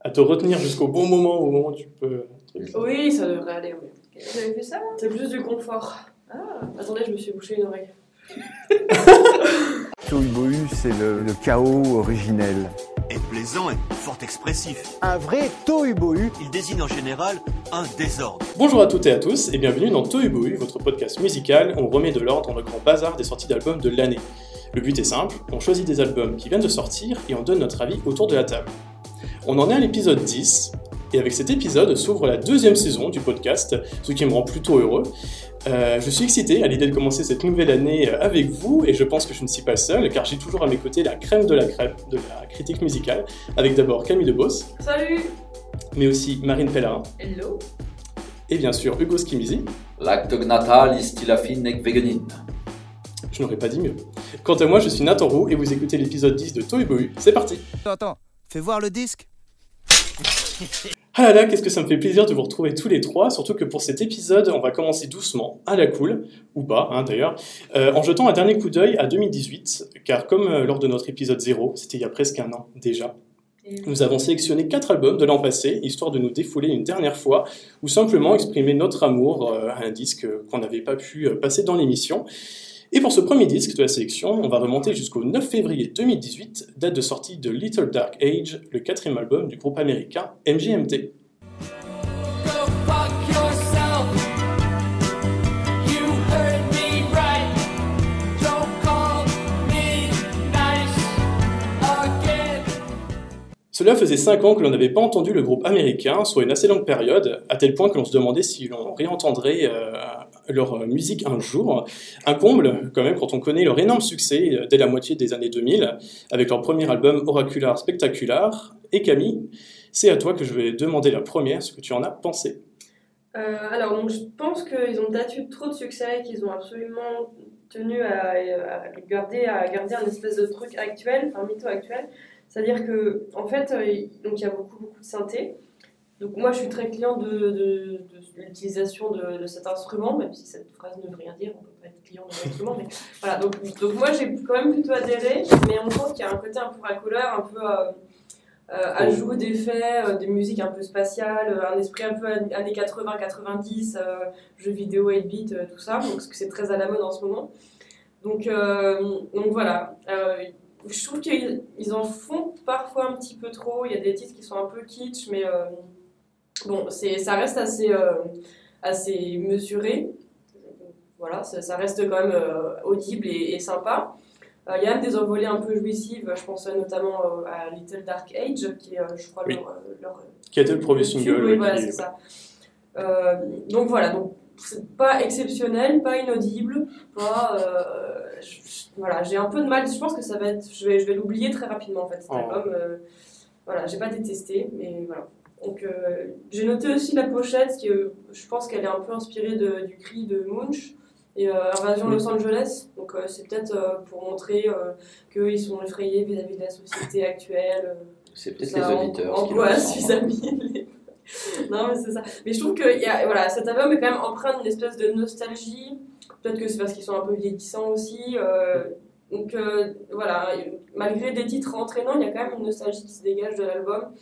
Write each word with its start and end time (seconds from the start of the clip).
à 0.00 0.10
te 0.10 0.20
retenir 0.20 0.58
jusqu'au 0.58 0.88
bon 0.88 1.06
moment, 1.06 1.38
au 1.40 1.50
moment 1.50 1.68
où 1.68 1.74
tu 1.74 1.88
peux. 1.88 2.26
Oui, 2.74 3.12
ça 3.12 3.26
devrait 3.26 3.52
aller, 3.52 3.74
oui. 3.80 3.88
Vous 4.32 4.38
avez 4.38 4.54
fait 4.54 4.62
ça 4.62 4.80
C'est 4.96 5.08
plus 5.08 5.28
du 5.28 5.42
confort. 5.42 5.98
Ah, 6.30 6.38
attendez, 6.78 7.02
je 7.06 7.12
me 7.12 7.16
suis 7.16 7.32
bouché 7.32 7.56
une 7.58 7.66
oreille. 7.66 7.88
Tohubohu, 10.08 10.56
c'est 10.72 10.96
le, 10.98 11.20
le 11.20 11.32
chaos 11.44 11.98
originel. 11.98 12.70
est 13.10 13.18
plaisant 13.30 13.70
et 13.70 13.74
fort 13.94 14.18
expressif. 14.22 14.96
Un 15.02 15.18
vrai 15.18 15.50
Tohubohu. 15.66 16.30
Il 16.40 16.50
désigne 16.50 16.82
en 16.82 16.88
général 16.88 17.36
un 17.72 17.84
désordre. 17.98 18.44
Bonjour 18.56 18.80
à 18.82 18.86
toutes 18.86 19.06
et 19.06 19.12
à 19.12 19.18
tous, 19.18 19.52
et 19.52 19.58
bienvenue 19.58 19.90
dans 19.90 20.02
Tohubohu, 20.02 20.54
votre 20.56 20.78
podcast 20.78 21.20
musical 21.20 21.74
où 21.76 21.80
on 21.82 21.88
remet 21.88 22.12
de 22.12 22.20
l'ordre 22.20 22.48
dans 22.50 22.56
le 22.56 22.62
grand 22.62 22.78
bazar 22.84 23.16
des 23.16 23.24
sorties 23.24 23.46
d'albums 23.48 23.80
de 23.80 23.90
l'année. 23.90 24.18
Le 24.74 24.80
but 24.80 24.98
est 24.98 25.04
simple, 25.04 25.36
on 25.52 25.58
choisit 25.60 25.84
des 25.86 26.00
albums 26.00 26.36
qui 26.36 26.48
viennent 26.48 26.60
de 26.62 26.68
sortir 26.68 27.18
et 27.28 27.34
on 27.34 27.42
donne 27.42 27.58
notre 27.58 27.80
avis 27.82 28.00
autour 28.06 28.26
de 28.28 28.36
la 28.36 28.44
table. 28.44 28.68
On 29.46 29.58
en 29.58 29.70
est 29.70 29.74
à 29.74 29.78
l'épisode 29.78 30.22
10, 30.22 30.72
et 31.12 31.18
avec 31.18 31.32
cet 31.32 31.50
épisode 31.50 31.94
s'ouvre 31.96 32.26
la 32.26 32.36
deuxième 32.36 32.76
saison 32.76 33.08
du 33.08 33.20
podcast, 33.20 33.76
ce 34.02 34.12
qui 34.12 34.24
me 34.24 34.32
rend 34.32 34.42
plutôt 34.42 34.78
heureux. 34.78 35.02
Euh, 35.66 36.00
je 36.00 36.08
suis 36.10 36.24
excité 36.24 36.62
à 36.62 36.66
l'idée 36.68 36.86
de 36.86 36.94
commencer 36.94 37.22
cette 37.24 37.44
nouvelle 37.44 37.70
année 37.70 38.08
euh, 38.08 38.20
avec 38.20 38.48
vous, 38.50 38.84
et 38.86 38.94
je 38.94 39.04
pense 39.04 39.26
que 39.26 39.34
je 39.34 39.42
ne 39.42 39.48
suis 39.48 39.62
pas 39.62 39.76
seul, 39.76 40.08
car 40.08 40.24
j'ai 40.24 40.38
toujours 40.38 40.62
à 40.62 40.66
mes 40.66 40.76
côtés 40.76 41.02
la 41.02 41.16
crème 41.16 41.46
de 41.46 41.54
la 41.54 41.66
crème 41.66 41.94
de 42.10 42.16
la 42.16 42.46
critique 42.46 42.80
musicale, 42.80 43.24
avec 43.56 43.74
d'abord 43.74 44.04
Camille 44.04 44.26
Debos, 44.26 44.64
Salut 44.80 45.24
mais 45.96 46.06
aussi 46.06 46.40
Marine 46.44 46.70
Pellerin, 46.70 47.02
Hello 47.18 47.58
et 48.48 48.58
bien 48.58 48.72
sûr 48.72 49.00
Hugo 49.00 49.16
Skimizi. 49.16 49.64
L'acte 50.00 50.32
natal 50.32 50.98
ist 50.98 51.26
la 51.26 51.36
fin 51.36 51.56
nek 51.56 51.84
veganin. 51.84 52.26
Je 53.30 53.42
n'aurais 53.42 53.56
pas 53.56 53.68
dit 53.68 53.80
mieux. 53.80 53.94
Quant 54.42 54.56
à 54.56 54.66
moi, 54.66 54.80
je 54.80 54.88
suis 54.88 55.04
Nathan 55.04 55.28
Roux, 55.28 55.48
et 55.48 55.54
vous 55.54 55.72
écoutez 55.72 55.96
l'épisode 55.98 56.34
10 56.34 56.52
de 56.54 56.62
Toy. 56.62 56.86
C'est 57.18 57.32
parti 57.32 57.58
Attends, 57.74 57.90
attends, 57.90 58.18
fais 58.50 58.60
voir 58.60 58.80
le 58.80 58.90
disque. 58.90 59.26
Ah 61.14 61.24
là 61.24 61.32
là, 61.32 61.44
qu'est-ce 61.46 61.62
que 61.62 61.70
ça 61.70 61.82
me 61.82 61.88
fait 61.88 61.96
plaisir 61.98 62.24
de 62.24 62.32
vous 62.34 62.42
retrouver 62.42 62.72
tous 62.72 62.86
les 62.86 63.00
trois, 63.00 63.30
surtout 63.30 63.54
que 63.54 63.64
pour 63.64 63.82
cet 63.82 64.00
épisode, 64.00 64.48
on 64.48 64.60
va 64.60 64.70
commencer 64.70 65.08
doucement, 65.08 65.60
à 65.66 65.74
la 65.74 65.88
cool, 65.88 66.28
ou 66.54 66.62
pas 66.62 66.88
hein, 66.92 67.02
d'ailleurs, 67.02 67.34
euh, 67.74 67.92
en 67.94 68.02
jetant 68.02 68.28
un 68.28 68.32
dernier 68.32 68.56
coup 68.58 68.70
d'œil 68.70 68.96
à 68.96 69.06
2018, 69.06 70.02
car 70.04 70.28
comme 70.28 70.46
euh, 70.46 70.64
lors 70.64 70.78
de 70.78 70.86
notre 70.86 71.08
épisode 71.08 71.40
0, 71.40 71.72
c'était 71.74 71.96
il 71.96 72.02
y 72.02 72.04
a 72.04 72.10
presque 72.10 72.38
un 72.38 72.52
an 72.52 72.68
déjà, 72.76 73.16
nous 73.86 74.02
avons 74.02 74.18
sélectionné 74.18 74.66
quatre 74.68 74.90
albums 74.90 75.16
de 75.16 75.24
l'an 75.24 75.38
passé, 75.38 75.78
histoire 75.82 76.10
de 76.10 76.18
nous 76.18 76.30
défouler 76.30 76.68
une 76.68 76.82
dernière 76.82 77.16
fois, 77.16 77.44
ou 77.82 77.88
simplement 77.88 78.34
exprimer 78.34 78.74
notre 78.74 79.04
amour 79.04 79.52
euh, 79.52 79.68
à 79.68 79.84
un 79.84 79.90
disque 79.90 80.26
qu'on 80.50 80.58
n'avait 80.58 80.80
pas 80.80 80.96
pu 80.96 81.28
euh, 81.28 81.36
passer 81.36 81.62
dans 81.62 81.76
l'émission. 81.76 82.24
Et 82.92 83.00
pour 83.00 83.12
ce 83.12 83.20
premier 83.20 83.46
disque 83.46 83.76
de 83.76 83.82
la 83.82 83.88
sélection, 83.88 84.32
on 84.32 84.48
va 84.48 84.58
remonter 84.58 84.94
jusqu'au 84.94 85.22
9 85.22 85.48
février 85.48 85.86
2018, 85.86 86.74
date 86.76 86.96
de 86.96 87.00
sortie 87.00 87.38
de 87.38 87.48
Little 87.48 87.88
Dark 87.90 88.20
Age, 88.20 88.60
le 88.72 88.80
quatrième 88.80 89.16
album 89.16 89.46
du 89.46 89.56
groupe 89.58 89.78
américain 89.78 90.32
MGMT. 90.44 91.19
Cela 103.80 103.96
faisait 103.96 104.18
5 104.18 104.44
ans 104.44 104.54
que 104.54 104.62
l'on 104.62 104.68
n'avait 104.68 104.90
pas 104.90 105.00
entendu 105.00 105.32
le 105.32 105.40
groupe 105.40 105.64
américain, 105.64 106.26
soit 106.26 106.42
une 106.42 106.52
assez 106.52 106.68
longue 106.68 106.84
période, 106.84 107.42
à 107.48 107.56
tel 107.56 107.72
point 107.72 107.88
que 107.88 107.96
l'on 107.96 108.04
se 108.04 108.12
demandait 108.12 108.42
si 108.42 108.68
l'on 108.68 108.92
réentendrait 108.92 109.62
euh, 109.62 109.94
leur 110.50 110.86
musique 110.86 111.26
un 111.26 111.38
jour. 111.38 111.86
Un 112.26 112.34
comble, 112.34 112.92
quand 112.94 113.02
même, 113.02 113.14
quand 113.14 113.32
on 113.32 113.40
connaît 113.40 113.64
leur 113.64 113.78
énorme 113.78 114.02
succès 114.02 114.50
euh, 114.52 114.66
dès 114.66 114.76
la 114.76 114.86
moitié 114.86 115.16
des 115.16 115.32
années 115.32 115.48
2000, 115.48 115.96
avec 116.30 116.50
leur 116.50 116.60
premier 116.60 116.90
album 116.90 117.22
Oracular 117.26 117.78
Spectacular. 117.78 118.76
Et 118.92 119.00
Camille, 119.00 119.48
c'est 119.92 120.10
à 120.10 120.18
toi 120.18 120.34
que 120.34 120.44
je 120.44 120.52
vais 120.52 120.72
demander 120.72 121.10
la 121.10 121.22
première, 121.22 121.62
ce 121.62 121.72
que 121.72 121.80
tu 121.80 121.94
en 121.94 122.02
as 122.02 122.10
pensé. 122.10 122.60
Euh, 123.34 123.56
alors, 123.70 123.96
donc, 123.96 124.10
je 124.10 124.18
pense 124.36 124.62
qu'ils 124.62 125.00
ont 125.00 125.10
peut-être 125.10 125.38
eu 125.38 125.48
trop 125.48 125.68
de 125.68 125.72
succès 125.72 126.20
qu'ils 126.26 126.44
ont 126.44 126.50
absolument 126.50 127.32
tenu 127.70 128.02
à 128.02 128.34
garder, 129.08 129.46
à 129.46 129.66
garder 129.68 129.94
un 129.94 130.04
espèce 130.04 130.36
de 130.36 130.44
truc 130.44 130.76
actuel, 130.76 131.32
un 131.34 131.46
mytho 131.46 131.66
actuel. 131.66 132.10
C'est-à-dire 132.50 132.84
que, 132.86 133.26
en 133.34 133.46
fait, 133.46 133.70
euh, 133.72 133.84
il 133.86 134.10
donc, 134.22 134.38
il 134.38 134.42
y 134.42 134.44
a 134.44 134.50
beaucoup, 134.50 134.76
beaucoup 134.78 135.00
de 135.00 135.04
synthé. 135.04 135.56
Donc, 136.20 136.36
moi, 136.36 136.52
je 136.52 136.58
suis 136.58 136.68
très 136.68 136.90
client 136.90 137.16
de, 137.16 137.30
de- 137.30 138.00
de 138.36 138.42
l'utilisation 138.42 139.10
de, 139.12 139.38
de 139.38 139.46
cet 139.46 139.66
instrument, 139.66 140.18
même 140.18 140.34
si 140.34 140.44
cette 140.46 140.70
phrase 140.74 140.98
ne 140.98 141.08
veut 141.08 141.16
rien 141.16 141.34
dire, 141.40 141.52
on 141.58 141.62
peut 141.62 141.70
pas 141.80 141.86
être 141.86 142.02
client 142.02 142.24
d'un 142.26 142.50
instrument. 142.50 142.74
Mais 142.76 142.84
voilà, 143.22 143.38
donc, 143.38 143.52
donc 143.80 143.94
moi, 143.94 144.12
j'ai 144.12 144.34
quand 144.46 144.52
même 144.54 144.74
plutôt 144.74 144.92
adhéré, 144.92 145.44
mais 145.66 145.78
on 145.82 145.88
pense 145.88 146.12
qu'il 146.12 146.20
y 146.26 146.28
a 146.28 146.32
un 146.32 146.36
côté 146.36 146.58
un 146.58 146.68
peu 146.68 146.80
racoleur, 146.82 147.38
un 147.38 147.42
peu. 147.42 147.58
euh, 147.62 147.92
euh, 148.72 148.92
ajout 148.94 149.34
d'effets, 149.34 150.04
euh, 150.06 150.16
des 150.16 150.28
musiques 150.28 150.60
un 150.60 150.68
peu 150.68 150.80
spatiales, 150.82 151.58
euh, 151.58 151.74
un 151.74 151.78
esprit 151.78 152.04
un 152.04 152.14
peu 152.14 152.26
an- 152.28 152.48
années 152.54 152.72
80-90, 152.72 153.96
euh, 153.96 154.26
jeux 154.58 154.70
vidéo 154.70 155.10
8-bit, 155.10 155.52
euh, 155.52 155.64
tout 155.72 155.78
ça, 155.78 155.98
donc, 155.98 156.12
parce 156.12 156.28
que 156.28 156.36
c'est 156.36 156.48
très 156.48 156.70
à 156.70 156.76
la 156.76 156.86
mode 156.88 157.00
en 157.00 157.10
ce 157.10 157.24
moment. 157.24 157.50
Donc, 158.22 158.44
donc 159.34 159.46
voilà, 159.50 159.96
je 160.86 161.04
trouve 161.04 161.20
qu'ils 161.20 161.62
ils 161.78 161.92
en 161.92 162.04
font 162.04 162.54
parfois 162.64 163.10
un 163.10 163.16
petit 163.16 163.36
peu 163.36 163.50
trop, 163.50 163.84
il 163.84 163.92
y 163.92 163.96
a 163.96 164.00
des 164.00 164.14
titres 164.14 164.34
qui 164.34 164.42
sont 164.42 164.56
un 164.56 164.66
peu 164.66 164.82
kitsch, 164.82 165.28
mais 165.30 165.44
euh, 165.46 165.64
bon, 166.66 166.88
ça 166.90 167.34
reste 167.34 167.58
assez, 167.58 167.90
euh, 167.92 168.12
assez 168.82 169.38
mesuré. 169.38 170.10
Voilà, 171.18 171.42
ça, 171.42 171.60
ça 171.60 171.76
reste 171.76 172.08
quand 172.08 172.20
même 172.20 172.32
euh, 172.32 172.80
audible 172.84 173.26
et, 173.26 173.52
et 173.54 173.58
sympa. 173.58 174.14
Euh, 174.68 174.72
Il 174.78 174.84
y 174.84 174.86
a 174.86 174.94
même 174.94 175.04
des 175.04 175.16
envolées 175.16 175.46
un 175.46 175.56
peu 175.60 175.76
jouissives, 175.76 176.32
je 176.34 176.44
pense 176.44 176.66
notamment 176.68 177.44
à 177.46 177.68
Little 177.74 178.04
Dark 178.04 178.34
Age, 178.34 178.76
qui 178.78 178.94
est, 178.94 179.00
je 179.16 179.30
crois, 179.30 179.44
Oui. 179.46 179.56
leur, 179.56 179.76
leur 180.00 180.22
Qui 180.50 180.60
était 180.60 180.72
le 180.72 180.80
premier 180.80 181.00
le 181.00 181.04
single 181.06 181.44
oui, 181.44 181.56
voilà, 181.56 181.76
c'est 181.76 181.92
ça. 181.92 182.16
Donc 183.68 183.88
voilà, 183.88 184.10
donc 184.10 184.34
pas 184.96 185.20
exceptionnel, 185.22 186.02
pas 186.02 186.18
inaudible, 186.18 186.86
pas. 187.14 187.56
euh, 187.58 188.40
je- 188.40 188.46
je- 188.68 188.84
voilà, 188.96 189.22
j'ai 189.22 189.36
un 189.36 189.46
peu 189.46 189.60
de 189.60 189.66
mal. 189.66 189.86
Je 189.90 189.98
pense 189.98 190.14
que 190.14 190.22
ça 190.22 190.38
va 190.38 190.48
être. 190.48 190.66
Je 190.72 190.86
vais, 190.86 190.98
je 190.98 191.06
vais 191.06 191.14
l'oublier 191.14 191.50
très 191.50 191.66
rapidement 191.66 192.04
en 192.04 192.08
fait 192.08 192.20
cet 192.22 192.30
Oh. 192.30 192.36
album. 192.36 192.72
euh, 192.74 192.96
voilà, 193.66 193.86
j'ai 193.86 193.98
pas 193.98 194.08
détesté, 194.08 194.68
mais 194.72 195.04
voilà. 195.06 195.28
Donc 195.64 195.82
euh, 195.82 196.28
j'ai 196.50 196.64
noté 196.66 196.92
aussi 196.94 197.14
la 197.14 197.24
pochette, 197.24 197.76
qui 197.78 197.88
je 197.88 198.46
pense 198.48 198.66
qu'elle 198.66 198.84
est 198.84 198.88
un 198.88 199.00
peu 199.00 199.12
inspirée 199.12 199.56
de- 199.56 199.86
du 199.86 199.96
cri 199.96 200.26
de 200.26 200.44
Munch 200.48 200.94
et 201.36 201.48
Invasion 201.48 202.06
Oui. 202.06 202.14
Los 202.14 202.26
Angeles. 202.28 202.88
Donc 202.96 203.12
c'est 203.26 203.46
peut-être 203.46 204.02
pour 204.06 204.24
montrer 204.30 204.66
qu'ils 205.32 205.60
sont 205.60 205.80
effrayés 205.82 206.24
vis-à-vis 206.24 206.56
de 206.56 206.60
la 206.62 206.70
société 206.70 207.26
actuelle. 207.26 207.96
C'est 208.34 208.52
peut-être 208.56 208.74
les 208.76 208.94
auditeurs. 209.08 209.38
angoisse 209.44 209.94
vis-à-vis 209.96 210.86
non 211.70 211.88
mais 211.88 211.94
c'est 211.94 212.12
ça. 212.12 212.22
Mais 212.44 212.52
je 212.52 212.60
trouve 212.60 212.74
que 212.74 212.98
y 212.98 213.06
a, 213.06 213.24
voilà, 213.26 213.48
cet 213.48 213.66
album 213.68 213.92
est 213.92 214.00
quand 214.00 214.10
même 214.10 214.20
empreint 214.20 214.56
d'une 214.58 214.66
espèce 214.66 214.96
de 214.96 215.12
nostalgie. 215.12 215.98
Peut-être 216.42 216.58
que 216.58 216.68
c'est 216.68 216.78
parce 216.78 216.92
qu'ils 216.92 217.04
sont 217.04 217.16
un 217.16 217.26
peu 217.26 217.34
vieillissants 217.34 217.88
aussi 217.88 218.36
euh, 218.38 218.84
donc 219.30 219.54
euh, 219.54 219.94
voilà 220.10 220.48
malgré 220.96 221.32
des 221.32 221.46
titres 221.46 221.74
entraînants 221.74 222.14
il 222.14 222.22
y 222.22 222.24
a 222.24 222.32
quand 222.32 222.44
même 222.44 222.58
une 222.58 222.64
nostalgie 222.64 223.02
qui 223.02 223.12
se 223.12 223.22
dégage 223.22 223.56
de 223.56 223.64
l'album. 223.64 224.12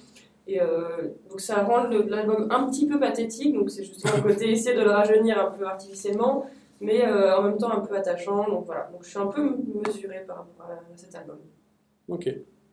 Et 0.47 0.61
euh, 0.63 1.09
donc 1.29 1.41
ça 1.41 1.63
rend 1.63 1.85
l'album 1.85 2.49
un 2.51 2.69
petit 2.69 2.87
peu 2.87 2.99
pathétique 2.99 3.55
donc 3.55 3.71
c'est 3.71 3.85
justement 3.85 4.17
le 4.17 4.23
côté 4.23 4.51
essayer 4.51 4.77
de 4.77 4.83
le 4.83 4.91
rajeunir 4.91 5.39
un 5.39 5.51
peu 5.51 5.67
artificiellement 5.67 6.47
mais 6.81 7.05
en 7.07 7.43
même 7.43 7.59
temps 7.59 7.71
un 7.71 7.81
peu 7.81 7.97
attachant 7.97 8.49
donc 8.49 8.67
voilà. 8.67 8.89
Donc 8.93 9.05
je 9.05 9.09
suis 9.09 9.19
un 9.19 9.27
peu 9.27 9.57
mesurée 9.87 10.25
par 10.27 10.39
rapport 10.39 10.67
à 10.71 10.97
cet 10.97 11.15
album. 11.15 11.39
Ok. 12.09 12.29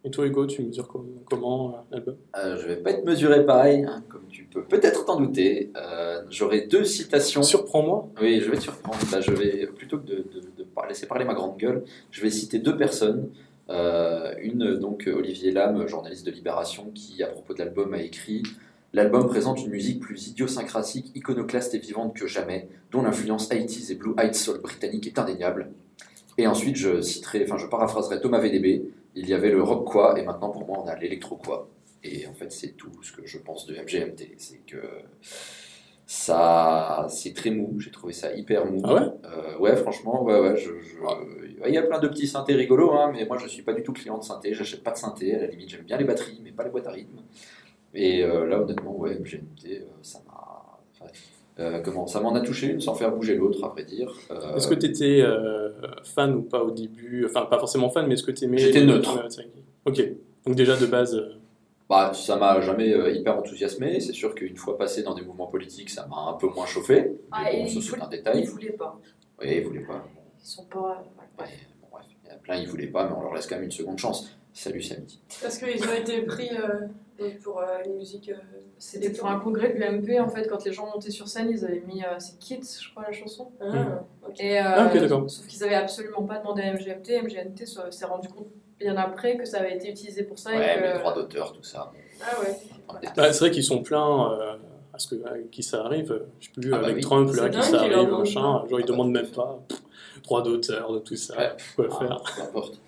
Et 0.05 0.11
toi, 0.11 0.27
Hugo, 0.27 0.45
tu 0.45 0.61
mesures 0.63 0.87
com- 0.87 1.07
comment 1.25 1.69
euh, 1.69 1.77
l'album? 1.91 2.15
Euh, 2.37 2.57
je 2.57 2.67
vais 2.67 2.75
pas 2.77 2.91
être 2.91 3.03
mesuré 3.05 3.43
pareil, 3.45 3.83
hein, 3.85 4.03
comme 4.07 4.27
tu 4.29 4.43
peux 4.43 4.63
peut-être 4.63 5.03
t'en 5.05 5.19
douter. 5.19 5.71
Euh, 5.75 6.21
J'aurai 6.29 6.61
deux 6.67 6.85
citations. 6.85 7.41
Surprends-moi. 7.41 8.07
Oui, 8.21 8.39
je 8.39 8.49
vais 8.51 8.57
te 8.57 8.61
surprendre. 8.63 8.99
Bah, 9.11 9.19
je 9.21 9.31
vais, 9.31 9.65
plutôt 9.67 9.97
que 9.97 10.05
de, 10.05 10.15
de- 10.17 10.41
de 10.57 10.65
laisser 10.87 11.07
parler 11.07 11.25
ma 11.25 11.33
grande 11.33 11.57
gueule, 11.57 11.83
je 12.11 12.21
vais 12.21 12.29
citer 12.29 12.59
deux 12.59 12.77
personnes. 12.77 13.29
Euh, 13.71 14.31
une, 14.43 14.75
donc, 14.75 15.09
Olivier 15.11 15.51
Lam, 15.51 15.87
journaliste 15.87 16.23
de 16.27 16.31
Libération, 16.31 16.91
qui, 16.93 17.23
à 17.23 17.27
propos 17.27 17.55
de 17.55 17.59
l'album, 17.59 17.93
a 17.95 18.01
écrit 18.01 18.43
L'album 18.93 19.25
présente 19.27 19.59
une 19.65 19.71
musique 19.71 19.99
plus 19.99 20.27
idiosyncratique, 20.27 21.11
iconoclaste 21.15 21.73
et 21.73 21.79
vivante 21.79 22.15
que 22.15 22.27
jamais, 22.27 22.69
dont 22.91 23.01
l'influence 23.01 23.49
80s 23.49 23.91
et 23.91 23.95
Blue 23.95 24.13
Eyed 24.19 24.35
Soul 24.35 24.59
britannique 24.61 25.07
est 25.07 25.17
indéniable. 25.19 25.71
Et 26.37 26.45
ensuite, 26.47 26.75
je 26.77 27.01
citerai, 27.01 27.43
enfin, 27.43 27.57
je 27.57 27.65
paraphraserai 27.67 28.21
Thomas 28.21 28.39
VDB 28.39 28.83
Il 29.15 29.27
y 29.29 29.33
avait 29.33 29.49
le 29.51 29.63
rock 29.63 29.85
quoi, 29.87 30.19
et 30.19 30.23
maintenant 30.23 30.49
pour 30.51 30.65
moi, 30.67 30.79
on 30.83 30.87
a 30.87 30.95
l'électro 30.95 31.37
quoi. 31.37 31.69
Et 32.03 32.27
en 32.27 32.33
fait, 32.33 32.51
c'est 32.51 32.73
tout 32.73 32.91
ce 33.01 33.11
que 33.11 33.25
je 33.25 33.37
pense 33.39 33.65
de 33.65 33.75
MGMT. 33.75 34.35
C'est 34.37 34.59
que 34.59 34.77
ça, 36.07 37.07
c'est 37.09 37.33
très 37.33 37.49
mou. 37.49 37.79
J'ai 37.79 37.89
trouvé 37.91 38.13
ça 38.13 38.33
hyper 38.33 38.65
mou. 38.65 38.81
Ah 38.83 38.93
ouais? 38.93 39.01
Euh, 39.25 39.57
Ouais, 39.59 39.75
franchement, 39.75 40.23
ouais, 40.23 40.39
ouais. 40.39 40.55
Je, 40.57 40.79
je- 40.79 40.97
Il 41.67 41.73
y 41.73 41.77
a 41.77 41.81
plein 41.83 41.99
de 41.99 42.07
petits 42.07 42.27
synthés 42.27 42.53
rigolos, 42.53 42.91
hein, 42.93 43.11
mais 43.13 43.25
moi, 43.25 43.37
je 43.37 43.47
suis 43.47 43.63
pas 43.63 43.73
du 43.73 43.81
tout 43.81 43.93
client 43.93 44.17
de 44.19 44.23
synthé. 44.23 44.53
J'achète 44.53 44.83
pas 44.83 44.91
de 44.91 44.97
synthé. 44.97 45.33
À 45.35 45.39
la 45.39 45.47
limite, 45.47 45.69
j'aime 45.69 45.81
bien 45.83 45.97
les 45.97 46.03
batteries, 46.03 46.39
mais 46.43 46.51
pas 46.51 46.63
les 46.63 46.69
boîtes 46.69 46.87
à 46.87 46.91
rythme. 46.91 47.19
Et 47.93 48.23
euh, 48.23 48.45
là, 48.47 48.61
honnêtement, 48.61 48.95
ouais, 48.97 49.15
MGMT, 49.19 49.81
euh, 49.81 49.85
ça 50.03 50.19
m'a. 50.27 50.79
enfin, 50.93 51.11
euh, 51.59 51.79
comment 51.79 52.05
Ça 52.07 52.19
m'en 52.19 52.33
a 52.35 52.41
touché 52.41 52.67
une 52.67 52.81
sans 52.81 52.95
faire 52.95 53.11
bouger 53.11 53.35
l'autre, 53.35 53.63
à 53.63 53.69
vrai 53.69 53.83
dire. 53.83 54.11
Euh, 54.31 54.55
Est-ce 54.55 54.67
que 54.67 54.75
tu 54.75 54.85
étais 54.87 55.23
fan 56.03 56.35
ou 56.35 56.41
pas 56.41 56.63
au 56.63 56.71
début? 56.71 57.25
Enfin, 57.25 57.45
pas 57.45 57.59
forcément 57.59 57.89
fan, 57.89 58.07
mais 58.07 58.13
est-ce 58.15 58.23
que 58.23 58.31
tu 58.31 58.45
aimais 58.45 58.57
J'étais 58.57 58.83
neutre. 58.85 59.27
Ok. 59.85 60.01
Donc 60.45 60.55
déjà 60.55 60.75
de 60.77 60.85
base, 60.85 61.15
euh, 61.15 61.35
Bah, 61.89 62.11
ça 62.13 62.35
m'a 62.35 62.59
jamais 62.61 62.93
euh, 62.93 63.11
hyper 63.11 63.37
enthousiasmé. 63.37 63.99
C'est 63.99 64.13
sûr 64.13 64.33
qu'une 64.35 64.57
fois 64.57 64.77
passé 64.77 65.01
dans 65.03 65.13
des 65.13 65.21
mouvements 65.23 65.47
politiques, 65.47 65.89
ça 65.89 66.05
m'a 66.07 66.17
un 66.29 66.33
peu 66.33 66.47
moins 66.47 66.65
chauffé. 66.65 67.01
Mais 67.03 67.11
Ah, 67.31 67.43
bon, 67.43 67.49
et 67.49 67.67
ça, 67.67 67.73
il 67.75 67.81
c'est 67.83 67.89
voulait- 67.89 68.01
un 68.01 68.05
Ils 68.05 68.09
détail. 68.17 68.43
voulaient 68.45 68.71
pas. 68.71 68.99
Oui, 69.41 69.47
ils 69.57 69.63
voulaient 69.63 69.79
pas. 69.85 70.05
Ils 70.43 70.45
sont 70.47 70.65
pas. 70.65 70.79
ouais. 70.79 71.43
Ouais, 71.45 71.51
bon, 71.81 71.87
bref, 71.91 72.05
il 72.23 72.29
y 72.29 72.31
en 72.31 72.35
a 72.35 72.37
plein, 72.39 72.55
ils 72.57 72.67
voulaient 72.67 72.87
pas, 72.87 73.07
mais 73.09 73.15
on 73.15 73.21
leur 73.21 73.33
laisse 73.33 73.47
quand 73.47 73.55
même 73.55 73.65
une 73.65 73.71
seconde 73.71 73.97
chance. 73.99 74.29
Salut 74.53 74.81
Samedi. 74.81 75.19
Parce 75.41 75.57
qu'ils 75.57 75.83
ont 75.83 75.93
été 75.93 76.21
pris 76.21 76.49
donc 77.19 77.39
pour 77.39 77.59
euh, 77.59 77.65
une 77.85 77.95
musique. 77.95 78.29
euh, 78.29 78.35
C'était 78.77 79.09
pour 79.11 79.27
un 79.27 79.39
congrès 79.39 79.69
de 79.69 79.77
l'UMP, 79.79 80.19
en 80.19 80.29
fait, 80.29 80.47
quand 80.47 80.63
les 80.65 80.73
gens 80.73 80.85
montaient 80.93 81.11
sur 81.11 81.27
scène, 81.27 81.49
ils 81.49 81.63
avaient 81.65 81.83
mis. 81.87 82.03
euh, 82.03 82.07
c'est 82.19 82.37
Kids, 82.39 82.79
je 82.81 82.89
crois, 82.91 83.03
la 83.03 83.11
chanson. 83.13 83.51
Ah, 83.61 84.03
ok. 84.27 84.39
Et, 84.39 84.59
euh, 84.59 84.63
Ah, 84.65 84.87
ok, 84.93 84.99
d'accord. 84.99 85.29
Sauf 85.29 85.47
qu'ils 85.47 85.63
avaient 85.63 85.75
absolument 85.75 86.23
pas 86.23 86.39
demandé 86.39 86.61
à 86.63 86.73
MGMT. 86.73 87.21
MGMT 87.23 87.65
se- 87.65 87.91
s'est 87.91 88.05
rendu 88.05 88.27
compte 88.29 88.47
bien 88.79 88.95
après 88.97 89.37
que 89.37 89.45
ça 89.45 89.59
avait 89.59 89.75
été 89.75 89.89
utilisé 89.89 90.23
pour 90.23 90.37
ça. 90.37 90.53
et 90.53 90.57
Ouais, 90.57 90.75
que... 90.75 90.81
mais 90.81 90.93
droit 90.99 91.13
d'auteur, 91.13 91.53
tout 91.53 91.63
ça. 91.63 91.91
Ah 92.21 92.39
ouais. 92.41 92.57
Bah, 93.15 93.31
c'est 93.33 93.39
vrai 93.39 93.51
qu'ils 93.51 93.63
sont 93.63 93.81
pleins 93.81 94.31
euh, 94.33 94.55
à 94.93 94.99
ce 94.99 95.07
que 95.07 95.15
à 95.25 95.37
qui 95.51 95.63
ça 95.63 95.85
arrive. 95.85 96.21
Je 96.39 96.45
sais 96.47 96.51
plus, 96.53 96.73
Ah 96.73 96.77
bah 96.79 96.83
avec 96.85 96.95
oui. 96.97 97.01
Trump, 97.01 97.33
là, 97.33 97.49
qui 97.49 97.61
ça 97.63 97.81
arrive, 97.81 98.09
machin. 98.11 98.41
Genre, 98.41 98.67
ils 98.71 98.73
Ah 98.75 98.77
bah, 98.79 98.83
demandent 98.87 99.11
même 99.11 99.27
pas 99.31 99.59
pff, 99.67 99.81
droit 100.23 100.41
d'auteur, 100.43 100.91
de 100.93 100.99
tout 100.99 101.15
ça. 101.15 101.37
Ouais. 101.37 101.51
Quoi 101.75 101.87
Ah, 101.91 101.97
faire 102.05 102.23
peu 102.35 102.41
importe. 102.41 102.79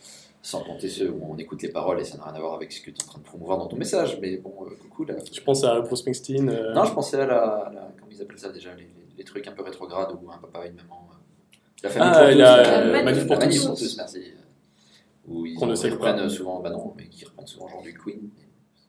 Sans 0.49 0.61
compter 0.63 0.87
ceux 0.87 1.09
où 1.09 1.27
on 1.29 1.35
écoute 1.37 1.61
les 1.61 1.67
paroles 1.67 1.99
et 1.99 2.05
ça 2.05 2.17
n'a 2.17 2.23
rien 2.23 2.35
à 2.35 2.39
voir 2.39 2.53
avec 2.53 2.71
ce 2.71 2.79
que 2.79 2.89
tu 2.89 3.01
es 3.01 3.03
en 3.03 3.07
train 3.07 3.19
de 3.19 3.25
promouvoir 3.25 3.57
dans 3.57 3.67
ton 3.67 3.75
message. 3.75 4.17
Mais 4.21 4.37
bon, 4.37 4.53
euh, 4.61 4.75
coucou 4.81 5.03
là. 5.03 5.15
Je 5.29 5.41
pense 5.41 5.65
à 5.65 5.81
Bruce 5.81 5.99
Springsteen. 5.99 6.47
euh, 6.49 6.73
Non, 6.73 6.85
je 6.85 6.93
pensais 6.93 7.17
à 7.17 7.25
la, 7.25 7.69
la- 7.73 7.91
Comment 7.99 8.09
ils 8.09 8.21
appellent 8.21 8.39
ça 8.39 8.49
déjà 8.53 8.69
les, 9.17 9.23
trucs 9.25 9.45
un 9.45 9.51
peu 9.51 9.61
rétrogrades 9.61 10.07
où 10.23 10.31
un 10.31 10.37
papa 10.37 10.65
et 10.65 10.69
une 10.69 10.75
maman. 10.77 11.09
euh, 11.11 11.57
la 11.83 11.89
famille 11.89 12.09
Ah, 12.13 12.19
pour 12.21 12.29
tous. 12.31 12.37
la- 12.37 12.61
La 12.63 12.79
euh, 12.79 13.03
Manif 13.03 13.19
la 13.23 13.25
pour 13.27 13.37
Manif 13.39 13.59
tous. 13.59 13.67
pour 13.67 13.77
tous, 13.77 13.97
merci. 13.97 14.21
Où 15.27 15.45
ils, 15.45 15.55
Qu'on 15.55 15.65
ne 15.65 15.75
sait 15.75 15.89
pas. 15.89 15.95
reprennent 15.95 16.29
souvent, 16.29 16.61
bah 16.61 16.69
non, 16.69 16.93
mais 16.95 17.09
qui 17.09 17.25
reprennent 17.25 17.45
souvent 17.45 17.67
genre 17.67 17.81
du 17.81 17.93
Queen. 17.93 18.29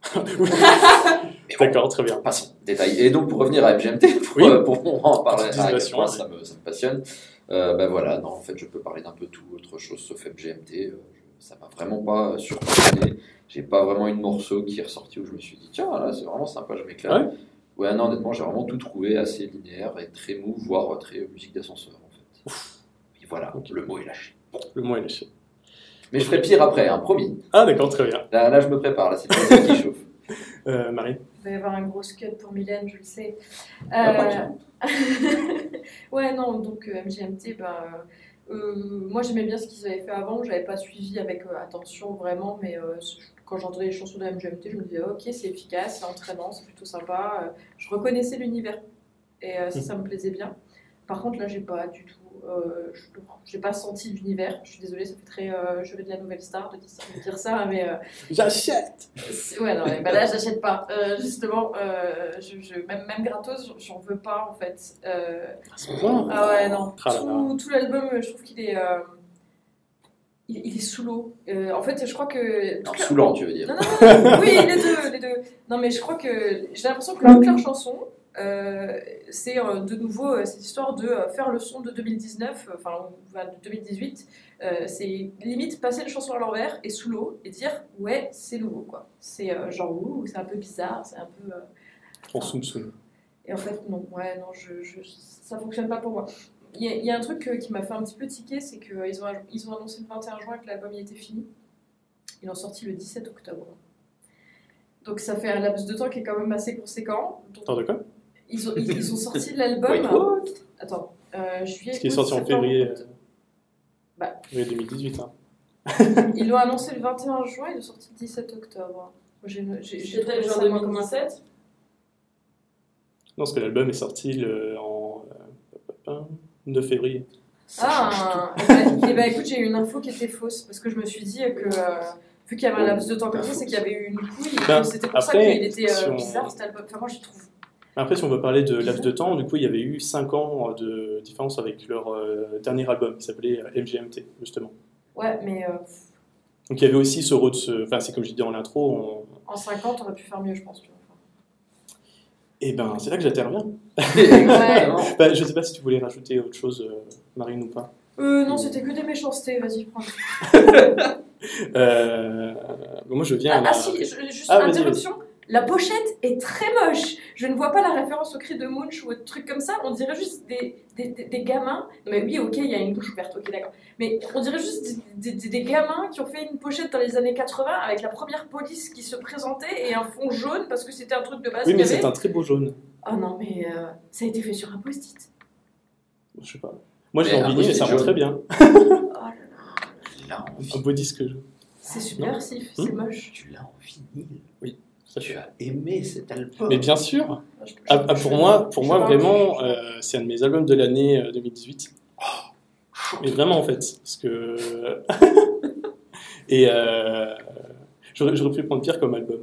Bon, 0.15 1.65
D'accord, 1.65 1.89
très 1.89 2.05
bien. 2.05 2.21
Passons, 2.21 2.55
détail. 2.63 3.01
Et 3.01 3.11
donc 3.11 3.29
pour 3.29 3.41
revenir 3.41 3.65
à 3.65 3.75
MGMT, 3.75 4.21
pour, 4.25 4.37
Oui. 4.37 4.45
euh, 4.45 4.63
pour 4.63 5.05
en 5.05 5.25
parler, 5.25 5.45
à 5.59 5.73
quel 5.73 5.91
point 5.91 6.07
ça 6.07 6.29
me, 6.29 6.45
ça 6.45 6.55
me 6.55 6.61
passionne, 6.61 7.03
ben 7.49 7.87
voilà, 7.89 8.19
non, 8.19 8.29
en 8.29 8.41
fait 8.41 8.57
je 8.57 8.67
peux 8.67 8.79
parler 8.81 9.03
d'un 9.03 9.11
peu 9.11 9.27
tout 9.27 9.43
autre 9.55 9.77
chose 9.79 9.99
sauf 9.99 10.25
MGMT, 10.25 10.93
ça 11.39 11.57
m'a 11.61 11.69
vraiment 11.69 12.03
pas 12.03 12.39
surpris, 12.39 13.19
j'ai 13.49 13.63
pas 13.63 13.85
vraiment 13.85 14.09
une 14.09 14.21
morceau 14.21 14.63
qui 14.63 14.81
est 14.81 14.85
ressorti 14.85 15.21
où 15.21 15.27
je 15.27 15.33
me 15.33 15.39
suis 15.39 15.57
dit 15.57 15.69
tiens 15.73 15.91
là 15.99 16.13
c'est 16.13 16.25
vraiment 16.25 16.47
sympa, 16.47 16.77
je 16.77 16.85
m'éclate. 16.85 17.33
Ouais. 17.77 17.95
non 17.95 18.07
honnêtement 18.07 18.33
j'ai 18.33 18.43
vraiment 18.45 18.65
tout 18.65 18.77
trouvé 18.77 19.17
assez 19.17 19.47
linéaire 19.47 19.99
et 19.99 20.09
très 20.09 20.35
mou, 20.35 20.55
voire 20.59 20.99
très 20.99 21.19
euh, 21.19 21.29
musique 21.33 21.55
d'ascenseur 21.55 21.95
en 21.95 22.09
fait. 22.11 23.23
Et 23.23 23.27
voilà, 23.27 23.53
le 23.71 23.87
mot 23.87 23.99
est 23.99 24.05
lâché. 24.05 24.35
Le 24.75 24.83
mot 24.83 24.97
est 24.97 25.03
lâché. 25.03 25.29
Mais 26.13 26.21
je 26.21 26.25
ferai 26.25 26.41
pire 26.41 26.63
après, 26.63 26.89
hein, 26.89 26.99
promis. 26.99 27.39
Ah, 27.53 27.67
d'accord, 27.67 27.91
très 27.91 28.07
bien. 28.07 28.23
Là, 28.33 28.49
là 28.49 28.61
je 28.61 28.69
me 28.69 28.79
prépare, 28.79 29.11
là 29.11 29.17
c'est 29.17 29.29
pas 29.29 29.35
ça 29.35 29.59
qui 29.59 29.83
chauffe. 29.83 29.99
Euh, 30.67 30.93
Marie 30.93 31.17
Il 31.39 31.45
va 31.45 31.51
y 31.51 31.55
avoir 31.55 31.75
un 31.75 31.83
gros 31.83 32.03
cut 32.03 32.37
pour 32.39 32.53
Mylène, 32.53 32.89
je 32.89 32.99
le 32.99 33.03
sais. 33.03 33.37
Ah, 33.91 34.13
pas 34.13 34.87
Euh, 34.87 34.89
ouais, 36.13 36.35
non, 36.35 36.59
donc 36.59 36.89
euh, 36.89 37.03
MGMT, 37.05 37.57
bah, 37.59 37.87
euh, 37.87 37.99
moi 38.51 39.23
j'aimais 39.23 39.45
bien 39.45 39.59
ce 39.59 39.67
qu'ils 39.67 39.87
avaient 39.87 40.01
fait 40.01 40.11
avant, 40.11 40.43
j'avais 40.43 40.65
pas 40.65 40.77
suivi 40.77 41.19
avec 41.19 41.45
euh, 41.47 41.57
attention 41.59 42.15
vraiment, 42.15 42.59
mais 42.63 42.79
euh, 42.79 42.97
quand 43.45 43.59
j'entendais 43.59 43.87
les 43.87 43.93
chansons 43.93 44.19
de 44.19 44.25
MGMT, 44.25 44.71
je 44.71 44.77
me 44.77 44.85
disais 44.85 45.03
ok, 45.03 45.21
c'est 45.21 45.49
efficace, 45.49 46.01
c'est 46.01 46.05
entraînant, 46.05 46.53
c'est 46.53 46.65
plutôt 46.65 46.85
sympa. 46.85 47.43
Euh, 47.43 47.61
je 47.77 47.89
reconnaissais 47.91 48.37
l'univers 48.37 48.81
et 49.43 49.59
euh, 49.59 49.71
ça, 49.71 49.81
ça 49.81 49.97
me 49.97 50.03
plaisait 50.03 50.31
bien. 50.31 50.57
Par 51.07 51.23
contre, 51.23 51.39
là, 51.39 51.49
j'ai 51.49 51.61
pas 51.61 51.87
du 51.87 52.05
tout, 52.05 52.19
euh, 52.49 52.91
je- 52.95 53.03
j'ai 53.45 53.59
pas 53.59 53.73
senti 53.73 54.11
l'univers. 54.11 54.61
Je 54.65 54.71
suis 54.73 54.81
désolée, 54.81 55.05
ça 55.05 55.15
fait 55.15 55.25
très 55.27 55.51
euh, 55.51 55.83
je 55.85 55.97
vais 55.97 56.03
de 56.03 56.09
la 56.09 56.17
nouvelle 56.19 56.41
star 56.43 56.71
de 56.73 56.77
dire 56.79 56.89
ça, 56.89 57.03
de 57.17 57.23
dire 57.23 57.39
ça 57.39 57.65
mais 57.67 57.89
euh, 57.89 57.95
J'achète 58.31 59.09
Ouais, 59.61 59.77
non, 59.77 59.85
mais 59.87 60.01
bah 60.01 60.13
là, 60.13 60.27
j'achète 60.27 60.61
pas. 60.61 60.87
Euh, 60.91 61.17
justement, 61.19 61.73
euh, 61.77 62.33
je, 62.41 62.61
je- 62.61 62.81
même, 62.87 63.05
même 63.07 63.25
gratos, 63.25 63.73
j'en 63.79 63.99
veux 64.01 64.19
pas 64.19 64.49
en 64.51 64.55
fait. 64.55 64.79
Euh, 65.07 65.47
point 66.01 66.29
ah 66.31 66.49
ouais, 66.49 66.69
non. 66.69 66.95
Ah 67.05 67.11
là 67.11 67.15
là. 67.15 67.21
Tout, 67.23 67.57
tout 67.57 67.71
l'album, 67.71 68.11
je 68.21 68.29
trouve 68.31 68.43
qu'il 68.43 68.61
est. 68.61 68.77
euh, 68.77 68.99
il, 70.49 70.67
il 70.67 70.77
est 70.77 70.81
sous 70.81 71.03
l'eau. 71.05 71.35
Euh, 71.49 71.73
en 71.73 71.83
fait, 71.83 72.07
je 72.07 72.13
crois 72.15 72.27
que. 72.27 72.83
Non, 72.85 72.93
saoulant 72.97 73.33
tu 73.33 73.45
veux 73.47 73.53
dire. 73.53 73.69
Non, 73.69 73.75
non, 73.75 74.31
non, 74.31 74.39
oui, 74.41 74.51
les 74.67 74.77
deux, 74.77 75.11
les 75.13 75.19
deux. 75.19 75.43
Non, 75.69 75.79
mais 75.79 75.91
je 75.91 76.01
crois 76.01 76.15
que 76.17 76.69
j'ai 76.73 76.89
l'impression 76.89 77.15
que 77.15 77.27
toute 77.27 77.47
leur 77.47 77.59
chanson, 77.59 77.99
euh, 78.41 79.01
c'est 79.31 79.59
euh, 79.59 79.81
de 79.81 79.95
nouveau 79.97 80.35
euh, 80.35 80.45
cette 80.45 80.61
histoire 80.63 80.95
de 80.95 81.09
faire 81.35 81.51
le 81.51 81.59
son 81.59 81.81
de 81.81 81.91
2019, 81.91 82.69
euh, 82.69 82.73
enfin 82.77 83.09
de 83.35 83.63
2018. 83.63 84.27
Euh, 84.63 84.87
c'est 84.87 85.31
limite 85.41 85.81
passer 85.81 86.03
une 86.03 86.09
chanson 86.09 86.33
à 86.33 86.39
l'envers 86.39 86.79
et 86.83 86.91
sous 86.91 87.11
l'eau 87.11 87.41
et 87.45 87.51
dire 87.51 87.85
ouais, 87.99 88.29
c'est 88.33 88.59
nouveau 88.59 88.81
quoi. 88.83 89.09
C'est 89.21 89.51
genre 89.71 89.93
ouh, 89.93 90.27
c'est 90.27 90.37
un 90.37 90.45
peu 90.45 90.57
bizarre, 90.57 91.05
c'est 91.07 91.17
un 91.17 91.27
peu. 91.27 91.53
En 92.35 92.41
soum 92.41 92.63
soum. 92.63 92.93
et 93.47 93.53
en 93.53 93.57
fait, 93.57 93.81
non, 93.89 94.05
ouais, 94.13 94.39
non, 94.39 94.53
je, 94.53 94.83
je, 94.83 95.01
ça 95.05 95.59
fonctionne 95.59 95.89
pas 95.89 95.99
pour 95.99 96.11
moi. 96.13 96.27
Il 96.75 96.83
y, 96.85 96.89
a- 96.89 96.95
il 96.97 97.05
y 97.05 97.11
a 97.11 97.17
un 97.17 97.21
truc 97.21 97.49
qui 97.61 97.73
m'a 97.73 97.83
fait 97.83 97.95
un 97.95 98.03
petit 98.03 98.15
peu 98.17 98.27
tiquer, 98.27 98.61
c'est 98.61 98.79
qu'ils 98.79 99.25
ont, 99.25 99.27
ils 99.51 99.69
ont 99.71 99.77
annoncé 99.77 100.03
le 100.03 100.07
21 100.09 100.39
juin 100.41 100.59
que 100.59 100.67
l'album 100.67 100.93
était 100.93 101.15
fini. 101.15 101.47
Ils 102.43 102.47
l'ont 102.47 102.55
sorti 102.55 102.85
le 102.85 102.93
17 102.93 103.27
octobre. 103.29 103.67
Donc 105.05 105.21
ça 105.21 105.37
fait 105.37 105.49
un 105.49 105.61
laps 105.61 105.87
de 105.87 105.95
temps 105.95 106.09
qui 106.11 106.19
est 106.19 106.23
quand 106.23 106.39
même 106.39 106.53
assez 106.53 106.77
conséquent. 106.77 107.43
Donc, 107.55 107.63
Attends, 107.63 107.77
de 107.77 107.83
quoi? 107.85 108.01
Ils, 108.51 108.69
ont, 108.69 108.73
ils, 108.77 108.91
ils 108.91 109.13
ont 109.13 109.17
sorti 109.17 109.55
l'album. 109.55 110.43
Attends, 110.79 111.13
euh, 111.35 111.65
juillet. 111.67 111.93
Ce 111.95 112.01
qui 112.01 112.07
est 112.07 112.11
sorti 112.11 112.33
en 112.35 112.45
février, 112.45 112.89
euh, 112.89 112.95
Bah. 114.17 114.35
février 114.49 114.77
2018. 114.77 115.21
Hein. 115.21 115.31
Ils 116.37 116.49
l'ont 116.49 116.57
annoncé 116.57 116.95
le 116.95 117.01
21 117.01 117.45
juin, 117.47 117.67
ils 117.71 117.77
l'ont 117.77 117.83
sorti 117.83 118.11
le 118.13 118.19
17 118.19 118.53
octobre. 118.55 119.13
C'était 119.47 120.19
trouvé 120.23 120.43
genre 120.43 120.53
ça, 120.55 120.69
moi, 120.69 120.81
comme 120.81 120.91
un- 120.97 121.01
2017 121.01 121.43
Non, 123.37 123.45
parce 123.45 123.53
que 123.53 123.61
l'album 123.61 123.89
est 123.89 123.93
sorti 123.95 124.33
le, 124.33 124.77
en 124.79 125.25
euh, 126.09 126.21
9 126.67 126.87
février. 126.89 127.27
Ah, 127.81 128.55
et 128.59 128.67
bah, 128.67 129.09
et 129.11 129.15
bah, 129.15 129.27
écoute, 129.27 129.45
j'ai 129.47 129.61
eu 129.61 129.67
une 129.67 129.75
info 129.75 130.01
qui 130.01 130.11
était 130.11 130.27
fausse 130.29 130.63
parce 130.63 130.81
que 130.81 130.89
je 130.91 130.97
me 130.97 131.05
suis 131.05 131.23
dit 131.25 131.39
que 131.39 131.67
euh, 131.79 132.01
vu 132.49 132.57
qu'il 132.57 132.63
y 132.63 132.67
avait 132.67 132.83
un 132.83 132.87
laps 132.87 133.07
de 133.09 133.15
temps 133.15 133.31
comme 133.31 133.43
ça, 133.43 133.53
c'est 133.55 133.67
qu'il 133.67 133.75
y 133.75 133.79
avait 133.81 133.93
eu 133.93 134.07
une 134.07 134.17
couille 134.17 134.55
et 134.55 134.67
Ben, 134.67 134.81
que 134.81 134.87
c'était 134.87 135.07
pour 135.09 135.23
ça 135.23 135.33
qu'il 135.33 135.63
était 135.63 135.85
euh, 135.91 135.95
si 135.95 136.05
on- 136.09 136.15
bizarre 136.15 136.51
cet 136.51 136.61
album. 136.63 136.83
Enfin, 136.87 136.99
moi, 136.99 137.09
je 137.09 137.21
trouve. 137.21 137.43
Après, 137.99 138.15
si 138.17 138.23
on 138.23 138.29
veut 138.29 138.41
parler 138.41 138.63
de 138.63 138.77
laps 138.77 139.01
de 139.03 139.11
temps, 139.11 139.35
du 139.35 139.45
coup, 139.45 139.57
il 139.57 139.63
y 139.63 139.67
avait 139.67 139.81
eu 139.81 139.99
5 139.99 140.33
ans 140.33 140.73
de 140.73 141.21
différence 141.25 141.59
avec 141.59 141.89
leur 141.89 142.15
euh, 142.15 142.47
dernier 142.63 142.89
album 142.89 143.17
qui 143.17 143.25
s'appelait 143.25 143.61
euh, 143.61 143.83
MGMT, 143.83 144.25
justement. 144.41 144.71
Ouais, 145.17 145.39
mais 145.45 145.65
euh, 145.65 145.73
Donc 146.71 146.81
il 146.81 146.83
y 146.83 146.87
avait 146.87 146.95
aussi 146.95 147.23
ce 147.25 147.35
ce. 147.53 147.83
Enfin, 147.85 147.99
c'est 147.99 148.13
comme 148.15 148.23
je 148.25 148.31
disais 148.31 148.43
dans 148.45 148.53
l'intro, 148.53 149.25
on... 149.49 149.53
en 149.53 149.57
50, 149.57 149.99
on 150.01 150.05
aurait 150.05 150.15
pu 150.15 150.23
faire 150.23 150.41
mieux, 150.41 150.55
je 150.55 150.63
pense. 150.63 150.81
Tu 150.81 150.89
vois. 150.89 150.97
et 152.61 152.73
ben 152.73 152.95
c'est 152.99 153.11
là 153.11 153.17
que 153.17 153.23
j'interviens. 153.25 153.67
Exactement. 153.97 155.03
Bah, 155.19 155.35
je 155.35 155.43
sais 155.45 155.55
pas 155.55 155.65
si 155.65 155.73
tu 155.73 155.81
voulais 155.83 155.99
rajouter 155.99 156.39
autre 156.39 156.55
chose, 156.55 156.81
euh, 156.89 156.95
Marine, 157.37 157.65
ou 157.65 157.67
pas. 157.67 157.93
Euh, 158.21 158.45
non, 158.45 158.57
c'était 158.57 158.83
que 158.83 158.93
des 158.93 159.03
méchancetés, 159.03 159.59
vas-y, 159.59 159.85
prends. 159.87 160.03
Euh, 161.77 162.53
moi, 163.09 163.25
je 163.25 163.37
viens. 163.37 163.53
Ah, 163.55 163.59
à 163.59 163.61
la- 163.63 163.71
ah, 163.71 163.75
si, 163.75 163.97
je- 163.97 164.27
juste 164.27 164.47
Ah, 164.49 164.65
interruption. 164.65 165.13
La 165.51 165.63
pochette 165.63 166.19
est 166.23 166.39
très 166.41 166.67
moche. 166.85 167.17
Je 167.35 167.47
ne 167.47 167.55
vois 167.55 167.73
pas 167.73 167.81
la 167.81 167.95
référence 168.03 168.35
au 168.37 168.39
cri 168.39 168.59
de 168.59 168.67
Munch 168.67 169.03
ou 169.03 169.11
au 169.11 169.15
truc 169.15 169.47
comme 169.47 169.61
ça. 169.61 169.75
On 169.85 169.93
dirait 169.93 170.15
juste 170.15 170.47
des, 170.47 170.75
des, 170.97 171.09
des- 171.09 171.25
des 171.25 171.43
gamins. 171.43 171.87
Non, 172.05 172.13
mais 172.13 172.23
oui, 172.23 172.39
ok, 172.39 172.57
il 172.59 172.67
y 172.67 172.75
a 172.75 172.79
une 172.79 172.93
bouche 172.93 173.11
ouverte, 173.13 173.35
ok, 173.37 173.51
d'accord. 173.51 173.73
Mais 173.99 174.21
on 174.35 174.41
dirait 174.43 174.59
juste 174.59 174.99
des, 175.17 175.33
des- 175.33 175.49
des 175.49 175.63
gamins 175.63 176.09
qui 176.13 176.21
ont 176.21 176.27
fait 176.27 176.49
une 176.53 176.59
pochette 176.59 176.93
dans 176.93 176.99
les 176.99 177.17
années 177.17 177.33
80 177.33 177.71
avec 177.71 178.03
la 178.03 178.09
première 178.11 178.47
police 178.47 178.91
qui 178.91 179.03
se 179.03 179.17
présentait 179.17 179.89
et 179.89 179.95
un 179.95 180.05
fond 180.05 180.31
jaune 180.31 180.67
parce 180.69 180.85
que 180.85 180.93
c'était 180.93 181.15
un 181.15 181.23
truc 181.23 181.43
de 181.43 181.49
base 181.51 181.67
Oui, 181.67 181.75
mais 181.75 181.85
c'est 181.87 182.05
un 182.05 182.13
très 182.13 182.29
beau 182.29 182.43
jaune. 182.43 182.75
Oh 183.11 183.17
non, 183.17 183.39
mais 183.39 183.67
euh, 183.75 183.87
ça 184.11 184.27
a 184.27 184.29
été 184.29 184.43
fait 184.43 184.53
sur 184.53 184.71
un 184.75 184.79
post-it. 184.79 185.31
Je 186.43 186.53
sais 186.53 186.59
pas. 186.59 186.75
Moi, 187.15 187.23
je 187.25 187.31
Mais 187.31 187.37
l'ai 187.37 187.43
un 187.43 187.47
en 187.47 187.51
vinyle 187.55 187.71
et 187.71 187.75
ça 187.75 187.87
rend 187.87 187.97
très 187.97 188.13
bien. 188.13 188.39
Oh 188.61 190.31
là 190.31 190.45
là, 190.45 190.45
Un 190.77 190.79
beau 190.81 190.93
disque 190.93 191.27
jaune. 191.27 191.43
c'est 191.81 192.01
subversif, 192.01 192.71
c'est 192.77 192.93
moche. 192.93 193.31
Tu 193.33 193.49
l'as 193.49 193.63
en 193.63 193.73
vinyle. 193.81 194.27
Tu 195.21 195.35
as 195.35 195.51
aimé 195.59 196.03
cet 196.05 196.31
album. 196.31 196.69
Mais 196.69 196.79
bien 196.79 196.97
sûr. 196.97 197.43
Ah, 197.89 198.05
ah, 198.09 198.15
je- 198.15 198.23
pour 198.23 198.33
moi, 198.37 198.71
pour 198.71 198.85
moi 198.85 198.99
vraiment, 198.99 199.61
euh, 199.63 199.75
c'est 200.01 200.19
un 200.19 200.21
de 200.21 200.27
mes 200.27 200.43
albums 200.43 200.65
de 200.67 200.75
l'année 200.75 201.21
euh, 201.23 201.33
2018. 201.33 201.91
Mais 203.23 203.31
vraiment, 203.31 203.59
en 203.59 203.63
fait. 203.63 203.79
Parce 204.03 204.17
que. 204.17 204.57
Et. 206.49 206.67
Euh... 206.71 207.35
J'aurais 208.15 208.51
pu 208.51 208.65
prendre 208.65 208.83
pire 208.83 208.99
comme 208.99 209.15
album. 209.15 209.43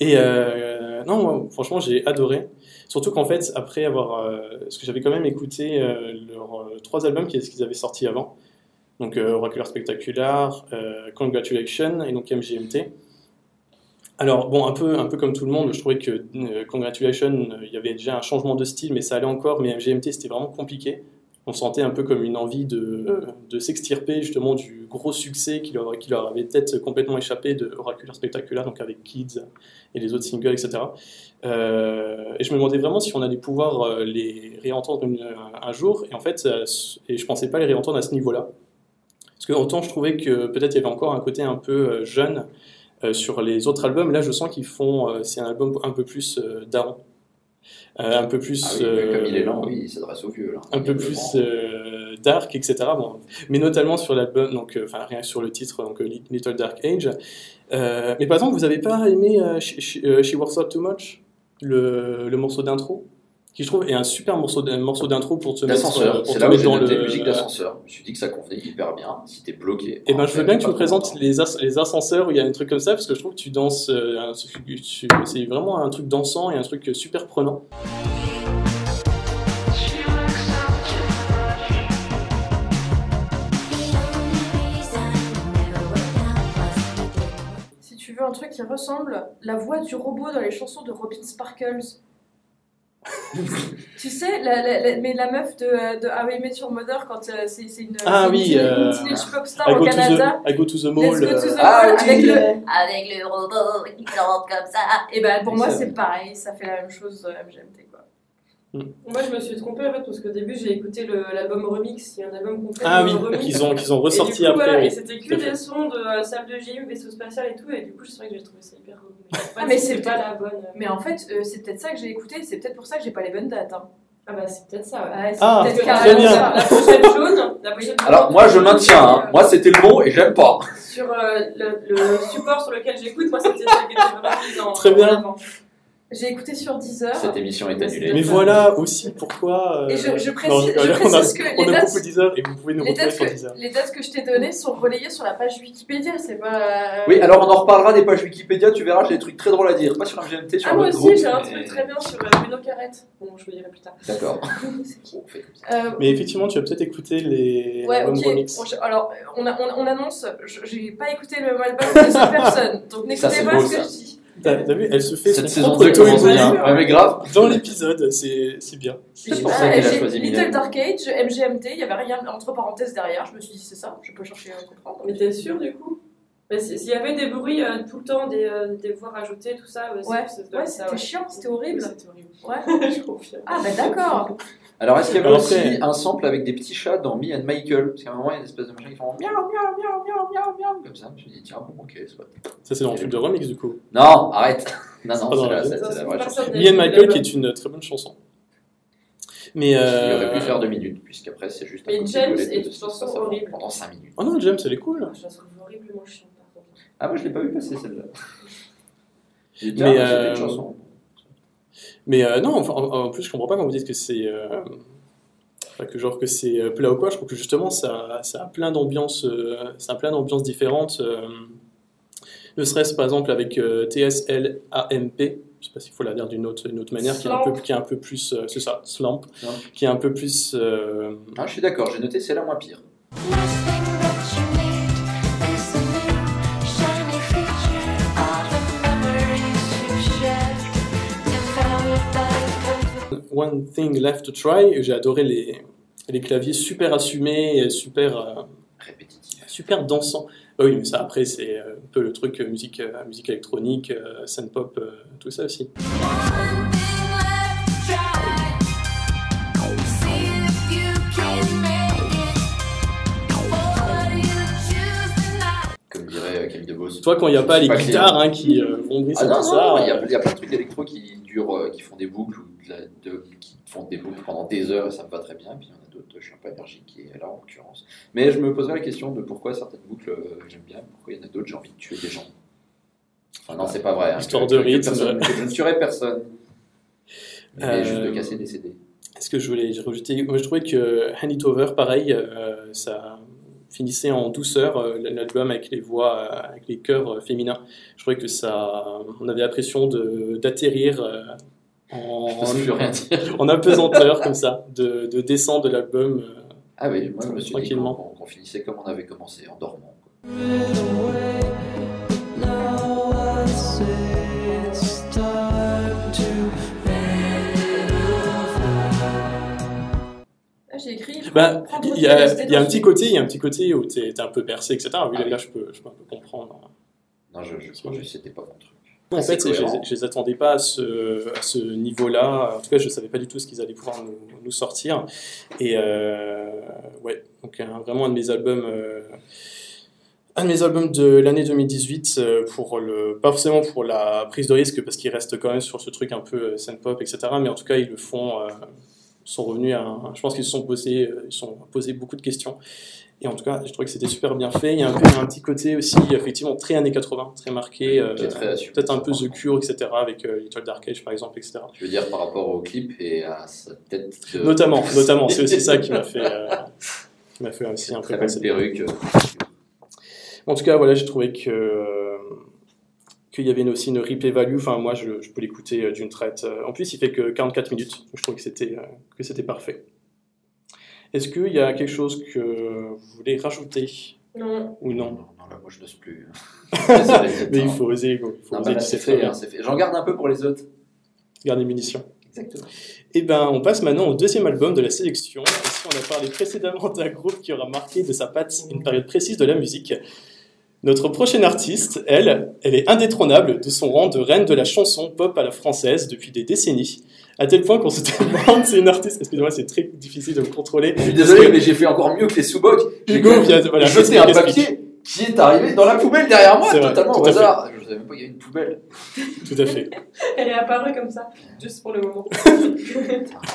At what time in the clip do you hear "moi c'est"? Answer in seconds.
105.58-105.92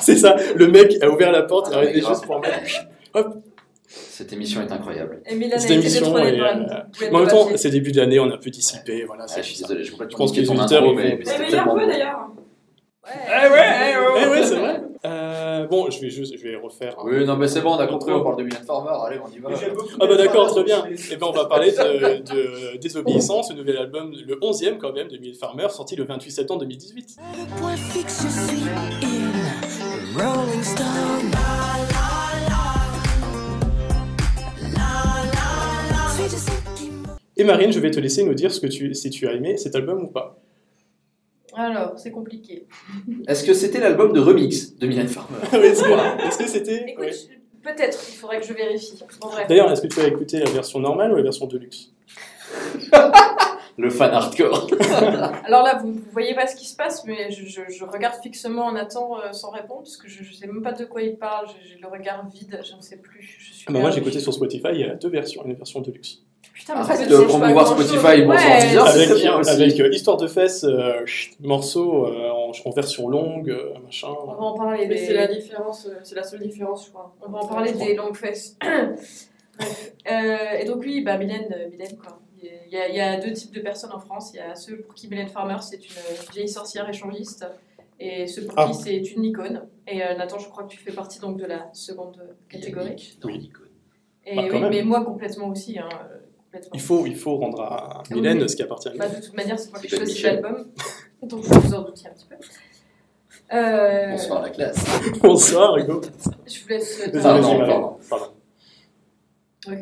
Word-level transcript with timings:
C'est 0.00 0.14
ça. 0.16 0.36
Le 0.54 0.68
mec 0.68 0.96
a 1.02 1.10
ouvert 1.10 1.32
la 1.32 1.42
porte, 1.42 1.70
Ah, 1.72 1.78
arrêté 1.78 1.94
mais 1.94 2.00
grave. 2.00 2.12
juste 2.14 2.26
pour 2.26 2.40
mettre. 2.40 3.34
Cette 3.88 4.32
émission 4.32 4.60
est 4.62 4.70
incroyable. 4.70 5.20
Et 5.28 5.34
Milan 5.34 5.56
a 5.56 5.58
Cette 5.58 5.72
émission 5.72 6.16
est, 6.18 6.38
euh, 6.40 6.54
Mais 7.00 7.08
en 7.12 7.18
même 7.20 7.28
temps, 7.28 7.48
c'est 7.56 7.70
début 7.70 7.90
de 7.90 7.96
l'année, 7.96 8.20
on 8.20 8.30
a 8.30 8.34
un 8.34 8.38
peu 8.38 8.50
dissipé. 8.50 9.02
Voilà, 9.04 9.24
Ah, 9.28 9.32
je 9.38 9.42
suis 9.42 9.58
désolé, 9.62 9.82
je 9.82 9.90
Je 9.90 10.16
pense 10.16 10.30
que 10.30 10.40
les 10.40 10.48
auditeurs, 10.48 10.84
ils 10.86 10.94
mais, 10.94 11.10
vont- 11.10 11.18
mais 11.18 11.24
Ouais. 13.02 13.12
Eh 13.28 13.48
ouais, 13.50 13.94
eh 14.22 14.28
ouais, 14.28 14.42
c'est 14.42 14.56
vrai. 14.56 14.82
Euh, 15.06 15.66
bon, 15.66 15.88
je 15.90 16.00
vais 16.00 16.10
juste, 16.10 16.36
je 16.36 16.42
vais 16.42 16.56
refaire. 16.56 16.96
hein. 16.98 17.02
Oui, 17.06 17.24
non, 17.24 17.34
mais 17.36 17.48
c'est 17.48 17.62
bon, 17.62 17.70
on 17.74 17.78
a 17.78 17.86
compris, 17.86 18.12
on 18.12 18.22
parle 18.22 18.36
de 18.36 18.42
Mylène 18.42 18.62
Farmer, 18.64 18.92
allez, 19.06 19.18
on 19.24 19.30
y 19.34 19.38
va. 19.38 19.48
Ah 19.98 20.06
bah 20.06 20.16
d'accord, 20.16 20.50
très 20.52 20.62
bien. 20.64 20.84
Et 21.10 21.16
ben 21.16 21.26
on 21.26 21.32
va 21.32 21.46
parler 21.46 21.70
de, 21.72 22.18
de 22.74 22.76
Désobéissance, 22.78 23.50
le 23.52 23.56
nouvel 23.56 23.78
album, 23.78 24.12
le 24.26 24.34
11e 24.36 24.76
quand 24.76 24.92
même 24.92 25.08
de 25.08 25.16
Mylène 25.16 25.34
Farmer, 25.34 25.68
sorti 25.70 25.96
le 25.96 26.04
28 26.04 26.30
septembre 26.30 26.60
2018. 26.60 27.16
Le 27.38 27.58
point 27.60 27.76
fixe, 27.76 28.22
je 28.22 28.28
suis 28.28 28.68
in 28.68 30.18
Rolling 30.18 30.62
Stone. 30.62 31.30
Suis 36.10 36.24
de 36.24 36.28
ceux 36.28 36.52
qui 36.76 36.90
m'ont- 36.90 37.16
Et 37.36 37.44
Marine, 37.44 37.72
je 37.72 37.80
vais 37.80 37.90
te 37.90 38.00
laisser 38.00 38.24
nous 38.24 38.34
dire 38.34 38.52
ce 38.52 38.60
que 38.60 38.66
tu, 38.66 38.94
si 38.94 39.08
tu 39.10 39.26
as 39.26 39.32
aimé 39.32 39.56
cet 39.56 39.74
album 39.74 40.02
ou 40.04 40.08
pas. 40.08 40.36
Alors, 41.56 41.98
c'est 41.98 42.10
compliqué. 42.10 42.66
Est-ce 43.26 43.44
que 43.44 43.54
c'était 43.54 43.80
l'album 43.80 44.12
de 44.12 44.20
remix 44.20 44.76
de 44.76 44.86
Mylène 44.86 45.08
Farmer 45.08 45.38
Est-ce 45.66 45.82
que 45.82 46.26
est-ce 46.26 46.38
que 46.38 46.48
c'était 46.48 46.84
Écoute, 46.90 47.04
ouais. 47.04 47.12
peut-être, 47.62 47.98
il 48.08 48.14
faudrait 48.14 48.40
que 48.40 48.46
je 48.46 48.52
vérifie. 48.52 48.98
D'ailleurs, 49.48 49.70
est-ce 49.72 49.82
que 49.82 49.88
tu 49.88 50.00
as 50.00 50.06
écouté 50.06 50.38
la 50.38 50.50
version 50.50 50.78
normale 50.80 51.12
ou 51.12 51.16
la 51.16 51.22
version 51.22 51.46
deluxe 51.46 51.90
Le 53.78 53.88
fan 53.88 54.10
hardcore. 54.12 54.66
Alors 55.44 55.62
là, 55.62 55.78
vous 55.80 55.92
ne 55.92 56.00
voyez 56.12 56.34
pas 56.34 56.46
ce 56.46 56.54
qui 56.54 56.66
se 56.66 56.76
passe, 56.76 57.04
mais 57.06 57.30
je, 57.30 57.46
je- 57.46 57.72
je 57.72 57.84
regarde 57.84 58.20
fixement 58.22 58.70
Nathan 58.72 59.18
euh, 59.18 59.32
sans 59.32 59.50
répondre, 59.50 59.82
parce 59.82 59.96
que 59.96 60.06
je 60.08 60.20
ne 60.28 60.34
sais 60.34 60.46
même 60.46 60.60
pas 60.62 60.72
de 60.72 60.84
quoi 60.84 61.00
il 61.02 61.16
parle, 61.16 61.46
j'ai 61.66 61.80
le 61.80 61.88
regard 61.88 62.28
vide, 62.28 62.60
je 62.68 62.74
ne 62.76 62.80
sais 62.82 62.98
plus. 62.98 63.36
Je 63.38 63.52
suis 63.54 63.64
ah 63.68 63.72
bah 63.72 63.80
Moi, 63.80 63.90
j'ai 63.90 64.00
écouté 64.00 64.20
sur 64.20 64.34
Spotify, 64.34 64.68
il 64.74 64.80
y 64.80 64.84
a 64.84 64.94
deux 64.96 65.08
versions, 65.08 65.44
une 65.46 65.54
version 65.54 65.80
deluxe. 65.80 66.18
Putain, 66.60 66.74
mais 66.74 66.80
Arrête 66.80 67.08
de 67.08 67.16
promouvoir. 67.16 67.66
Spotify, 67.68 68.22
bonsoir, 68.22 68.28
Ouais, 68.36 68.66
Deezer. 68.66 68.86
Avec 68.86 69.12
bien 69.14 69.38
aussi. 69.38 69.50
avec 69.50 69.80
euh, 69.80 69.88
Histoire 69.90 70.16
de 70.18 70.26
fesses, 70.26 70.64
euh, 70.64 71.06
chut, 71.06 71.40
morceau 71.40 72.06
euh, 72.06 72.28
en, 72.30 72.52
en 72.66 72.70
version 72.70 73.08
longue, 73.08 73.48
euh, 73.50 73.72
machin. 73.82 74.08
On 74.08 74.26
va 74.26 74.42
en 74.42 74.54
parler 74.54 74.86
Mais 74.86 74.94
des... 74.96 75.06
c'est 75.06 75.14
la 75.14 75.26
différence, 75.26 75.86
euh, 75.86 75.94
c'est 76.02 76.14
la 76.16 76.22
seule 76.22 76.40
différence, 76.40 76.84
je 76.86 76.90
crois. 76.90 77.14
On 77.26 77.30
va 77.30 77.38
en 77.38 77.46
parler 77.46 77.72
des 77.72 77.94
longues 77.94 78.14
fesses. 78.14 78.58
Bref. 78.62 79.92
Euh, 80.10 80.58
et 80.60 80.64
donc 80.66 80.80
oui, 80.80 81.00
bah, 81.02 81.16
Mylène, 81.16 81.48
Mylène 81.70 81.96
quoi. 81.96 82.18
Il 82.42 82.72
y, 82.72 82.76
a, 82.78 82.88
il 82.88 82.94
y 82.94 83.00
a 83.00 83.18
deux 83.18 83.32
types 83.32 83.54
de 83.54 83.60
personnes 83.60 83.92
en 83.92 83.98
France. 83.98 84.30
Il 84.34 84.36
y 84.36 84.40
a 84.40 84.54
ceux 84.54 84.78
pour 84.82 84.94
qui 84.94 85.08
Mylène 85.08 85.28
Farmer 85.28 85.56
c'est 85.60 85.76
une 85.76 86.32
vieille 86.32 86.48
sorcière 86.48 86.88
échangiste 86.88 87.44
et 87.98 88.26
ceux 88.26 88.44
pour 88.44 88.54
Ah. 88.58 88.66
qui 88.68 88.74
c'est 88.74 88.96
une 88.96 89.24
icône. 89.24 89.66
Et 89.86 90.02
euh, 90.02 90.14
Nathan, 90.14 90.38
je 90.38 90.48
crois 90.48 90.64
que 90.64 90.68
tu 90.70 90.78
fais 90.78 90.92
partie 90.92 91.20
donc 91.20 91.36
de 91.38 91.44
la 91.46 91.68
seconde 91.74 92.16
catégorie. 92.48 93.14
Dans 93.20 93.28
l'icône. 93.28 93.66
Et 94.26 94.36
Bah, 94.36 94.42
quand 94.50 94.56
oui, 94.56 94.60
même. 94.62 94.70
mais 94.70 94.82
moi 94.82 95.04
complètement 95.04 95.48
aussi. 95.48 95.78
Hein. 95.78 95.88
Il 96.74 96.80
faut, 96.80 97.06
il 97.06 97.16
faut 97.16 97.36
rendre 97.36 97.60
à 97.62 98.02
Mylène 98.10 98.38
Oui. 98.42 98.48
ce 98.48 98.56
qui 98.56 98.62
appartient 98.62 98.88
à 98.88 98.92
Bah, 98.92 99.06
Mylène. 99.06 99.20
de 99.20 99.26
toute 99.26 99.36
manière, 99.36 99.58
c'est 99.58 99.70
moi 99.70 99.80
qui 99.80 99.88
choisis 99.88 100.22
l'album. 100.22 100.66
Donc 101.22 101.44
je 101.44 101.48
vous 101.58 101.74
en 101.74 101.82
doutiez 101.82 102.08
un 102.08 102.12
petit 102.12 102.26
peu. 102.26 102.36
Euh, 103.52 104.10
Bonsoir 104.12 104.42
la 104.42 104.50
classe. 104.50 104.84
Bonsoir, 105.22 105.76
Hugo. 105.78 106.00
Je 106.46 106.60
vous 106.62 106.68
laisse. 106.68 107.00
euh, 107.00 107.10
Désolé, 107.10 107.22
Pardon, 107.22 107.58
mal. 107.58 107.66
pardon. 107.68 107.96
Pardon. 108.08 108.26
Ok. 109.68 109.76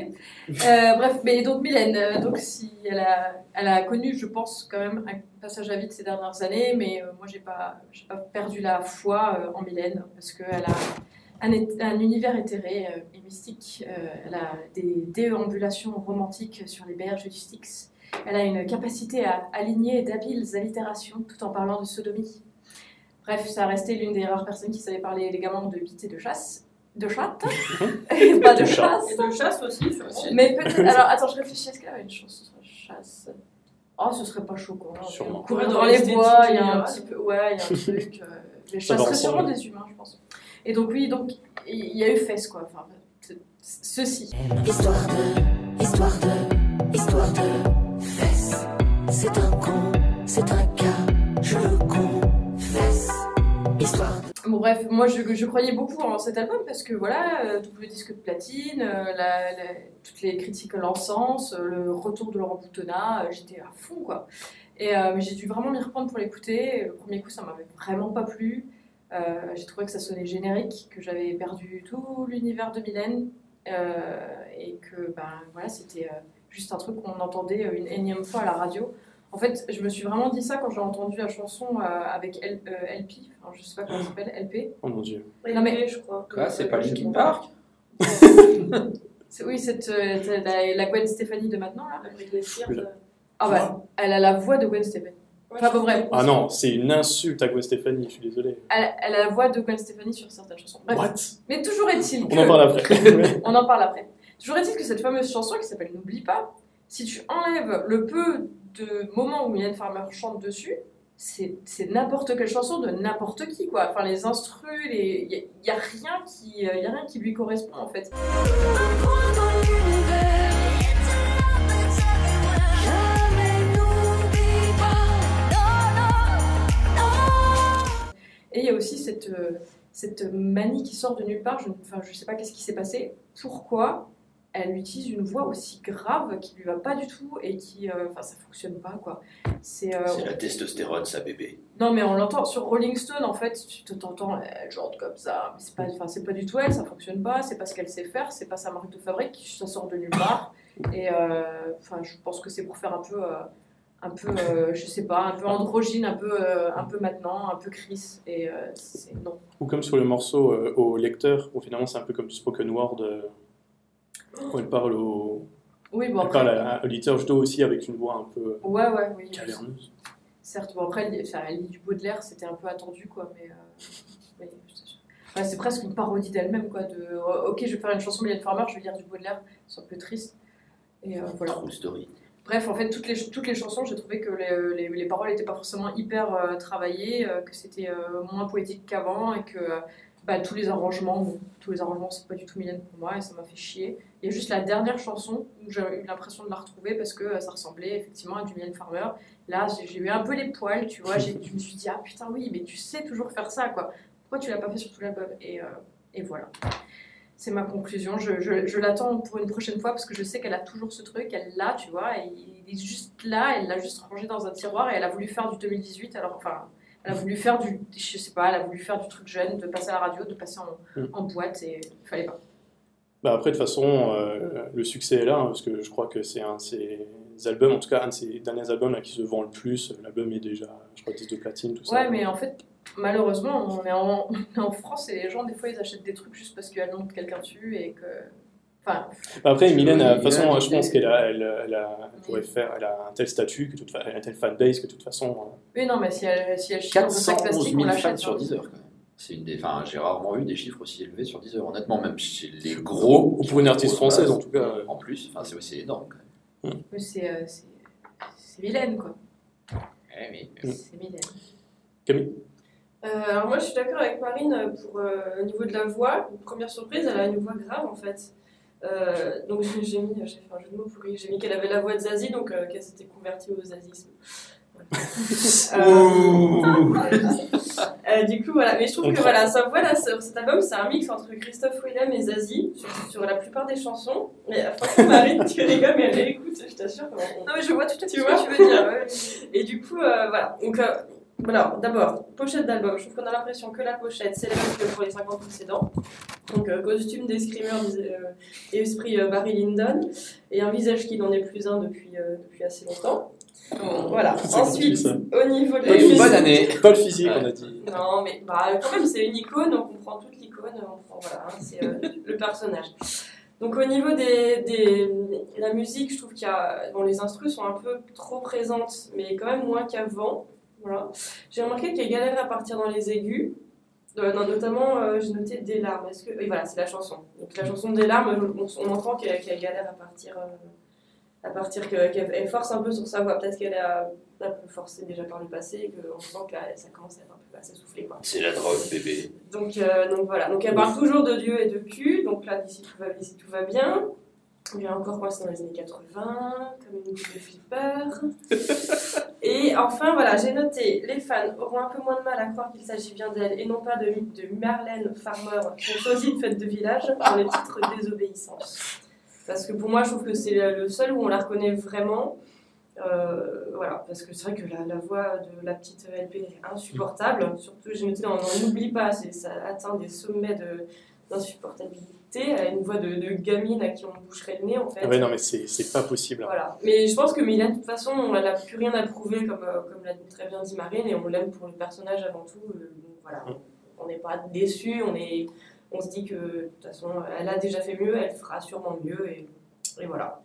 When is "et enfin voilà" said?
349.42-350.36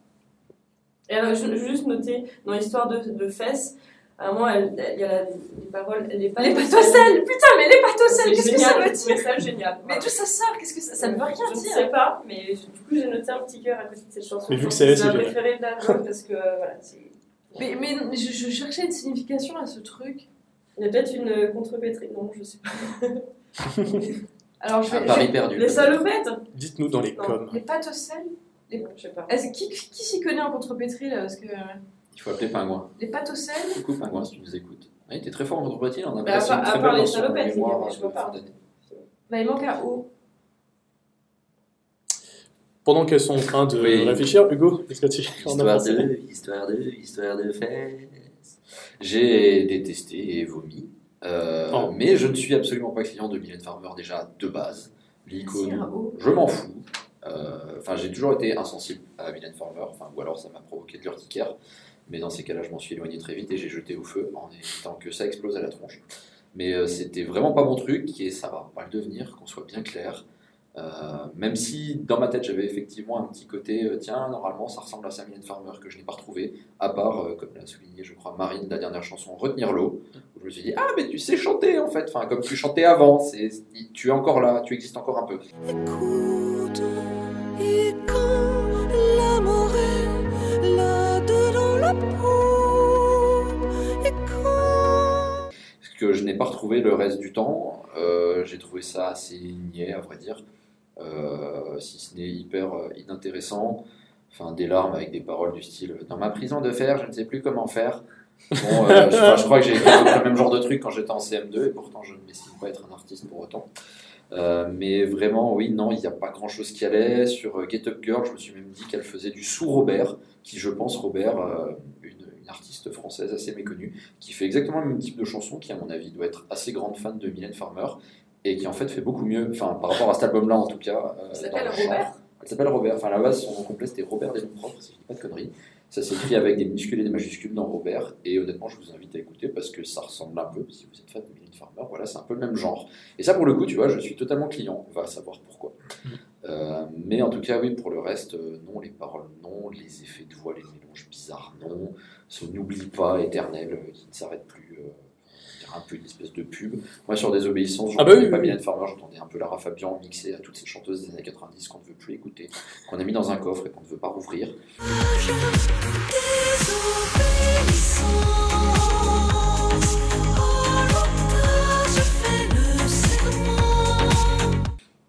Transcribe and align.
Et 1.10 1.16
alors, 1.16 1.36
je, 1.36 1.54
juste 1.56 1.86
noter, 1.86 2.24
dans 2.46 2.54
l'histoire 2.54 2.88
de, 2.88 3.12
de 3.12 3.28
Fess, 3.28 3.78
à 4.24 4.30
un 4.30 4.34
moment, 4.34 4.48
elle- 4.50 4.74
elle- 4.78 4.94
il 4.96 5.00
y 5.00 5.04
a 5.04 5.08
la, 5.12 5.24
les 5.24 5.72
paroles, 5.72 6.08
les 6.08 6.30
pâtes 6.30 6.46
Les 6.46 6.54
pâtes 6.54 6.74
au 6.74 6.82
sel 6.82 7.24
Putain, 7.24 7.48
mais 7.58 7.68
les 7.70 7.82
pâtes 7.82 8.02
au 8.06 8.10
sel, 8.10 8.32
qu'est-ce 8.34 8.52
que 8.52 8.58
ça 8.60 8.80
veut 8.80 8.90
dire 8.92 9.18
ça 9.18 9.38
génial. 9.38 9.78
Mais 9.88 9.96
d'où 10.00 10.10
ça 10.10 10.26
sort 10.26 10.58
Qu'est-ce 10.60 10.74
que 10.74 10.82
ça, 10.82 10.96
ça 10.96 11.08
ne 11.10 11.16
veut 11.16 11.24
rien 11.24 11.36
je 11.52 11.56
ne 11.58 11.62
dire 11.62 11.72
sais 11.74 11.88
pas, 11.90 12.24
mais 12.28 12.48
je- 12.56 12.62
du 12.72 12.80
coup 12.82 12.96
j'ai 12.96 13.08
noté 13.08 13.32
un 13.32 13.40
petit 13.40 13.62
cœur 13.62 13.80
à 13.80 13.84
côté 13.86 14.02
de 14.08 14.12
cette 14.12 14.26
chanson. 14.26 14.48
Mais 14.50 14.56
vu 14.56 14.68
que 14.68 14.74
c'est 14.74 14.96
ma 15.06 15.14
préférée 15.14 15.58
de 15.58 15.62
l'album 15.62 16.04
parce 16.06 16.24
que 16.24 16.34
euh, 16.34 16.56
voilà, 16.58 16.78
c'est- 16.82 17.12
Mais, 17.60 17.76
mais 17.80 18.16
je, 18.16 18.32
je 18.32 18.50
cherchais 18.50 18.86
une 18.86 18.92
signification 18.92 19.58
à 19.58 19.66
ce 19.66 19.80
truc. 19.80 20.28
il 20.78 20.86
y 20.86 20.88
a 20.88 20.92
peut-être 20.92 21.14
une 21.16 21.30
euh, 21.30 21.48
contrepétrie. 21.50 22.10
Non, 22.16 22.32
je 22.36 22.44
sais 22.44 22.58
pas. 22.58 23.08
Alors 24.62 24.82
je 24.84 24.92
vais. 24.92 25.06
pari 25.06 25.28
je- 25.28 25.32
perdu. 25.32 25.58
Les 25.58 25.70
salopettes 25.70 26.30
Dites-nous 26.56 26.88
dans 26.88 27.02
les 27.02 27.16
coms. 27.16 27.50
Les 27.54 27.60
pâtes 27.62 27.88
au 27.90 27.94
sel 27.94 28.24
Non, 28.74 28.88
Je 28.96 29.02
sais 29.02 29.10
pas. 29.10 29.28
Qui, 29.28 29.70
qui 29.70 30.04
s'y 30.04 30.22
connaît 30.22 30.42
en 30.42 30.52
contrepétrie 30.52 31.10
là 31.10 31.22
Parce 31.22 31.36
que 31.36 31.48
euh, 31.48 31.56
Il 32.16 32.22
faut 32.22 32.30
appeler 32.32 32.50
Pingouin. 32.50 32.90
les 33.00 33.08
pâtes 33.08 33.30
au 33.32 33.36
sel, 33.36 33.56
Coucou 33.76 33.98
Pingouin, 33.98 34.24
si 34.24 34.34
tu 34.36 34.40
nous 34.42 34.56
écoutes. 34.56 34.90
Ah, 35.10 35.16
il 35.16 35.18
était 35.18 35.32
très 35.32 35.46
fort 35.46 35.60
en 35.60 35.64
contrepartie, 35.64 36.04
on 36.06 36.18
a 36.18 36.24
Bah, 36.24 36.34
à 36.38 36.54
à 36.72 36.80
part 36.80 36.96
les 36.98 37.06
salopettes, 37.06 37.44
avait- 37.48 37.54
je 37.54 38.00
vois 38.00 38.12
pas. 38.12 38.32
bah, 39.30 39.40
il 39.40 39.46
manque 39.46 39.64
un 39.64 39.82
O. 39.84 40.10
Pendant 42.84 43.06
qu'elles 43.06 43.20
sont 43.22 43.36
en 43.36 43.40
train 43.40 43.66
de 43.66 43.80
Oui. 43.82 44.04
réfléchir, 44.04 44.50
Hugo, 44.52 44.80
qu'est-ce 44.88 45.02
que 45.02 45.08
tu 45.08 45.22
en 45.22 45.52
as 45.52 45.54
Histoire 45.54 45.78
pensé 45.78 45.94
de, 45.94 46.20
histoire 46.30 46.68
de, 46.68 46.82
histoire 46.82 47.38
de 47.38 47.52
fesses. 47.54 48.60
J'ai 49.00 49.66
détesté 49.66 50.40
et 50.40 50.46
vomi. 50.46 50.90
Euh, 51.24 51.72
Oh. 51.74 51.92
Mais 51.96 52.18
je 52.18 52.28
ne 52.28 52.34
suis 52.36 52.54
absolument 52.54 52.90
pas 52.92 53.04
client 53.04 53.30
de 53.30 53.38
Mylène 53.40 53.62
Farmer 53.62 53.90
déjà 53.96 54.30
de 54.38 54.48
base. 54.50 54.92
L'icône, 55.28 55.88
je 56.20 56.30
m'en 56.30 56.48
fous. 56.48 56.74
Euh, 57.26 57.78
Enfin, 57.80 57.96
j'ai 57.96 58.12
toujours 58.12 58.34
été 58.34 58.58
insensible 58.58 59.00
à 59.18 59.32
Mylène 59.32 59.54
Farmer, 59.54 59.82
enfin, 59.90 60.10
ou 60.16 60.20
alors 60.22 60.38
ça 60.38 60.50
m'a 60.50 60.60
provoqué 60.60 60.98
de 60.98 61.04
l'urticaire. 61.04 61.56
Mais 62.10 62.20
dans 62.20 62.30
ces 62.30 62.44
cas-là, 62.44 62.62
je 62.62 62.70
m'en 62.70 62.80
suis 62.80 62.96
éloigné 62.96 63.18
très 63.18 63.36
vite 63.36 63.52
et 63.52 63.58
j'ai 63.58 63.70
jeté 63.70 63.96
au 63.96 64.04
feu 64.04 64.32
en 64.36 64.50
évitant 64.52 64.96
que 64.96 65.12
ça 65.12 65.26
explose 65.26 65.56
à 65.56 65.62
la 65.62 65.70
tronche. 65.70 66.02
Mais 66.56 66.74
euh, 66.74 66.86
c'était 66.86 67.24
vraiment 67.24 67.52
pas 67.52 67.64
mon 67.64 67.76
truc 67.76 68.20
et 68.20 68.30
ça 68.30 68.48
va 68.50 68.72
pas 68.76 68.86
le 68.86 68.92
devenir, 68.92 69.36
qu'on 69.36 69.48
soit 69.48 69.66
bien 69.66 69.82
clair. 69.82 70.26
Euh, 70.76 71.28
même 71.36 71.56
si 71.56 71.98
dans 71.98 72.20
ma 72.20 72.28
tête 72.28 72.44
j'avais 72.44 72.66
effectivement 72.66 73.20
un 73.20 73.28
petit 73.28 73.46
côté, 73.46 73.84
euh, 73.84 73.98
tiens, 73.98 74.28
normalement 74.30 74.68
ça 74.68 74.82
ressemble 74.82 75.06
à 75.06 75.26
Mylène 75.26 75.44
Farmer 75.44 75.72
que 75.80 75.88
je 75.88 76.00
n'ai 76.00 76.04
pas 76.04 76.14
retrouvé, 76.14 76.54
à 76.80 76.90
part, 76.90 77.26
euh, 77.26 77.36
comme 77.36 77.50
l'a 77.54 77.66
souligné, 77.68 78.04
je 78.04 78.16
crois, 78.16 78.36
Marine, 78.40 78.68
la 78.70 78.80
dernière 78.80 79.04
chanson, 79.04 79.36
Retenir 79.36 79.72
l'eau, 79.72 80.02
où 80.36 80.40
je 80.40 80.46
me 80.46 80.50
suis 80.50 80.64
dit, 80.64 80.74
ah, 80.76 80.88
mais 80.98 81.08
tu 81.08 81.20
sais 81.20 81.38
chanter 81.38 81.78
en 81.78 81.90
fait, 81.90 82.06
enfin, 82.10 82.26
comme 82.26 82.42
tu 82.42 82.56
chantais 82.56 82.86
avant, 82.86 83.24
tu 83.94 84.08
es 84.08 84.12
encore 84.12 84.42
là, 84.42 84.62
tu 84.66 84.74
existes 84.74 84.98
encore 84.98 85.20
un 85.20 85.28
peu. 85.28 85.40
Écoute, 85.70 86.82
que 96.04 96.14
je 96.14 96.24
n'ai 96.24 96.34
pas 96.34 96.46
retrouvé 96.46 96.82
le 96.82 96.94
reste 96.94 97.20
du 97.20 97.32
temps, 97.32 97.84
euh, 97.98 98.44
j'ai 98.44 98.58
trouvé 98.58 98.82
ça 98.82 99.10
assez 99.10 99.40
niais, 99.74 99.94
à 99.94 100.02
vrai 100.02 100.18
dire, 100.18 100.44
euh, 101.00 101.80
si 101.80 101.98
ce 101.98 102.16
n'est 102.16 102.28
hyper 102.28 102.74
euh, 102.74 102.90
inintéressant. 102.98 103.86
Enfin, 104.32 104.52
des 104.52 104.68
larmes 104.68 104.96
avec 104.96 105.12
des 105.12 105.20
paroles 105.20 105.54
du 105.54 105.62
style 105.62 105.96
Dans 106.10 106.18
ma 106.18 106.32
prison 106.32 106.60
de 106.60 106.72
fer, 106.72 106.98
je 106.98 107.08
ne 107.08 107.12
sais 107.12 107.26
plus 107.26 107.42
comment 107.42 107.68
faire. 107.68 108.04
Bon, 108.50 108.88
je, 108.90 109.44
crois 109.44 109.60
que 109.60 109.66
j'ai 109.66 109.76
écrit 109.76 109.86
le 109.86 110.24
même 110.24 110.36
genre 110.36 110.50
de 110.50 110.58
truc 110.58 110.82
quand 110.82 110.90
j'étais 110.90 111.12
en 111.12 111.20
CM2 111.20 111.68
et 111.68 111.70
pourtant 111.70 112.02
je 112.02 112.16
ne 112.16 112.20
m'estime 112.28 112.54
pas 112.60 112.68
être 112.68 112.84
un 112.90 112.94
artiste 112.94 113.30
pour 113.30 113.40
autant. 113.40 113.70
Mais 114.72 115.06
vraiment, 115.06 115.54
oui, 115.54 115.70
non, 115.70 115.92
il 115.92 116.00
n'y 116.00 116.08
a 116.08 116.12
pas 116.12 116.32
grand 116.32 116.48
chose 116.48 116.72
qui 116.72 116.84
allait. 116.84 117.28
Sur 117.28 117.70
Get 117.70 117.88
Up 117.88 118.00
Girl, 118.04 118.26
je 118.26 118.32
me 118.32 118.38
suis 118.38 118.54
même 118.54 118.72
dit 118.72 118.84
qu'elle 118.90 119.04
faisait 119.04 119.30
du 119.30 119.44
sous-Robert, 119.44 120.18
qui, 120.44 120.58
je 120.58 120.72
pense, 120.72 120.98
Robert, 120.98 121.38
une, 122.02 122.23
une 122.44 122.50
artiste 122.50 122.92
française 122.92 123.34
assez 123.34 123.56
méconnue, 123.56 123.94
qui 124.20 124.34
fait 124.34 124.46
exactement 124.46 124.82
le 124.82 124.90
même 124.90 125.00
type 125.00 125.18
de 125.18 125.24
chanson, 125.24 125.58
qui, 125.58 125.72
à 125.72 125.76
mon 125.76 125.90
avis, 125.90 126.12
doit 126.12 126.26
être 126.26 126.46
assez 126.50 126.72
grande 126.72 126.98
fan 126.98 127.18
de 127.18 127.30
Mylène 127.30 127.54
Farmer, 127.54 127.88
et 128.44 128.58
qui, 128.58 128.68
en 128.68 128.74
fait, 128.74 128.90
fait 128.90 129.02
beaucoup 129.02 129.26
mieux, 129.26 129.50
enfin, 129.52 129.78
par 129.82 129.92
rapport 129.92 130.10
à 130.10 130.14
cet 130.14 130.24
album-là, 130.24 130.58
en 130.58 130.68
tout 130.68 130.78
cas. 130.78 131.16
euh, 131.20 131.34
s'appelle. 131.34 131.70
Robert 131.70 132.14
Elle 132.42 132.48
s'appelle 132.48 132.68
Robert. 132.68 132.96
Enfin, 132.96 133.08
à 133.08 133.12
la 133.12 133.20
base, 133.20 133.42
son 133.44 133.54
nom 133.54 133.64
complet, 133.64 133.88
c'était 133.88 134.04
Robert 134.04 134.34
Desnoms 134.34 134.56
Propres, 134.56 134.82
si 134.82 134.92
je 134.92 134.98
dis 134.98 135.04
pas 135.08 135.14
de 135.14 135.20
conneries. 135.20 135.52
Ça 135.90 136.02
s'écrit 136.02 136.36
avec 136.36 136.58
des 136.58 136.66
minuscules 136.66 137.00
et 137.00 137.04
des 137.04 137.10
majuscules 137.10 137.54
dans 137.54 137.66
Robert. 137.66 138.16
Et 138.26 138.40
honnêtement, 138.40 138.68
je 138.68 138.78
vous 138.78 138.92
invite 138.94 139.16
à 139.16 139.20
écouter 139.20 139.48
parce 139.48 139.70
que 139.70 139.84
ça 139.84 140.02
ressemble 140.02 140.38
un 140.40 140.46
peu, 140.46 140.66
si 140.70 140.88
vous 140.92 141.00
êtes 141.00 141.10
fan 141.10 141.22
de 141.22 141.34
Mylène 141.36 141.54
Farmer, 141.54 141.84
voilà, 141.88 142.08
c'est 142.08 142.18
un 142.18 142.24
peu 142.24 142.34
le 142.34 142.40
même 142.40 142.56
genre. 142.56 142.90
Et 143.20 143.24
ça, 143.24 143.36
pour 143.36 143.46
le 143.46 143.54
coup, 143.54 143.68
tu 143.68 143.76
vois, 143.76 143.88
je 143.90 144.00
suis 144.00 144.16
totalement 144.16 144.48
client. 144.48 144.88
On 144.90 144.92
va 145.00 145.06
savoir 145.06 145.40
pourquoi. 145.40 145.74
Euh, 146.50 146.86
mais 147.06 147.22
en 147.22 147.30
tout 147.30 147.42
cas, 147.42 147.62
oui, 147.62 147.70
pour 147.72 147.92
le 147.92 148.00
reste, 148.00 148.34
euh, 148.34 148.58
non, 148.66 148.82
les 148.82 148.90
paroles, 148.90 149.30
non, 149.44 149.70
les 149.70 150.02
effets 150.02 150.26
de 150.26 150.34
voix, 150.36 150.54
les 150.54 150.64
mélanges 150.64 151.08
bizarres, 151.10 151.56
non. 151.62 151.94
Ce 152.34 152.46
n'oublie 152.46 152.88
pas 152.88 153.22
éternel 153.22 153.74
euh, 153.74 153.92
qui 153.94 154.08
ne 154.08 154.12
s'arrête 154.14 154.48
plus. 154.48 154.80
euh, 154.80 154.90
un 155.76 155.82
peu 155.82 155.96
une 155.96 156.06
espèce 156.06 156.34
de 156.34 156.42
pub. 156.42 156.82
Moi, 157.08 157.16
sur 157.16 157.32
Désobéissance, 157.32 157.92
je 157.92 157.98
Ah 158.00 158.04
bah 158.04 158.14
oui, 158.18 158.28
pas 158.32 158.38
oui. 158.38 158.42
Mylène 158.42 158.60
Farmer, 158.60 158.88
j'entendais 158.88 159.20
un 159.20 159.28
peu 159.28 159.38
Lara 159.38 159.60
Fabian 159.60 160.00
mixée 160.02 160.34
à 160.34 160.40
toutes 160.40 160.56
ces 160.58 160.66
chanteuses 160.66 161.06
des 161.06 161.14
années 161.14 161.22
90 161.22 161.68
qu'on 161.68 161.78
ne 161.78 161.84
veut 161.84 161.94
plus 161.94 162.16
écouter, 162.16 162.50
qu'on 162.90 163.00
a 163.00 163.04
mis 163.04 163.12
dans 163.14 163.30
un 163.30 163.38
coffre 163.38 163.68
et 163.68 163.70
qu'on 163.70 163.82
ne 163.82 163.86
veut 163.86 163.98
pas 163.98 164.08
rouvrir. 164.08 164.50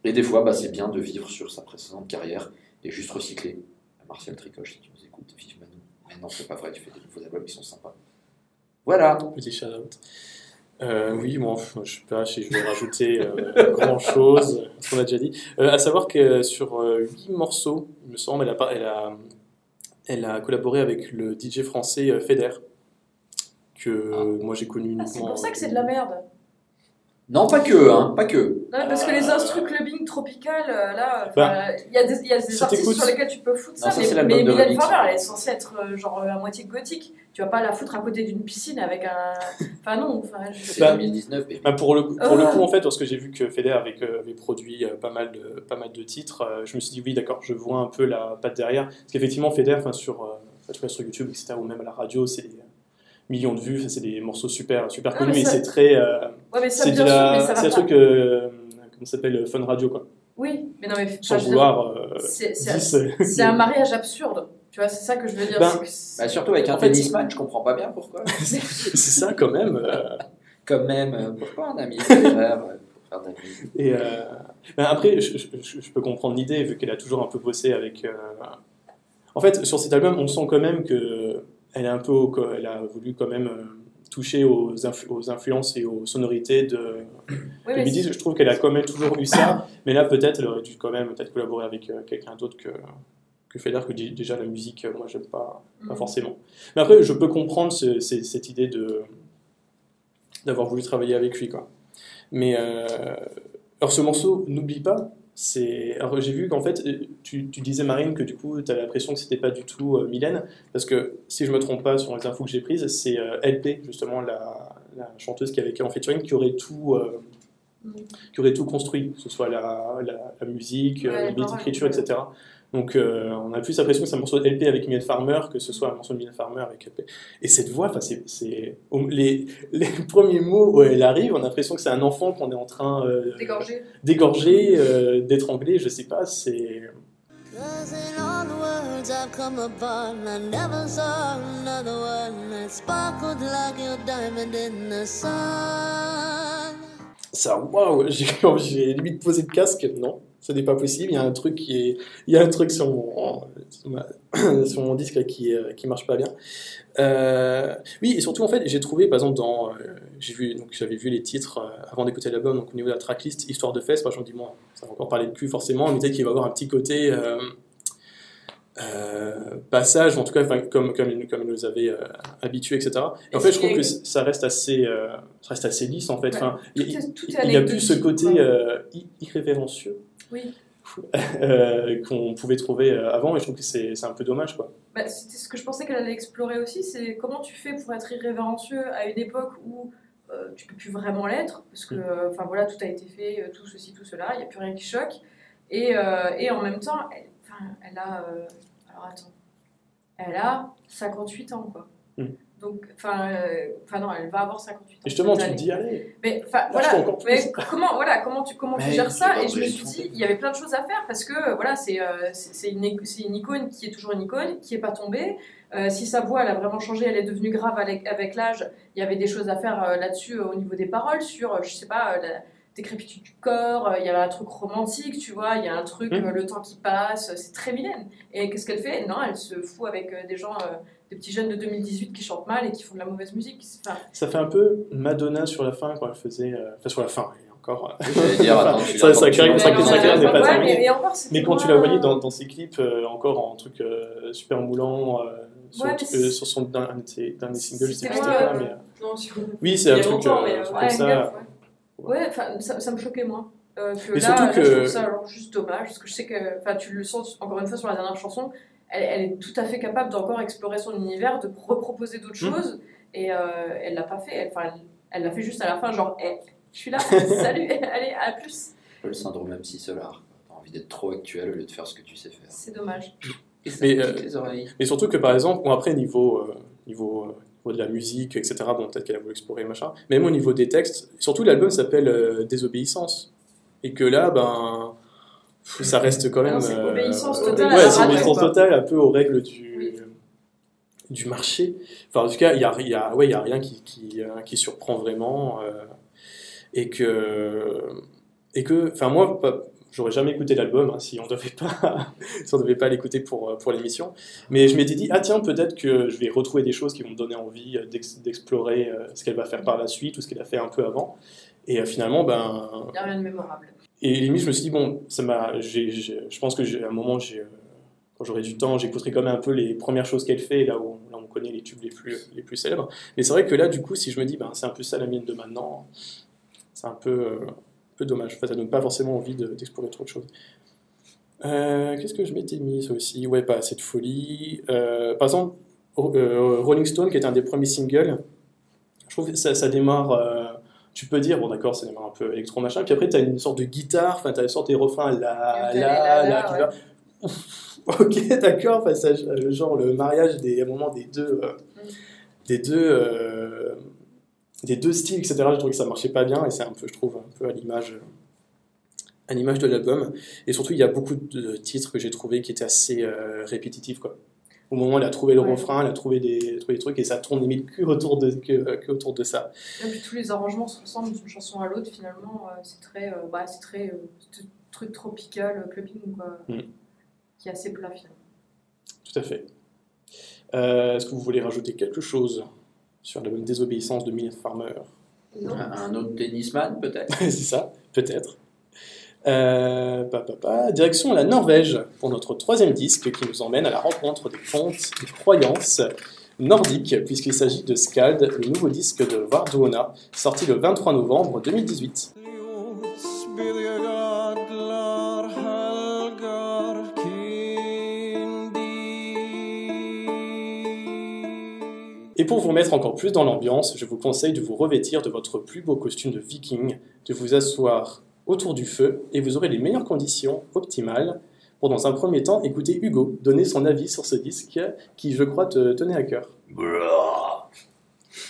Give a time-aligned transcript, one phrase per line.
[0.04, 3.64] Et des fois, bah, c'est bien de vivre sur sa précédente carrière et juste recycler.
[4.06, 5.54] Martial Tricoche, si tu nous écoutes, vive.
[6.14, 7.94] Mais non, c'est pas vrai, tu fais des nouveaux albums qui sont sympas.
[8.86, 9.16] Voilà.
[9.34, 9.98] Petit shout-out.
[10.82, 14.98] Euh, oui, bon, je sais pas si je vais rajouter euh, grand chose, ce qu'on
[14.98, 15.30] a déjà dit.
[15.58, 19.16] Euh, à savoir que sur euh, 8 morceaux, il me semble, elle a, elle a,
[20.06, 22.50] elle a collaboré avec le DJ français euh, Feder,
[23.76, 24.24] que Ah.
[24.44, 25.04] moi j'ai connu uniquement.
[25.06, 26.10] Ah, c'est pour ça que c'est de la merde.
[27.30, 28.66] Non, pas que, hein, pas que.
[28.70, 32.20] Non, parce que les instrus clubbing tropical, euh, là, Bah, enfin, il y a des,
[32.20, 34.24] il y a des artistes sur lesquels tu peux foutre ça, Non, ça, c'est mais,
[34.24, 34.78] mais de Mylène.
[34.78, 37.14] Farmer, elle est censée être euh, genre euh, à moitié gothique.
[37.32, 39.66] Tu vas pas la foutre à côté d'une piscine avec un.
[39.80, 42.60] Enfin, non, enfin, je C'est Bah, 2019, mais Bah, pour le, coup- pour le coup,
[42.60, 45.60] en fait, lorsque j'ai vu que Feder avait, euh, avait produit euh, pas mal de,
[45.60, 48.04] pas mal de titres, euh, je me suis dit oui, d'accord, je vois un peu
[48.04, 48.88] la patte derrière.
[48.88, 52.42] Parce qu'effectivement, Feder, enfin, sur, euh, sur YouTube, etc., ou même à la radio, c'est
[52.42, 52.48] des
[53.28, 55.94] millions de vues, enfin, c'est des morceaux super, super Ah, connus, mais c'est très.
[55.94, 56.18] euh,
[56.52, 58.48] Ouais, c'est de la- un truc, euh,
[58.92, 60.06] comment ça s'appelle, Fun Radio, quoi.
[60.36, 61.18] Oui, mais non, mais.
[61.22, 61.96] Sans vouloir.
[61.96, 64.48] euh, C'est c'est- 10, euh, c'est un mariage absurde.
[64.70, 65.60] Tu vois, c'est ça que je veux dire.
[65.60, 65.70] Ben,
[66.18, 68.24] bah, surtout avec un En fait, tennisman, je comprends pas bien pourquoi.
[68.42, 69.76] c'est ça quand même.
[69.76, 70.18] euh,
[70.66, 72.56] Quand même, euh, pourquoi un ami euh,
[73.76, 73.98] Et euh,
[74.76, 77.38] ben après, je, je- je- je peux comprendre l'idée, vu qu'elle a toujours un peu
[77.38, 78.04] bossé avec.
[78.04, 78.12] euh,
[79.36, 82.50] En fait, sur cet album, on sent quand même que elle est un peu, au-
[82.52, 83.64] elle a voulu quand même euh,
[84.10, 88.02] toucher aux, influ- aux influences et aux sonorités de, Oui, de mais Midi.
[88.02, 90.76] Je trouve qu'elle a quand même toujours eu ça, mais là peut-être elle aurait dû
[90.76, 92.68] quand même peut-être collaborer avec euh, quelqu'un d'autre que
[93.48, 95.96] que Feder, que dé- déjà la musique, euh, moi j'aime pas, pas Mhm.
[95.96, 96.36] forcément.
[96.74, 99.02] Mais après, je peux comprendre ce- ce- cette idée de
[100.44, 101.68] d'avoir voulu travailler avec lui, quoi.
[102.32, 102.86] Mais euh,
[103.80, 105.96] alors ce morceau, n'oublie pas, c'est.
[105.96, 106.82] Alors j'ai vu qu'en fait,
[107.22, 109.96] tu, tu disais Marine que du coup, tu as l'impression que c'était pas du tout
[109.96, 110.42] euh, Mylène,
[110.72, 113.38] parce que si je me trompe pas sur les infos que j'ai prises, c'est euh,
[113.42, 117.20] LP justement la, la chanteuse qui avait en featuring qui aurait tout euh,
[118.32, 122.18] qui aurait tout construit, que ce soit la, la, la musique, Ouais, euh, l'écriture, etc.
[122.74, 125.38] Donc euh, on a plus l'impression que c'est un morceau de LP avec Mylène Farmer
[125.50, 127.08] que ce soit un morceau de Mylène Farmer avec LP.
[127.40, 128.76] Et cette voix, enfin, c'est,
[129.10, 132.50] les, les premiers mots où elle arrive, on a l'impression que c'est un enfant qu'on
[132.50, 133.32] est en train euh,
[134.02, 136.82] d'égorger, euh, d'étrangler, je sais pas, c'est...
[147.32, 151.16] Ça, waouh, j'ai, j'ai limite posé le casque, non, ce n'est pas possible, il y
[151.16, 151.96] a un truc qui est...
[152.26, 153.44] Il y a un truc sur mon,
[154.66, 156.26] sur disque qui, qui marche pas bien.
[156.98, 159.70] Euh, oui, et surtout, en fait, j'ai trouvé, par exemple, dans...
[159.70, 159.72] euh,
[160.20, 162.92] j'ai vu, donc j'avais vu les titres euh, avant d'écouter l'album, donc au niveau de
[162.92, 165.32] la tracklist, Histoire de fesses, moi je me dis, bon, ça va encore parler de
[165.32, 167.10] cul forcément, on me disait qu'il va y avoir un petit côté...
[167.10, 167.38] euh,
[168.82, 171.94] euh, passage, en tout cas, comme, comme, il- comme il nous avait
[172.42, 172.90] habitués, etc.
[173.32, 174.84] Et en fait, je trouve que ça reste assez,
[175.40, 176.30] ça reste assez lisse, en fait.
[176.30, 176.36] Ouais.
[176.36, 178.26] Enfin, il Tout est- tout il- est il y a plus ce côté
[179.20, 179.96] irrévérencieux
[180.34, 180.54] Oui.
[181.40, 184.70] euh, qu'on pouvait trouver euh, avant, et je trouve que c'est un peu dommage, quoi.
[184.94, 187.94] Bah, C'était ce que je pensais qu'elle allait explorer aussi, c'est comment tu fais pour
[187.94, 189.92] être irrévérencieux à une époque où
[190.30, 192.00] euh, tu peux plus vraiment l'être, parce que Mm.
[192.06, 194.58] euh, enfin voilà, tout a été fait, tout ceci, tout cela, il n'y a plus
[194.58, 195.14] rien qui choque.
[195.70, 198.26] Et, euh, et en même temps, elle, a.
[198.28, 198.44] euh,
[198.92, 199.32] alors attends.
[200.18, 201.88] Elle a 58 ans, quoi.
[202.18, 202.24] Mm.
[202.64, 205.00] Donc, enfin, euh, enfin non, elle va avoir 58 ans.
[205.04, 208.90] Et justement, tu te dis, allez, Mais voilà, mais comment, voilà, comment tu, comment tu
[208.90, 209.42] gères ça?
[209.42, 211.34] Et je me suis dit, il y avait plein de choses à faire parce que
[211.34, 214.74] euh, voilà, c'est euh, c'est c'est une, une icône qui est toujours une icône, qui
[214.74, 215.36] est pas tombée.
[215.74, 218.70] Euh, si sa voix, elle a vraiment changé, elle est devenue grave avec, avec l'âge,
[218.94, 221.52] il y avait des choses à faire euh, là-dessus euh, au niveau des paroles, sur,
[221.52, 222.28] euh, je sais pas, euh, la
[222.76, 225.76] décrépitude du corps, euh, il y avait un truc romantique, tu vois, il y a
[225.76, 226.24] un truc, Mhm.
[226.26, 228.08] euh, le temps qui passe, c'est très Mylène.
[228.32, 229.06] Et qu'est-ce qu'elle fait?
[229.06, 230.74] Non, elle se fout avec euh, des gens, euh,
[231.10, 233.62] des petits jeunes de 2018 qui chantent mal et qui font de la mauvaise musique.
[233.86, 236.52] Enfin, ça fait un peu Madonna sur la fin, quand elle faisait...
[236.52, 237.96] euh, Enfin, sur la fin, et encore...
[238.00, 240.72] euh, dire, attends, Ça- ça carrément n'est pas ouais, terminé.
[240.74, 243.54] mais, mais encore, Mais quand tu la voyais dans, dans ses clips, euh, encore en
[243.54, 245.26] truc euh, super moulant, euh,
[245.70, 248.64] sur, Ouais, euh, sur son dernier, single, je sais plus c'était quoi, euh, mais...
[248.66, 251.32] euh, Non, sur- Oui, c'est un a truc euh, euh, comme Ouais, ça.
[251.98, 252.30] Ouais.
[252.60, 253.50] Ça, ça me choquait moins.
[253.78, 256.06] Euh, que Mais là, surtout là, que- je trouve ça alors juste dommage, parce que
[256.06, 258.52] je sais que, enfin, tu le sens encore une fois sur la dernière chanson,
[258.88, 262.54] elle, elle est tout à fait capable d'encore explorer son univers, de reproposer d'autres Mm.
[262.54, 262.80] choses,
[263.14, 263.36] et euh,
[263.82, 264.32] elle l'a pas fait.
[264.34, 264.80] Elle, enfin, elle,
[265.10, 266.38] elle l'a fait juste à la fin, genre, hey,
[266.72, 268.70] je suis là, salut, allez, à plus.
[269.02, 270.22] Le syndrome MC Solar.
[270.48, 272.46] T'as envie d'être trop actuel au lieu de faire ce que tu sais faire.
[272.48, 273.16] C'est dommage.
[273.64, 274.70] Et ça Mais, me euh, les oreilles.
[274.78, 276.54] Et surtout que par exemple, bon, après niveau, euh,
[276.86, 280.24] niveau, euh, niveau de la musique, etc., bon, peut-être qu'elle a voulu explorer machin, même
[280.24, 283.32] au niveau des textes, surtout l'album s'appelle euh, Désobéissance.
[283.82, 284.94] Et que là, ben,
[285.62, 286.54] ça reste quand même.
[286.54, 289.74] Non, c'est obéissance euh, totale Ouais, c'est obéissance totale un peu aux règles du.
[289.78, 289.94] Oui.
[291.10, 291.76] du marché.
[292.08, 294.22] Enfin, en tout cas, il n'y a, y a, ouais, y a rien qui, qui,
[294.22, 295.60] euh, qui surprend vraiment.
[295.62, 295.84] euh,
[296.72, 297.82] et que.
[298.54, 298.90] Et que.
[298.92, 299.62] Enfin, moi, pas-
[299.94, 302.12] j'aurais jamais écouté l'album hein, si on devait pas,
[302.44, 304.12] si on devait pas l'écouter pour, euh, pour l'émission.
[304.50, 307.10] Mais je m'étais dit, ah tiens, peut-être que je vais retrouver des choses qui vont
[307.10, 310.20] me donner envie euh, d'ex- d'explorer euh, ce qu'elle va faire par la suite ou
[310.20, 311.16] ce qu'elle a fait un peu avant.
[311.66, 312.70] Et finalement, ben.
[312.88, 313.68] Il n'y a rien de mémorable.
[314.02, 315.58] Et limite, je me suis dit, bon, ça m'a.
[315.60, 317.18] Je pense que à un moment,
[318.18, 320.78] quand j'aurai du temps, j'écouterai quand même un peu les premières choses qu'elle fait, là
[320.78, 322.88] où, là on connaît les tubes les plus, les plus célèbres.
[323.16, 324.82] Mais c'est vrai que là, du coup, si je me dis, ben, c'est un peu
[324.82, 325.86] ça la mienne de maintenant,
[326.74, 327.38] c'est un peu, euh,
[327.96, 328.34] peu dommage.
[328.34, 330.26] En fait, ça donne pas forcément envie de- d'explorer trop de choses.
[331.44, 333.26] Euh, Qu'est-ce que je m'étais mis, ça aussi?
[333.26, 334.62] Ouais, pas assez de folie.
[334.70, 335.56] Euh, par exemple,
[335.98, 338.18] euh, Rolling Stone, qui est un des premiers singles,
[339.08, 340.60] je trouve que ça, ça démarre.
[340.94, 343.20] tu peux dire, bon d'accord, ça démarre un peu électro machin, puis après tu as
[343.20, 346.58] une sorte de guitare, enfin tu as une sorte de refrains là, là, là, qui
[346.58, 346.70] va.
[348.00, 348.94] Ok, d'accord, enfin,
[349.50, 351.52] genre le mariage des à un moment des deux, euh,
[352.46, 353.76] des deux,
[354.64, 355.34] des deux styles, etc.
[355.52, 357.48] Je trouve que ça marchait pas bien et c'est un peu, je trouve, un peu
[357.48, 358.00] à l'image, euh,
[359.28, 360.12] à l'image de l'album.
[360.46, 363.44] Et surtout, il y a beaucoup de titres que j'ai trouvé qui étaient assez euh,
[363.46, 364.16] répétitifs, quoi.
[364.70, 365.50] Au moment où elle a trouvé le Ouais.
[365.52, 368.30] refrain, elle a trouvé des, trouvé des trucs et ça tourne limite que autour de,
[368.32, 369.52] que, que autour de ça.
[369.84, 373.10] Et puis tous les arrangements se ressemblent d'une chanson à l'autre, finalement, euh, c'est très,
[373.12, 373.98] euh, bah, c'est très euh,
[374.72, 376.60] truc tropical, euh, clubbing, quoi, Mm.
[377.38, 378.16] qui est assez plat, finalement.
[379.04, 379.46] Tout à fait.
[380.54, 382.44] Euh, Est-ce que vous voulez rajouter quelque chose?
[383.04, 384.72] Sur la bonne désobéissance de Mylène Farmer
[385.40, 385.54] Non.
[385.54, 388.36] Un, un autre tennisman, peut-être C'est ça, peut-être.
[389.26, 390.72] Euh, pa, pa, pa.
[390.72, 394.90] Direction la Norvège pour notre troisième disque qui nous emmène à la rencontre des contes
[395.02, 395.80] et croyances
[396.38, 402.14] nordiques, puisqu'il s'agit de Skald, le nouveau disque de Vardona, sorti le 23 novembre 2018.
[412.16, 415.10] Et pour vous mettre encore plus dans l'ambiance, je vous conseille de vous revêtir de
[415.10, 419.48] votre plus beau costume de viking, de vous asseoir autour du feu, et vous aurez
[419.48, 421.20] les meilleures conditions optimales
[421.60, 424.60] pour, dans un premier temps, écouter Hugo donner son avis sur ce disque
[424.96, 426.30] qui, je crois, te tenait à cœur.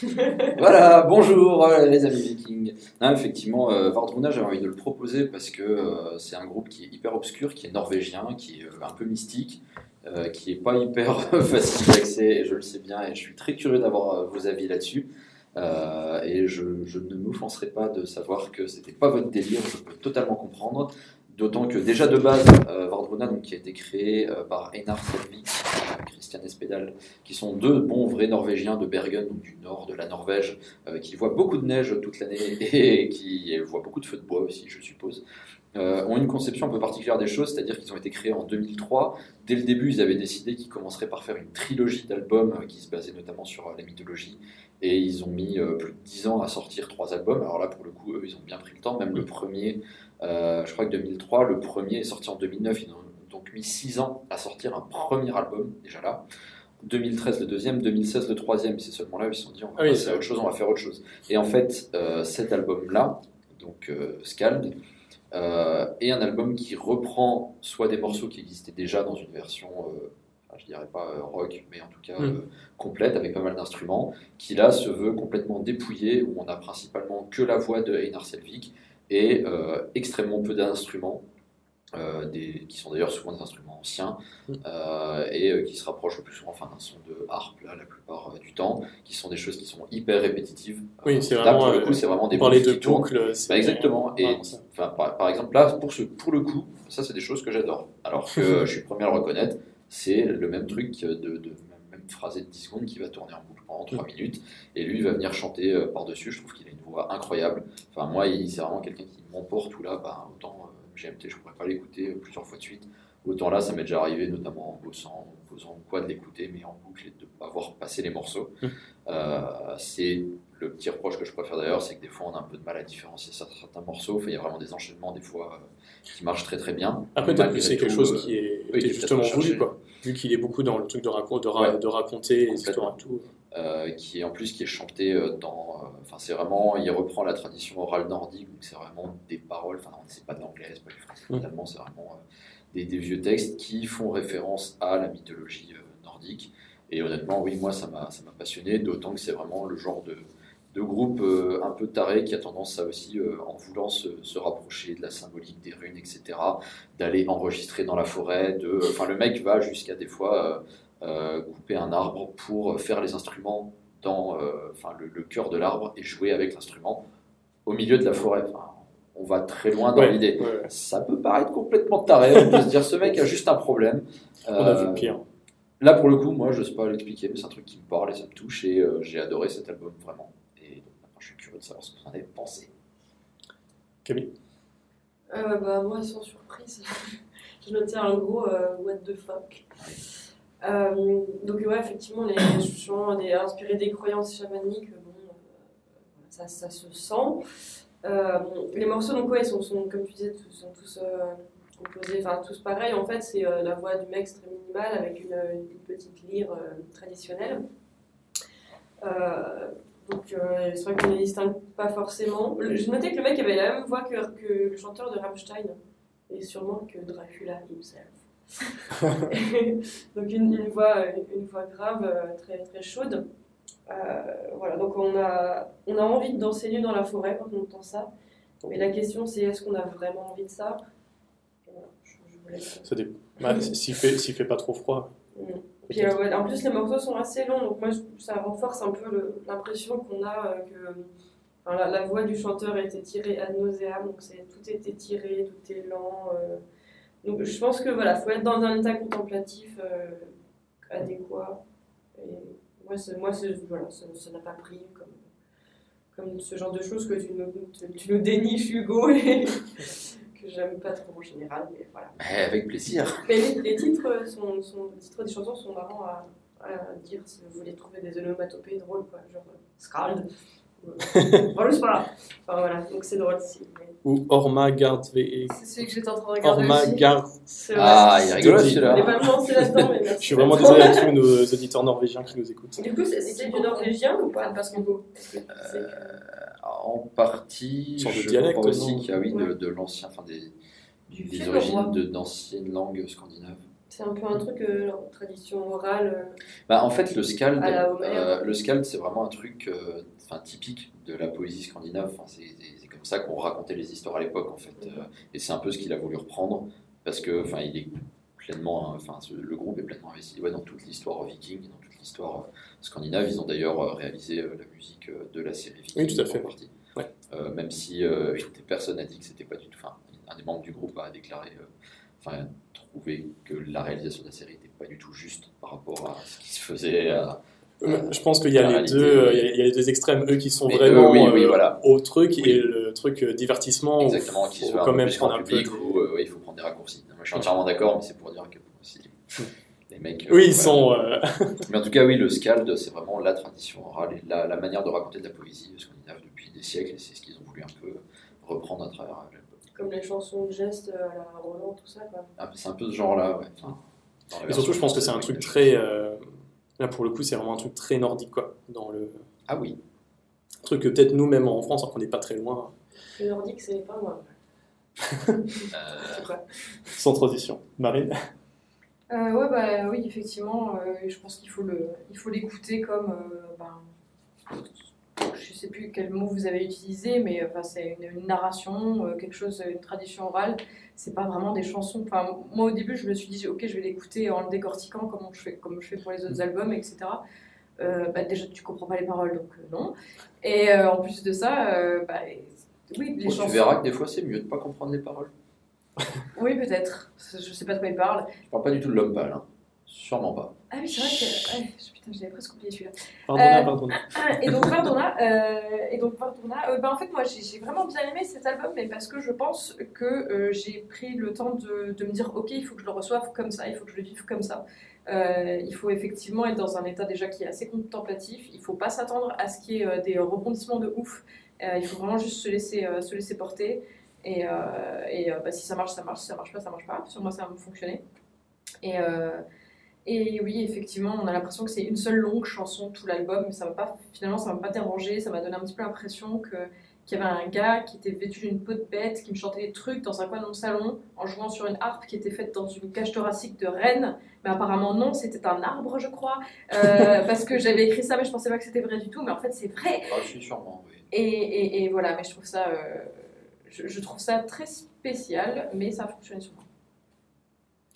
[0.59, 2.74] voilà, bonjour euh, les amis vikings.
[3.03, 6.68] Non, effectivement, euh, Vardruna, j'avais envie de le proposer parce que euh, c'est un groupe
[6.70, 9.62] qui est hyper obscur, qui est norvégien, qui est euh, un peu mystique,
[10.07, 13.35] euh, qui est pas hyper facile d'accès, et je le sais bien, et je suis
[13.35, 15.09] très curieux d'avoir euh, vos avis là-dessus.
[15.57, 19.95] Euh, et je, ne m'offenserai pas de savoir que c'était pas votre délire, je peux
[19.95, 20.91] totalement comprendre.
[21.37, 25.47] D'autant que déjà de base, euh, Vardruna, donc, qui a été créé par Einar Selvik
[25.47, 26.95] et Christian Espedal,
[27.25, 30.59] qui sont deux bons vrais Norvégiens de Bergen, donc du nord de la Norvège,
[31.01, 34.43] qui voient beaucoup de neige toute l'année et qui voient beaucoup de feux de bois
[34.43, 35.25] aussi, je suppose,
[35.77, 38.45] euh, ont une conception un peu particulière des choses, c'est-à-dire qu'ils ont été créés en
[38.45, 39.18] 2003.
[39.45, 42.79] Dès le début, ils avaient décidé qu'ils commenceraient par faire une trilogie d'albums euh, qui
[42.79, 44.39] se basait notamment sur euh, la mythologie,
[44.83, 47.41] et ils ont mis plus de 10 ans à sortir trois albums.
[47.41, 49.81] Alors là, pour le coup, eux, ils ont bien pris le temps, même le premier,
[50.22, 52.97] je crois que 2003, le premier est sorti en 2009, ils ont
[53.31, 56.27] donc mis 6 ans à sortir un premier album, déjà là.
[56.83, 59.68] 2013 le deuxième, 2016 le troisième, c'est seulement là où ils se sont dit on
[59.68, 61.03] va Ah oui, passer c'est à autre chose, on va faire autre chose.
[61.31, 61.91] Et en fait,
[62.25, 63.22] cet album-là,
[63.61, 63.91] donc
[64.22, 64.75] Scald,
[65.35, 69.68] euh, est un album qui reprend soit des morceaux qui existaient déjà dans une version,
[69.68, 70.12] euh,
[70.49, 72.43] enfin, je dirais pas euh, rock, mais en tout cas Mm.
[72.76, 77.26] complète, avec pas mal d'instruments, qui là se veut complètement dépouillé, où on a principalement
[77.30, 78.74] que la voix de Einar Selvik
[79.11, 79.45] et
[79.95, 81.22] extrêmement peu d'instruments.
[81.95, 84.18] Euh, des, qui sont d'ailleurs souvent des instruments anciens
[84.49, 84.53] Mm.
[84.66, 87.74] euh, et euh, qui se rapprochent le plus souvent enfin, d'un son de harpe là,
[87.76, 90.82] la plupart du temps, qui sont des choses qui sont hyper répétitives.
[91.07, 93.32] Oui, c'est vraiment, pour le coup, c'est vraiment des boucles de boucles.
[93.49, 94.14] Bah, exactement.
[94.18, 94.37] Et
[94.72, 97.51] enfin, par, par exemple, là, pour, ce, pour le coup, ça, c'est des choses que
[97.51, 97.89] j'adore.
[98.05, 99.57] Alors que je suis le premier à le reconnaître,
[99.89, 101.53] c'est le même truc de, de,
[102.09, 104.43] phrasé de 10 secondes qui va tourner en boucle pendant 3 minutes.
[104.76, 106.32] Et lui, il va venir chanter par-dessus.
[106.32, 107.62] Je trouve qu'il a une voix incroyable.
[107.95, 109.74] Enfin, moi, c'est vraiment quelqu'un qui m'emporte.
[109.78, 110.64] Ou là, bah, autant
[110.97, 112.88] GMT, je pourrais pas l'écouter euh, plusieurs fois de suite.
[113.26, 116.62] Autant là, ça m'est déjà arrivé, notamment en bossant, en posant quoi, de l'écouter, mais
[116.64, 118.51] en boucle et de pas voir passer les morceaux.
[118.62, 118.66] Mm.
[119.09, 119.40] Euh,
[119.78, 120.24] c'est
[120.61, 122.57] le petit reproche que je préfère d'ailleurs, c'est que des fois on a un peu
[122.59, 124.16] de mal à différencier certains morceaux.
[124.16, 125.66] Enfin, il y a vraiment des enchaînements des fois euh,
[126.03, 127.07] qui marchent très très bien.
[127.16, 129.57] Après, peut-être que c'est quelque chose qui est, oui, qui est qui est justement voulu,
[129.59, 129.78] quoi.
[130.03, 131.78] Vu qu'il est beaucoup dans le truc de, raconter, de, ra- Ouais.
[131.78, 133.20] de raconter les histoires et tout.
[133.57, 135.83] Euh, qui est en plus qui est chanté euh, dans.
[135.85, 136.77] euh, Enfin, c'est vraiment.
[136.77, 139.77] Il reprend la tradition orale nordique, donc c'est vraiment des paroles.
[139.79, 141.25] Enfin, c'est pas de l'anglais, c'est pas du français.
[141.31, 141.37] Mm.
[141.37, 142.21] Finalement, c'est vraiment
[142.75, 145.73] des, des vieux textes qui font référence à la mythologie
[146.05, 146.53] nordique.
[146.91, 150.17] Et honnêtement, oui, moi, ça m'a passionné, d'autant que c'est vraiment le genre de,
[150.75, 154.09] de groupe euh, un peu taré qui a tendance à aussi, euh, en voulant se,
[154.23, 156.39] se rapprocher de la symbolique des runes, etc.,
[156.99, 158.55] d'aller enregistrer dans la forêt.
[158.55, 160.65] De, enfin, le mec va jusqu'à des fois
[161.01, 163.72] couper un arbre pour faire les instruments
[164.03, 167.07] dans euh, enfin, le, le cœur de l'arbre et jouer avec l'instrument
[167.66, 168.42] au milieu de la forêt.
[168.49, 168.70] Enfin,
[169.16, 170.38] on va très loin dans Ouais, l'idée.
[170.40, 170.62] ouais.
[170.68, 174.05] Ça peut paraître complètement taré, on peut se dire ce mec a juste un problème.
[174.49, 175.18] On a vu Euh, pire.
[175.80, 177.78] Là, pour le coup, moi, je ne sais pas l'expliquer, mais c'est un truc qui
[177.78, 180.30] me parle et ça me touche et euh, j'ai adoré cet album vraiment.
[180.62, 182.70] Et maintenant, je suis curieux de savoir ce que vous en avez pensé.
[184.05, 184.30] Camille?
[185.34, 186.82] Euh, bah, moi, sans surprise,
[187.66, 189.64] je notais un gros euh, what the fuck.
[190.67, 195.33] Euh, donc, ouais, effectivement, les chants des, inspirés des croyances chamaniques, bon, euh,
[196.31, 197.15] ça, ça se sent.
[198.05, 198.39] Euh,
[198.75, 201.35] les morceaux, donc, ouais, sont, sont, comme tu disais, sont tous euh,
[201.83, 202.95] composés, enfin, tous pareils.
[202.95, 206.81] En fait, c'est euh, la voix du mec très minimale avec une, petite lyre euh,
[206.95, 207.62] traditionnelle.
[209.05, 209.71] Euh,
[210.09, 212.57] donc, euh, c'est vrai qu'on ne les distingue pas forcément.
[212.59, 215.19] Le- J'ai noté que le mec avait la même voix que, que le chanteur de
[215.19, 215.65] Rammstein,
[216.31, 218.24] et sûrement que Dracula himself.
[220.16, 223.26] donc, une, une voix, une voix grave, euh, très, très chaude.
[223.90, 223.95] Euh,
[224.57, 227.62] voilà, donc on a, on a envie de danser nu dans la forêt quand on
[227.62, 228.12] entend ça.
[228.68, 230.76] Mais la question, c'est est-ce qu'on a vraiment envie de ça?
[231.66, 232.80] Voilà, je, je vous laisse.
[232.82, 235.11] Ça dé- bah, S'il fait, fait pas trop froid.
[235.36, 235.42] Mm.
[235.90, 238.80] Puis, euh, ouais, en plus, les morceaux sont assez longs, donc moi, je- ça renforce
[238.80, 241.01] un peu l'impression qu'on a euh, que
[241.66, 245.47] enfin, la, la voix du chanteur a été tirée ad nauseam, donc tout est étiré,
[245.47, 246.30] tout est lent.
[246.34, 246.57] euh.
[247.27, 250.11] Donc je pense que voilà, faut être dans un état contemplatif euh,
[250.91, 251.64] adéquat.
[252.18, 252.22] Et
[252.85, 253.31] moi, moi
[253.68, 255.07] voilà, ça n'a pas pris comme,
[256.16, 260.49] comme ce genre de choses que tu nous, tu, tu nous déniches, Hugo, et que
[260.49, 262.12] j'aime pas trop en général, mais voilà.
[262.18, 263.22] Mais avec plaisir.
[263.29, 266.27] Mais les, les titres, sont, sont- les titres des chansons sont marrants à,
[266.61, 270.29] à dire si vous voulez trouver des onomatopées drôles, quoi, genre euh, Scald.
[270.87, 272.07] Euh, Bon, c'est pas là.
[272.47, 273.37] Enfin voilà, donc c'est drôle.
[274.05, 275.47] Ou Orma Gard V.
[275.55, 276.95] C'est celui que j'étais en train de regarder Orma aussi.
[276.95, 277.26] Gard.
[277.47, 278.59] C'est Ah, il est rigolo.
[278.59, 279.03] Je celui-là.
[279.03, 280.20] pas lancé là-dedans, mais merci.
[280.20, 282.80] Je suis vraiment désolé à tous nos auditeurs norvégiens qui nous écoutent.
[282.82, 285.89] Du coup, c'est- du norvégien ou pas Parce que- Euh,
[286.62, 289.55] en partie, je dialecte, aussi non qu'il y a oui, de, Ouais.
[289.55, 290.53] de l'ancien, enfin des,
[291.11, 293.57] des origines d'anciennes langues scandinaves.
[293.89, 296.12] C'est un peu un truc, euh, tradition orale.
[296.32, 297.22] euh, Bah, en fait, le
[297.91, 298.11] Homère.
[298.12, 302.11] euh, le skald, c'est vraiment un truc euh, enfin, typique de la poésie scandinave.
[302.14, 304.87] Enfin, c'est comme ça qu'on racontait les histoires à l'époque, en fait.
[304.87, 305.03] Euh,
[305.33, 306.68] et c'est un peu ce qu'il a voulu reprendre,
[307.05, 307.89] parce que, enfin, il est
[308.37, 311.77] pleinement, hein, enfin, ce- le groupe est pleinement investi ouais, dans toute l'histoire viking, dans
[311.77, 313.29] toute l'histoire euh, scandinave.
[313.29, 316.03] Ils ont d'ailleurs euh, réalisé euh, la musique euh, de la série Viking.
[316.03, 316.39] Oui, tout à fait.
[316.41, 316.68] en partie.
[316.97, 317.11] Ouais.
[317.33, 319.79] Euh, même si euh, une des personnes a dit que c'était pas du tout.
[319.83, 319.97] Enfin,
[320.29, 321.64] un des membres du groupe a déclaré, euh,
[322.20, 326.11] enfin, trouvé que la réalisation de la série n'était pas du tout juste par rapport
[326.11, 327.11] à ce qui se faisait.
[327.11, 327.35] à- Euh,
[327.83, 329.72] Je pense qu'il y a les deux, euh, il y a- il y a les
[329.72, 331.81] deux extrêmes, eux qui sont Mais vraiment eux, oui, oui, euh, voilà.
[331.85, 332.43] au truc Oui.
[332.51, 333.99] et le truc euh, divertissement.
[333.99, 335.62] où Exactement, qui se faut quand même plus prendre un peu.
[335.68, 337.05] où euh, ouais, il faut prendre des raccourcis.
[337.09, 339.01] Moi, je suis entièrement d'accord, mais c'est pour dire que aussi,
[339.91, 340.27] les mecs.
[340.31, 340.62] euh, Oui, ils voilà.
[340.62, 340.93] sont.
[341.45, 344.47] euh, Mais en tout cas, oui, le skald, c'est vraiment la tradition orale et la,
[344.47, 347.35] la manière de raconter de la poésie scandinave depuis des siècles, et c'est ce qu'ils
[347.37, 347.93] ont voulu un peu
[348.47, 349.16] reprendre à travers.
[349.77, 352.01] Comme les chansons de gestes euh, à la Roland, tout ça.
[352.11, 352.25] Quoi.
[352.39, 353.47] Peu- C'est un peu ce genre-là, ouais.
[353.61, 353.77] Enfin,
[354.49, 355.75] Et surtout, je pense que c'est un truc très.
[356.79, 358.57] Là, pour le coup, c'est vraiment un truc très nordique, quoi.
[358.68, 359.12] Dans le
[359.49, 359.79] Ah oui.
[360.62, 362.72] truc que peut-être nous, même en France, alors qu'on n'est pas très loin,
[363.20, 364.22] Le nordique, c'est pas moi.
[365.75, 366.45] Euh, quoi?
[366.85, 367.61] Sans transition.
[367.79, 368.12] Marine?
[369.12, 373.11] Euh, ouais, bah oui, effectivement, euh, je pense qu'il faut le, il faut l'écouter comme,
[373.12, 373.83] euh, ben,
[375.35, 379.07] je sais plus quel mot vous avez utilisé, mais euh, enfin, c'est une, une narration,
[379.07, 380.57] euh, quelque chose, une tradition orale.
[380.97, 382.05] C'est pas vraiment des chansons.
[382.07, 385.07] Enfin, moi au début, je me suis dit, ok, je vais l'écouter en le décortiquant
[385.07, 386.97] comme je fais, comme je fais pour les autres albums, etc.
[387.81, 389.95] Euh, bah, déjà, tu comprends pas les paroles, donc non.
[390.43, 392.21] Et euh, en plus de ça, bah,
[392.99, 393.47] oui, les chansons.
[393.47, 395.31] tu verras que des fois, c'est mieux de pas comprendre les paroles.
[396.41, 397.12] Oui, peut-être.
[397.33, 398.27] Je sais pas de quoi il parle.
[398.45, 399.43] Je parle pas du tout de l'homme pâle, hein.
[399.95, 400.55] Sûrement pas.
[400.70, 401.62] Ah oui, c'est vrai que.
[401.62, 402.90] ouais, putain, j'avais presque oublié celui-là.
[403.26, 403.95] Pardonna, Euh, pardonna.
[404.16, 407.59] Ah, et donc Vardona, euh, et donc Vardona, euh, ben, en fait moi j'ai j'ai
[407.61, 411.32] vraiment bien aimé cet album, mais parce que je pense que euh, j'ai pris le
[411.32, 413.76] temps de, de me dire ok il faut que je le reçoive comme ça, il
[413.76, 414.66] faut que je le vive comme ça.
[415.09, 418.74] Euh, il faut effectivement être dans un état déjà qui est assez contemplatif, il faut
[418.74, 421.24] pas s'attendre à ce qu'il y ait euh, des rebondissements de ouf,
[421.62, 423.70] Euh, il faut vraiment juste se laisser, euh, se laisser porter.
[424.24, 426.70] Et, euh, et euh, bah, si ça marche, ça marche, si ça marche pas, ça
[426.70, 427.05] marche pas.
[427.07, 428.03] Sur moi ça va me fonctionner.
[428.82, 429.30] Et, euh,
[430.07, 433.53] et oui, effectivement, on a l'impression que c'est une seule longue chanson tout l'album, mais
[433.53, 436.39] ça m'a pas finalement ça m'a pas dérangé, ça m'a donné un petit peu l'impression
[436.39, 436.57] que
[437.07, 439.67] qu'il y avait un gars qui était vêtu d'une peau de bête, qui me chantait
[439.67, 442.31] des trucs dans un coin de mon salon en jouant sur une harpe qui était
[442.31, 444.17] faite dans une cage thoracique de Rennes.
[444.43, 446.41] Mais apparemment non, c'était un arbre, je crois,
[446.73, 449.23] Euh, parce que j'avais écrit ça, mais je pensais pas que c'était vrai du tout.
[449.23, 450.01] Mais en fait, c'est vrai.
[450.13, 450.95] Ah, je suis sûrement, oui.
[451.13, 453.05] Et, et- et voilà, mais je trouve ça, euh,
[453.69, 456.65] je, je trouve ça très spécial, mais ça a fonctionné sur moi.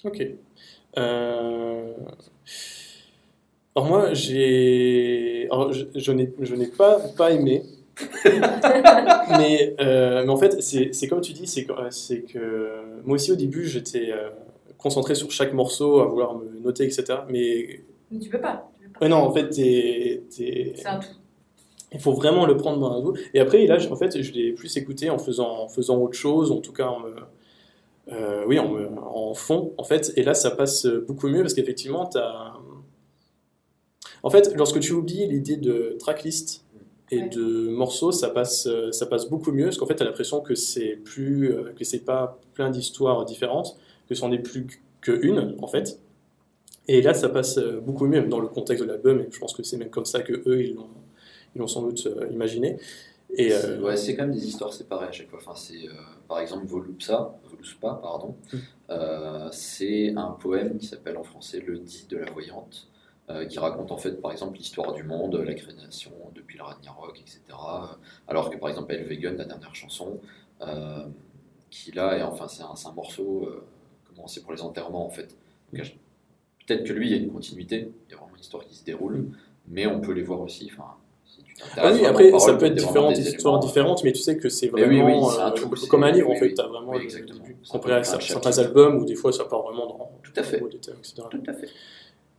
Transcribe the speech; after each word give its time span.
Ok. 0.05 0.23
Euh, 0.97 1.93
Alors 3.77 3.89
moi, 3.89 4.15
j'ai... 4.15 5.49
Je, 5.71 5.85
je 5.95 6.55
n'ai, 6.55 6.67
pas, 6.67 6.99
pas 7.17 7.31
aimé, 7.33 7.63
mais, 9.39 9.75
euh, 9.81 10.23
mais 10.25 10.31
en 10.31 10.37
fait, 10.37 10.61
c'est, 10.63 11.09
comme 11.09 11.21
tu 11.21 11.33
dis, 11.33 11.47
c'est 11.47 11.65
que, 11.65 11.73
c'est 11.91 12.23
que 12.23 12.69
moi 13.05 13.15
aussi 13.17 13.33
au 13.33 13.37
début, 13.37 13.67
j'étais 13.67 14.11
euh, 14.13 14.31
concentré 14.79 15.15
sur 15.15 15.31
chaque 15.31 15.53
morceau, 15.53 16.01
à 16.01 16.07
vouloir 16.07 16.35
me 16.37 16.59
noter, 16.61 16.85
etc. 16.85 17.05
Mais 17.29 17.81
Mais 18.11 18.19
tu 18.19 18.29
peux 18.31 18.41
pas. 18.41 18.71
tu 18.81 18.87
peux 18.87 18.93
pas. 18.93 19.01
ouais, 19.01 19.09
non, 19.09 19.17
en 19.19 19.33
fait, 19.33 19.49
t'es, 19.51 20.23
C'est 20.31 20.87
un 20.87 20.99
tout. 20.99 21.09
il 21.93 22.01
faut 22.01 22.13
vraiment 22.13 22.47
le 22.47 22.57
prendre 22.57 22.79
dans 22.79 22.93
un 22.93 23.01
dos. 23.03 23.15
Et 23.35 23.41
après, 23.41 23.67
là, 23.67 23.79
en 23.91 23.97
fait, 23.97 24.21
je 24.23 24.33
l'ai 24.33 24.53
plus 24.53 24.77
écouté 24.77 25.11
en 25.11 25.19
faisant, 25.19 25.65
en 25.65 25.69
faisant 25.69 25.99
autre 26.01 26.17
chose, 26.19 26.53
en 26.53 26.61
tout 26.61 26.73
cas 26.73 26.87
en 26.89 27.01
me, 27.01 27.15
euh, 28.11 28.45
oui, 28.47 28.59
en, 28.59 29.35
fond, 29.35 29.73
en 29.79 29.85
fait. 29.85 30.13
Et 30.17 30.23
là, 30.23 30.35
ça 30.35 30.51
passe 30.51 30.87
beaucoup 30.87 31.29
mieux 31.29 31.43
parce 31.43 31.55
qu'effectivement, 31.55 32.07
t'as... 32.07 32.55
En 34.23 34.31
fait, 34.31 34.55
lorsque 34.57 34.81
tu 34.81 34.93
oublies 34.93 35.27
l'idée 35.27 35.57
de 35.57 35.97
tracklist 35.99 36.65
et 37.11 37.23
Ouais. 37.23 37.29
de 37.29 37.69
morceaux, 37.69 38.13
ça 38.13 38.29
passe, 38.29 38.67
euh, 38.67 38.93
ça 38.93 39.07
passe 39.07 39.29
beaucoup 39.31 39.53
mieux 39.53 39.65
parce 39.65 39.79
qu'en 39.79 39.87
fait, 39.87 39.95
tu 39.95 40.03
as 40.03 40.07
l'impression 40.07 40.41
que 40.41 40.55
c'est 40.55 40.97
plus, 41.05 41.53
euh, 41.53 41.73
que 41.77 41.85
c'est 41.85 42.05
pas 42.05 42.39
plein 42.55 42.71
d'histoires 42.71 43.25
différentes, 43.25 43.79
que 44.09 44.15
c'en 44.15 44.31
est 44.33 44.39
plus 44.39 44.67
qu'une, 45.01 45.55
en 45.63 45.67
fait. 45.69 45.99
Et 46.89 47.03
là, 47.03 47.15
ça 47.15 47.29
passe 47.29 47.59
euh, 47.59 47.81
beaucoup 47.81 48.07
mieux, 48.07 48.21
même 48.21 48.29
dans 48.31 48.41
le 48.41 48.49
contexte 48.49 48.83
de 48.83 48.89
l'album, 48.89 49.21
et 49.21 49.29
je 49.31 49.39
pense 49.39 49.55
que 49.55 49.63
c'est 49.63 49.77
même 49.77 49.91
comme 49.91 50.07
ça 50.07 50.21
que 50.21 50.33
eux, 50.47 50.63
ils 50.65 50.75
l'ont, 50.75 50.89
ils 51.55 51.59
l'ont 51.59 51.67
sans 51.67 51.83
doute 51.83 52.07
euh, 52.07 52.27
imaginé. 52.31 52.79
Et, 53.37 53.53
euh, 53.53 53.61
C'est- 53.61 53.79
Ouais, 53.83 53.97
c'est 53.97 54.17
quand 54.17 54.23
même 54.25 54.33
des 54.35 54.47
histoires 54.47 54.73
séparées 54.73 55.07
à 55.07 55.13
chaque 55.13 55.29
fois. 55.29 55.39
Enfin, 55.41 55.55
c'est, 55.55 55.87
euh, 55.89 55.93
par 56.29 56.39
exemple, 56.41 56.67
Volupsa, 56.67 57.35
Voluspa, 57.51 57.99
pardon. 58.03 58.37
Mm. 58.53 58.57
Euh, 58.91 59.49
c'est 59.53 60.15
un 60.17 60.31
poème 60.33 60.79
qui 60.79 60.87
s'appelle 60.87 61.17
en 61.19 61.23
français 61.25 61.61
Le 61.61 61.79
dit 61.79 62.07
de 62.09 62.17
la 62.19 62.31
voyante, 62.31 62.89
qui 63.51 63.59
raconte 63.59 63.93
en 63.93 63.99
fait, 63.99 64.23
par 64.23 64.33
exemple, 64.33 64.57
l'histoire 64.57 64.95
du 64.95 65.03
monde, 65.03 65.35
la 65.37 65.53
création 65.53 66.13
depuis 66.35 66.57
le 66.57 66.65
Ragnarok, 66.65 67.21
etc. 67.21 67.41
Alors 68.27 68.49
que, 68.49 68.57
par 68.57 68.71
exemple, 68.71 68.91
Elvegen, 68.95 69.37
la 69.37 69.45
dernière 69.45 69.75
chanson, 69.75 70.19
qui 71.71 71.93
là, 71.93 72.17
est, 72.17 72.23
enfin, 72.23 72.49
c'est 72.49 72.63
un, 72.63 72.73
un 72.91 72.93
morceau, 72.95 73.47
comment 74.07 74.27
c'est 74.27 74.41
pour 74.43 74.53
les 74.53 74.63
enterrements 74.63 75.05
en 75.07 75.11
fait. 75.11 75.37
Peut-être 76.67 76.85
que 76.85 76.93
lui, 76.95 77.09
il 77.09 77.11
y 77.13 77.15
a 77.15 77.19
une 77.23 77.31
continuité, 77.31 77.93
il 78.09 78.13
y 78.13 78.15
a 78.15 78.17
vraiment 78.19 78.35
une 78.35 78.41
histoire 78.41 78.65
qui 78.65 78.75
se 78.75 78.85
déroule, 78.85 79.31
mais 79.69 79.87
on 79.87 80.01
peut 80.01 80.13
les 80.13 80.23
voir 80.23 80.41
aussi. 80.41 80.71
Enfin, 80.73 80.95
Ah 81.77 81.93
oui, 81.93 82.05
après, 82.05 82.39
ça 82.39 82.55
peut 82.55 82.67
être 82.67 82.75
différentes 82.75 83.15
des 83.15 83.29
histoires 83.29 83.59
différentes, 83.59 84.05
mais 84.05 84.13
tu 84.13 84.21
sais 84.21 84.37
que 84.37 84.49
c'est 84.49 84.71
oui, 84.73 84.83
vraiment 84.83 85.27
oui, 85.27 85.33
c'est 85.35 85.41
un 85.41 85.49
euh, 85.49 85.55
tout, 85.55 85.87
comme 85.89 86.05
un 86.05 86.11
livre, 86.11 86.31
en 86.31 86.37
fait. 86.37 86.55
Tu 86.55 86.61
as 86.61 86.67
vraiment 86.67 86.95
exactement. 86.95 87.41
un 87.91 88.03
certains 88.03 88.59
albums 88.59 88.97
où 88.99 89.05
des 89.05 89.15
fois 89.15 89.33
ça 89.33 89.45
part 89.45 89.63
vraiment 89.63 89.87
dans 89.87 90.11
Tout 90.23 90.33
à 90.37 90.43
fait. 90.43 90.59
etc. 90.59 90.93
Tout 91.31 91.43
à 91.47 91.53
fait. 91.53 91.69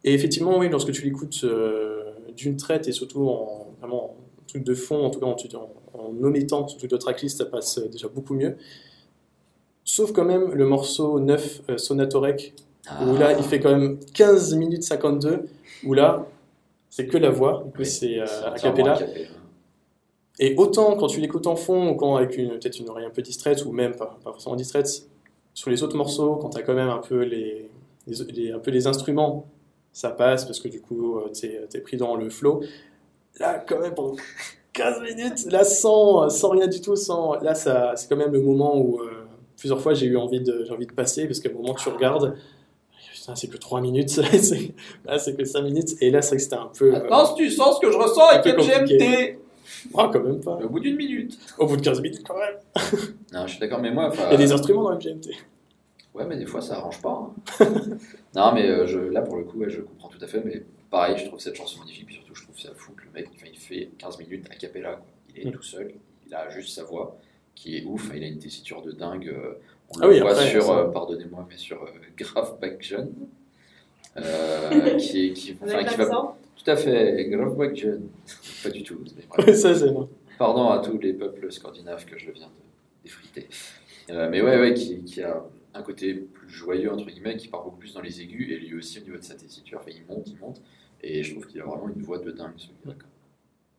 Et 0.04 0.14
effectivement, 0.14 0.58
oui, 0.58 0.70
lorsque 0.70 0.92
tu 0.92 1.04
l'écoutes 1.04 1.42
euh, 1.44 2.14
d'une 2.36 2.56
traite 2.56 2.88
et 2.88 2.92
surtout 2.92 3.28
en 3.28 3.68
vraiment 3.80 4.12
en 4.12 4.16
truc 4.48 4.64
de 4.64 4.74
fond, 4.74 5.06
en 5.06 5.10
tout 5.10 5.20
cas 5.20 5.26
en, 5.26 5.38
en, 5.94 6.00
en 6.00 6.24
omettant 6.24 6.68
ce 6.68 6.78
truc 6.78 6.90
de 6.90 6.98
tracklist, 6.98 7.38
ça 7.38 7.46
passe 7.46 7.78
euh, 7.78 7.88
déjà 7.88 8.08
beaucoup 8.08 8.34
mieux. 8.34 8.56
Sauf 9.84 10.12
quand 10.14 10.26
même 10.26 10.54
le 10.54 10.66
morceau 10.66 11.20
9, 11.20 11.62
euh, 11.70 11.78
Sonatorek, 11.78 12.54
où 13.02 13.18
là 13.18 13.34
il 13.38 13.44
fait 13.44 13.60
quand 13.60 13.72
même 13.72 14.00
15 14.14 14.56
minutes 14.56 14.84
52, 14.84 15.46
où 15.86 15.94
là 15.94 16.26
c'est 17.00 17.08
que 17.08 17.18
la 17.18 17.30
voix, 17.30 17.64
du 17.66 17.72
coup 17.72 17.78
Oui, 17.80 17.86
c'est 17.86 18.20
euh, 18.20 18.26
C'est 18.26 18.45
a 18.45 18.52
cappella. 18.52 19.00
Et 20.39 20.56
autant 20.58 20.95
quand 20.95 21.08
tu 21.08 21.20
l'écoutes 21.20 21.47
en 21.47 21.56
fond, 21.56 21.89
ou 21.91 21.95
quand 21.95 22.16
avec 22.16 22.38
une 22.38 22.50
peut-être 22.52 22.80
une 22.80 22.89
oreille 22.89 23.06
un 23.06 23.10
peu 23.10 23.22
distraite, 23.22 23.66
ou 23.66 23.72
même 23.72 23.95
pas, 23.95 24.18
pas 24.24 24.32
forcément 24.32 24.56
distraite, 24.56 25.08
sur 25.54 25.70
les 25.70 25.84
autres 25.84 25.97
morceaux, 25.97 26.36
quand 26.36 26.50
tu 26.50 26.58
as 26.58 26.62
quand 26.64 26.74
même 26.74 26.89
un 26.89 27.00
peu 27.00 27.24
les, 27.24 27.70
les- 28.08 28.24
les- 28.32 28.52
un 28.52 28.60
peu 28.60 28.72
les 28.72 28.88
instruments, 28.88 29.47
ça 29.91 30.10
passe 30.12 30.45
parce 30.45 30.60
que 30.60 30.68
du 30.70 30.82
coup, 30.82 31.20
tu 31.34 31.45
es, 31.47 31.82
pris 31.82 31.97
dans 31.97 32.16
le 32.16 32.30
flow. 32.30 32.62
Là, 33.39 33.64
quand 33.68 33.80
même, 33.80 33.93
pendant 33.93 34.16
15 34.74 35.02
minutes, 35.02 35.45
là, 35.52 35.64
sans, 35.64 36.30
sans 36.30 36.50
rien 36.50 36.68
du 36.68 36.80
tout, 36.80 36.95
sans, 36.95 37.36
là, 37.41 37.56
c'est 37.56 38.08
quand 38.08 38.16
même 38.16 38.32
le 38.32 38.41
moment 38.41 38.78
où 38.78 39.02
euh, 39.02 39.10
plusieurs 39.58 39.82
fois 39.82 39.93
j'ai 39.93 40.06
eu 40.06 40.16
envie 40.16 40.39
de, 40.41 40.68
envie 40.72 40.88
de 40.88 40.93
passer 40.93 41.26
parce 41.28 41.39
qu'à 41.39 41.50
un 41.50 41.54
moment, 41.54 41.74
tu 41.74 41.89
regardes. 41.89 42.36
Putain, 43.30 43.36
c'est 43.36 43.48
que 43.48 43.58
3 43.58 43.82
minutes, 43.82 44.10
c'est- 44.10 44.74
là 45.06 45.20
c'est 45.20 45.36
que 45.36 45.44
5 45.46 45.62
minutes, 45.62 46.02
et 46.02 46.10
là 46.10 46.22
c'est 46.22 46.30
vrai 46.30 46.38
que 46.38 46.44
c'était 46.44 46.56
un 46.56 46.72
peu. 46.78 46.94
euh, 46.94 46.98
Attends, 47.06 47.26
si 47.28 47.36
tu 47.36 47.50
sens 47.52 47.76
ce 47.78 47.82
que 47.86 47.92
je 47.92 47.98
ressens 47.98 48.26
avec. 48.28 48.58
MGMT 48.58 49.38
ah, 49.96 50.10
quand 50.12 50.22
même 50.24 50.42
pas. 50.42 50.56
Au 50.64 50.68
bout 50.68 50.80
d'une 50.80 50.96
minute. 50.98 51.38
Au 51.58 51.66
bout 51.68 51.78
de 51.78 51.82
15 51.82 52.02
minutes, 52.02 52.24
quand 52.28 52.36
même. 52.38 52.56
Non, 53.34 53.46
je 53.46 53.52
suis 53.52 53.60
d'accord, 53.60 53.80
mais 53.80 53.92
moi, 53.92 54.08
enfin, 54.08 54.24
Il 54.28 54.32
y 54.32 54.34
a 54.34 54.38
des 54.38 54.52
instruments 54.52 54.84
dans 54.84 54.96
MGMT. 54.96 55.30
Ouais, 56.16 56.26
mais 56.26 56.38
des 56.38 56.48
fois, 56.48 56.60
ça 56.62 56.76
arrange 56.78 57.00
pas. 57.02 57.32
hein. 57.62 57.66
non, 58.36 58.52
mais 58.54 58.68
euh, 58.68 58.88
je, 58.88 58.98
là, 59.00 59.22
pour 59.22 59.38
le 59.38 59.44
coup, 59.44 59.60
ouais, 59.60 59.70
je 59.70 59.82
comprends 59.82 60.10
tout 60.10 60.18
à 60.22 60.28
fait. 60.28 60.42
Mais 60.44 60.64
pareil, 60.90 61.16
je 61.20 61.26
trouve 61.28 61.40
cette 61.40 61.56
chanson 61.56 61.80
magnifique. 61.80 62.08
Puis 62.08 62.16
surtout, 62.16 62.34
je 62.36 62.44
trouve 62.44 62.60
ça 62.60 62.70
fou 62.76 62.92
que 62.94 63.04
le 63.06 63.12
mec, 63.12 63.30
enfin, 63.36 63.46
il 63.54 63.60
fait 63.60 63.90
15 64.00 64.18
minutes 64.18 64.48
a 64.52 64.56
cappella. 64.56 64.94
Quoi. 64.94 65.06
Il 65.36 65.42
est 65.44 65.50
Mm. 65.50 65.52
tout 65.54 65.64
seul. 65.64 65.94
Il 66.28 66.34
a 66.34 66.50
juste 66.50 66.76
sa 66.76 66.84
voix 66.84 67.16
qui 67.56 67.78
est 67.78 67.84
ouf. 67.86 68.10
Il 68.16 68.24
a 68.24 68.28
une 68.28 68.40
tessiture 68.40 68.82
de 68.82 68.92
dingue. 68.92 69.28
euh, 69.30 69.54
On 69.92 70.02
Ah 70.02 70.08
le 70.08 70.14
oui, 70.14 70.20
voit 70.20 70.32
après, 70.32 70.50
sur, 70.50 70.70
euh, 70.72 70.90
pardonnez-moi, 70.92 71.48
mais 71.50 71.58
sur 71.58 71.82
euh, 71.84 71.88
Grave 72.18 72.58
euh, 74.18 74.96
qui, 74.98 75.28
est, 75.28 75.34
qui, 75.34 75.58
enfin, 75.62 75.84
qui 75.84 75.96
va 75.96 76.36
tout 76.56 76.72
à 76.72 76.76
fait 76.76 77.26
Grave 77.30 77.56
Back 77.56 77.76
John. 77.76 78.10
Pas 78.64 78.70
du 78.70 78.84
tout. 78.84 79.00
mais 79.46 79.54
ça, 79.54 79.74
c'est 79.76 79.92
bon. 79.92 80.10
Pardon 80.38 80.70
à 80.70 80.80
tous 80.80 80.98
les 80.98 81.14
peuples 81.14 81.52
scandinaves 81.52 82.06
que 82.06 82.18
je 82.18 82.32
viens 82.32 82.48
de 82.48 83.04
défriter. 83.04 83.48
Euh, 84.10 84.28
mais 84.30 84.42
ouais, 84.42 84.60
ouais, 84.60 84.74
qui, 84.74 85.04
qui 85.04 85.22
a 85.22 85.44
un 85.74 85.82
côté 85.84 86.14
plus 86.14 86.50
joyeux, 86.50 86.92
entre 86.92 87.06
guillemets, 87.06 87.38
qui 87.38 87.48
part 87.48 87.64
beaucoup 87.64 87.78
plus 87.78 87.94
dans 87.94 88.02
les 88.02 88.22
aigus, 88.22 88.50
et 88.52 88.58
lui 88.58 88.76
aussi 88.76 89.00
au 89.00 89.04
niveau 89.04 89.18
de 89.18 89.24
sa 89.24 89.36
tessiture, 89.36 89.80
enfin, 89.80 89.92
il 89.96 90.04
monte, 90.14 90.28
il 90.28 90.38
monte, 90.40 90.62
et 91.02 91.24
je 91.24 91.32
trouve 91.34 91.46
qu'il 91.46 91.62
a 91.62 91.66
vraiment 91.66 91.90
une 91.90 92.02
voix 92.02 92.18
de 92.20 92.32
dingue, 92.32 92.54
ce 92.58 92.68
gars, 92.68 92.96
quoi. 92.96 93.10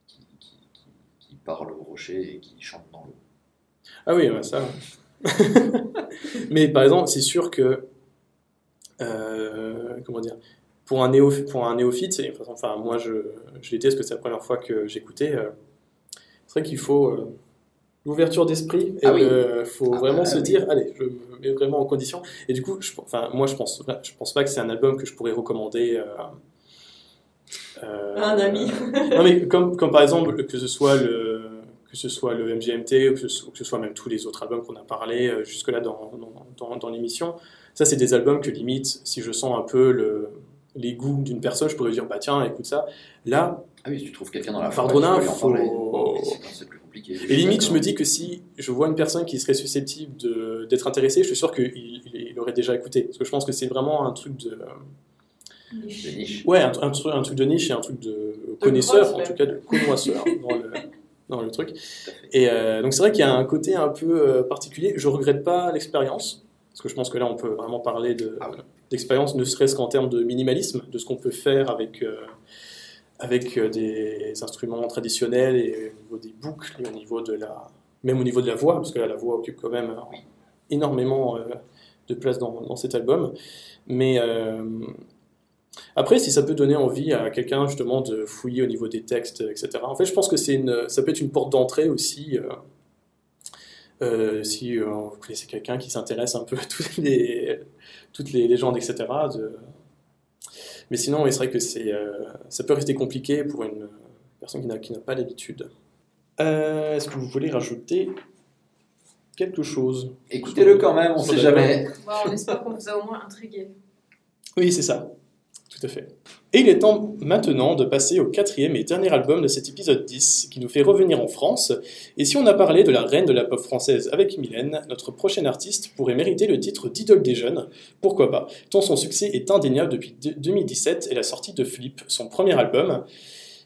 qui, 0.07 0.19
qui, 0.39 0.57
qui, 0.73 0.87
qui 1.19 1.35
parle 1.37 1.73
au 1.73 1.83
rocher 1.83 2.37
et 2.37 2.39
qui 2.39 2.55
chante 2.61 2.85
dans 2.93 3.05
l'eau. 3.05 3.17
Ah 4.07 4.15
oui, 4.15 4.31
ouais, 4.31 4.43
ça. 4.43 4.63
Mais 6.51 6.69
par 6.69 6.83
exemple, 6.85 7.09
c'est 7.09 7.21
sûr 7.21 7.51
que. 7.51 7.85
euh, 9.01 9.97
comment 10.05 10.21
dire 10.21 10.37
pour 10.87 11.05
un, 11.05 11.09
néo, 11.11 11.31
pour 11.53 11.67
un 11.69 11.77
néophyte, 11.77 12.21
enfin, 12.49 12.77
moi 12.77 12.99
je, 12.99 13.13
je 13.63 13.71
l'étais 13.71 13.89
parce 13.89 13.95
que 13.95 14.03
c'est 14.03 14.15
la 14.15 14.21
première 14.21 14.43
fois 14.43 14.57
que 14.57 14.89
j'écoutais. 14.89 15.33
euh, 15.33 15.51
c'est 16.49 16.59
vrai 16.61 16.69
qu'il 16.69 16.79
faut 16.79 17.11
euh, 17.11 17.33
l'ouverture 18.05 18.45
d'esprit 18.45 18.97
et 19.01 19.07
Ah 19.07 19.15
oui. 19.15 19.23
faut 19.67 19.95
Ah 19.95 19.99
vraiment 19.99 20.19
bah 20.21 20.25
se 20.27 20.37
oui. 20.39 20.43
dire 20.43 20.67
allez, 20.69 20.93
je 20.99 21.05
me 21.05 21.39
mets 21.41 21.53
vraiment 21.53 21.79
en 21.81 21.85
condition. 21.87 22.23
Et 22.49 22.55
du 22.55 22.63
coup, 22.63 22.79
je, 22.81 22.93
enfin, 22.99 23.31
moi 23.35 23.47
je 23.47 23.55
pense, 23.55 23.83
je 24.03 24.13
pense 24.19 24.33
pas 24.35 24.43
que 24.43 24.51
c'est 24.51 24.61
un 24.61 24.69
album 24.71 24.97
que 24.97 25.07
je 25.07 25.15
pourrais 25.15 25.33
recommander. 25.33 26.03
euh, 27.83 28.17
Un 28.17 28.39
ami. 28.39 28.67
non 29.17 29.23
mais 29.25 29.47
comme, 29.49 29.77
comme 29.77 29.91
par 29.91 30.03
exemple 30.03 30.45
que 30.47 30.59
ce 30.59 30.67
soit 30.67 30.97
le 30.97 31.30
que 31.91 31.97
ce 31.97 32.09
soit 32.09 32.35
le 32.35 32.55
MGMT 32.55 33.11
ou 33.11 33.15
que 33.15 33.21
ce 33.21 33.29
soit, 33.29 33.49
ou 33.49 33.53
que 33.53 33.59
ce 33.59 33.65
soit 33.65 33.79
même 33.79 33.95
tous 33.95 34.09
les 34.09 34.27
autres 34.27 34.43
albums 34.43 34.63
qu'on 34.63 34.77
a 34.77 34.83
parlé 34.85 35.29
euh, 35.29 35.45
jusque-là 35.45 35.81
dans, 35.81 36.13
dans, 36.19 36.69
dans, 36.69 36.77
dans 36.77 36.89
l'émission, 36.89 37.35
ça 37.75 37.85
c'est 37.85 37.97
des 37.97 38.15
albums 38.15 38.41
que 38.41 38.51
limite 38.51 39.01
si 39.05 39.23
je 39.23 39.33
sens 39.33 39.59
un 39.59 39.63
peu 39.63 39.91
le, 39.91 40.29
les 40.77 40.93
goûts 40.95 41.21
d'une 41.23 41.41
personne, 41.41 41.69
je 41.69 41.75
pourrais 41.77 41.91
dire 41.91 42.07
bah 42.07 42.19
tiens 42.21 42.45
écoute 42.45 42.65
ça. 42.67 42.87
Là 43.27 43.65
Ah 43.85 43.91
oui, 43.91 43.99
si 43.99 44.05
tu 44.07 44.13
trouves 44.13 44.31
quelqu'un 44.31 44.53
dans 44.53 44.61
la 44.61 44.69
en 44.69 44.71
faut- 45.33 45.49
c'est 46.53 46.69
plus 46.69 46.79
compliqué. 46.79 47.15
et 47.29 47.37
limite 47.37 47.65
je 47.65 47.73
me 47.73 47.81
dis 47.81 47.95
que 47.95 48.05
si 48.05 48.43
je 48.57 48.71
vois 48.71 48.87
une 48.87 48.95
personne 48.95 49.25
qui 49.25 49.41
serait 49.41 49.55
susceptible 49.55 50.17
de- 50.17 50.67
d'être 50.71 50.87
intéressée, 50.87 51.23
je 51.23 51.27
suis 51.29 51.37
sûr 51.37 51.51
qu'il 51.53 51.73
il, 51.75 52.03
il 52.31 52.39
aurait 52.39 52.53
déjà 52.53 52.75
écouté 52.75 53.03
parce 53.03 53.19
que 53.19 53.25
je 53.25 53.31
pense 53.31 53.45
que 53.45 53.53
c'est 53.53 53.67
vraiment 53.67 54.07
un 54.07 54.13
truc 54.13 54.37
de 54.37 54.59
De 55.73 56.11
niche. 56.17 56.45
Ouais, 56.47 56.61
un, 56.61 56.73
un 56.83 56.91
truc, 56.91 57.13
un 57.15 57.23
truc 57.23 57.37
de 57.37 57.45
niche 57.45 57.71
et 57.71 57.73
un 57.73 57.81
truc 57.81 58.01
de 58.01 58.35
connaisseur, 58.61 59.15
en 59.17 59.23
tout 59.23 59.35
cas 59.35 59.47
de 59.47 59.61
connoisseur 59.67 60.25
dans, 60.43 60.57
le, 60.57 60.71
dans 61.31 61.41
le 61.41 61.51
truc. 61.51 61.71
Et 62.33 62.49
euh, 62.51 62.83
donc 62.83 62.93
c'est 62.93 63.01
vrai 63.01 63.13
qu'il 63.13 63.21
y 63.21 63.29
a 63.29 63.35
un 63.35 63.45
côté 63.45 63.75
un 63.75 63.89
peu 63.89 64.13
euh, 64.29 64.43
particulier. 64.43 64.93
Je 64.97 65.09
regrette 65.09 65.43
pas 65.43 65.73
l'expérience, 65.73 66.45
parce 66.71 66.83
que 66.83 66.89
je 66.89 66.95
pense 66.95 67.09
que 67.09 67.19
là 67.19 67.27
on 67.27 67.37
peut 67.37 67.49
vraiment 67.61 67.81
parler 67.81 68.15
de- 68.15 68.37
Ah 68.41 68.51
d'expérience, 68.91 69.35
ne 69.37 69.45
serait-ce 69.45 69.77
qu'en 69.77 69.87
termes 69.87 70.09
de 70.09 70.23
minimalisme, 70.25 70.83
de 70.91 70.99
ce 70.99 71.07
qu'on 71.07 71.17
peut 71.17 71.31
faire 71.31 71.71
avec, 71.71 72.03
euh, 72.03 72.17
avec 73.21 73.59
des 73.59 74.33
instruments 74.43 74.87
traditionnels 74.89 75.57
et 75.57 75.93
au 75.93 76.03
niveau 76.03 76.19
des 76.19 76.35
boucles, 76.43 76.75
et 76.83 76.89
au 76.89 76.93
niveau 76.93 77.21
de 77.23 77.35
la, 77.35 77.69
même 78.03 78.19
au 78.19 78.25
niveau 78.25 78.43
de 78.43 78.49
la 78.49 78.57
voix, 78.57 78.75
parce 78.75 78.91
que 78.91 78.99
là 78.99 79.07
la 79.07 79.15
voix 79.15 79.37
occupe 79.37 79.59
quand 79.63 79.71
même 79.71 79.95
énormément 80.71 81.39
de 82.09 82.15
place 82.15 82.39
dans, 82.39 82.61
dans 82.63 82.77
cet 82.77 82.95
album. 82.97 83.33
Mais 83.87 84.19
après, 85.97 86.19
si 86.19 86.31
ça 86.33 86.43
peut 86.43 86.55
donner 86.55 86.77
envie 86.77 87.13
à 87.13 87.31
quelqu'un 87.31 87.67
justement 87.67 88.01
de 88.01 88.25
fouiller 88.25 88.63
au 88.63 88.67
niveau 88.67 88.89
des 88.89 89.03
textes, 89.03 89.41
etc. 89.43 89.71
En 89.83 89.95
fait, 89.95 90.05
je 90.05 90.13
pense 90.13 90.29
que 90.29 90.37
c'est 90.37 90.55
une, 90.55 90.89
ça 90.89 91.03
peut 91.03 91.11
être 91.11 91.21
une 91.21 91.31
porte 91.31 91.51
d'entrée 91.53 91.89
aussi. 91.89 92.39
euh, 92.39 92.49
euh, 94.03 94.43
si 94.43 94.79
euh, 94.79 94.87
vous 94.87 95.17
connaissez 95.21 95.47
quelqu'un 95.47 95.77
qui 95.77 95.91
s'intéresse 95.91 96.35
un 96.35 96.45
peu 96.45 96.57
à 96.57 96.65
toutes 96.65 96.97
les, 96.97 97.61
toutes 98.13 98.33
les 98.33 98.49
légendes, 98.49 98.77
etc. 98.79 98.95
de- 99.35 99.57
Mais 100.91 100.97
sinon, 100.97 101.23
oui, 101.25 101.33
c'est 101.33 101.39
vrai 101.39 101.51
que 101.51 101.59
c'est, 101.59 101.93
euh, 101.93 102.11
ça 102.49 102.65
peut 102.65 102.73
rester 102.73 102.95
compliqué 102.95 103.45
pour 103.45 103.63
une 103.63 103.89
personne 104.41 104.63
qui 104.63 104.67
n'a, 104.69 104.79
qui 104.79 104.93
n'a 104.95 105.01
pas 105.01 105.15
l'habitude. 105.15 105.69
Euh, 106.41 106.97
est-ce 106.97 107.09
que 107.09 107.15
vous 107.15 107.29
voulez 107.29 107.51
rajouter 107.51 108.09
quelque 109.37 109.63
chose? 109.63 110.13
Écoutez-le 110.31 110.79
quand 110.79 110.95
même, 110.95 111.13
on 111.15 111.23
Sur 111.23 111.35
sait 111.35 111.41
jamais. 111.41 111.87
Bon, 112.07 112.13
on 112.27 112.33
espère 112.33 112.63
qu'on 112.65 112.73
vous 112.73 112.89
a 112.89 112.97
au 112.97 113.05
moins 113.05 113.23
intrigué. 113.23 113.69
Oui, 114.57 114.73
c'est 114.73 114.83
ça. 114.83 115.13
Tout 115.71 115.87
à 115.87 115.89
fait. 115.89 116.09
Et 116.53 116.59
il 116.61 116.69
est 116.69 116.81
temps 116.81 117.15
maintenant 117.21 117.77
de 117.77 117.85
passer 117.85 118.19
au 118.19 118.27
quatrième 118.27 118.75
et 118.75 118.83
dernier 118.83 119.09
album 119.11 119.41
de 119.41 119.47
cet 119.47 119.69
épisode 119.69 120.05
10, 120.05 120.49
qui 120.51 120.59
nous 120.59 120.69
fait 120.69 120.83
revenir 120.83 121.21
en 121.21 121.29
France. 121.29 121.73
Et 122.19 122.25
si 122.25 122.37
on 122.37 122.45
a 122.47 122.55
parlé 122.55 122.83
de 122.83 122.91
la 122.91 123.03
reine 123.03 123.25
de 123.25 123.33
la 123.33 123.45
pop 123.45 123.61
française 123.61 124.11
avec 124.13 124.37
Mylène, 124.37 124.83
notre 124.89 125.13
prochain 125.13 125.45
artiste 125.47 125.93
pourrait 125.97 126.17
mériter 126.17 126.49
le 126.49 126.59
titre 126.59 126.89
d'idole 126.89 127.23
des 127.23 127.37
jeunes. 127.37 127.69
Pourquoi 128.01 128.31
pas? 128.33 128.49
Tant 128.71 128.81
son 128.81 128.97
succès 128.97 129.31
est 129.33 129.49
indéniable 129.51 129.93
depuis 129.93 130.15
de- 130.21 130.35
2017 130.37 131.07
et 131.11 131.15
la 131.15 131.23
sortie 131.23 131.53
de 131.53 131.63
Flip, 131.63 132.03
son 132.09 132.27
premier 132.27 132.59
album. 132.59 133.05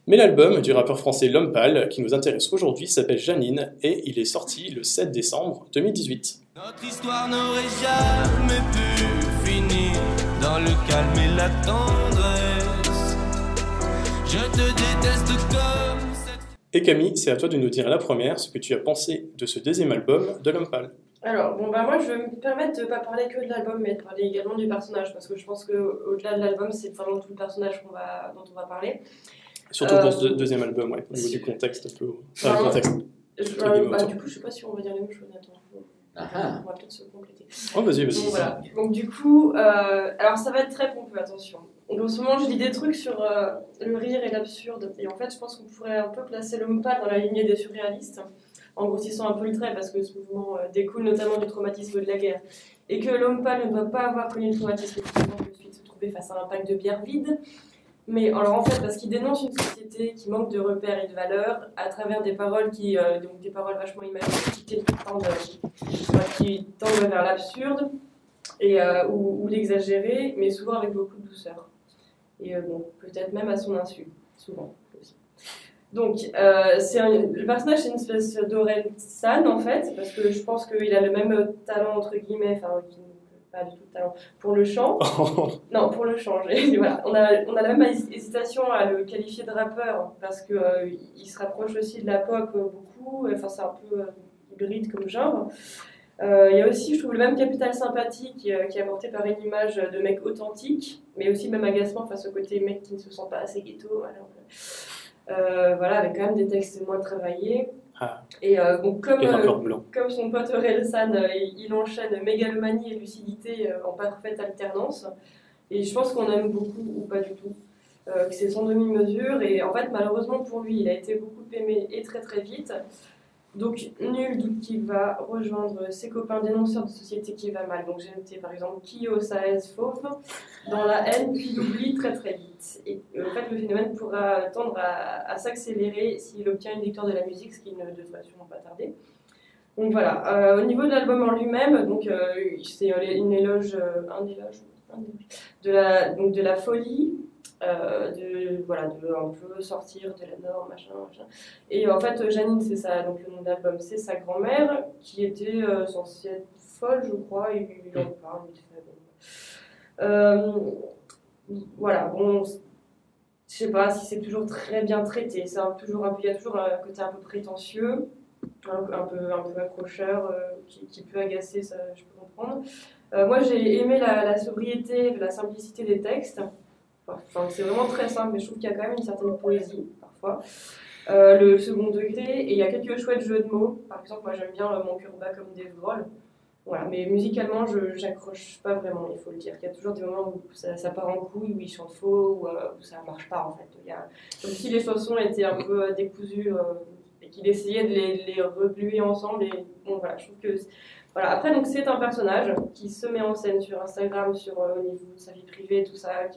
Mais 0.07 0.19
l'album 0.19 0.61
du 0.61 0.73
rappeur 0.73 0.99
français 0.99 1.29
L'Homme 1.29 1.53
Pâle, 1.53 1.89
qui 1.89 2.03
nous 2.03 2.13
intéresse 2.13 2.53
aujourd'hui, 2.53 2.87
s'appelle 2.87 3.17
Janine 3.19 3.73
et 3.83 4.03
il 4.05 4.19
est 4.19 4.27
sorti 4.27 4.69
le 4.69 4.83
7 4.83 5.11
décembre 5.11 5.65
2018. 5.73 6.41
Notre 6.55 6.85
histoire 6.85 7.29
n'aurait 7.31 7.63
dans 10.55 10.61
le 10.61 10.89
calme 10.89 11.19
et 11.19 11.37
la 11.37 11.49
tendresse. 11.67 13.17
Je 14.25 14.39
te 14.53 14.67
déteste 14.71 15.27
comme 15.51 16.15
cette 16.15 16.41
Et 16.73 16.83
Camille, 16.83 17.17
c'est 17.17 17.33
à 17.33 17.37
toi 17.37 17.49
de 17.49 17.57
nous 17.57 17.69
dire 17.71 17.89
la 17.89 17.99
première 17.99 18.39
ce 18.39 18.51
que 18.51 18.59
tu 18.59 18.73
as 18.73 18.79
pensé 18.79 19.31
de 19.37 19.47
ce 19.47 19.59
deuxième 19.59 19.91
album 19.91 20.27
de 20.43 20.51
L'Homme 20.53 20.69
Pâle. 20.69 20.93
Alors, 21.23 21.57
bon, 21.57 21.71
bah 21.71 21.83
moi, 21.83 21.99
je 21.99 22.07
vais 22.07 22.19
me 22.19 22.37
permettre 22.41 22.77
de 22.79 22.83
ne 22.85 22.87
pas 22.89 23.01
parler 23.01 23.25
que 23.27 23.43
de 23.43 23.49
l'album, 23.49 23.81
mais 23.81 23.95
de 23.95 24.03
parler 24.03 24.25
également 24.25 24.55
du 24.57 24.69
personnage, 24.69 25.13
parce 25.13 25.27
que 25.27 25.37
je 25.37 25.45
pense 25.45 25.65
qu'au-delà 25.65 26.35
de 26.35 26.41
l'album, 26.41 26.71
c'est 26.71 26.95
vraiment 26.95 27.19
tout 27.19 27.31
le 27.31 27.35
personnage 27.35 27.83
va, 27.93 28.33
dont 28.37 28.45
on 28.49 28.55
va 28.55 28.67
parler. 28.67 29.01
Surtout 29.73 29.95
Euh, 29.95 30.03
pour 30.03 30.13
ce 30.13 30.21
deux- 30.29 30.37
deuxième 30.37 30.63
album, 30.63 30.93
ouais, 30.93 31.05
au 31.11 31.15
niveau 31.15 31.29
du 31.31 31.41
contexte 31.41 31.87
un 31.87 31.99
peu. 31.99 32.13
Enfin, 32.33 32.63
contexte. 32.63 32.93
Je- 33.39 33.43
guillemets, 33.45 33.89
bah, 33.89 34.05
du 34.05 34.17
coup, 34.17 34.27
je 34.29 34.35
sais 34.35 34.41
pas 34.41 34.51
si 34.53 34.65
on 34.65 34.73
va 34.75 34.83
dire 34.83 34.95
les 34.95 35.01
mêmes 35.01 35.11
choses, 35.11 35.31
attends. 35.35 35.54
Ah 36.17 36.29
ah. 36.35 36.61
On 36.63 36.69
va 36.69 36.75
peut-être 36.75 36.93
se 36.93 37.03
compléter. 37.05 37.47
Oh, 37.77 37.83
vas-y, 37.83 38.05
Donc 38.07 38.15
vas-y. 38.15 38.31
voilà. 38.31 38.61
Donc 38.77 38.93
du 38.93 39.09
coup, 39.09 39.53
euh, 39.53 40.13
alors 40.19 40.39
ça 40.39 40.53
va 40.53 40.61
être 40.61 40.71
très 40.71 40.95
pompeux, 40.95 41.19
attention. 41.19 41.59
Donc 41.89 42.01
en 42.01 42.09
ce 42.09 42.21
moment, 42.21 42.39
je 42.39 42.49
lis 42.49 42.57
des 42.57 42.71
trucs 42.71 42.95
sur 42.95 43.21
euh, 43.21 43.55
le 43.85 43.97
rire 43.97 44.23
et 44.23 44.31
l'absurde. 44.31 44.95
Et 44.99 45.09
en 45.09 45.17
fait, 45.17 45.33
je 45.33 45.39
pense 45.39 45.57
qu'on 45.57 45.65
pourrait 45.65 45.99
un 45.99 46.09
peu 46.09 46.25
placer 46.25 46.57
l'homme 46.59 46.83
pâle 46.83 47.01
dans 47.01 47.09
la 47.11 47.19
lignée 47.19 47.45
des 47.45 47.57
surréalistes, 47.57 48.21
en 48.77 48.87
grossissant 48.87 49.29
un 49.29 49.33
peu 49.33 49.45
le 49.45 49.53
trait, 49.57 49.75
parce 49.75 49.91
que 49.91 50.03
ce 50.03 50.17
mouvement 50.19 50.57
euh, 50.57 50.69
découle 50.73 51.03
notamment 51.03 51.39
du 51.39 51.47
traumatisme 51.47 52.01
de 52.01 52.07
la 52.07 52.17
guerre. 52.17 52.41
Et 52.89 53.01
que 53.01 53.11
l'homme 53.11 53.43
pâle 53.43 53.67
ne 53.67 53.73
doit 53.73 53.91
pas 53.91 54.07
avoir 54.09 54.29
connu 54.29 54.51
le 54.51 54.57
traumatisme 54.57 55.01
de 55.01 55.55
suite 55.55 55.75
se 55.75 55.83
trouver 55.83 56.11
face 56.11 56.31
à 56.31 56.43
un 56.43 56.47
pack 56.47 56.69
de 56.69 56.75
bière 56.75 57.03
vide. 57.03 57.41
Mais 58.07 58.29
alors 58.29 58.55
en 58.59 58.65
fait, 58.65 58.81
parce 58.83 58.99
qu'il 58.99 59.09
dénonce 59.09 59.43
une 59.43 59.53
société 59.53 60.13
qui 60.15 60.29
manque 60.31 60.51
de 60.51 60.61
repères 60.61 61.03
et 61.03 61.09
de 61.09 61.15
valeurs 61.15 61.71
à 61.77 61.89
travers 61.89 62.23
des 62.23 62.35
paroles 62.35 62.71
qui, 62.71 62.99
euh, 62.99 63.19
donc 63.21 63.41
des 63.41 63.51
paroles 63.51 63.77
vachement 63.77 64.03
imaginaires, 64.03 64.53
qui 66.37 66.67
tendent, 66.79 67.09
vers 67.11 67.23
l'absurde 67.25 67.91
et, 68.61 68.81
euh, 68.81 69.09
ou, 69.09 69.45
ou 69.45 69.49
l'exagérer, 69.49 70.35
mais 70.37 70.51
souvent 70.51 70.75
avec 70.75 70.93
beaucoup 70.93 71.17
de 71.17 71.27
douceur. 71.27 71.69
Et 72.41 72.55
euh, 72.55 72.61
bon, 72.61 72.85
peut-être 73.01 73.33
même 73.33 73.49
à 73.49 73.57
son 73.57 73.75
insu, 73.77 74.07
souvent 74.37 74.75
aussi. 75.01 75.17
Donc, 75.93 76.19
un- 76.99 77.09
le 77.33 77.47
personnage, 77.47 77.79
c'est 77.81 77.89
une 77.89 77.95
espèce 77.95 78.35
d'Aurel 78.49 78.91
San, 78.99 79.47
en 79.47 79.61
fait, 79.61 79.95
parce 79.97 80.11
que 80.11 80.31
je 80.31 80.43
pense 80.43 80.67
qu'il 80.67 80.95
a 80.95 81.01
le 81.01 81.11
même 81.11 81.53
talent, 81.65 81.97
entre 81.99 82.17
guillemets, 82.17 82.61
pas 83.55 83.65
du 83.65 83.77
tout 83.77 83.85
de 83.87 83.93
talent. 83.93 84.15
Pour 84.41 84.53
le 84.57 84.65
chant, 84.65 84.99
non, 85.73 85.91
pour 85.91 86.05
le 86.05 86.17
chant, 86.17 86.41
voilà. 86.43 87.03
on, 87.07 87.15
a, 87.15 87.45
on 87.47 87.55
a 87.57 87.63
la 87.63 87.75
même 87.75 87.83
hés- 87.83 88.15
hésitation 88.17 88.71
à 88.71 88.85
le 88.91 89.05
qualifier 89.05 89.45
de 89.45 89.51
rappeur 89.51 90.13
parce 90.21 90.43
qu'il 90.43 90.99
il 91.17 91.27
se 91.27 91.39
rapproche 91.39 91.77
aussi 91.77 92.03
de 92.03 92.07
la 92.07 92.19
pop 92.19 92.51
euh, 92.55 92.69
beaucoup, 92.69 93.29
enfin 93.33 93.49
c'est 93.49 93.63
un 93.63 93.75
peu 93.89 94.01
euh, 94.01 94.05
hybride 94.53 94.91
comme 94.93 95.09
genre. 95.09 95.49
Euh, 96.23 96.49
Il 96.53 96.59
y 96.59 96.63
a 96.63 96.69
aussi, 96.69 96.95
je 96.95 97.01
trouve, 97.01 97.13
le 97.15 97.19
même 97.19 97.35
capital 97.37 97.75
sympathique 97.75 98.47
euh, 98.49 98.67
qui 98.67 98.79
est 98.79 98.83
apporté 98.83 99.09
par 99.09 99.25
une 99.27 99.41
image 99.43 99.77
de 99.77 99.99
mec 99.99 100.25
authentique, 100.25 101.03
mais 101.17 101.29
aussi 101.29 101.49
même 101.49 101.65
agacement 101.65 102.07
face 102.07 102.25
au 102.29 102.33
côté 102.33 102.61
mec 102.61 102.83
qui 102.83 102.95
ne 102.95 102.99
se 103.01 103.11
sent 103.11 103.23
pas 103.29 103.39
assez 103.39 103.63
ghetto. 103.63 104.05
Euh, 105.31 105.75
voilà, 105.77 105.99
avec 106.01 106.15
quand 106.17 106.27
même 106.27 106.37
des 106.37 106.47
textes 106.47 106.87
moins 106.87 107.01
travaillés. 107.01 107.71
Ah. 108.05 108.23
Et 108.43 108.59
euh, 108.59 108.79
donc, 108.83 109.01
comme, 109.01 109.23
euh, 109.23 109.77
comme 109.93 110.11
son 110.11 110.31
pote 110.31 110.49
Relsan, 110.53 111.15
euh, 111.15 111.29
il 111.57 111.73
enchaîne 111.73 112.23
mégalomanie 112.23 112.93
et 112.93 112.97
lucidité 112.97 113.71
euh, 113.71 113.87
en 113.87 113.93
parfaite 113.93 114.39
alternance. 114.39 115.07
Et 115.71 115.83
je 115.83 115.95
pense 115.95 116.13
qu'on 116.13 116.31
aime 116.31 116.51
beaucoup, 116.51 116.85
ou 116.97 117.07
pas 117.07 117.21
du 117.21 117.35
tout, 117.35 117.55
que 118.07 118.35
c'est 118.35 118.51
sans 118.51 118.65
demi-mesure. 118.67 119.41
Et 119.41 119.63
en 119.63 119.73
fait, 119.73 119.89
malheureusement 119.91 120.41
pour 120.41 120.61
lui, 120.61 120.81
il 120.81 120.89
a 120.89 120.93
été 120.93 121.15
beaucoup 121.15 121.45
aimé 121.53 121.87
et 121.91 122.03
très 122.03 122.21
très 122.21 122.43
vite. 122.43 122.73
Donc, 123.55 123.91
nul 124.01 124.39
doute 124.39 124.61
qu'il 124.61 124.83
va 124.83 125.17
rejoindre 125.29 125.93
ses 125.93 126.09
copains 126.09 126.41
dénonceurs 126.41 126.85
de 126.85 126.91
société 126.91 127.35
qui 127.35 127.51
va 127.51 127.67
mal. 127.67 127.87
Donc, 127.87 128.01
j'ai 128.01 128.11
noté 128.15 128.39
par 128.39 128.53
exemple 128.53 128.81
Kyo 128.85 129.21
Saez 129.21 129.61
Fauve 129.75 130.03
dans 130.69 130.85
la 130.85 131.09
haine, 131.09 131.33
puis 131.33 131.55
l'oubli 131.55 131.95
très 131.95 132.13
très 132.15 132.35
vite. 132.35 132.83
Et 132.87 133.01
euh, 133.17 133.27
en 133.27 133.35
fait, 133.35 133.51
le 133.51 133.59
phénomène 133.59 133.95
pourra 133.95 134.43
tendre 134.53 134.77
à, 134.77 135.37
s'accélérer 135.39 136.19
s'il 136.19 136.49
obtient 136.49 136.75
une 136.75 136.83
victoire 136.83 137.07
de 137.07 137.13
la 137.13 137.25
musique, 137.27 137.55
ce 137.55 137.61
qui 137.61 137.75
ne 137.75 137.85
devrait 137.91 138.23
sûrement 138.23 138.47
pas 138.47 138.57
tarder. 138.57 138.95
Donc 139.77 139.93
voilà, 139.93 140.23
Euh, 140.27 140.63
au 140.63 140.67
niveau 140.67 140.85
de 140.85 140.91
l'album 140.91 141.23
en 141.23 141.33
lui-même, 141.33 141.87
donc 141.87 142.07
euh, 142.07 142.35
c'est 142.63 142.89
une 142.89 143.33
éloge, 143.33 143.77
un 143.77 144.25
éloge, 144.27 144.63
un 144.93 144.99
éloge 144.99 145.23
de 145.63 145.71
la, 145.73 146.11
donc 146.11 146.33
de 146.33 146.43
la 146.43 146.55
folie, 146.55 147.24
euh, 147.67 148.11
de 148.11 148.63
voilà, 148.67 148.89
de 148.89 149.09
un 149.09 149.31
peu 149.31 149.61
sortir 149.61 150.15
de 150.15 150.21
la 150.21 150.49
norme, 150.49 150.69
machin, 150.69 150.91
machin. 151.09 151.25
Et 151.71 151.89
en 151.89 151.99
fait, 152.01 152.31
Janine, 152.31 152.61
c'est 152.61 152.77
ça, 152.77 153.03
donc 153.03 153.21
le 153.25 153.33
nom 153.33 153.43
de 153.43 153.47
l'album, 153.47 153.79
c'est 153.79 153.99
sa 153.99 154.17
grand-mère 154.17 154.85
qui 155.01 155.25
était 155.25 155.63
euh, 155.63 155.87
censée 155.87 156.29
être 156.29 156.49
folle, 156.57 157.03
je 157.05 157.13
crois, 157.13 157.55
et 157.55 157.83
il 157.87 157.99
en 157.99 158.11
parle 158.11 158.47
vite 158.47 158.63
fait. 158.69 158.83
Euh, 160.01 160.53
voilà, 161.77 162.07
bon, 162.07 162.43
je 162.45 162.51
sais 163.47 163.71
pas 163.71 163.91
si 163.91 164.07
c'est 164.07 164.21
toujours 164.21 164.47
très 164.47 164.83
bien 164.83 165.05
traité. 165.05 165.47
C'est 165.47 165.61
toujours 165.79 166.05
un 166.07 166.17
il 166.19 166.27
y 166.27 166.31
a 166.31 166.35
toujours 166.35 166.57
un 166.57 166.71
côté 166.79 167.01
un 167.03 167.13
peu 167.13 167.21
prétentieux, 167.21 168.09
un, 168.69 168.93
un 168.93 169.05
peu, 169.07 169.33
un 169.33 169.43
peu 169.43 169.61
accrocheur, 169.61 170.31
euh, 170.31 170.41
qui, 170.67 170.87
qui 170.87 171.03
peut 171.03 171.21
agacer, 171.21 171.63
ça, 171.63 171.77
je 171.95 172.03
peux 172.03 172.19
comprendre. 172.19 172.63
Euh, 173.13 173.27
moi, 173.27 173.41
j'ai 173.41 173.81
aimé 173.81 173.99
la, 173.99 174.25
la 174.25 174.37
sobriété, 174.37 175.15
la 175.17 175.31
simplicité 175.31 175.85
des 175.85 176.01
textes. 176.01 176.41
C'est 177.51 177.63
vraiment 177.63 177.87
très 177.87 178.09
simple, 178.09 178.33
mais 178.33 178.39
je 178.39 178.47
trouve 178.47 178.59
qu'il 178.59 178.71
y 178.71 178.73
a 178.73 178.77
quand 178.77 178.83
même 178.83 178.97
une 178.97 179.05
certaine 179.05 179.37
poésie 179.39 179.87
parfois. 180.01 180.43
Euh, 181.11 181.39
le 181.39 181.59
second 181.59 181.91
degré, 181.91 182.41
et 182.41 182.53
il 182.53 182.57
y 182.57 182.63
a 182.63 182.71
quelques 182.71 182.99
chouettes 182.99 183.21
jeux 183.21 183.41
de 183.41 183.51
mots. 183.51 183.83
Par 183.89 184.01
exemple, 184.01 184.23
moi 184.25 184.33
j'aime 184.35 184.53
bien 184.53 184.73
euh, 184.73 184.83
Mon 184.85 184.97
cœur 184.97 185.13
bat 185.21 185.35
comme 185.35 185.53
des 185.55 185.71
Grohl. 185.79 186.07
Voilà, 186.65 186.87
mais 186.87 187.05
musicalement, 187.05 187.67
je 187.67 187.95
j'accroche 187.95 188.59
pas 188.63 188.75
vraiment, 188.75 189.11
il 189.13 189.19
faut 189.19 189.31
le 189.31 189.37
dire. 189.37 189.55
Il 189.63 189.67
y 189.67 189.69
a 189.69 189.75
toujours 189.75 189.93
des 189.93 190.01
moments 190.01 190.29
où 190.35 190.43
ça, 190.55 190.91
part 190.91 191.09
en 191.09 191.27
couille, 191.27 191.53
où 191.53 191.61
ils 191.61 191.69
chantent 191.69 191.93
faux, 191.93 192.39
où, 192.41 192.49
euh, 192.49 192.71
où 192.79 192.83
ça 192.83 193.03
marche 193.07 193.29
pas 193.29 193.45
en 193.45 193.53
fait. 193.53 193.69
Il 193.83 193.89
y 193.89 193.93
a, 193.93 194.09
comme 194.41 194.51
si 194.51 194.71
les 194.71 194.81
chansons 194.81 195.19
étaient 195.19 195.45
un 195.45 195.63
peu 195.63 195.91
euh, 195.91 195.93
décousues 195.93 196.55
et 197.21 197.29
qu'il 197.29 197.47
essayait 197.47 197.85
de 197.85 197.89
les, 197.89 198.25
les 198.25 198.41
regluer 198.41 199.03
ensemble. 199.03 199.45
Et 199.45 199.67
bon, 199.85 199.99
voilà, 199.99 200.17
je 200.17 200.25
trouve 200.25 200.39
que. 200.39 200.57
Voilà. 201.13 201.33
Après, 201.33 201.55
donc 201.55 201.67
c'est 201.67 201.87
un 201.87 201.97
personnage 201.97 202.55
qui 202.73 202.89
se 202.89 203.07
met 203.07 203.21
en 203.21 203.35
scène 203.35 203.61
sur 203.61 203.81
Instagram, 203.83 204.35
sur, 204.35 204.59
au 204.59 204.81
niveau 204.81 205.13
de 205.15 205.21
sa 205.21 205.33
vie 205.33 205.45
privée, 205.45 205.85
tout 205.85 205.95
ça, 205.95 206.29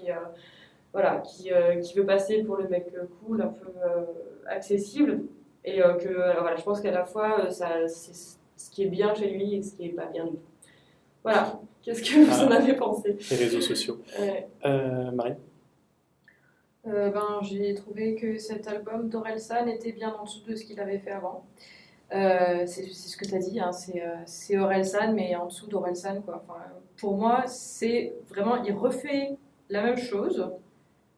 voilà, 0.94 1.18
qui, 1.18 1.52
euh, 1.52 1.80
qui 1.80 1.96
veut 1.98 2.06
passer 2.06 2.44
pour 2.44 2.58
le 2.58 2.68
mec 2.68 2.92
cool, 3.20 3.42
un 3.42 3.48
peu 3.48 3.68
euh, 3.86 4.06
accessible. 4.48 5.24
Et 5.64 5.82
euh, 5.82 5.96
que 5.96 6.08
alors 6.08 6.42
voilà, 6.42 6.56
je 6.56 6.64
pense 6.64 6.80
qu'à 6.82 6.92
la 6.92 7.06
fois, 7.06 7.52
ça, 7.52 7.88
c'est 7.88 8.38
ce 8.56 8.70
qui 8.72 8.84
est 8.84 8.90
bien 8.90 9.14
chez 9.14 9.30
lui 9.30 9.56
et 9.56 9.62
ce 9.62 9.76
qui 9.76 9.86
est 9.88 9.90
pas 9.90 10.06
bien 10.06 10.26
du 10.26 10.38
tout. 10.38 10.52
Voilà. 11.24 11.60
Qu'est-ce 11.82 12.02
que 12.02 12.20
vous 12.20 12.44
en 12.44 12.52
avez 12.52 12.74
pensé? 12.74 13.18
Les 13.32 13.38
réseaux 13.38 13.62
sociaux. 13.62 14.00
Ouais. 14.20 14.48
Euh, 14.66 15.12
Marie 15.12 15.36
Euh, 16.88 17.10
ben, 17.10 17.40
j'ai 17.42 17.74
trouvé 17.76 18.16
que 18.16 18.38
cet 18.38 18.68
album 18.68 19.10
d'Orelsan 19.10 19.68
était 19.68 19.92
bien 19.92 20.16
en 20.20 20.24
dessous 20.24 20.44
de 20.48 20.56
ce 20.56 20.64
qu'il 20.64 20.80
avait 20.80 21.00
fait 21.00 21.12
avant. 21.12 21.46
Euh, 22.14 22.64
c'est 22.66 22.84
c'est 22.94 23.10
ce 23.10 23.18
que 23.18 23.26
tu 23.26 23.36
as 23.36 23.40
dit, 23.40 23.60
hein, 23.60 23.74
c'est 23.74 24.02
euh, 24.02 24.16
c'est 24.26 24.58
Orelsan, 24.58 25.12
mais 25.14 25.36
en 25.36 25.48
dessous 25.48 25.68
d'Orelsan. 25.68 26.22
Quoi. 26.22 26.42
Enfin, 26.48 26.62
pour 26.96 27.18
moi, 27.18 27.44
c'est 27.48 28.14
vraiment, 28.30 28.64
il 28.64 28.72
refait 28.74 29.36
la 29.70 29.82
même 29.84 29.98
chose, 29.98 30.50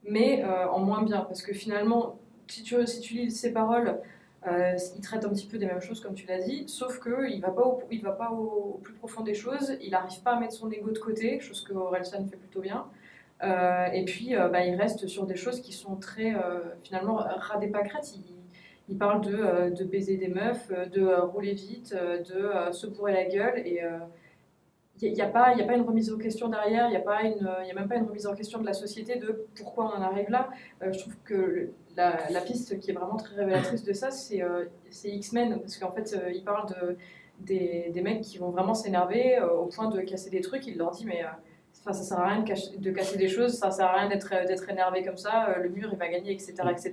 mais 0.10 0.44
euh, 0.44 0.68
en 0.68 0.80
moins 0.80 1.04
bien. 1.04 1.22
Parce 1.22 1.42
que 1.42 1.54
finalement, 1.54 2.20
si 2.48 2.64
tu, 2.64 2.76
si 2.88 3.00
tu 3.00 3.14
lis 3.16 3.32
ses 3.32 3.54
paroles, 3.54 4.00
euh, 4.48 4.76
il 4.96 5.02
traite 5.02 5.26
un 5.26 5.30
petit 5.30 5.48
peu 5.48 5.58
des 5.58 5.66
mêmes 5.66 5.82
choses, 5.82 6.02
comme 6.02 6.14
tu 6.14 6.26
l'as 6.28 6.40
dit, 6.40 6.64
sauf 6.68 7.00
qu'il 7.02 7.38
ne 7.38 7.42
va 7.42 7.52
pas, 7.52 7.62
au, 7.62 7.84
il 7.92 8.02
va 8.02 8.12
pas 8.12 8.32
au, 8.32 8.80
plus 8.84 8.94
profond 8.94 9.22
des 9.22 9.34
choses, 9.34 9.78
il 9.82 9.92
n'arrive 9.92 10.22
pas 10.22 10.32
à 10.32 10.40
mettre 10.40 10.54
son 10.54 10.72
ego 10.72 10.92
de 10.92 11.00
côté, 11.00 11.40
chose 11.40 11.62
que 11.62 11.74
Orelsan 11.74 12.26
fait 12.26 12.38
plutôt 12.38 12.62
bien. 12.62 12.86
Euh, 13.44 13.86
et 13.94 14.04
puis, 14.06 14.36
bah, 14.36 14.66
il 14.66 14.76
reste 14.76 15.08
sur 15.08 15.26
des 15.26 15.36
choses 15.36 15.62
qui 15.62 15.74
sont 15.74 15.96
très, 15.96 16.36
finalement, 16.84 17.24
pâquerettes. 17.72 18.16
Il, 18.16 18.24
il 18.92 18.98
parle 18.98 19.22
de, 19.22 19.76
de 19.76 19.84
baiser 19.84 20.18
des 20.18 20.30
meufs, 20.30 20.68
de 20.92 21.06
rouler 21.22 21.54
vite, 21.54 21.94
de 21.94 22.72
se 22.72 22.88
bourrer 22.88 23.14
la 23.14 23.26
gueule. 23.26 23.60
Et 23.60 23.82
il 25.02 25.14
n'y 25.14 25.22
a, 25.22 25.28
pas- 25.28 25.48
a 25.58 25.64
pas 25.64 25.76
une 25.76 25.82
remise 25.84 26.12
en 26.14 26.18
question 26.18 26.50
derrière, 26.50 26.88
il 26.88 26.92
n'y 26.92 26.98
a, 26.98 27.64
y 27.66 27.72
a 27.72 27.74
même 27.74 27.88
pas 27.88 27.96
une 27.96 28.06
remise 28.08 28.28
en 28.28 28.36
question 28.36 28.60
de 28.60 28.66
la 28.66 28.74
société 28.74 29.18
de 29.18 29.46
pourquoi 29.56 29.86
on 29.86 29.98
en 30.00 30.02
arrive 30.02 30.30
là. 30.30 30.50
Euh, 30.84 30.92
je 30.92 31.00
trouve 31.00 31.16
que 31.24 31.70
la, 31.96 32.18
piste 32.42 32.80
qui 32.80 32.92
est 32.92 32.94
vraiment 32.94 33.18
très 33.18 33.36
révélatrice 33.36 33.84
de 33.84 33.94
ça, 33.94 34.12
c'est 34.12 34.42
euh, 34.42 34.66
X-Men. 35.04 35.60
Parce 35.60 35.78
qu'en 35.78 35.92
fait, 35.92 36.14
euh, 36.14 36.32
il 36.32 36.44
parle 36.44 36.68
de, 36.70 36.98
des, 37.40 37.90
des 37.94 38.02
mecs 38.02 38.22
qui 38.22 38.38
vont 38.38 38.50
vraiment 38.50 38.74
s'énerver 38.74 39.38
euh, 39.38 39.50
au 39.54 39.66
point 39.66 39.90
de 39.90 40.00
casser 40.02 40.30
des 40.30 40.42
trucs. 40.42 40.66
Il 40.68 40.78
leur 40.78 40.92
dit, 40.92 41.06
mais. 41.06 41.24
euh, 41.24 41.28
Enfin, 41.82 41.94
ça 41.94 42.04
sert 42.04 42.20
à 42.20 42.28
rien 42.28 42.42
de, 42.42 42.92
casser 42.92 43.18
des 43.18 43.30
choses, 43.30 43.54
ça 43.54 43.72
sert 43.72 43.86
à 43.86 43.94
rien 44.00 44.10
d'être 44.10 44.70
énervé 44.70 45.02
comme 45.06 45.16
ça, 45.16 45.48
euh, 45.50 45.64
le 45.64 45.70
mur 45.70 45.88
il 45.94 45.98
va 45.98 46.10
gagner, 46.10 46.34
etc. 46.34 46.54
etc. 46.72 46.92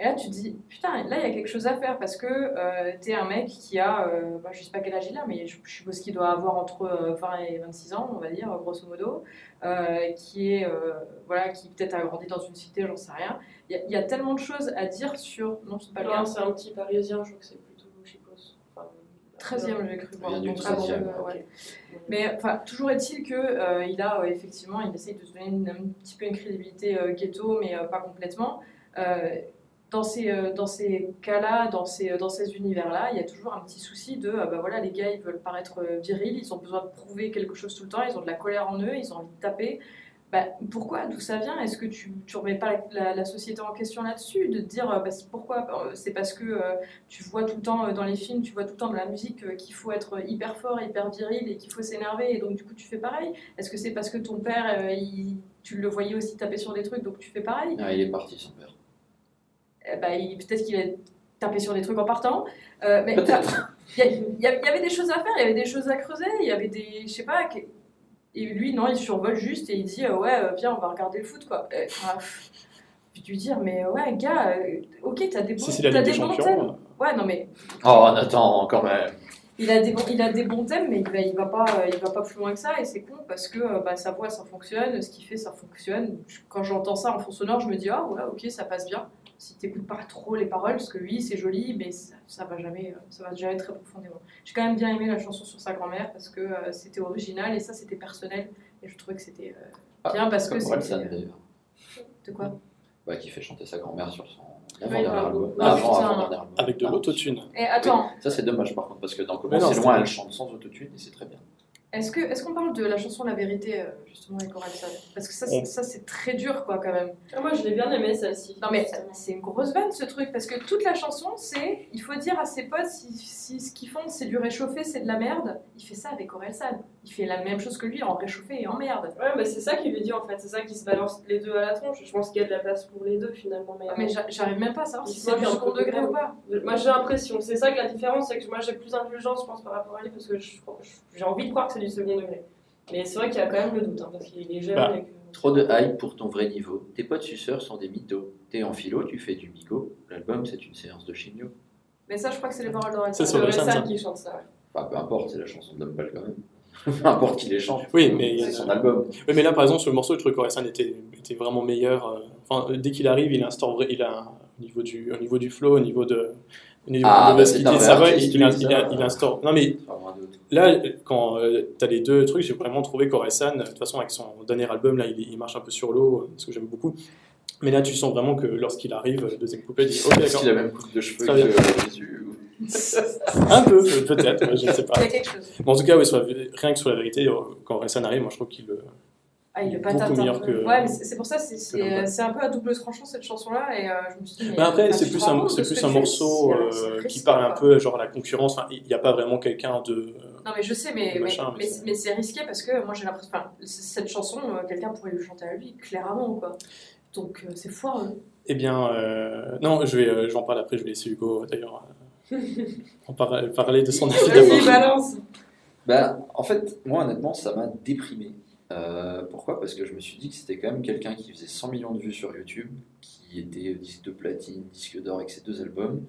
Et 0.00 0.04
là, 0.04 0.14
tu 0.14 0.28
te 0.28 0.32
dis, 0.32 0.56
putain, 0.68 1.02
là, 1.08 1.16
il 1.18 1.28
y 1.28 1.30
a 1.30 1.34
quelque 1.34 1.48
chose 1.48 1.66
à 1.66 1.76
faire 1.76 1.98
parce 1.98 2.16
que 2.16 2.26
euh, 2.26 2.92
t'es 3.00 3.14
un 3.14 3.24
mec 3.26 3.48
qui 3.48 3.80
a, 3.80 4.06
euh, 4.06 4.38
bah, 4.38 4.50
je 4.52 4.62
sais 4.62 4.70
pas 4.70 4.78
quel 4.78 4.94
âge 4.94 5.08
il 5.10 5.18
a, 5.18 5.26
mais 5.26 5.44
je, 5.46 5.58
je 5.64 5.70
suppose 5.72 5.98
qu'il 5.98 6.14
doit 6.14 6.30
avoir 6.30 6.54
entre 6.56 6.82
euh, 6.82 7.14
20 7.14 7.36
et 7.38 7.58
26 7.58 7.94
ans, 7.94 8.08
on 8.14 8.18
va 8.18 8.30
dire, 8.30 8.46
grosso 8.62 8.86
modo, 8.86 9.24
euh, 9.64 10.12
qui 10.12 10.54
est, 10.54 10.64
euh, 10.66 10.92
voilà, 11.26 11.48
qui 11.48 11.68
peut-être 11.70 11.94
a 11.94 12.02
grandi 12.02 12.26
dans 12.28 12.38
une 12.38 12.54
cité, 12.54 12.86
j'en 12.86 12.96
sais 12.96 13.10
rien. 13.10 13.40
Il 13.68 13.76
y, 13.76 13.80
a- 13.80 13.84
il 13.86 13.90
y 13.90 13.96
a 13.96 14.04
tellement 14.04 14.34
de 14.34 14.38
choses 14.38 14.72
à 14.76 14.86
dire 14.86 15.18
sur, 15.18 15.58
non, 15.66 15.80
c'est 15.80 15.92
pas 15.92 16.02
le 16.04 16.10
cas, 16.10 16.24
c'est 16.26 16.38
un 16.40 16.52
petit 16.52 16.70
parisien, 16.72 17.24
je 17.24 17.30
crois 17.30 17.40
que 17.40 17.44
c'est 17.46 17.58
plutôt 17.60 17.88
Chicos. 18.04 18.56
Enfin, 18.76 18.86
13e, 19.40 19.88
j'ai 19.90 19.96
cru 19.96 20.16
voir. 20.20 20.30
Donc, 20.40 20.56
13e, 20.76 21.08
euh, 21.08 21.22
ouais. 21.24 21.46
Mais 22.08 22.32
enfin, 22.36 22.58
toujours 22.64 22.92
est-il 22.92 23.24
que 23.24 23.34
euh, 23.34 23.84
il 23.84 24.00
a 24.00 24.20
euh, 24.20 24.24
effectivement, 24.26 24.80
il 24.80 24.94
essaye 24.94 25.14
de 25.16 25.24
se 25.24 25.32
donner 25.32 25.46
une- 25.48 25.68
un 25.68 25.88
petit 26.00 26.16
peu 26.16 26.26
une 26.26 26.36
crédibilité 26.36 26.96
euh, 27.00 27.12
ghetto, 27.14 27.58
mais 27.60 27.74
euh, 27.76 27.82
pas 27.88 27.98
complètement. 27.98 28.60
Euh, 28.96 29.30
dans 29.90 30.02
ces, 30.02 30.30
euh, 30.30 30.52
dans 30.52 30.66
ces 30.66 31.10
cas-là, 31.22 31.68
dans 31.68 31.86
ces, 31.86 32.16
dans 32.18 32.28
ces 32.28 32.54
univers-là, 32.56 33.10
il 33.12 33.16
y 33.16 33.20
a 33.20 33.24
toujours 33.24 33.54
un 33.54 33.60
petit 33.60 33.80
souci 33.80 34.16
de, 34.18 34.28
euh, 34.28 34.46
bah 34.46 34.58
voilà, 34.60 34.80
les 34.80 34.90
gars, 34.90 35.10
ils 35.10 35.22
veulent 35.22 35.40
paraître 35.40 35.78
euh, 35.78 35.98
virils, 36.00 36.38
ils 36.38 36.52
ont 36.52 36.58
besoin 36.58 36.84
de 36.84 36.90
prouver 36.90 37.30
quelque 37.30 37.54
chose 37.54 37.74
tout 37.74 37.84
le 37.84 37.88
temps, 37.88 38.02
ils 38.02 38.16
ont 38.16 38.20
de 38.20 38.26
la 38.26 38.34
colère 38.34 38.68
en 38.70 38.78
eux, 38.82 38.96
ils 38.96 39.12
ont 39.12 39.18
envie 39.18 39.34
de 39.34 39.40
taper. 39.40 39.80
Bah, 40.30 40.44
pourquoi 40.70 41.06
D'où 41.06 41.20
ça 41.20 41.38
vient? 41.38 41.58
Est-ce 41.60 41.78
que 41.78 41.86
tu 41.86 42.10
ne 42.10 42.38
remets 42.38 42.58
pas 42.58 42.84
la, 42.90 43.24
société 43.24 43.62
en 43.62 43.72
question 43.72 44.02
là-dessus 44.02 44.48
De 44.48 44.60
te 44.60 44.66
dire, 44.66 44.90
euh, 44.90 44.98
bah, 44.98 45.08
pourquoi 45.30 45.86
Euh, 45.86 45.94
C'est 45.94 46.12
parce 46.12 46.34
que 46.34 46.44
euh, 46.44 46.74
tu 47.08 47.22
vois 47.22 47.44
tout 47.44 47.56
le 47.56 47.62
temps 47.62 47.86
euh, 47.86 47.92
dans 47.92 48.04
les 48.04 48.16
films, 48.16 48.42
tu 48.42 48.52
vois 48.52 48.64
tout 48.64 48.72
le 48.72 48.76
temps 48.76 48.88
dans 48.88 48.92
la 48.92 49.06
musique 49.06 49.42
euh, 49.44 49.54
qu'il 49.54 49.74
faut 49.74 49.90
être 49.90 50.20
hyper 50.28 50.56
fort, 50.58 50.82
hyper 50.82 51.08
viril 51.10 51.48
et 51.48 51.56
qu'il 51.56 51.72
faut 51.72 51.80
s'énerver 51.80 52.36
et 52.36 52.40
donc 52.40 52.56
du 52.56 52.64
coup 52.64 52.74
tu 52.74 52.86
fais 52.86 52.98
pareil? 52.98 53.32
Est-ce 53.56 53.70
que 53.70 53.78
c'est 53.78 53.92
parce 53.92 54.10
que 54.10 54.18
ton 54.18 54.38
père, 54.38 54.66
euh, 54.78 54.92
il- 54.92 55.38
tu 55.62 55.76
le 55.78 55.88
voyais 55.88 56.14
aussi 56.14 56.36
taper 56.36 56.58
sur 56.58 56.74
des 56.74 56.82
trucs 56.82 57.02
donc 57.02 57.18
tu 57.18 57.30
fais 57.30 57.40
pareil? 57.40 57.74
Ah, 57.80 57.94
il 57.94 58.00
est 58.02 58.10
parti, 58.10 58.38
son 58.38 58.50
père. 58.52 58.68
Il- 60.18 60.38
Peut-être 60.38 60.64
qu'il 60.64 60.76
a 60.76 60.84
tapé 61.38 61.58
sur 61.58 61.74
des 61.74 61.82
trucs 61.82 61.98
en 61.98 62.04
partant. 62.04 62.44
Euh, 62.84 63.02
mais 63.04 63.16
il 63.96 64.36
y, 64.40 64.46
avait 64.46 64.80
des 64.80 64.90
choses 64.90 65.10
à 65.10 65.14
faire, 65.14 65.32
il 65.38 65.40
y 65.40 65.44
avait 65.44 65.54
des 65.54 65.64
choses 65.66 65.88
à 65.88 65.96
creuser, 65.96 66.26
il 66.40 66.46
y 66.46 66.52
avait 66.52 66.68
des. 66.68 67.02
Je 67.06 67.08
sais 67.12 67.24
pas. 67.24 67.44
que- 67.44 67.58
Et 68.34 68.44
lui, 68.44 68.74
non, 68.74 68.86
il 68.88 68.96
survole 68.96 69.34
juste 69.36 69.70
et 69.70 69.76
il 69.76 69.84
dit 69.84 70.04
euh, 70.04 70.16
Ouais, 70.16 70.34
euh, 70.34 70.52
viens, 70.56 70.74
on 70.76 70.80
va 70.80 70.88
regarder 70.88 71.18
le 71.18 71.24
foot, 71.24 71.46
quoi. 71.48 71.68
Euh, 71.74 71.86
Puis 73.12 73.22
tu 73.22 73.32
lui 73.32 73.38
dire 73.38 73.58
Mais 73.60 73.84
ouais, 73.86 74.14
gars, 74.16 74.50
euh, 74.58 74.80
ok, 75.02 75.28
t'as 75.30 75.40
des 75.42 75.54
bons, 75.54 75.64
Si 75.64 75.82
t'as 75.82 75.90
des 76.02 76.12
des 76.12 76.18
bons 76.18 76.36
thèmes. 76.36 76.74
Ouais, 77.00 77.16
non, 77.16 77.24
mais 77.24 77.48
Oh, 77.84 78.08
Nathan, 78.14 78.66
quand 78.68 78.82
même. 78.82 79.10
il 79.58 79.70
a 79.70 79.80
des 79.80 79.92
bons, 79.92 80.04
il 80.10 80.20
a 80.22 80.32
des 80.32 80.44
bons 80.44 80.64
thèmes, 80.64 80.88
mais 80.90 81.00
il 81.00 81.10
va, 81.10 81.18
il 81.20 81.34
va 81.34 81.46
pas, 81.46 81.64
il 81.92 81.98
va 81.98 82.10
pas 82.10 82.22
plus 82.22 82.36
loin 82.36 82.52
que 82.52 82.58
ça, 82.58 82.78
et 82.80 82.84
c'est 82.84 83.00
con 83.02 83.14
parce 83.26 83.48
que 83.48 83.82
bah, 83.82 83.96
sa 83.96 84.12
voix 84.12 84.28
ça 84.30 84.44
fonctionne, 84.44 85.00
ce 85.02 85.10
qu'il 85.10 85.24
fait 85.24 85.36
ça 85.36 85.52
fonctionne. 85.52 86.18
Quand 86.48 86.62
j'entends 86.62 86.96
ça 86.96 87.14
en 87.14 87.18
fond 87.18 87.30
sonore, 87.32 87.60
je 87.60 87.68
me 87.68 87.76
dis 87.76 87.88
ah 87.88 88.04
ouais, 88.04 88.22
ok, 88.30 88.50
ça 88.50 88.64
passe 88.64 88.86
bien. 88.86 89.08
Si 89.38 89.56
t'écoutes 89.56 89.86
pas 89.86 90.02
trop 90.08 90.34
les 90.34 90.46
paroles, 90.46 90.72
parce 90.72 90.88
que 90.92 90.98
oui, 90.98 91.22
c'est 91.22 91.36
joli, 91.36 91.74
mais 91.78 91.92
ça, 91.92 92.16
ça 92.26 92.44
va 92.44 92.58
jamais, 92.58 92.92
euh, 92.94 93.00
ça 93.08 93.22
va 93.24 93.34
jamais 93.34 93.56
très 93.56 93.72
profondément. 93.72 94.20
J'ai 94.44 94.52
quand 94.52 94.64
même 94.64 94.76
bien 94.76 94.94
aimé 94.94 95.06
la 95.06 95.18
chanson 95.18 95.44
sur 95.44 95.60
sa 95.60 95.72
grand-mère 95.72 96.12
parce 96.12 96.28
que 96.28 96.40
euh, 96.40 96.72
c'était 96.72 97.00
original 97.00 97.54
et 97.54 97.60
ça 97.60 97.72
c'était 97.72 97.96
personnel 97.96 98.50
et 98.82 98.88
je 98.88 98.96
trouvais 98.98 99.14
que 99.16 99.22
c'était 99.22 99.54
euh, 99.56 99.64
Ah, 100.04 100.12
bien 100.12 100.28
parce 100.28 100.48
que 100.48 100.58
c'était. 100.58 100.94
Euh. 100.94 101.28
De 102.26 102.32
quoi? 102.32 102.58
Ouais, 103.06 103.16
qui 103.18 103.28
fait 103.30 103.40
chanter 103.40 103.64
sa 103.64 103.78
grand-mère 103.78 104.10
sur 104.10 104.26
son 104.26 104.42
Oui, 104.90 104.96
album. 105.06 105.54
Ah, 105.60 105.72
avant, 105.72 106.20
album. 106.20 106.48
Avec 106.58 106.76
de 106.76 106.86
Ah. 106.86 106.90
l'autotune. 106.90 107.40
Et 107.54 107.64
attends, 107.64 108.10
Ça 108.20 108.30
c'est 108.30 108.42
dommage 108.42 108.74
par 108.74 108.88
contre 108.88 109.00
parce 109.00 109.14
que 109.14 109.22
dans 109.22 109.38
Comment 109.38 109.60
c'est 109.60 109.80
loin 109.80 109.98
elle 110.00 110.06
chante 110.06 110.32
sans 110.32 110.50
autotune 110.52 110.88
et 110.94 110.98
c'est 110.98 111.12
très 111.12 111.26
bien. 111.26 111.38
Est-ce 111.92 112.10
que 112.12 112.20
est-ce 112.20 112.44
qu'on 112.44 112.52
parle 112.52 112.74
de 112.74 112.84
la 112.84 112.98
chanson 112.98 113.24
La 113.24 113.32
Vérité 113.34 113.80
euh, 113.80 113.86
justement 114.06 114.38
avec 114.38 114.54
Orelsan 114.54 114.88
Parce 115.14 115.26
que 115.26 115.32
ça, 115.32 115.46
c'est- 115.46 115.62
On- 115.62 115.64
ça 115.64 115.82
c'est 115.82 116.04
très 116.04 116.34
dur 116.34 116.64
quoi 116.66 116.78
quand 116.78 116.92
même. 116.92 117.12
Ah, 117.34 117.40
moi, 117.40 117.54
je 117.54 117.62
l'ai 117.62 117.70
bien 117.72 117.90
aimé 117.90 118.14
celle-ci. 118.14 118.58
Non 118.60 118.68
mais 118.70 118.86
c'est 119.12 119.32
une 119.32 119.40
grosse 119.40 119.72
vanne 119.72 119.90
ce 119.90 120.04
truc 120.04 120.30
parce 120.30 120.46
que 120.46 120.58
toute 120.66 120.84
la 120.84 120.92
chanson 120.94 121.30
c'est 121.36 121.88
il 121.92 122.02
faut 122.02 122.14
dire 122.16 122.38
à 122.38 122.44
ses 122.44 122.64
potes 122.64 122.86
si, 122.86 123.12
si 123.16 123.58
ce 123.60 123.72
qu'ils 123.72 123.88
font 123.88 124.06
c'est 124.08 124.26
du 124.26 124.36
réchauffé 124.36 124.84
c'est 124.84 125.00
de 125.00 125.06
la 125.06 125.18
merde. 125.18 125.60
Il 125.78 125.82
fait 125.82 125.94
ça 125.94 126.10
avec 126.10 126.32
Orelsan. 126.34 126.82
Il 127.04 127.12
fait 127.12 127.24
la 127.24 127.42
même 127.42 127.58
chose 127.58 127.78
que 127.78 127.86
lui 127.86 128.02
en 128.02 128.14
réchauffé 128.16 128.60
et 128.60 128.66
en 128.66 128.76
merde. 128.76 129.14
Ouais, 129.18 129.30
mais 129.36 129.46
c'est 129.46 129.60
ça 129.62 129.76
qu'il 129.76 129.92
lui 129.94 130.02
dit 130.02 130.12
en 130.12 130.20
fait, 130.26 130.36
c'est 130.38 130.48
ça 130.48 130.60
qui 130.60 130.74
se 130.74 130.84
balance 130.84 131.22
les 131.26 131.38
deux 131.38 131.56
à 131.56 131.62
la 131.62 131.72
tronche. 131.72 132.02
Je 132.04 132.12
pense 132.12 132.30
qu'il 132.30 132.42
y 132.42 132.44
a 132.44 132.48
de 132.48 132.52
la 132.52 132.58
place 132.58 132.84
pour 132.84 133.02
les 133.04 133.16
deux 133.16 133.32
finalement. 133.32 133.76
Mais, 133.80 133.86
Ah, 133.88 133.94
Mais 133.96 134.08
j'a- 134.08 134.26
j'arrive 134.28 134.58
même 134.58 134.74
pas 134.74 134.82
à 134.82 134.86
savoir 134.86 135.08
Il 135.08 135.14
si 135.14 135.20
se 135.20 135.30
c'est 135.30 135.38
du 135.38 135.46
un 135.46 135.50
second 135.52 135.70
degré 135.72 136.00
ou 136.00 136.12
pas. 136.12 136.34
Moi 136.64 136.76
j'ai 136.76 136.88
l'impression, 136.90 137.40
c'est 137.40 137.56
ça 137.56 137.70
que 137.72 137.78
la 137.78 137.88
différence, 137.88 138.28
c'est 138.28 138.38
que 138.38 138.46
moi 138.48 138.60
j'ai 138.60 138.74
plus 138.74 138.90
d'intelligence, 138.90 139.40
je 139.40 139.46
pense, 139.46 139.62
par 139.62 139.72
rapport 139.72 139.96
à 139.96 140.02
lui, 140.02 140.10
parce 140.10 140.26
que 140.26 140.36
j'ai 140.38 141.24
envie 141.24 141.46
de 141.46 141.50
croire 141.50 141.68
que 141.68 141.77
c'est 141.78 141.86
du 141.86 141.90
second 141.90 142.16
degré. 142.16 142.42
Mais 142.92 143.04
c'est 143.04 143.18
vrai 143.18 143.28
qu'il 143.30 143.38
y 143.38 143.42
a 143.42 143.46
quand 143.46 143.66
même 143.66 143.74
le 143.74 143.80
doute, 143.82 144.00
hein, 144.00 144.08
parce 144.12 144.24
qu'il 144.26 144.50
est 144.56 144.60
jeune 144.62 144.76
Bah. 144.76 144.96
et 144.96 145.02
que. 145.02 145.06
Trop 145.32 145.50
de 145.52 145.62
hype 145.68 145.98
pour 145.98 146.16
ton 146.16 146.28
vrai 146.28 146.48
niveau. 146.48 146.88
Tes 146.94 147.04
potes 147.04 147.22
suceurs 147.22 147.60
sont 147.60 147.76
des 147.76 147.88
mythos. 147.90 148.32
T'es 148.48 148.62
en 148.62 148.72
philo, 148.72 149.04
tu 149.04 149.18
fais 149.18 149.34
du 149.34 149.50
bigot. 149.50 149.92
L'album 150.08 150.46
c'est 150.46 150.64
une 150.66 150.74
séance 150.74 151.04
de 151.04 151.12
chimio. 151.12 151.48
Mais 152.08 152.16
ça 152.16 152.30
je 152.30 152.38
crois 152.38 152.48
que 152.48 152.54
c'est 152.54 152.64
les 152.64 152.70
paroles 152.70 152.92
le 152.92 152.98
Orelsan 152.98 153.82
qui 153.82 153.98
chante 153.98 154.16
ça. 154.16 154.30
ouais. 154.36 154.42
Enfin 154.74 154.86
peu 154.86 154.96
importe, 154.96 155.28
c'est 155.30 155.38
la 155.38 155.44
chanson 155.46 155.74
de 155.74 155.84
Lumpal 155.84 156.10
quand 156.14 156.22
même. 156.22 156.36
peu 157.02 157.06
importe 157.06 157.40
qui 157.40 157.50
les 157.50 157.60
chante. 157.60 157.82
Oui, 157.92 158.10
mais- 158.16 158.38
c'est 158.38 158.52
son 158.52 158.68
album. 158.70 159.04
Oui, 159.10 159.34
mais 159.34 159.42
là, 159.42 159.52
par 159.52 159.64
exemple, 159.64 159.80
sur 159.82 159.90
le 159.90 159.96
morceau, 159.96 160.14
je 160.14 160.20
trouvais 160.20 160.34
qu'Orelsan 160.34 160.64
était, 160.64 160.94
était 161.12 161.34
vraiment 161.34 161.60
meilleur. 161.62 162.06
euh, 162.08 162.20
Enfin, 162.48 162.72
dès 162.78 162.90
qu'il 162.92 163.06
arrive, 163.06 163.30
il 163.32 163.42
instaure 163.44 163.82
il 163.84 164.00
a 164.02 164.20
un- 164.20 164.28
au 164.58 164.62
niveau 164.62 164.82
du, 164.82 165.12
au 165.12 165.16
niveau 165.18 165.36
du 165.38 165.50
flow, 165.50 165.76
au 165.76 165.80
niveau 165.80 166.04
de, 166.06 166.30
Ah, 167.04 167.34
bah, 167.36 167.44
qu'il 167.44 167.62
ça 167.80 167.96
va, 167.96 168.06
artiste, 168.06 168.34
il, 168.34 168.42
instaure. 169.02 169.40
Non, 169.44 169.52
mais 169.52 169.76
d'autre. 170.18 170.38
là, 170.50 170.80
quand 171.04 171.36
tu 171.78 171.84
as 171.84 171.88
les 171.88 172.00
deux 172.00 172.24
trucs, 172.24 172.42
j'ai 172.42 172.54
vraiment 172.54 172.82
trouvé 172.82 173.08
qu'Orelsan, 173.08 173.56
de 173.56 173.64
toute 173.64 173.78
façon, 173.78 173.98
avec 173.98 174.10
son 174.10 174.24
dernier 174.46 174.70
album, 174.70 174.96
là, 174.96 175.06
il, 175.06 175.20
il 175.30 175.36
marche 175.36 175.54
un 175.56 175.60
peu 175.60 175.70
sur 175.70 175.92
l'eau, 175.92 176.22
euh, 176.22 176.30
ce 176.36 176.46
que 176.46 176.52
j'aime 176.52 176.66
beaucoup. 176.66 176.94
Mais 177.60 177.70
là, 177.70 177.82
tu 177.82 177.94
sens 177.94 178.12
vraiment 178.12 178.36
que 178.36 178.46
lorsqu'il 178.46 178.92
arrive, 178.92 179.26
le 179.30 179.36
deuxième 179.36 179.62
couplet, 179.62 179.84
il 179.84 179.90
dit 179.90 180.00
Ok, 180.06 180.12
Est-ce 180.12 180.20
d'accord. 180.26 180.40
qu'il 180.40 180.50
a 180.50 180.54
même 180.54 180.72
coupe 180.72 180.92
de 180.94 181.00
cheveux 181.00 181.26
que 181.26 181.32
euh, 181.32 181.52
Un 183.50 183.62
peu, 183.62 183.82
peut-être, 184.06 184.56
je 184.56 184.66
ne 184.66 184.72
sais 184.72 184.84
pas. 184.84 184.94
Il 184.96 185.02
y 185.02 185.04
a 185.04 185.08
quelque 185.08 185.30
chose. 185.30 185.50
Mais 185.64 185.70
en 185.72 185.76
tout 185.76 185.84
cas, 185.84 186.04
sur 186.04 186.18
la- 186.18 186.24
rien 186.54 186.72
que 186.72 186.78
sur 186.78 186.88
la 186.90 186.96
vérité, 186.96 187.26
euh, 187.28 187.34
quand 187.64 187.76
Orelsan 187.76 188.04
arrive, 188.04 188.22
moi, 188.22 188.30
je 188.30 188.36
trouve 188.36 188.48
qu'il. 188.48 188.66
Ah, 189.60 189.62
il 189.64 189.74
est 189.74 189.78
Beaucoup 189.78 189.96
patate. 189.98 190.16
meilleur 190.16 190.36
hein. 190.36 190.40
que- 190.46 190.64
Ouais, 190.64 190.82
mais 190.82 190.86
c'est 190.88 191.16
pour 191.16 191.26
ça, 191.26 191.38
c'est- 191.38 191.56
c'est 191.58 191.78
Lumpal. 191.78 192.06
c'est 192.08 192.22
un 192.22 192.32
peu 192.32 192.40
à 192.40 192.48
double 192.48 192.72
tranchant 192.74 193.04
cette 193.04 193.24
chanson-là. 193.24 193.68
Et 193.76 193.90
euh, 193.90 193.94
je 194.14 194.20
me 194.20 194.26
suis 194.26 194.36
dit, 194.44 194.50
Mais 194.56 194.62
après, 194.62 194.88
enfin, 194.88 194.92
c'est 194.96 195.10
plus 195.10 195.24
un, 195.26 195.48
c'est 195.48 195.62
plus 195.62 195.84
un 195.84 195.88
morceau 195.88 196.52
euh, 196.52 197.02
qui 197.08 197.22
parle 197.24 197.44
un 197.44 197.54
peu 197.54 197.78
genre 197.80 197.96
à 197.96 198.04
la 198.04 198.06
concurrence. 198.06 198.56
Enfin, 198.56 198.68
il 198.70 198.84
n'y 198.84 198.94
a 198.94 198.98
pas 198.98 199.12
vraiment 199.12 199.38
quelqu'un 199.38 199.80
de. 199.84 200.14
Non, 200.46 200.52
mais 200.56 200.62
je 200.62 200.74
sais, 200.74 200.92
mais, 200.94 201.10
mais, 201.14 201.20
Machin, 201.20 201.52
mais 201.58 201.66
mais, 201.84 201.94
c'est- 201.94 202.14
risqué 202.14 202.40
parce 202.46 202.62
que 202.62 202.84
moi 202.84 202.94
j'ai 202.94 203.04
l'impression. 203.04 203.30
Enfin, 203.34 203.50
cette 203.64 204.08
chanson, 204.08 204.38
euh, 204.44 204.66
quelqu'un 204.68 204.90
pourrait 204.90 205.10
lui 205.10 205.24
chanter 205.24 205.44
à 205.46 205.54
lui, 205.56 205.74
clairement, 205.74 206.34
quoi. 206.34 206.56
Donc 207.14 207.44
euh, 207.44 207.52
c'est 207.56 207.70
foireux. 207.70 208.22
Eh 208.46 208.54
bien, 208.54 208.88
euh, 208.92 209.58
non, 209.60 209.84
je 209.84 209.96
vais, 209.98 210.08
euh, 210.08 210.28
j'en 210.30 210.42
parle 210.44 210.60
après. 210.60 210.78
Je 210.78 210.84
vais 210.84 210.90
laisser 210.90 211.10
Hugo 211.10 211.44
d'ailleurs 211.46 211.84
euh, 212.32 212.36
en 213.08 213.12
parler 213.12 213.82
de 213.82 213.90
son 213.90 214.08
avis 214.08 214.30
d'abord. 214.32 214.64
balance 214.64 215.16
Bah, 215.86 216.18
en 216.34 216.42
fait, 216.42 216.78
moi 216.86 217.04
honnêtement, 217.04 217.34
ça 217.34 217.54
m'a 217.56 217.66
déprimé. 217.84 218.32
Euh, 218.70 219.22
pourquoi? 219.30 219.58
Parce 219.60 219.74
que 219.74 219.84
je 219.84 219.94
me 219.94 220.00
suis 220.00 220.18
dit 220.18 220.28
que 220.28 220.34
c'était 220.34 220.58
quand 220.58 220.70
même 220.72 220.82
quelqu'un 220.82 221.14
qui 221.14 221.32
faisait 221.32 221.46
100 221.46 221.68
millions 221.70 221.94
de 221.94 222.00
vues 222.00 222.12
sur 222.12 222.36
YouTube, 222.36 222.70
qui 223.00 223.40
était 223.40 223.74
disque 223.74 224.02
de 224.04 224.10
platine, 224.10 224.64
disque 224.72 225.00
d'or 225.02 225.16
avec 225.16 225.30
ses 225.30 225.40
deux 225.40 225.60
albums. 225.62 226.04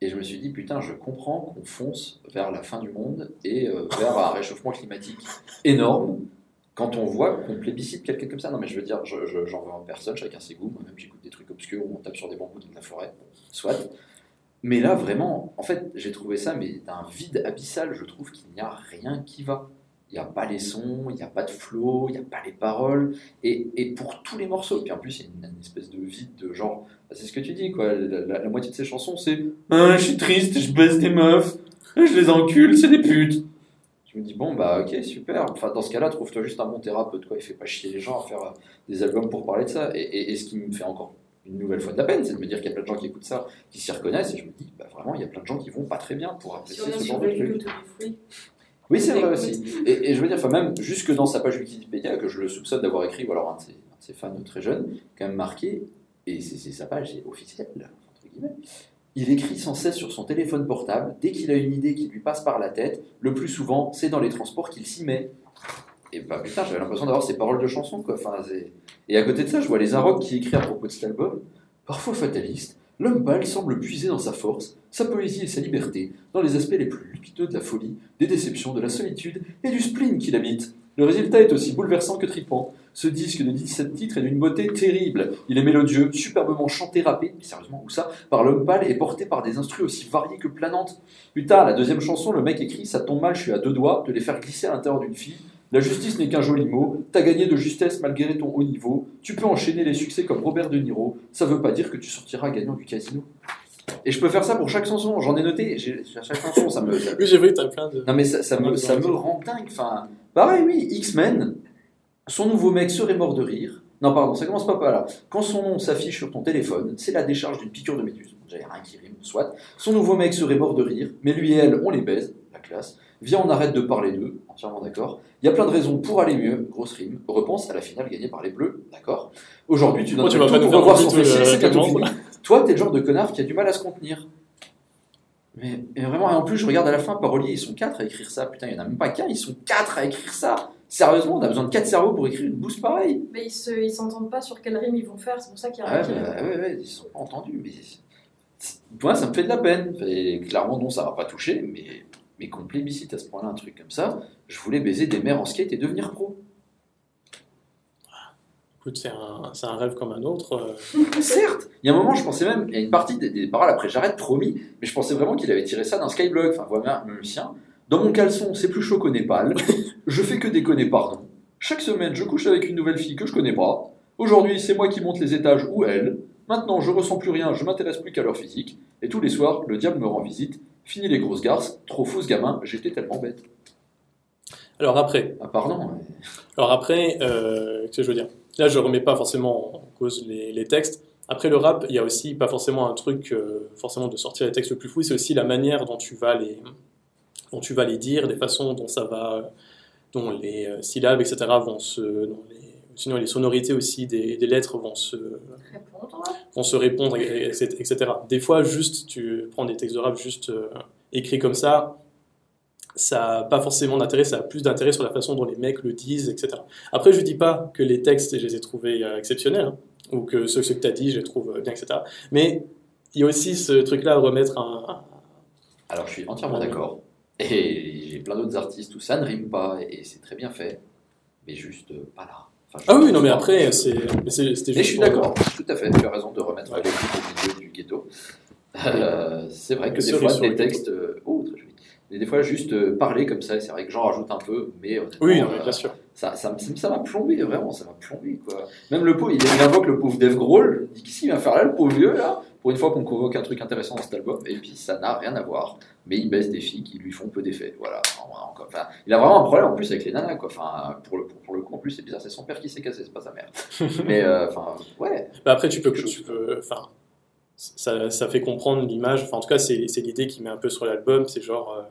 Et 0.00 0.08
je 0.10 0.16
me 0.16 0.22
suis 0.22 0.38
dit, 0.38 0.50
putain, 0.50 0.80
je 0.80 0.92
comprends 0.92 1.40
qu'on 1.40 1.64
fonce 1.64 2.20
vers 2.32 2.50
la 2.50 2.62
fin 2.62 2.80
du 2.80 2.90
monde 2.90 3.30
et 3.44 3.68
euh, 3.68 3.86
vers 3.98 4.18
un 4.18 4.30
réchauffement 4.32 4.70
climatique 4.72 5.18
énorme 5.64 6.26
quand 6.74 6.96
on 6.96 7.06
voit 7.06 7.36
qu'on 7.38 7.54
plébiscite 7.58 8.02
quelqu'un 8.02 8.28
comme 8.28 8.40
ça. 8.40 8.50
Non, 8.50 8.58
mais 8.58 8.66
je 8.66 8.76
veux 8.76 8.82
dire, 8.84 9.02
je- 9.06 9.24
je- 9.24 9.46
j'en 9.46 9.62
veux 9.62 9.70
en 9.70 9.80
personne, 9.80 10.14
chacun 10.16 10.38
ses 10.40 10.54
goûts. 10.54 10.68
Moi-même, 10.74 10.92
j'écoute 10.98 11.20
des 11.22 11.30
trucs 11.30 11.50
obscurs 11.50 11.82
où 11.86 11.94
on 11.96 12.02
tape 12.02 12.16
sur 12.16 12.28
des 12.28 12.36
bambous 12.36 12.58
dans 12.60 12.74
la 12.74 12.82
forêt. 12.82 13.14
Soit. 13.50 13.74
Mais 14.62 14.80
là, 14.80 14.94
vraiment, 14.94 15.54
en 15.56 15.62
fait, 15.62 15.90
j'ai 15.94 16.12
trouvé 16.12 16.36
ça, 16.36 16.54
mais 16.54 16.80
d'un 16.84 17.06
vide 17.10 17.40
abyssal. 17.46 17.94
Je 17.94 18.04
trouve 18.04 18.30
qu'il 18.32 18.50
n'y 18.50 18.60
a 18.60 18.68
rien 18.70 19.22
qui 19.22 19.44
va. 19.44 19.70
Il 20.10 20.14
n'y 20.14 20.18
a 20.20 20.24
pas 20.24 20.46
les 20.46 20.60
sons, 20.60 21.06
il 21.10 21.16
n'y 21.16 21.22
a 21.22 21.26
pas 21.26 21.42
de 21.42 21.50
flow, 21.50 22.06
il 22.08 22.12
n'y 22.12 22.18
a 22.18 22.22
pas 22.22 22.38
les 22.46 22.52
paroles. 22.52 23.16
Et, 23.42 23.66
et 23.76 23.86
pour 23.92 24.22
tous 24.22 24.38
les 24.38 24.46
morceaux, 24.46 24.80
puis 24.82 24.92
en 24.92 24.98
plus, 24.98 25.18
il 25.18 25.22
y 25.22 25.24
a 25.26 25.28
une, 25.48 25.54
une 25.54 25.60
espèce 25.60 25.90
de 25.90 25.98
vide 25.98 26.34
de 26.36 26.52
genre. 26.52 26.86
bah, 27.10 27.16
c'est 27.18 27.26
ce 27.26 27.32
que 27.32 27.40
tu 27.40 27.52
dis, 27.54 27.72
quoi. 27.72 27.92
La, 27.92 28.20
la- 28.20 28.38
la 28.44 28.48
moitié 28.48 28.70
de 28.70 28.76
ces 28.76 28.84
chansons, 28.84 29.16
c'est 29.16 29.44
Ah, 29.70 29.96
Je 29.98 30.04
suis 30.04 30.16
triste, 30.16 30.58
je 30.60 30.72
baisse 30.72 30.98
des 31.00 31.10
meufs, 31.10 31.56
je 31.96 32.14
les 32.20 32.30
encule, 32.30 32.78
c'est 32.78 32.88
des 32.88 33.00
putes. 33.02 33.44
Je 34.06 34.18
me 34.18 34.24
dis, 34.24 34.32
bon, 34.34 34.54
bah, 34.54 34.80
ok, 34.86 35.02
super. 35.04 35.44
Enfin, 35.50 35.72
dans 35.74 35.82
ce 35.82 35.90
cas-là, 35.90 36.08
trouve-toi 36.08 36.42
juste 36.44 36.60
un 36.60 36.66
bon 36.66 36.78
thérapeute, 36.78 37.26
quoi. 37.26 37.36
Il 37.36 37.42
fait 37.42 37.52
pas 37.54 37.66
chier 37.66 37.90
les 37.92 38.00
gens 38.00 38.20
à 38.20 38.26
faire 38.28 38.42
euh, 38.42 38.50
des 38.88 39.02
albums 39.02 39.28
pour 39.28 39.44
parler 39.44 39.64
de 39.64 39.70
ça. 39.70 39.90
Et, 39.94 40.00
et- 40.00 40.30
et 40.32 40.36
ce 40.36 40.44
qui 40.44 40.56
me 40.56 40.72
fait 40.72 40.84
encore 40.84 41.14
une 41.44 41.58
nouvelle 41.58 41.80
fois 41.80 41.92
de 41.92 41.98
la 41.98 42.04
peine, 42.04 42.24
c'est 42.24 42.34
de 42.34 42.38
me 42.38 42.46
dire 42.46 42.58
qu'il 42.58 42.68
y 42.68 42.72
a 42.72 42.74
plein 42.74 42.82
de 42.82 42.86
gens 42.88 42.96
qui 42.96 43.06
écoutent 43.06 43.24
ça, 43.24 43.46
qui 43.70 43.78
s'y 43.80 43.90
reconnaissent. 43.92 44.32
Et 44.34 44.38
je 44.38 44.44
me 44.44 44.52
dis, 44.58 44.72
bah, 44.78 44.86
vraiment, 44.94 45.14
il 45.16 45.20
y 45.20 45.24
a 45.24 45.26
plein 45.26 45.42
de 45.42 45.46
gens 45.46 45.58
qui 45.58 45.68
vont 45.70 45.82
pas 45.84 45.98
très 45.98 46.14
bien 46.14 46.28
pour 46.40 46.52
Si 46.64 46.80
apprécier 46.80 46.94
a 46.94 46.98
ce 46.98 47.04
genre 47.04 47.20
de 47.20 47.26
truc. 47.56 47.62
Oui, 48.90 49.00
c'est 49.00 49.12
vrai 49.12 49.32
aussi. 49.32 49.62
Et, 49.84 50.10
et 50.10 50.14
je 50.14 50.20
veux 50.20 50.28
dire, 50.28 50.36
enfin, 50.36 50.48
même 50.48 50.76
jusque 50.80 51.12
dans 51.14 51.26
sa 51.26 51.40
page 51.40 51.58
Wikipédia, 51.58 52.16
que 52.16 52.28
je 52.28 52.40
le 52.40 52.48
soupçonne 52.48 52.82
d'avoir 52.82 53.04
écrit, 53.04 53.26
ou 53.26 53.32
alors 53.32 53.50
un 53.50 53.56
de 53.56 53.62
ses, 53.62 53.72
un 53.72 53.98
de 53.98 54.02
ses 54.02 54.12
fans 54.12 54.34
très 54.44 54.62
jeunes, 54.62 54.96
quand 55.18 55.26
même 55.26 55.36
marqué, 55.36 55.82
et 56.26 56.40
c'est 56.40 56.72
sa 56.72 56.86
page, 56.86 57.12
c'est 57.14 57.24
officiel, 57.26 57.68
entre 57.76 58.22
guillemets. 58.32 58.54
Il 59.14 59.30
écrit 59.30 59.58
sans 59.58 59.74
cesse 59.74 59.96
sur 59.96 60.12
son 60.12 60.24
téléphone 60.24 60.66
portable, 60.66 61.16
dès 61.20 61.32
qu'il 61.32 61.50
a 61.50 61.54
une 61.54 61.72
idée 61.72 61.94
qui 61.94 62.08
lui 62.08 62.20
passe 62.20 62.42
par 62.44 62.58
la 62.58 62.68
tête, 62.68 63.02
le 63.20 63.32
plus 63.32 63.48
souvent, 63.48 63.92
c'est 63.92 64.08
dans 64.08 64.20
les 64.20 64.28
transports 64.28 64.68
qu'il 64.68 64.86
s'y 64.86 65.04
met. 65.04 65.30
Et 66.12 66.20
bah 66.20 66.40
putain, 66.40 66.64
j'avais 66.64 66.78
l'impression 66.78 67.06
d'avoir 67.06 67.22
ces 67.22 67.36
paroles 67.36 67.60
de 67.60 67.66
chanson, 67.66 68.02
quoi. 68.02 68.14
Enfin, 68.14 68.36
et 69.08 69.16
à 69.16 69.22
côté 69.22 69.44
de 69.44 69.48
ça, 69.48 69.60
je 69.60 69.68
vois 69.68 69.78
les 69.78 69.94
Arocs 69.94 70.20
qui 70.22 70.36
écrit 70.36 70.56
à 70.56 70.60
propos 70.60 70.86
de 70.86 70.92
cet 70.92 71.04
album. 71.04 71.40
Parfois 71.86 72.14
fataliste, 72.14 72.76
l'homme 72.98 73.24
pâle 73.24 73.46
semble 73.46 73.78
puiser 73.78 74.08
dans 74.08 74.18
sa 74.18 74.32
force, 74.32 74.76
sa 74.96 75.04
poésie 75.04 75.42
et 75.42 75.46
sa 75.46 75.60
liberté, 75.60 76.12
dans 76.32 76.40
les 76.40 76.56
aspects 76.56 76.70
les 76.78 76.86
plus 76.86 77.12
lumineux 77.12 77.46
de 77.46 77.52
la 77.52 77.60
folie, 77.60 77.96
des 78.18 78.26
déceptions, 78.26 78.72
de 78.72 78.80
la 78.80 78.88
solitude 78.88 79.42
et 79.62 79.68
du 79.68 79.78
spleen 79.78 80.16
qui 80.16 80.30
l'habite. 80.30 80.74
Le 80.96 81.04
résultat 81.04 81.42
est 81.42 81.52
aussi 81.52 81.74
bouleversant 81.74 82.16
que 82.16 82.24
tripant. 82.24 82.72
Ce 82.94 83.06
disque 83.06 83.42
de 83.42 83.50
17 83.50 83.92
titres 83.92 84.16
est 84.16 84.22
d'une 84.22 84.38
beauté 84.38 84.68
terrible. 84.68 85.32
Il 85.50 85.58
est 85.58 85.62
mélodieux, 85.62 86.10
superbement 86.14 86.66
chanté, 86.66 87.02
rappé, 87.02 87.34
mais 87.36 87.44
sérieusement, 87.44 87.82
où 87.84 87.90
ça 87.90 88.10
Par 88.30 88.42
l'homme 88.42 88.64
pâle 88.64 88.90
et 88.90 88.94
porté 88.94 89.26
par 89.26 89.42
des 89.42 89.58
instrus 89.58 89.84
aussi 89.84 90.08
variés 90.08 90.38
que 90.38 90.48
planantes. 90.48 90.98
Putain, 91.34 91.66
la 91.66 91.74
deuxième 91.74 92.00
chanson, 92.00 92.32
le 92.32 92.40
mec 92.40 92.58
écrit 92.62 92.86
Ça 92.86 93.00
tombe 93.00 93.20
mal, 93.20 93.34
je 93.34 93.42
suis 93.42 93.52
à 93.52 93.58
deux 93.58 93.74
doigts 93.74 94.02
de 94.06 94.14
les 94.14 94.22
faire 94.22 94.40
glisser 94.40 94.66
à 94.66 94.72
l'intérieur 94.72 95.02
d'une 95.02 95.14
fille. 95.14 95.36
La 95.72 95.80
justice 95.80 96.18
n'est 96.18 96.30
qu'un 96.30 96.40
joli 96.40 96.64
mot, 96.64 97.04
t'as 97.12 97.20
gagné 97.20 97.44
de 97.44 97.56
justesse 97.56 98.00
malgré 98.00 98.38
ton 98.38 98.46
haut 98.46 98.64
niveau, 98.64 99.08
tu 99.20 99.36
peux 99.36 99.44
enchaîner 99.44 99.84
les 99.84 99.92
succès 99.92 100.24
comme 100.24 100.42
Robert 100.42 100.70
De 100.70 100.78
Niro, 100.78 101.18
ça 101.32 101.44
veut 101.44 101.60
pas 101.60 101.72
dire 101.72 101.90
que 101.90 101.98
tu 101.98 102.08
sortiras 102.08 102.48
gagnant 102.48 102.74
du 102.74 102.86
casino. 102.86 103.22
Et 104.04 104.10
je 104.12 104.20
peux 104.20 104.28
faire 104.28 104.44
ça 104.44 104.56
pour 104.56 104.68
chaque 104.68 104.86
chanson, 104.86 105.20
j'en 105.20 105.36
ai 105.36 105.42
noté, 105.42 105.78
j'ai- 105.78 106.02
à 106.16 106.22
chaque 106.22 106.40
chanson, 106.40 106.68
ça 106.70 106.80
me, 106.80 106.98
ça- 106.98 107.12
Oui, 107.18 107.26
j'ai 107.26 107.38
vu, 107.38 107.54
t'as 107.54 107.66
plein 107.68 107.88
de. 107.88 108.04
non 108.06 108.14
mais 108.14 108.24
ça, 108.24 108.42
ça 108.42 108.58
me, 108.58 108.74
ça 108.76 108.96
me 108.96 109.06
rend 109.06 109.40
dingue. 109.44 109.66
Enfin, 109.68 110.08
pareil, 110.34 110.62
oui, 110.66 110.88
X-Men, 110.90 111.54
son 112.28 112.46
nouveau 112.46 112.70
mec 112.70 112.90
serait 112.90 113.14
mort 113.16 113.34
de 113.34 113.42
rire. 113.42 113.82
Non, 114.02 114.12
pardon, 114.12 114.34
ça 114.34 114.44
commence 114.44 114.66
pas 114.66 114.76
par 114.76 114.90
là. 114.92 115.06
Quand 115.30 115.40
son 115.42 115.62
nom 115.62 115.78
s'affiche 115.78 116.16
sur 116.18 116.30
ton 116.30 116.42
téléphone, 116.42 116.94
c'est 116.96 117.12
la 117.12 117.22
décharge 117.22 117.58
d'une 117.58 117.70
piqûre 117.70 117.96
de 117.96 118.02
méduse. 118.02 118.34
A 118.52 118.56
rien 118.74 118.82
qui 118.84 118.96
rime, 118.98 119.14
soit. 119.22 119.54
Son 119.76 119.92
nouveau 119.92 120.14
mec 120.16 120.32
serait 120.34 120.54
mort 120.56 120.74
de 120.74 120.82
rire, 120.82 121.10
mais 121.22 121.32
lui 121.32 121.52
et 121.52 121.56
elle, 121.56 121.80
on 121.84 121.90
les 121.90 122.00
baise, 122.00 122.34
la 122.52 122.58
classe. 122.60 122.98
Viens, 123.22 123.40
on 123.44 123.48
arrête 123.48 123.72
de 123.72 123.80
parler 123.80 124.12
d'eux, 124.12 124.34
entièrement 124.48 124.80
d'accord. 124.80 125.20
Il 125.42 125.46
y 125.46 125.48
a 125.48 125.52
plein 125.52 125.64
de 125.64 125.70
raisons 125.70 125.98
pour 125.98 126.20
aller 126.20 126.36
mieux, 126.36 126.66
grosse 126.70 126.92
rime. 126.92 127.20
Repense 127.26 127.70
à 127.70 127.74
la 127.74 127.80
finale 127.80 128.08
gagnée 128.10 128.28
par 128.28 128.42
les 128.42 128.50
Bleus, 128.50 128.84
d'accord. 128.92 129.32
Aujourd'hui, 129.68 130.04
tu 130.04 130.14
Moi, 130.14 130.24
donnes 130.24 130.32
tu 130.32 130.38
vas 130.38 130.46
tout 130.46 130.52
pas 130.52 130.60
pour 130.60 130.70
revoir 130.80 130.98
son 130.98 131.16
le 131.16 131.24
c'est. 131.24 131.58
Toi, 132.46 132.62
t'es 132.62 132.72
le 132.72 132.78
genre 132.78 132.92
de 132.92 133.00
connard 133.00 133.32
qui 133.32 133.40
a 133.40 133.44
du 133.44 133.54
mal 133.54 133.66
à 133.66 133.72
se 133.72 133.82
contenir. 133.82 134.24
Mais, 135.56 135.80
vraiment, 135.96 136.30
et 136.30 136.34
en 136.34 136.42
plus, 136.42 136.56
je 136.58 136.64
regarde 136.66 136.86
à 136.86 136.92
la 136.92 137.00
fin, 137.00 137.16
Parolier, 137.16 137.52
ils 137.54 137.58
sont 137.58 137.74
quatre 137.74 138.00
à 138.00 138.04
écrire 138.04 138.30
ça. 138.30 138.46
Putain, 138.46 138.68
il 138.68 138.74
n'y 138.74 138.78
en 138.78 138.84
a 138.84 138.86
même 138.86 138.96
pas 138.96 139.08
qu'un, 139.08 139.26
ils 139.26 139.36
sont 139.36 139.56
quatre 139.66 139.98
à 139.98 140.04
écrire 140.04 140.32
ça. 140.32 140.70
Sérieusement, 140.88 141.38
on 141.38 141.40
a 141.42 141.48
besoin 141.48 141.64
de 141.64 141.70
quatre 141.70 141.88
cerveaux 141.88 142.12
pour 142.12 142.28
écrire 142.28 142.46
une 142.46 142.52
bouse 142.54 142.78
pareille. 142.78 143.24
Mais 143.32 143.46
ils 143.46 143.50
se- 143.50 143.70
ils 143.82 143.90
s'entendent 143.90 144.30
pas 144.30 144.40
sur 144.40 144.62
quelle 144.62 144.76
rime 144.76 144.94
ils 144.94 145.04
vont 145.06 145.16
faire, 145.16 145.40
c'est 145.40 145.48
pour 145.48 145.58
ça 145.58 145.70
qu'il 145.70 145.82
y 145.82 145.86
a 145.88 145.90
Ouais, 145.90 146.02
rien 146.02 146.06
qui- 146.06 146.20
bah, 146.20 146.42
ouais, 146.44 146.56
ouais, 146.60 146.76
ils 146.78 146.86
sont 146.86 147.06
pas 147.12 147.18
entendus. 147.18 147.60
Mais 147.64 147.72
moi, 149.02 149.16
ça 149.16 149.26
me 149.28 149.34
fait 149.34 149.42
de 149.42 149.48
la 149.48 149.56
peine. 149.56 149.96
Et 150.06 150.40
clairement, 150.42 150.78
non, 150.78 150.88
ça 150.90 151.02
va 151.02 151.12
pas 151.12 151.24
toucher. 151.24 151.62
Mais, 151.62 152.04
mais 152.38 152.48
qu'on 152.48 152.64
plébiscite 152.64 153.12
à 153.14 153.18
ce 153.18 153.24
point-là 153.28 153.48
un 153.48 153.54
truc 153.54 153.76
comme 153.76 153.90
ça, 153.90 154.20
je 154.46 154.60
voulais 154.60 154.78
baiser 154.78 155.08
des 155.08 155.18
mères 155.18 155.40
en 155.40 155.46
skate 155.46 155.72
et 155.72 155.76
devenir 155.78 156.12
pro. 156.12 156.36
Écoute, 158.86 158.98
c'est 158.98 159.08
un, 159.08 159.50
c'est 159.52 159.66
un 159.66 159.74
rêve 159.74 159.94
comme 159.94 160.12
un 160.12 160.22
autre. 160.22 160.52
euh. 160.52 161.00
Certes, 161.20 161.68
il 161.82 161.88
y 161.88 161.90
a 161.90 161.92
un 161.92 161.96
moment, 161.96 162.14
je 162.14 162.22
pensais 162.22 162.44
même, 162.44 162.66
il 162.68 162.74
y 162.74 162.76
a 162.76 162.80
une 162.80 162.90
partie 162.90 163.18
des, 163.18 163.30
des 163.30 163.48
paroles, 163.48 163.68
après 163.68 163.88
j'arrête, 163.88 164.16
promis, 164.16 164.60
mais 164.80 164.86
je 164.86 164.94
pensais 164.94 165.14
vraiment 165.14 165.34
qu'il 165.34 165.50
avait 165.50 165.64
tiré 165.64 165.82
ça 165.82 165.98
d'un 165.98 166.08
Skyblog, 166.08 166.52
enfin 166.52 166.66
voilà, 166.68 167.02
même 167.04 167.16
le 167.16 167.24
sien. 167.24 167.50
Dans 167.88 167.98
mon 168.04 168.12
caleçon, 168.12 168.54
c'est 168.54 168.68
plus 168.68 168.82
chaud 168.82 168.98
qu'au 169.00 169.10
Népal, 169.10 169.54
je 170.06 170.22
fais 170.22 170.38
que 170.38 170.46
déconner, 170.46 170.86
pardon. 170.86 171.22
Chaque 171.58 171.80
semaine, 171.80 172.14
je 172.14 172.22
couche 172.22 172.46
avec 172.46 172.68
une 172.68 172.76
nouvelle 172.76 172.96
fille 172.98 173.16
que 173.16 173.26
je 173.26 173.32
connais 173.32 173.52
pas. 173.54 173.90
Aujourd'hui, 174.18 174.60
c'est 174.60 174.76
moi 174.76 174.86
qui 174.86 175.00
monte 175.00 175.18
les 175.18 175.34
étages 175.34 175.66
ou 175.68 175.84
elle. 175.84 176.18
Maintenant, 176.48 176.80
je 176.80 176.92
ressens 176.92 177.16
plus 177.18 177.30
rien, 177.30 177.54
je 177.54 177.64
m'intéresse 177.64 177.96
plus 177.96 178.12
qu'à 178.12 178.22
leur 178.22 178.36
physique. 178.36 178.78
Et 179.02 179.08
tous 179.08 179.20
les 179.20 179.30
soirs, 179.30 179.62
le 179.66 179.78
diable 179.78 179.98
me 179.98 180.06
rend 180.06 180.20
visite. 180.22 180.60
Fini 180.84 181.08
les 181.08 181.18
grosses 181.18 181.40
garces, 181.40 181.80
trop 181.88 182.04
fausse 182.04 182.28
gamin, 182.28 182.60
j'étais 182.62 182.92
tellement 182.92 183.18
bête. 183.18 183.42
Alors 184.78 184.96
après, 184.96 185.36
Ah, 185.40 185.48
pardon. 185.48 185.78
mais- 185.78 186.04
alors 186.56 186.70
après 186.70 187.18
euh, 187.20 187.82
qu'est-ce 187.86 187.96
que 187.96 188.02
je 188.04 188.08
veux 188.08 188.14
dire? 188.14 188.28
Là, 188.58 188.68
je 188.68 188.78
remets 188.78 189.00
pas 189.00 189.16
forcément 189.16 189.76
en 189.76 189.82
cause 189.98 190.24
les, 190.26 190.52
les 190.52 190.64
textes. 190.64 191.02
Après 191.28 191.48
le 191.48 191.56
rap, 191.56 191.84
il 191.88 191.94
y 191.94 191.98
a 191.98 192.04
aussi 192.04 192.34
pas 192.34 192.48
forcément 192.48 192.88
un 192.88 192.94
truc 192.94 193.32
euh, 193.32 193.68
forcément 193.76 194.08
de 194.08 194.16
sortir 194.16 194.46
les 194.46 194.52
textes 194.52 194.70
le 194.70 194.78
plus 194.78 194.88
fou, 194.88 195.02
c'est 195.02 195.14
aussi 195.14 195.34
la 195.34 195.44
manière 195.44 195.84
dont 195.84 195.96
tu 195.96 196.14
vas 196.14 196.34
les 196.36 196.58
dont 197.52 197.60
tu 197.60 197.74
vas 197.74 197.84
les 197.84 197.96
dire, 197.98 198.26
des 198.28 198.36
façons 198.36 198.72
dont 198.74 198.88
ça 198.88 199.04
va, 199.04 199.52
dont 200.12 200.30
les 200.30 200.66
euh, 200.66 200.82
syllabes, 200.82 201.20
etc. 201.20 201.36
vont 201.64 201.78
se, 201.78 202.00
dont 202.00 202.42
les, 202.50 202.56
sinon 202.96 203.16
les 203.16 203.26
sonorités 203.26 203.72
aussi 203.72 204.06
des, 204.06 204.36
des 204.36 204.46
lettres 204.46 204.78
vont 204.78 204.94
se 204.94 205.16
Répondre. 205.72 206.22
vont 206.54 206.62
se 206.62 206.76
répondre, 206.76 207.16
et- 207.16 207.44
et- 207.44 207.48
etc. 207.80 207.96
Des 208.28 208.40
fois, 208.40 208.62
juste, 208.62 209.06
tu 209.06 209.48
prends 209.52 209.64
des 209.64 209.76
textes 209.76 209.94
de 209.94 210.00
rap 210.00 210.16
juste 210.16 210.50
euh, 210.50 210.68
écrits 211.12 211.38
comme 211.38 211.54
ça, 211.54 211.98
ça 212.96 213.18
n'a 213.18 213.44
pas 213.44 213.60
forcément 213.60 213.96
d'intérêt, 213.98 214.24
ça 214.24 214.38
a 214.38 214.42
plus 214.42 214.62
d'intérêt 214.62 214.90
sur 214.92 215.04
la 215.04 215.10
façon 215.10 215.34
dont 215.34 215.44
les 215.44 215.56
mecs 215.56 215.82
le 215.84 215.92
disent, 215.92 216.28
etc. 216.28 216.48
Après, 216.92 217.12
je 217.12 217.20
dis 217.20 217.34
pas 217.34 217.70
que 217.74 217.82
les 217.82 218.02
textes, 218.02 218.36
je 218.38 218.44
les 218.46 218.56
ai 218.56 218.60
trouvés 218.60 219.04
euh, 219.04 219.18
exceptionnels, 219.18 219.66
hein, 219.66 219.76
ou 220.12 220.22
que 220.22 220.46
ceux, 220.46 220.62
ceux 220.62 220.74
que 220.74 220.80
tu 220.80 220.86
as 220.86 220.92
dit, 220.92 221.10
je 221.12 221.18
les 221.18 221.24
trouve 221.24 221.54
euh, 221.56 221.60
bien, 221.60 221.72
etc. 221.72 222.00
Mais 222.32 222.64
il 223.14 223.20
y 223.20 223.24
a 223.24 223.26
aussi 223.26 223.54
ce 223.54 223.72
truc-là 223.74 224.12
à 224.12 224.16
remettre 224.16 224.58
un... 224.58 224.84
un- 224.88 225.02
Alors, 225.88 226.06
je 226.08 226.12
suis 226.12 226.24
entièrement 226.28 226.58
d'accord. 226.58 227.00
Et 227.38 228.08
j'ai 228.10 228.18
plein 228.20 228.34
d'autres 228.34 228.56
artistes 228.56 228.94
où 228.94 229.00
ça 229.00 229.20
ne 229.20 229.26
rime 229.26 229.48
pas, 229.50 229.78
et 229.88 230.02
c'est 230.04 230.20
très 230.22 230.34
bien 230.36 230.50
fait, 230.50 230.80
mais 231.46 231.54
juste 231.54 231.90
euh, 231.90 232.04
pas 232.16 232.24
là. 232.24 232.46
Enfin, 232.72 232.84
Ah 232.88 232.98
oui, 233.02 233.12
non, 233.12 233.20
mais 233.20 233.28
après, 233.28 233.66
mais 233.66 233.72
c'était 233.72 233.98
Mais 234.24 234.30
juste 234.30 234.72
je 234.74 234.82
suis 234.82 234.98
d'accord, 234.98 235.34
tout 235.54 235.64
à 235.68 235.76
fait, 235.76 235.90
tu 235.90 236.06
as 236.06 236.10
raison 236.10 236.32
de 236.32 236.40
remettre 236.40 236.72
Ouais. 236.72 236.80
les 236.82 236.88
au 236.90 237.48
milieu 237.54 237.60
du 237.60 237.68
ghetto. 237.70 238.06
Euh, 238.86 239.46
c'est 239.50 239.74
vrai 239.74 239.92
que 239.92 240.00
des 240.04 240.12
fois, 240.14 240.32
des 240.40 240.54
textes. 240.54 240.90
oh, 241.24 241.44
très. 241.46 241.65
Mais 242.10 242.18
des 242.18 242.26
fois, 242.26 242.42
juste 242.42 242.72
euh, 242.72 242.96
parler 242.96 243.26
comme 243.26 243.42
ça, 243.42 243.58
c'est 243.60 243.72
vrai 243.72 243.84
que 243.84 243.90
j'en 243.92 244.02
rajoute 244.04 244.30
un 244.30 244.38
peu, 244.38 244.72
mais 244.80 244.98
Oui, 245.20 245.40
non, 245.40 245.48
mais 245.50 245.58
euh, 245.60 245.62
bien 245.64 245.72
sûr. 245.72 245.90
ça 246.14 246.36
ça 246.36 246.56
ça 246.76 246.88
m'a 246.90 247.00
plombé, 247.00 247.36
vraiment, 247.42 247.72
ça 247.72 247.84
m'a 247.84 247.94
plombé. 247.98 248.38
Quoi. 248.46 248.64
Même 248.90 249.04
le 249.04 249.16
pauvre, 249.16 249.32
il, 249.32 249.42
il 249.42 249.62
invoque 249.62 249.86
le 249.86 249.98
pauvre 249.98 250.16
Dave 250.18 250.36
Grohl, 250.36 250.88
il 250.94 250.94
dit 250.94 251.02
qu'est-ce 251.02 251.20
qu'il 251.20 251.28
vient 251.30 251.38
faire 251.38 251.56
là, 251.56 251.64
le 251.64 251.74
pauvre 251.74 251.92
vieux, 251.94 252.12
là? 252.12 252.40
Pour 252.62 252.70
une 252.72 252.76
fois 252.78 252.90
qu'on 252.90 253.04
convoque 253.04 253.36
un 253.36 253.42
truc 253.42 253.60
intéressant 253.60 253.94
dans 253.94 254.02
cet 254.02 254.14
album, 254.14 254.40
et 254.46 254.56
puis 254.56 254.70
ça 254.76 254.98
n'a 254.98 255.14
rien 255.18 255.36
à 255.36 255.42
voir. 255.42 255.78
Mais 256.08 256.16
il 256.18 256.28
baisse 256.30 256.50
des 256.50 256.60
filles 256.60 256.82
qui 256.84 256.98
lui 256.98 257.12
font 257.12 257.28
peu 257.28 257.42
d'effet. 257.42 257.74
Voilà. 257.78 258.02
Enfin, 258.58 258.88
il 259.06 259.12
a 259.12 259.18
vraiment 259.18 259.40
un 259.42 259.44
problème 259.44 259.66
en 259.66 259.74
plus 259.74 259.90
avec 259.92 260.04
les 260.04 260.10
nanas, 260.12 260.34
quoi. 260.36 260.48
Enfin, 260.48 260.96
pour 261.04 261.18
le, 261.18 261.26
pour, 261.26 261.38
pour 261.42 261.54
le 261.54 261.62
coup, 261.62 261.74
en 261.74 261.78
plus, 261.78 261.90
c'est 261.92 262.02
bizarre, 262.02 262.20
c'est 262.20 262.28
son 262.30 262.44
père 262.44 262.58
qui 262.60 262.68
s'est 262.68 262.80
cassé, 262.82 263.04
c'est 263.04 263.12
pas 263.12 263.20
sa 263.20 263.32
mère. 263.32 263.50
mais 264.06 264.22
euh, 264.22 264.48
enfin, 264.48 264.74
ouais. 264.98 265.28
Bah 265.44 265.52
après, 265.52 265.68
tu 265.68 265.80
peux, 265.80 265.92
tu 265.92 266.22
peux, 266.22 266.58
enfin, 266.58 266.88
ça, 267.56 268.10
ça 268.10 268.28
fait 268.28 268.40
comprendre 268.40 268.84
l'image. 268.86 269.22
Enfin, 269.24 269.36
en 269.36 269.40
tout 269.40 269.48
cas, 269.48 269.58
c'est 269.58 269.86
c'est 269.88 270.00
l'idée 270.00 270.26
qui 270.26 270.42
met 270.42 270.50
un 270.50 270.56
peu 270.56 270.68
sur 270.68 270.86
l'album. 270.86 271.26
C'est 271.28 271.42
genre 271.42 271.72
euh, 271.78 271.82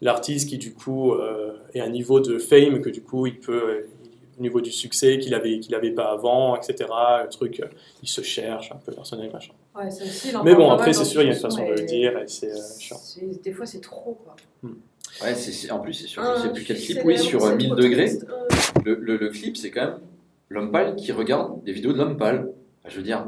l'artiste 0.00 0.48
qui 0.48 0.58
du 0.58 0.72
coup 0.74 1.12
euh, 1.12 1.52
est 1.74 1.80
à 1.80 1.84
un 1.84 1.90
niveau 1.90 2.20
de 2.20 2.38
fame 2.38 2.80
que 2.82 2.90
du 2.90 3.02
coup 3.02 3.26
il 3.26 3.38
peut, 3.38 3.52
euh, 3.52 3.86
au 4.38 4.42
niveau 4.42 4.60
du 4.60 4.72
succès 4.72 5.18
qu'il 5.18 5.34
avait, 5.34 5.60
qu'il 5.60 5.74
avait 5.74 5.92
pas 5.92 6.10
avant, 6.10 6.56
etc. 6.56 6.90
Le 7.22 7.28
truc, 7.28 7.60
euh, 7.60 7.66
il 8.02 8.08
se 8.08 8.20
cherche 8.20 8.72
un 8.72 8.76
peu 8.76 8.92
personnel, 8.92 9.30
machin. 9.32 9.52
Ouais, 9.76 9.90
ça 9.90 10.02
aussi, 10.04 10.32
Mais 10.44 10.54
bon, 10.56 10.70
après, 10.70 10.92
c'est 10.92 11.04
sûr, 11.04 11.22
il 11.22 11.26
y 11.26 11.30
a 11.30 11.34
une 11.34 11.38
façon 11.40 11.64
de 11.66 11.72
le 11.72 11.82
dire 11.86 12.18
et 12.18 12.26
c'est 12.26 12.50
euh, 12.52 12.56
chiant. 12.80 12.96
c'est- 12.96 13.42
Des 13.42 13.52
fois, 13.52 13.64
c'est 13.66 13.80
trop, 13.80 14.18
quoi. 14.24 14.34
Ouais, 15.22 15.34
c'est- 15.36 15.70
en 15.70 15.78
plus, 15.78 15.92
c'est 15.92 16.08
sur, 16.08 16.20
Ah, 16.22 16.34
je 16.38 16.42
sais 16.42 16.52
plus 16.52 16.64
quel 16.64 16.76
clip, 16.76 16.98
oui, 17.04 17.16
sur 17.18 17.40
c'est 17.42 17.52
euh, 17.52 17.56
1000 17.56 17.66
trop 17.68 17.76
degrés. 17.76 18.06
triste. 18.06 18.26
Ah. 18.28 18.80
Le, 18.84 18.94
le, 18.96 19.16
le 19.16 19.28
clip, 19.28 19.56
c'est 19.56 19.70
quand 19.70 19.82
même 19.82 19.98
l'homme 20.48 20.72
pâle 20.72 20.96
qui 20.96 21.12
regarde 21.12 21.62
des 21.62 21.72
vidéos 21.72 21.92
de 21.92 21.98
l'homme 21.98 22.16
pâle. 22.16 22.48
Enfin, 22.82 22.88
je 22.90 22.96
veux 22.96 23.02
dire, 23.04 23.24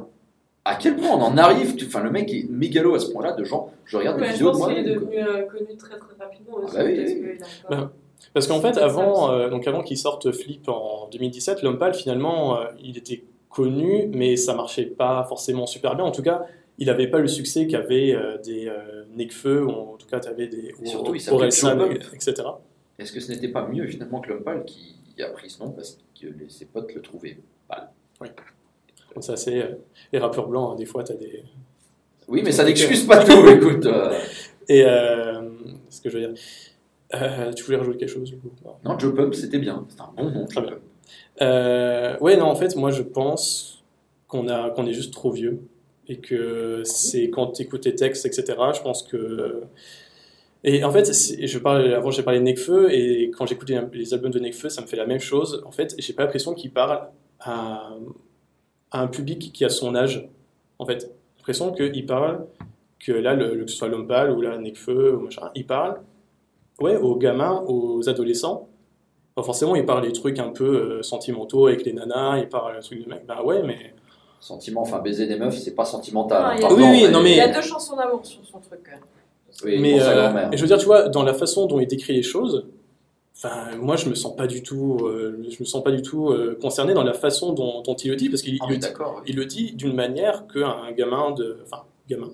à 0.66 0.74
quel 0.76 0.96
point 0.96 1.10
on 1.10 1.22
en 1.22 1.36
arrive 1.38 1.76
tu- 1.76 1.86
Enfin, 1.86 2.02
le 2.02 2.10
mec 2.10 2.32
est 2.32 2.44
mégalo 2.50 2.94
à 2.94 2.98
ce 2.98 3.10
point-là 3.10 3.32
de 3.32 3.44
genre, 3.44 3.70
je 3.84 3.96
regarde 3.96 4.16
des 4.18 4.22
Ouais, 4.22 4.28
je 4.28 4.32
vidéos 4.34 4.52
de 4.52 4.56
pense 4.58 4.68
qu'il 4.68 4.78
est 4.78 4.94
devenu 4.94 5.18
euh, 5.18 5.42
connu 5.46 5.76
très 5.78 5.96
très 5.98 6.14
rapidement 6.18 6.54
aussi. 6.56 6.76
bah 6.76 6.82
oui, 6.84 6.96
parce 6.96 7.10
oui. 7.12 7.38
a 7.68 7.70
Bah, 7.76 7.92
Parce 8.34 8.46
qu'en 8.48 8.60
fait, 8.60 8.76
avant, 8.78 9.30
euh, 9.30 9.48
donc 9.48 9.66
avant 9.66 9.82
qu'il 9.82 9.96
sorte 9.98 10.30
Flip 10.32 10.68
en 10.68 11.08
2017, 11.10 11.62
l'homme 11.62 11.78
pâle, 11.78 11.94
finalement, 11.94 12.58
euh, 12.60 12.64
il 12.82 12.98
était 12.98 13.24
connu, 13.50 14.08
mais 14.12 14.36
ça 14.36 14.54
marchait 14.54 14.84
pas 14.86 15.24
forcément 15.28 15.66
super 15.66 15.94
bien. 15.96 16.04
En 16.04 16.10
tout 16.10 16.22
cas, 16.22 16.44
il 16.78 16.88
n'avait 16.88 17.06
pas 17.08 17.18
le 17.18 17.28
succès 17.28 17.66
qu'avaient 17.66 18.12
euh, 18.14 18.36
des 18.38 18.68
euh, 18.68 19.04
Nekfeu, 19.16 19.64
ou 19.64 19.70
en 19.70 19.96
tout 19.96 20.06
cas, 20.06 20.20
tu 20.20 20.28
avais 20.28 20.46
des 20.48 20.74
Et 20.82 20.86
surtout, 20.86 21.14
il 21.14 21.20
s'appelait 21.20 21.46
etc. 22.12 22.34
Est-ce 22.98 23.12
que 23.12 23.20
ce 23.20 23.30
n'était 23.32 23.48
pas 23.48 23.66
mieux 23.66 23.86
finalement 23.86 24.20
que 24.20 24.28
l'homme 24.30 24.42
pâle 24.42 24.64
qui 24.64 24.94
a 25.22 25.28
pris 25.30 25.48
ce 25.48 25.62
nom 25.62 25.70
parce 25.70 25.98
que 26.20 26.26
les- 26.26 26.48
ses 26.50 26.64
potes 26.66 26.92
le 26.94 27.00
trouvaient 27.00 27.38
pâle? 27.68 27.88
Donc 28.20 28.30
ça, 29.22 29.36
c'est 29.36 29.62
euh, 29.62 29.74
les 30.12 30.18
rappeurs 30.18 30.48
blancs, 30.48 30.72
hein, 30.72 30.76
des 30.76 30.86
fois, 30.86 31.02
tu 31.04 31.12
as 31.12 31.16
des... 31.16 31.42
Oui, 32.28 32.42
mais 32.44 32.52
ça 32.52 32.64
n'excuse 32.64 33.04
pas 33.04 33.24
tout, 33.24 33.46
écoute. 33.48 33.86
euh. 33.86 34.18
Et 34.68 34.84
euh, 34.84 35.48
ce 35.90 36.00
que 36.00 36.10
je 36.10 36.18
veux 36.18 36.26
dire... 36.26 36.34
Euh, 37.14 37.52
tu 37.52 37.62
voulais 37.62 37.76
rajouter 37.76 37.98
quelque 37.98 38.08
chose 38.08 38.30
du 38.30 38.36
coup? 38.36 38.50
Non. 38.84 38.98
Joe 38.98 39.14
Pump, 39.14 39.32
c'était 39.34 39.58
bien. 39.58 39.86
C'était 39.88 40.02
un 40.02 40.12
bon 40.16 40.30
nom, 40.30 40.46
Très 40.46 40.60
bien. 40.60 40.78
Euh, 41.40 42.18
ouais, 42.18 42.36
non, 42.36 42.46
en 42.46 42.56
fait, 42.56 42.74
moi, 42.74 42.90
je 42.90 43.02
pense 43.02 43.84
qu'on 44.26 44.48
a, 44.48 44.70
qu'on 44.70 44.86
est 44.86 44.92
juste 44.92 45.12
trop 45.12 45.30
vieux 45.30 45.60
et 46.08 46.18
que 46.18 46.82
c'est 46.84 47.30
quand 47.30 47.48
tu 47.52 47.62
écoutes 47.62 47.84
les 47.84 47.94
textes, 47.94 48.26
etc. 48.26 48.58
Je 48.74 48.80
pense 48.80 49.04
que 49.04 49.62
et 50.64 50.82
en 50.82 50.90
fait, 50.90 51.04
je 51.12 51.58
parle, 51.58 51.94
avant 51.94 52.10
j'ai 52.10 52.24
parlé 52.24 52.40
de 52.40 52.44
Nekfeu 52.44 52.92
et 52.92 53.30
quand 53.30 53.46
j'écoute 53.46 53.68
les, 53.68 53.80
les 53.92 54.14
albums 54.14 54.32
de 54.32 54.40
Nekfeu, 54.40 54.68
ça 54.68 54.82
me 54.82 54.88
fait 54.88 54.96
la 54.96 55.06
même 55.06 55.20
chose. 55.20 55.62
En 55.64 55.70
fait, 55.70 55.94
j'ai 55.96 56.12
pas 56.12 56.22
l'impression 56.24 56.54
qu'il 56.54 56.72
parle 56.72 57.08
à, 57.38 57.90
à 58.96 59.00
un 59.02 59.06
public 59.08 59.52
qui 59.52 59.64
a 59.64 59.68
son 59.68 59.94
âge. 59.94 60.28
En 60.78 60.86
fait, 60.86 61.00
j'ai 61.02 61.08
l'impression 61.38 61.72
qu'il 61.72 62.06
parle 62.06 62.46
que 62.98 63.12
là, 63.12 63.34
le, 63.34 63.54
le- 63.54 63.64
que 63.64 63.70
ce 63.70 63.76
soit 63.76 63.88
l'homme 63.88 64.06
pâle 64.06 64.30
ou 64.30 64.40
là 64.40 64.56
Nekfeu 64.58 65.14
ou 65.16 65.20
machin, 65.20 65.50
il 65.54 65.66
parle 65.66 66.00
ouais 66.80 66.96
aux 66.96 67.16
gamins, 67.16 67.62
aux 67.66 68.08
adolescents. 68.08 68.68
Pas 69.34 69.42
forcément, 69.42 69.76
il 69.76 69.84
parle 69.84 70.02
des 70.02 70.12
trucs 70.12 70.38
un 70.38 70.48
peu 70.48 70.64
euh, 70.98 71.02
sentimentaux 71.02 71.66
avec 71.66 71.84
les 71.84 71.92
nanas, 71.92 72.38
il 72.38 72.48
parle 72.48 72.74
des 72.76 72.82
trucs 72.82 73.04
de 73.04 73.08
mecs. 73.08 73.26
Bah 73.26 73.42
ouais, 73.44 73.62
mais 73.62 73.94
Sentiment, 74.40 74.82
enfin 74.82 74.98
baiser 75.00 75.26
des 75.26 75.36
meufs, 75.38 75.56
c'est 75.58 75.74
pas 75.74 75.84
sentimental. 75.84 76.42
Hein, 76.44 76.52
il 76.56 76.60
y 76.60 76.64
a- 76.64 76.68
pardon, 76.68 76.76
Oui, 76.90 77.00
oui, 77.04 77.10
non, 77.12 77.22
mais- 77.22 77.32
Il 77.32 77.36
y 77.36 77.40
a 77.40 77.48
deux 77.52 77.62
chansons 77.62 77.96
d'amour 77.96 78.20
sur 78.24 78.40
son 78.44 78.60
truc. 78.60 78.80
Oui, 79.64 79.78
mais 79.80 80.00
euh, 80.00 80.50
je 80.52 80.60
veux 80.60 80.66
dire, 80.66 80.78
tu 80.78 80.84
vois, 80.86 81.08
dans 81.08 81.22
la 81.22 81.32
façon 81.34 81.66
dont 81.66 81.80
il 81.80 81.86
décrit 81.86 82.12
les 82.14 82.22
choses, 82.22 82.66
enfin, 83.36 83.76
moi, 83.76 83.96
je 83.96 84.08
me 84.08 84.14
sens 84.14 84.34
pas 84.34 84.46
du 84.46 84.62
tout, 84.62 84.98
euh, 85.04 85.46
je 85.48 85.56
me 85.60 85.64
sens 85.64 85.82
pas 85.84 85.92
du 85.92 86.02
tout 86.02 86.30
euh, 86.30 86.56
concerné 86.60 86.94
dans 86.94 87.04
la 87.04 87.12
façon 87.14 87.52
dont, 87.52 87.82
dont 87.82 87.94
il 87.94 88.10
le 88.10 88.16
dit, 88.16 88.28
parce 88.28 88.42
qu'il 88.42 88.58
Ah, 88.60 88.66
le 88.68 88.74
dit, 88.76 88.80
d'accord. 88.80 89.16
oui. 89.18 89.22
il 89.28 89.36
le 89.36 89.44
dit 89.44 89.72
d'une 89.72 89.94
manière 89.94 90.46
qu'un 90.46 90.90
gamin 90.92 91.32
de, 91.32 91.58
enfin, 91.64 91.82
gamin, 92.08 92.30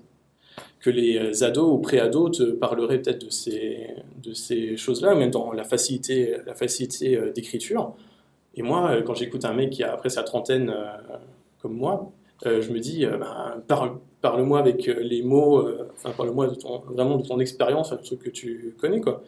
que 0.81 0.91
les 0.91 1.43
ados 1.45 1.73
ou 1.73 1.79
pré-ados 1.79 2.39
te 2.39 2.43
parleraient 2.53 3.01
peut-être 3.01 3.25
de 3.25 3.31
ces, 3.31 3.89
de 4.23 4.33
ces 4.33 4.77
choses-là, 4.77 5.15
même 5.15 5.31
dans 5.31 5.53
la 5.53 5.65
facilité, 5.65 6.37
la 6.47 6.55
facilité 6.55 7.17
euh, 7.17 7.33
d'écriture. 7.33 7.95
Et 8.55 8.63
moi, 8.63 9.01
quand 9.03 9.15
j'écoute 9.15 9.45
un 9.45 9.55
mec 9.55 9.71
qui 9.71 9.83
a 9.83 9.93
après 9.95 10.11
sa 10.11 10.23
trentaine, 10.25 10.71
euh, 10.71 10.85
comme 11.63 11.73
moi, 11.75 12.11
je 12.45 12.71
me 12.73 12.81
dis, 12.81 13.07
ben, 13.07 13.63
parle, 13.69 13.93
parle-moi 14.21 14.59
avec 14.59 14.87
les 14.87 15.23
mots, 15.23 15.65
enfin, 15.95 16.11
parle-moi 16.11 16.49
de 16.49 16.57
ton, 16.57 16.81
vraiment 16.81 17.17
de 17.17 17.25
ton 17.25 17.39
expérience, 17.39 17.93
un 17.93 17.97
truc 17.99 18.19
que 18.19 18.31
tu 18.31 18.75
connais, 18.81 19.01
quoi. 19.01 19.23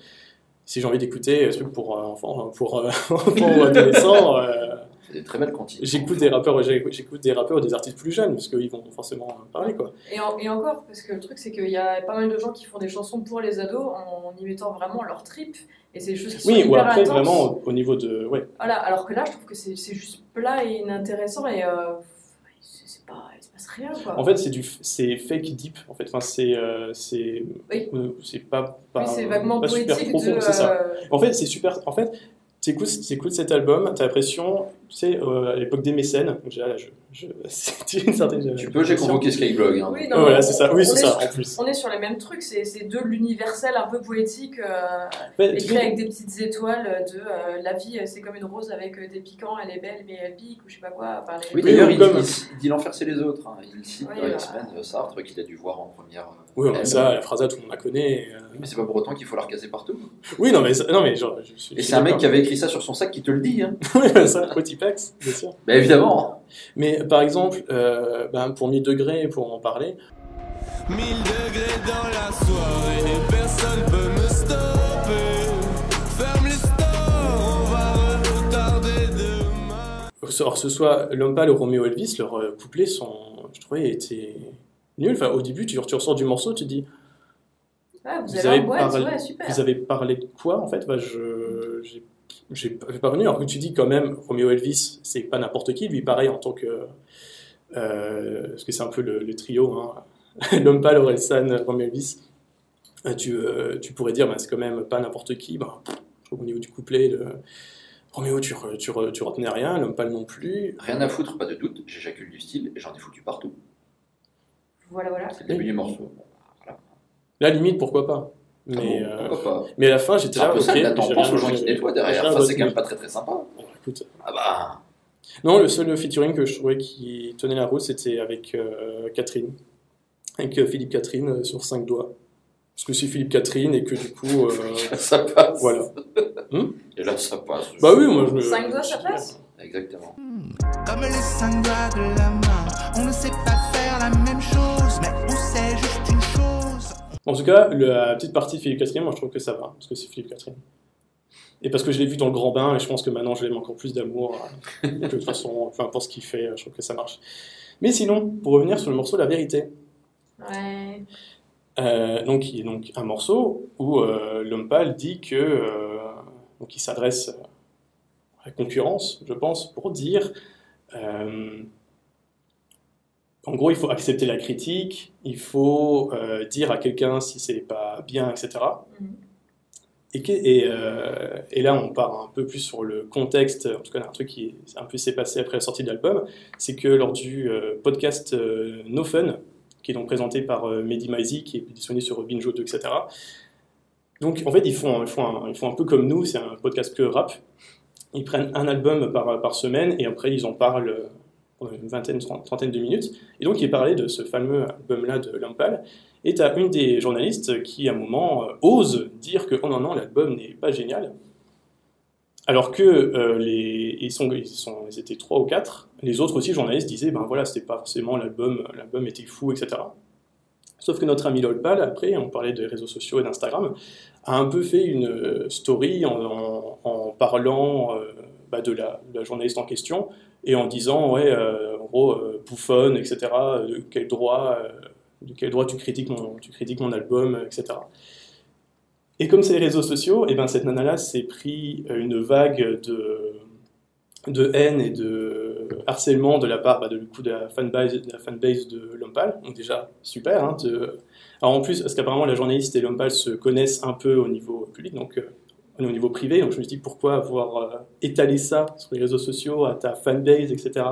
Si 0.67 0.81
j'ai 0.81 0.87
envie 0.87 0.99
d'écouter 0.99 1.47
un 1.47 1.51
truc 1.51 1.73
pour 1.73 1.99
euh, 1.99 2.03
enfants, 2.03 2.51
pour 2.57 2.79
euh, 2.79 2.89
enfants 3.11 3.59
ou 3.59 3.62
adolescents, 3.62 4.37
euh, 4.39 4.77
C'est 5.07 5.12
des 5.15 5.25
très 5.25 5.39
belles 5.39 5.53
j'écoute 5.83 6.17
des 6.19 6.29
rappeurs, 6.31 6.62
j'écoute 6.62 7.21
des 7.23 7.33
rappeurs 7.33 7.59
ou 7.59 7.61
des 7.61 7.75
artistes 7.75 7.99
plus 7.99 8.11
jeunes, 8.12 8.35
parce 8.35 8.49
qu'ils 8.49 8.71
vont 8.71 8.83
forcément 8.91 9.29
parler, 9.53 9.75
quoi. 9.75 9.93
Et, 10.11 10.19
en- 10.21 10.39
et 10.39 10.49
encore, 10.49 10.85
parce 10.87 11.03
que 11.03 11.12
le 11.12 11.21
truc, 11.21 11.39
c'est 11.39 11.53
qu'il 11.53 11.69
y 11.69 11.77
a 11.77 12.01
pas 12.03 12.15
mal 12.15 12.29
de 12.31 12.39
gens 12.39 12.53
qui 12.53 12.65
font 12.65 12.79
des 12.79 12.89
chansons 12.89 13.21
pour 13.21 13.41
les 13.41 13.61
ados 13.61 13.83
en, 13.83 14.33
y 14.39 14.45
mettant 14.45 14.73
vraiment 14.73 15.03
leur 15.05 15.23
trip. 15.23 15.55
Et 15.97 16.01
c'est 16.01 16.12
des 16.12 16.17
choses 16.17 16.35
qui 16.35 16.41
sont 16.41 16.49
Oui, 16.49 16.65
ou 16.65 16.69
hyper 16.69 16.87
après, 16.87 17.01
intenses. 17.03 17.15
vraiment, 17.15 17.43
au, 17.43 17.62
au 17.67 17.73
niveau 17.73 17.95
de. 17.95 18.27
Ouais. 18.27 18.49
Voilà, 18.59 18.77
alors 18.77 19.07
que 19.07 19.12
là, 19.12 19.25
je 19.27 19.33
trouve 19.33 19.45
que 19.45 19.55
c'est 19.55 19.77
juste 19.77 20.23
plat 20.33 20.65
et 20.65 20.79
inintéressant 20.79 21.47
et 21.47 21.62
euh, 21.62 21.93
pas, 23.07 23.31
il 23.39 23.43
se 23.45 23.51
passe 23.51 23.67
rien, 23.69 23.91
quoi. 24.03 24.19
En 24.19 24.25
fait, 24.25 24.37
c'est 24.37 24.51
du, 24.51 24.63
c'est 24.81 25.17
fake 25.17 25.55
deep. 25.55 25.79
En 25.89 25.95
fait, 25.95 26.05
enfin, 26.09 26.21
c'est, 26.21 26.55
euh, 26.57 26.93
c'est, 26.95 27.45
Oui. 27.71 27.89
euh, 27.95 28.09
c'est 28.23 28.39
pas, 28.41 28.79
pas, 28.93 29.01
oui, 29.03 29.07
c'est 29.15 29.25
vaguement 29.27 29.61
pas 29.61 29.69
super 29.69 29.97
profond. 30.09 30.35
de. 30.35 30.41
C'est 30.41 30.53
ça. 30.53 30.73
euh, 30.73 30.95
En 31.11 31.19
fait, 31.19 31.33
c'est 31.33 31.47
super. 31.47 31.81
En 31.87 31.93
fait, 31.93 32.11
tu 32.73 33.12
écoutes, 33.15 33.33
cet 33.33 33.53
album, 33.53 33.93
t'as 33.95 34.05
l'impression 34.05 34.67
tu 34.89 34.97
sais, 34.97 35.19
euh, 35.21 35.53
à 35.53 35.57
l'époque 35.57 35.83
des 35.83 35.93
mécènes. 35.93 36.27
Donc, 36.29 36.45
déjà, 36.45 36.69
là, 36.69 36.77
je, 36.77 36.87
je, 37.12 37.27
c'est 37.49 38.03
une 38.03 38.12
certaine. 38.12 38.55
Tu 38.55 38.71
peux, 38.71 38.85
j'ai 38.85 38.95
convoqué 38.97 39.31
Skyblog. 39.31 39.79
Hein. 39.81 39.89
Oui, 39.93 40.01
Ouais, 40.03 40.09
voilà, 40.11 40.39
on- 40.39 40.43
c'est 40.43 40.53
ça. 40.53 40.71
on- 40.73 40.77
Oui, 40.77 40.83
on 40.83 40.95
c'est 40.95 41.01
est 41.01 41.03
ça, 41.03 41.19
sur- 41.21 41.29
en 41.29 41.33
plus. 41.33 41.59
On 41.61 41.67
est 41.67 41.75
sur 41.75 41.89
les 41.89 41.99
mêmes 41.99 42.17
trucs, 42.19 42.43
c'est 42.43 42.65
c'est 42.65 42.85
de 42.85 42.99
l'universel 43.01 43.73
un 43.77 43.89
peu 43.89 44.01
poétique, 44.01 44.59
euh, 44.61 45.07
Ouais, 45.39 45.55
écrit 45.57 45.77
avec 45.79 45.97
des 45.97 46.05
petites 46.05 46.41
étoiles 46.41 47.05
de 47.12 47.19
euh, 47.19 47.61
la 47.62 47.73
vie, 47.73 47.99
c'est 48.07 48.21
comme 48.21 48.37
une 48.37 48.45
rose 48.45 48.71
avec 48.71 48.99
des 49.12 49.21
piquants, 49.21 49.57
elle 49.62 49.71
est 49.77 49.81
belle 49.81 50.05
mais 50.07 50.17
elle 50.23 50.37
pique 50.37 50.61
ou 50.65 50.69
je 50.69 50.75
sais 50.77 50.81
pas 50.81 50.91
quoi. 50.91 51.23
Enfin, 51.23 51.39
les- 51.53 51.55
Oui, 51.55 51.62
d'ailleurs, 51.62 51.91
il, 51.91 51.99
comme- 51.99 52.19
il- 52.19 52.53
il 52.53 52.59
dit 52.59 52.69
l'enfer 52.69 52.95
c'est 52.95 53.05
les 53.05 53.19
autres. 53.19 53.47
hein. 53.49 53.57
Il 53.77 53.85
cite 53.85 54.09
Oui, 54.15 54.21
dans. 54.21 54.35
X-Men 54.35 54.83
Sartre 54.85 55.23
qu'il 55.23 55.41
a 55.41 55.45
dû 55.45 55.57
voir 55.57 55.81
en 55.81 55.87
première. 55.87 56.29
Euh, 56.57 56.61
Oui, 56.63 56.69
on 56.71 56.75
a 56.75 56.79
elle. 56.81 56.87
ça, 56.87 57.15
la 57.15 57.21
phrase 57.23 57.41
tout 57.49 57.57
le 57.57 57.63
monde 57.63 57.71
la 57.71 57.77
connaît. 57.77 58.29
euh, 58.35 58.39
Mais 58.59 58.67
c'est 58.67 58.77
pas 58.77 58.85
pour 58.85 58.97
autant 58.97 59.15
qu'il 59.15 59.27
faut 59.27 59.37
la 59.37 59.43
recaser 59.43 59.69
partout. 59.69 59.99
Oui, 60.39 60.53
non, 60.53 60.61
mais, 60.61 60.75
ça- 60.75 60.85
non, 60.93 61.03
mais 61.03 61.15
genre, 61.17 61.39
je. 61.43 61.75
Et 61.79 61.83
c'est 61.83 61.95
un 61.95 62.01
mec 62.03 62.17
qui 62.19 62.27
avait 62.27 62.41
écrit 62.41 62.57
ça 62.57 62.69
sur 62.69 62.83
son 62.83 62.95
sac 62.95 63.11
qui 63.11 63.23
te 63.23 63.31
le 63.31 63.41
dit. 63.41 63.63
Hein. 63.63 63.75
Oui, 63.95 64.13
bah, 64.15 64.27
ça, 64.27 64.47
Potipax, 64.53 65.15
bien 65.21 65.33
sûr. 65.33 65.51
Bah 65.67 65.75
évidemment. 65.77 66.43
Mais 66.77 67.03
par 67.05 67.21
exemple, 67.23 67.63
euh, 67.71 68.29
ben, 68.33 68.51
pour 68.51 68.69
1000 68.69 68.83
degrés, 68.83 69.29
pour 69.29 69.53
en 69.53 69.59
parler, 69.59 69.97
1000 70.89 70.99
degrés 70.99 71.81
dans 71.87 72.09
la 72.09 72.31
soirée 72.33 73.01
et 73.01 73.31
personne 73.31 73.81
peut 73.91 74.23
me 74.23 74.29
stopper. 74.29 75.51
Ferme 76.19 76.45
les 76.47 76.51
stores, 76.53 77.61
on 77.61 77.65
va 77.71 77.93
retarder 78.19 79.07
demain. 79.13 80.09
alors 80.41 80.59
ce 80.59 80.69
soit 80.69 81.09
l'homme 81.13 81.35
pâle 81.35 81.51
ou 81.51 81.57
Roméo 81.57 81.85
Elvis, 81.87 82.17
leurs 82.19 82.39
euh, 82.39 82.57
couplets 82.61 82.87
sont, 82.87 83.15
je 83.53 83.61
trouvais, 83.61 83.91
étaient 83.91 84.37
nuls. 84.99 85.12
Enfin, 85.12 85.30
au 85.30 85.42
début, 85.42 85.66
tu, 85.66 85.80
tu 85.80 85.95
ressors 85.95 86.14
du 86.14 86.24
morceau, 86.24 86.53
tu 86.55 86.64
te 86.64 86.68
dis, 86.68 86.84
Ouais, 88.05 88.20
vous, 88.20 88.26
Vous 88.34 88.47
avez 88.47 88.61
parlé- 88.66 89.05
ouais, 89.07 89.18
super. 89.18 89.47
vous 89.49 89.61
avez 89.61 89.74
parlé 89.76 90.16
de 90.16 90.26
quoi 90.26 90.61
en 90.61 90.68
fait? 90.68 90.86
Bah, 90.86 90.99
je, 90.99 91.80
j'ai, 91.82 92.03
j'ai 92.51 92.70
pas 92.70 93.09
revenu. 93.09 93.22
Alors 93.22 93.38
que 93.38 93.45
tu 93.45 93.59
dis 93.59 93.72
quand 93.72 93.86
même, 93.86 94.14
Roméo 94.28 94.51
Elvis, 94.51 95.01
c'est 95.03 95.22
pas 95.22 95.38
n'importe 95.38 95.72
qui. 95.72 95.88
Lui, 95.88 96.03
pareil, 96.03 96.28
en 96.28 96.36
tant 96.38 96.53
que. 96.53 96.86
euh, 97.76 98.49
parce 98.49 98.64
que 98.64 98.72
c'est 98.72 98.82
un 98.82 98.88
peu 98.88 99.01
le, 99.01 99.20
le 99.20 99.34
trio, 99.34 99.72
hein. 99.80 100.05
l'homme 100.62 100.80
pâle, 100.82 100.99
Orelsan, 100.99 101.47
Roméo 101.66 101.86
Elvis. 101.88 102.18
Euh, 103.07 103.14
Tu, 103.14 103.34
euh, 103.36 103.78
tu 103.78 103.92
pourrais 103.95 104.12
dire, 104.12 104.26
bah, 104.28 104.34
c'est 104.38 104.49
quand 104.49 104.59
même 104.59 104.84
pas 104.84 105.01
n'importe 105.01 105.36
qui. 105.38 105.57
Bah, 105.59 105.82
au 106.30 106.36
niveau 106.45 106.59
du 106.59 106.68
couplet, 106.68 107.09
le... 107.09 107.24
Roméo, 108.12 108.38
tu, 108.40 108.55
re- 108.55 108.76
tu, 108.76 108.90
re- 108.90 109.12
tu 109.12 109.22
retenais 109.24 109.49
rien, 109.49 109.78
l'homme 109.78 109.95
pâle 109.95 110.11
non 110.12 110.24
plus. 110.24 110.76
Rien 110.78 111.01
à 111.01 111.09
foutre, 111.09 111.36
pas 111.38 111.47
de 111.47 111.55
doute. 111.55 111.82
J'éjacule 111.86 112.30
du 112.30 112.38
style 112.40 112.70
et 112.76 112.80
j'en 112.80 112.95
ai 112.95 112.99
foutu 112.99 113.22
partout. 113.22 113.53
Voilà, 114.91 115.11
voilà. 115.11 115.28
C'est 115.30 115.49
le 115.49 115.62
du 115.62 115.72
morceau. 115.72 116.12
Voilà. 116.64 116.78
Là, 117.41 117.51
limite, 117.51 117.78
pourquoi 117.78 118.07
pas 118.07 118.30
mais, 118.66 119.03
Ah 119.05 119.16
bon, 119.16 119.22
euh, 119.24 119.28
pourquoi 119.28 119.62
pas 119.62 119.64
mais 119.76 119.87
à 119.87 119.91
la 119.91 119.99
fin, 119.99 120.16
j'étais 120.18 120.35
C'est 120.35 120.41
un 120.41 120.49
là, 120.49 120.53
peu 120.55 120.59
ok. 120.61 120.64
ça, 120.64 120.74
là, 120.74 120.91
t'en 120.93 121.03
j'ai 121.03 121.14
penses 121.14 121.26
rien- 121.26 121.35
aux 121.35 121.39
gens 121.39 121.51
qui 121.51 121.64
nettoient 121.64 121.93
derrière. 121.93 122.32
Ça, 122.32 122.41
c'est 122.47 122.57
quand 122.57 122.64
même 122.64 122.74
pas 122.74 122.82
très 122.82 122.97
très 122.97 123.09
sympa. 123.09 123.32
Bon, 123.32 123.47
écoute, 123.80 124.07
Ah 124.24 124.32
bah. 124.32 124.80
Non, 125.43 125.59
le 125.59 125.68
seul 125.68 125.95
featuring 125.97 126.35
que 126.35 126.47
je 126.47 126.55
trouvais 126.59 126.78
qui 126.78 127.35
tenait 127.39 127.55
la 127.57 127.66
route, 127.66 127.80
c'était 127.80 128.20
avec 128.20 128.55
euh, 128.55 129.09
Catherine. 129.14 129.53
Avec 130.39 130.57
euh, 130.59 130.66
Philippe 130.66 130.91
Catherine 130.91 131.28
euh, 131.28 131.43
sur 131.45 131.64
5 131.64 131.85
doigts. 131.85 132.12
Parce 132.76 132.85
que 132.87 132.93
c'est 132.93 133.07
Philippe 133.07 133.30
Catherine 133.30 133.74
et 133.74 133.85
que 133.85 133.95
du 133.95 134.12
coup. 134.12 134.47
euh, 134.47 134.74
Ça 134.97 135.18
passe. 135.20 135.61
voilà. 135.61 135.87
Et 136.97 137.03
là, 137.03 137.16
ça 137.16 137.39
passe. 137.39 137.66
Bah 137.80 137.93
oui, 137.97 138.07
moi 138.07 138.26
je 138.28 138.35
me. 138.35 138.41
Cinq 138.41 138.70
doigts, 138.70 138.82
ça 138.82 138.99
passe? 138.99 139.41
Exactement. 139.59 140.14
Comme 140.16 141.01
les 141.03 141.11
cinq 141.11 141.62
doigts 141.62 141.89
de 141.97 142.18
la 142.18 142.30
main, 142.30 142.66
on 142.97 143.05
ne 143.07 143.12
sait 143.12 143.30
pas 143.30 143.57
faire 143.72 143.99
la 144.01 144.11
même 144.11 144.41
chose, 144.41 144.74
En 147.27 147.35
tout 147.35 147.45
cas, 147.45 147.68
la 147.68 148.14
petite 148.16 148.33
partie 148.33 148.57
de 148.57 148.62
Philippe 148.62 148.79
Catherine, 148.81 149.03
moi 149.03 149.12
je 149.12 149.16
trouve 149.16 149.31
que 149.31 149.39
ça 149.39 149.53
va. 149.53 149.72
Parce 149.75 149.87
que 149.87 149.95
c'est 149.95 150.09
Philippe 150.09 150.31
Catherine. 150.31 150.57
Et 151.62 151.70
parce 151.70 151.83
que 151.83 151.93
je 151.93 151.99
l'ai 151.99 152.07
vu 152.07 152.16
dans 152.18 152.27
le 152.27 152.33
grand 152.33 152.51
bain 152.51 152.77
et 152.77 152.79
je 152.79 152.87
pense 152.87 153.03
que 153.03 153.09
maintenant 153.11 153.35
je 153.35 153.45
l'aime 153.45 153.57
encore 153.57 153.77
plus 153.77 153.95
d'amour. 153.95 154.37
euh, 154.85 154.91
De 154.91 155.09
toute 155.09 155.25
façon, 155.25 155.72
peu 155.77 155.83
importe 155.83 156.05
ce 156.05 156.09
qu'il 156.11 156.22
fait, 156.22 156.51
je 156.57 156.62
trouve 156.62 156.75
que 156.75 156.83
ça 156.83 156.93
marche. 156.95 157.18
Mais 157.81 157.91
sinon, 157.93 158.29
pour 158.29 158.53
revenir 158.53 158.79
sur 158.79 158.91
le 158.91 158.97
morceau 158.97 159.16
La 159.16 159.27
Vérité. 159.27 159.70
Ouais. 160.39 161.03
Euh, 161.79 162.22
donc, 162.25 162.53
il 162.53 162.59
y 162.59 162.61
a 162.61 162.64
donc 162.64 162.93
un 162.95 163.05
morceau 163.05 163.68
où 163.79 164.01
euh, 164.01 164.45
l'homme 164.45 164.68
pâle 164.68 164.95
dit 164.95 165.20
que 165.20 165.35
euh, 165.35 165.99
donc 166.61 166.77
il 166.77 166.81
s'adresse 166.81 167.31
à 168.43 168.47
la 168.47 168.53
concurrence, 168.53 169.22
je 169.27 169.33
pense, 169.33 169.72
pour 169.72 169.91
dire 169.91 170.33
en 173.47 173.55
gros, 173.57 173.70
il 173.70 173.76
faut 173.76 173.90
accepter 173.90 174.26
la 174.26 174.36
critique, 174.36 175.12
il 175.24 175.38
faut 175.38 176.12
euh, 176.12 176.45
dire 176.45 176.70
à 176.70 176.78
quelqu'un 176.78 177.20
si 177.20 177.38
c'est 177.38 177.61
pas 177.61 178.03
bien, 178.07 178.30
etc. 178.30 178.51
Mhm. 179.01 179.09
Et, 180.16 180.59
et, 180.59 180.64
euh, 180.68 181.38
et 181.51 181.61
là, 181.61 181.74
on 181.74 181.92
part 181.92 182.20
un 182.20 182.30
peu 182.32 182.47
plus 182.47 182.61
sur 182.61 182.84
le 182.84 183.03
contexte, 183.03 183.66
en 183.66 183.80
tout 183.80 183.90
cas 183.90 183.99
un 183.99 184.12
truc 184.12 184.28
qui 184.28 184.55
un 184.76 184.84
peu 184.84 184.97
s'est 184.97 185.14
passé 185.14 185.40
après 185.40 185.57
la 185.57 185.61
sortie 185.61 185.82
de 185.82 185.88
l'album, 185.88 186.24
c'est 186.57 186.76
que 186.76 186.86
lors 186.86 187.12
du 187.12 187.51
euh, 187.51 187.74
podcast 187.82 188.34
No 188.86 189.03
Fun, 189.03 189.38
qui 189.82 189.90
est 189.90 189.95
donc 189.95 190.07
présenté 190.07 190.40
par 190.40 190.66
Mehdi 190.66 191.11
Maizi, 191.11 191.42
qui 191.42 191.59
est 191.59 191.72
disponible 191.72 192.05
sur 192.05 192.22
Binge 192.22 192.47
2, 192.47 192.62
etc. 192.62 192.80
Donc 194.20 194.40
en 194.47 194.53
fait, 194.53 194.62
ils 194.64 194.74
font, 194.74 195.03
ils 195.03 195.09
font, 195.09 195.26
un, 195.26 195.49
ils 195.49 195.57
font 195.57 195.70
un 195.70 195.74
peu 195.74 195.84
comme 195.84 196.07
nous, 196.07 196.24
c'est 196.24 196.38
un 196.38 196.57
podcast 196.62 196.97
que 196.97 197.03
rap. 197.03 197.32
Ils 198.14 198.24
prennent 198.24 198.53
un 198.55 198.68
album 198.68 199.12
par, 199.12 199.40
par 199.42 199.57
semaine 199.57 199.97
et 199.99 200.07
après 200.07 200.32
ils 200.32 200.47
en 200.47 200.53
parlent 200.53 201.11
une 201.73 201.89
vingtaine, 201.89 202.19
trentaine 202.19 202.71
de 202.71 202.79
minutes. 202.79 203.12
Et 203.41 203.45
donc 203.45 203.61
il 203.61 203.71
parlait 203.71 203.95
de 203.95 204.09
ce 204.09 204.23
fameux 204.23 204.65
album-là 204.65 205.19
de 205.19 205.37
Lampal. 205.37 205.85
Et 206.25 206.35
tu 206.35 206.43
une 206.57 206.71
des 206.71 207.01
journalistes 207.01 207.62
qui, 207.62 207.89
à 207.89 207.93
un 207.93 207.97
moment, 207.97 208.45
euh, 208.45 208.53
ose 208.62 209.11
dire 209.21 209.47
que 209.47 209.57
oh 209.62 209.69
non, 209.69 209.81
non, 209.81 209.95
l'album 209.95 210.35
n'est 210.35 210.55
pas 210.55 210.73
génial. 210.73 211.12
Alors 212.47 212.73
que 212.73 212.83
euh, 212.83 213.43
ils, 213.43 214.11
sont, 214.11 214.31
ils, 214.33 214.99
étaient 214.99 215.17
trois 215.17 215.39
ou 215.39 215.45
quatre, 215.45 215.89
les 216.03 216.21
autres 216.21 216.37
aussi 216.37 216.53
journalistes 216.53 216.89
disaient 216.89 217.11
ben 217.11 217.25
voilà, 217.27 217.45
c'était 217.45 217.65
pas 217.65 217.77
forcément 217.77 218.17
l'album, 218.17 218.67
l'album 218.75 219.07
était 219.07 219.25
fou, 219.25 219.53
etc. 219.53 219.77
Sauf 220.79 220.99
que 220.99 221.05
notre 221.05 221.27
ami 221.27 221.41
Lolpal, 221.41 221.81
après, 221.81 222.17
on 222.17 222.29
parlait 222.29 222.53
des 222.53 222.67
réseaux 222.67 222.87
sociaux 222.87 223.21
et 223.21 223.23
d'Instagram, 223.23 223.75
a 224.25 224.37
un 224.37 224.47
peu 224.47 224.62
fait 224.62 224.85
une 224.85 225.07
euh, 225.07 225.49
story 225.49 226.05
en, 226.05 227.15
parlant 227.19 227.97
bah, 228.51 228.61
de 228.61 228.73
la 228.73 229.01
journaliste 229.23 229.57
en 229.57 229.65
question 229.65 230.09
et 230.47 230.55
en 230.55 230.66
disant, 230.66 231.12
ouais, 231.12 231.30
euh, 231.30 231.78
en 231.78 231.84
gros, 231.86 232.12
euh, 232.12 232.42
bouffonne, 232.49 232.97
etc., 232.97 233.18
de 233.68 233.82
quel 233.90 234.09
droit, 234.09 234.59
euh, 234.62 234.68
de 235.22 235.32
quel 235.34 235.51
droit 235.51 235.66
tu 235.66 235.76
critiques 235.76 236.09
mon, 236.11 236.36
tu 236.40 236.51
critiques 236.51 236.80
mon 236.80 236.92
album, 236.92 237.38
etc. 237.47 237.64
Et 239.20 239.28
comme 239.28 239.42
c'est 239.42 239.53
les 239.59 239.64
réseaux 239.64 239.82
sociaux, 239.82 240.26
et 240.26 240.34
ben 240.34 240.47
cette 240.49 240.64
nana-là 240.64 240.97
s'est 240.97 241.22
pris 241.22 241.84
euh, 241.90 241.99
une 241.99 242.20
vague 242.20 242.80
de, 242.82 243.32
de 244.26 244.51
haine 244.55 244.80
et 244.80 244.90
de 244.90 245.68
harcèlement 245.86 246.38
de 246.38 246.47
la 246.47 246.59
part 246.59 246.80
bah, 246.80 246.88
de, 246.88 246.99
du 246.99 247.07
coup, 247.07 247.22
de 247.22 247.30
la 247.30 247.49
fanbase 247.49 247.95
de, 248.01 248.12
la 248.12 248.18
fanbase 248.18 248.68
Lompal. 248.99 249.40
Donc 249.45 249.55
déjà, 249.55 249.90
super. 250.03 250.42
Hein, 250.45 250.57
de- 250.64 250.99
Alors 251.40 251.55
en 251.55 251.61
plus, 251.61 251.80
parce 251.82 251.95
qu'apparemment 251.95 252.24
la 252.24 252.34
journaliste 252.34 252.74
et 252.76 252.80
Lompal 252.80 253.11
se 253.11 253.30
connaissent 253.30 253.84
un 253.84 253.92
peu 253.92 254.16
au 254.16 254.26
niveau 254.28 254.68
public, 254.74 254.95
donc 254.95 255.16
euh, 255.18 255.28
au 255.79 255.91
niveau 255.91 256.11
privé. 256.11 256.41
Donc 256.41 256.53
je 256.53 256.59
me 256.59 256.62
suis 256.62 256.77
dit, 256.77 256.83
pourquoi 256.83 257.16
avoir 257.16 257.57
euh, 257.57 257.79
étalé 258.03 258.39
ça 258.39 258.66
sur 258.77 258.91
les 258.93 259.01
réseaux 259.01 259.18
sociaux 259.18 259.64
à 259.64 259.75
ta 259.75 259.95
fanbase, 259.95 260.53
etc. 260.53 260.85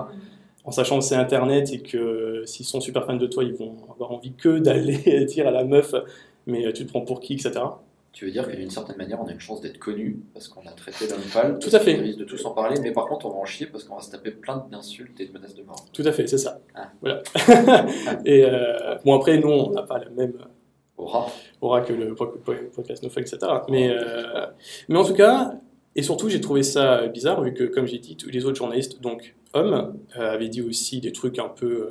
En 0.64 0.70
sachant 0.70 0.99
que 0.99 1.05
c'est 1.05 1.16
Internet 1.16 1.72
et 1.72 1.80
que 1.80 1.97
euh, 1.97 2.47
s'ils 2.47 2.66
sont 2.66 2.80
super 2.80 3.05
fans 3.05 3.16
de 3.16 3.26
toi, 3.26 3.45
ils 3.45 3.55
vont 3.55 3.74
avoir 3.93 4.12
envie 4.12 4.33
que 4.33 4.59
d'aller 4.59 5.24
dire 5.26 5.47
à 5.47 5.51
la 5.51 5.64
meuf, 5.64 5.95
mais 6.47 6.66
euh, 6.66 6.72
tu 6.72 6.85
te 6.85 6.91
prends 6.91 7.03
pour 7.03 7.20
qui, 7.20 7.35
etc. 7.35 7.61
Tu 8.12 8.26
veux 8.26 8.30
dire 8.30 8.47
que 8.47 8.55
d'une 8.55 8.70
certaine 8.70 8.99
manière, 8.99 9.20
on 9.22 9.26
a 9.26 9.33
une 9.33 9.41
chance 9.41 9.62
d'être 9.62 9.78
connu 9.78 10.20
parce 10.35 10.47
qu'on 10.47 10.61
a 10.66 10.72
traité 10.72 11.09
l'homme 11.09 11.22
pâle. 11.33 11.59
Tout 11.59 11.74
à 11.74 11.80
fait. 11.80 11.99
On 11.99 12.03
risque 12.03 12.18
de 12.18 12.24
tous 12.24 12.45
en 12.45 12.51
parler, 12.51 12.78
mais 12.83 12.93
par 12.93 13.07
contre, 13.07 13.24
on 13.24 13.30
va 13.30 13.37
en 13.37 13.47
chier 13.47 13.66
parce 13.66 13.85
qu'on 13.85 13.97
va 13.97 14.03
se 14.03 14.11
taper 14.11 14.33
plein 14.33 14.66
d'insultes 14.70 15.18
et 15.18 15.26
de 15.26 15.33
menaces 15.33 15.55
de 15.55 15.62
mort. 15.62 15.87
Tout 15.95 16.03
à 16.05 16.12
fait, 16.12 16.26
c'est 16.26 16.39
ça. 16.39 16.61
Ah. 16.74 16.93
Voilà. 17.01 17.22
et 18.26 18.45
euh, 18.45 18.97
bon, 19.03 19.16
après, 19.16 19.39
nous, 19.39 19.49
on 19.49 19.70
n'a 19.70 19.83
pas 19.83 19.99
la 19.99 20.11
même 20.11 20.35
Aura. 21.61 21.80
que 21.82 21.92
le 21.92 22.14
po- 22.14 22.26
po- 22.44 22.53
podcast 22.74 23.03
No 23.03 23.09
etc. 23.11 23.38
Mais, 23.68 23.90
euh, 23.90 24.46
mais 24.88 24.98
en 24.98 25.05
tout 25.05 25.14
cas, 25.14 25.53
et 25.94 26.03
surtout, 26.03 26.28
j'ai 26.28 26.40
trouvé 26.40 26.62
ça 26.62 27.07
bizarre, 27.09 27.40
vu 27.42 27.53
que, 27.55 27.64
comme 27.64 27.86
j'ai 27.86 27.98
dit, 27.98 28.16
tous 28.16 28.30
les 28.30 28.44
autres 28.46 28.57
journalistes, 28.57 29.00
donc 29.03 29.34
hommes, 29.55 29.94
euh, 30.18 30.30
avaient 30.32 30.48
dit 30.48 30.62
aussi 30.62 31.00
des 31.00 31.12
trucs 31.12 31.38
un 31.38 31.48
peu. 31.48 31.88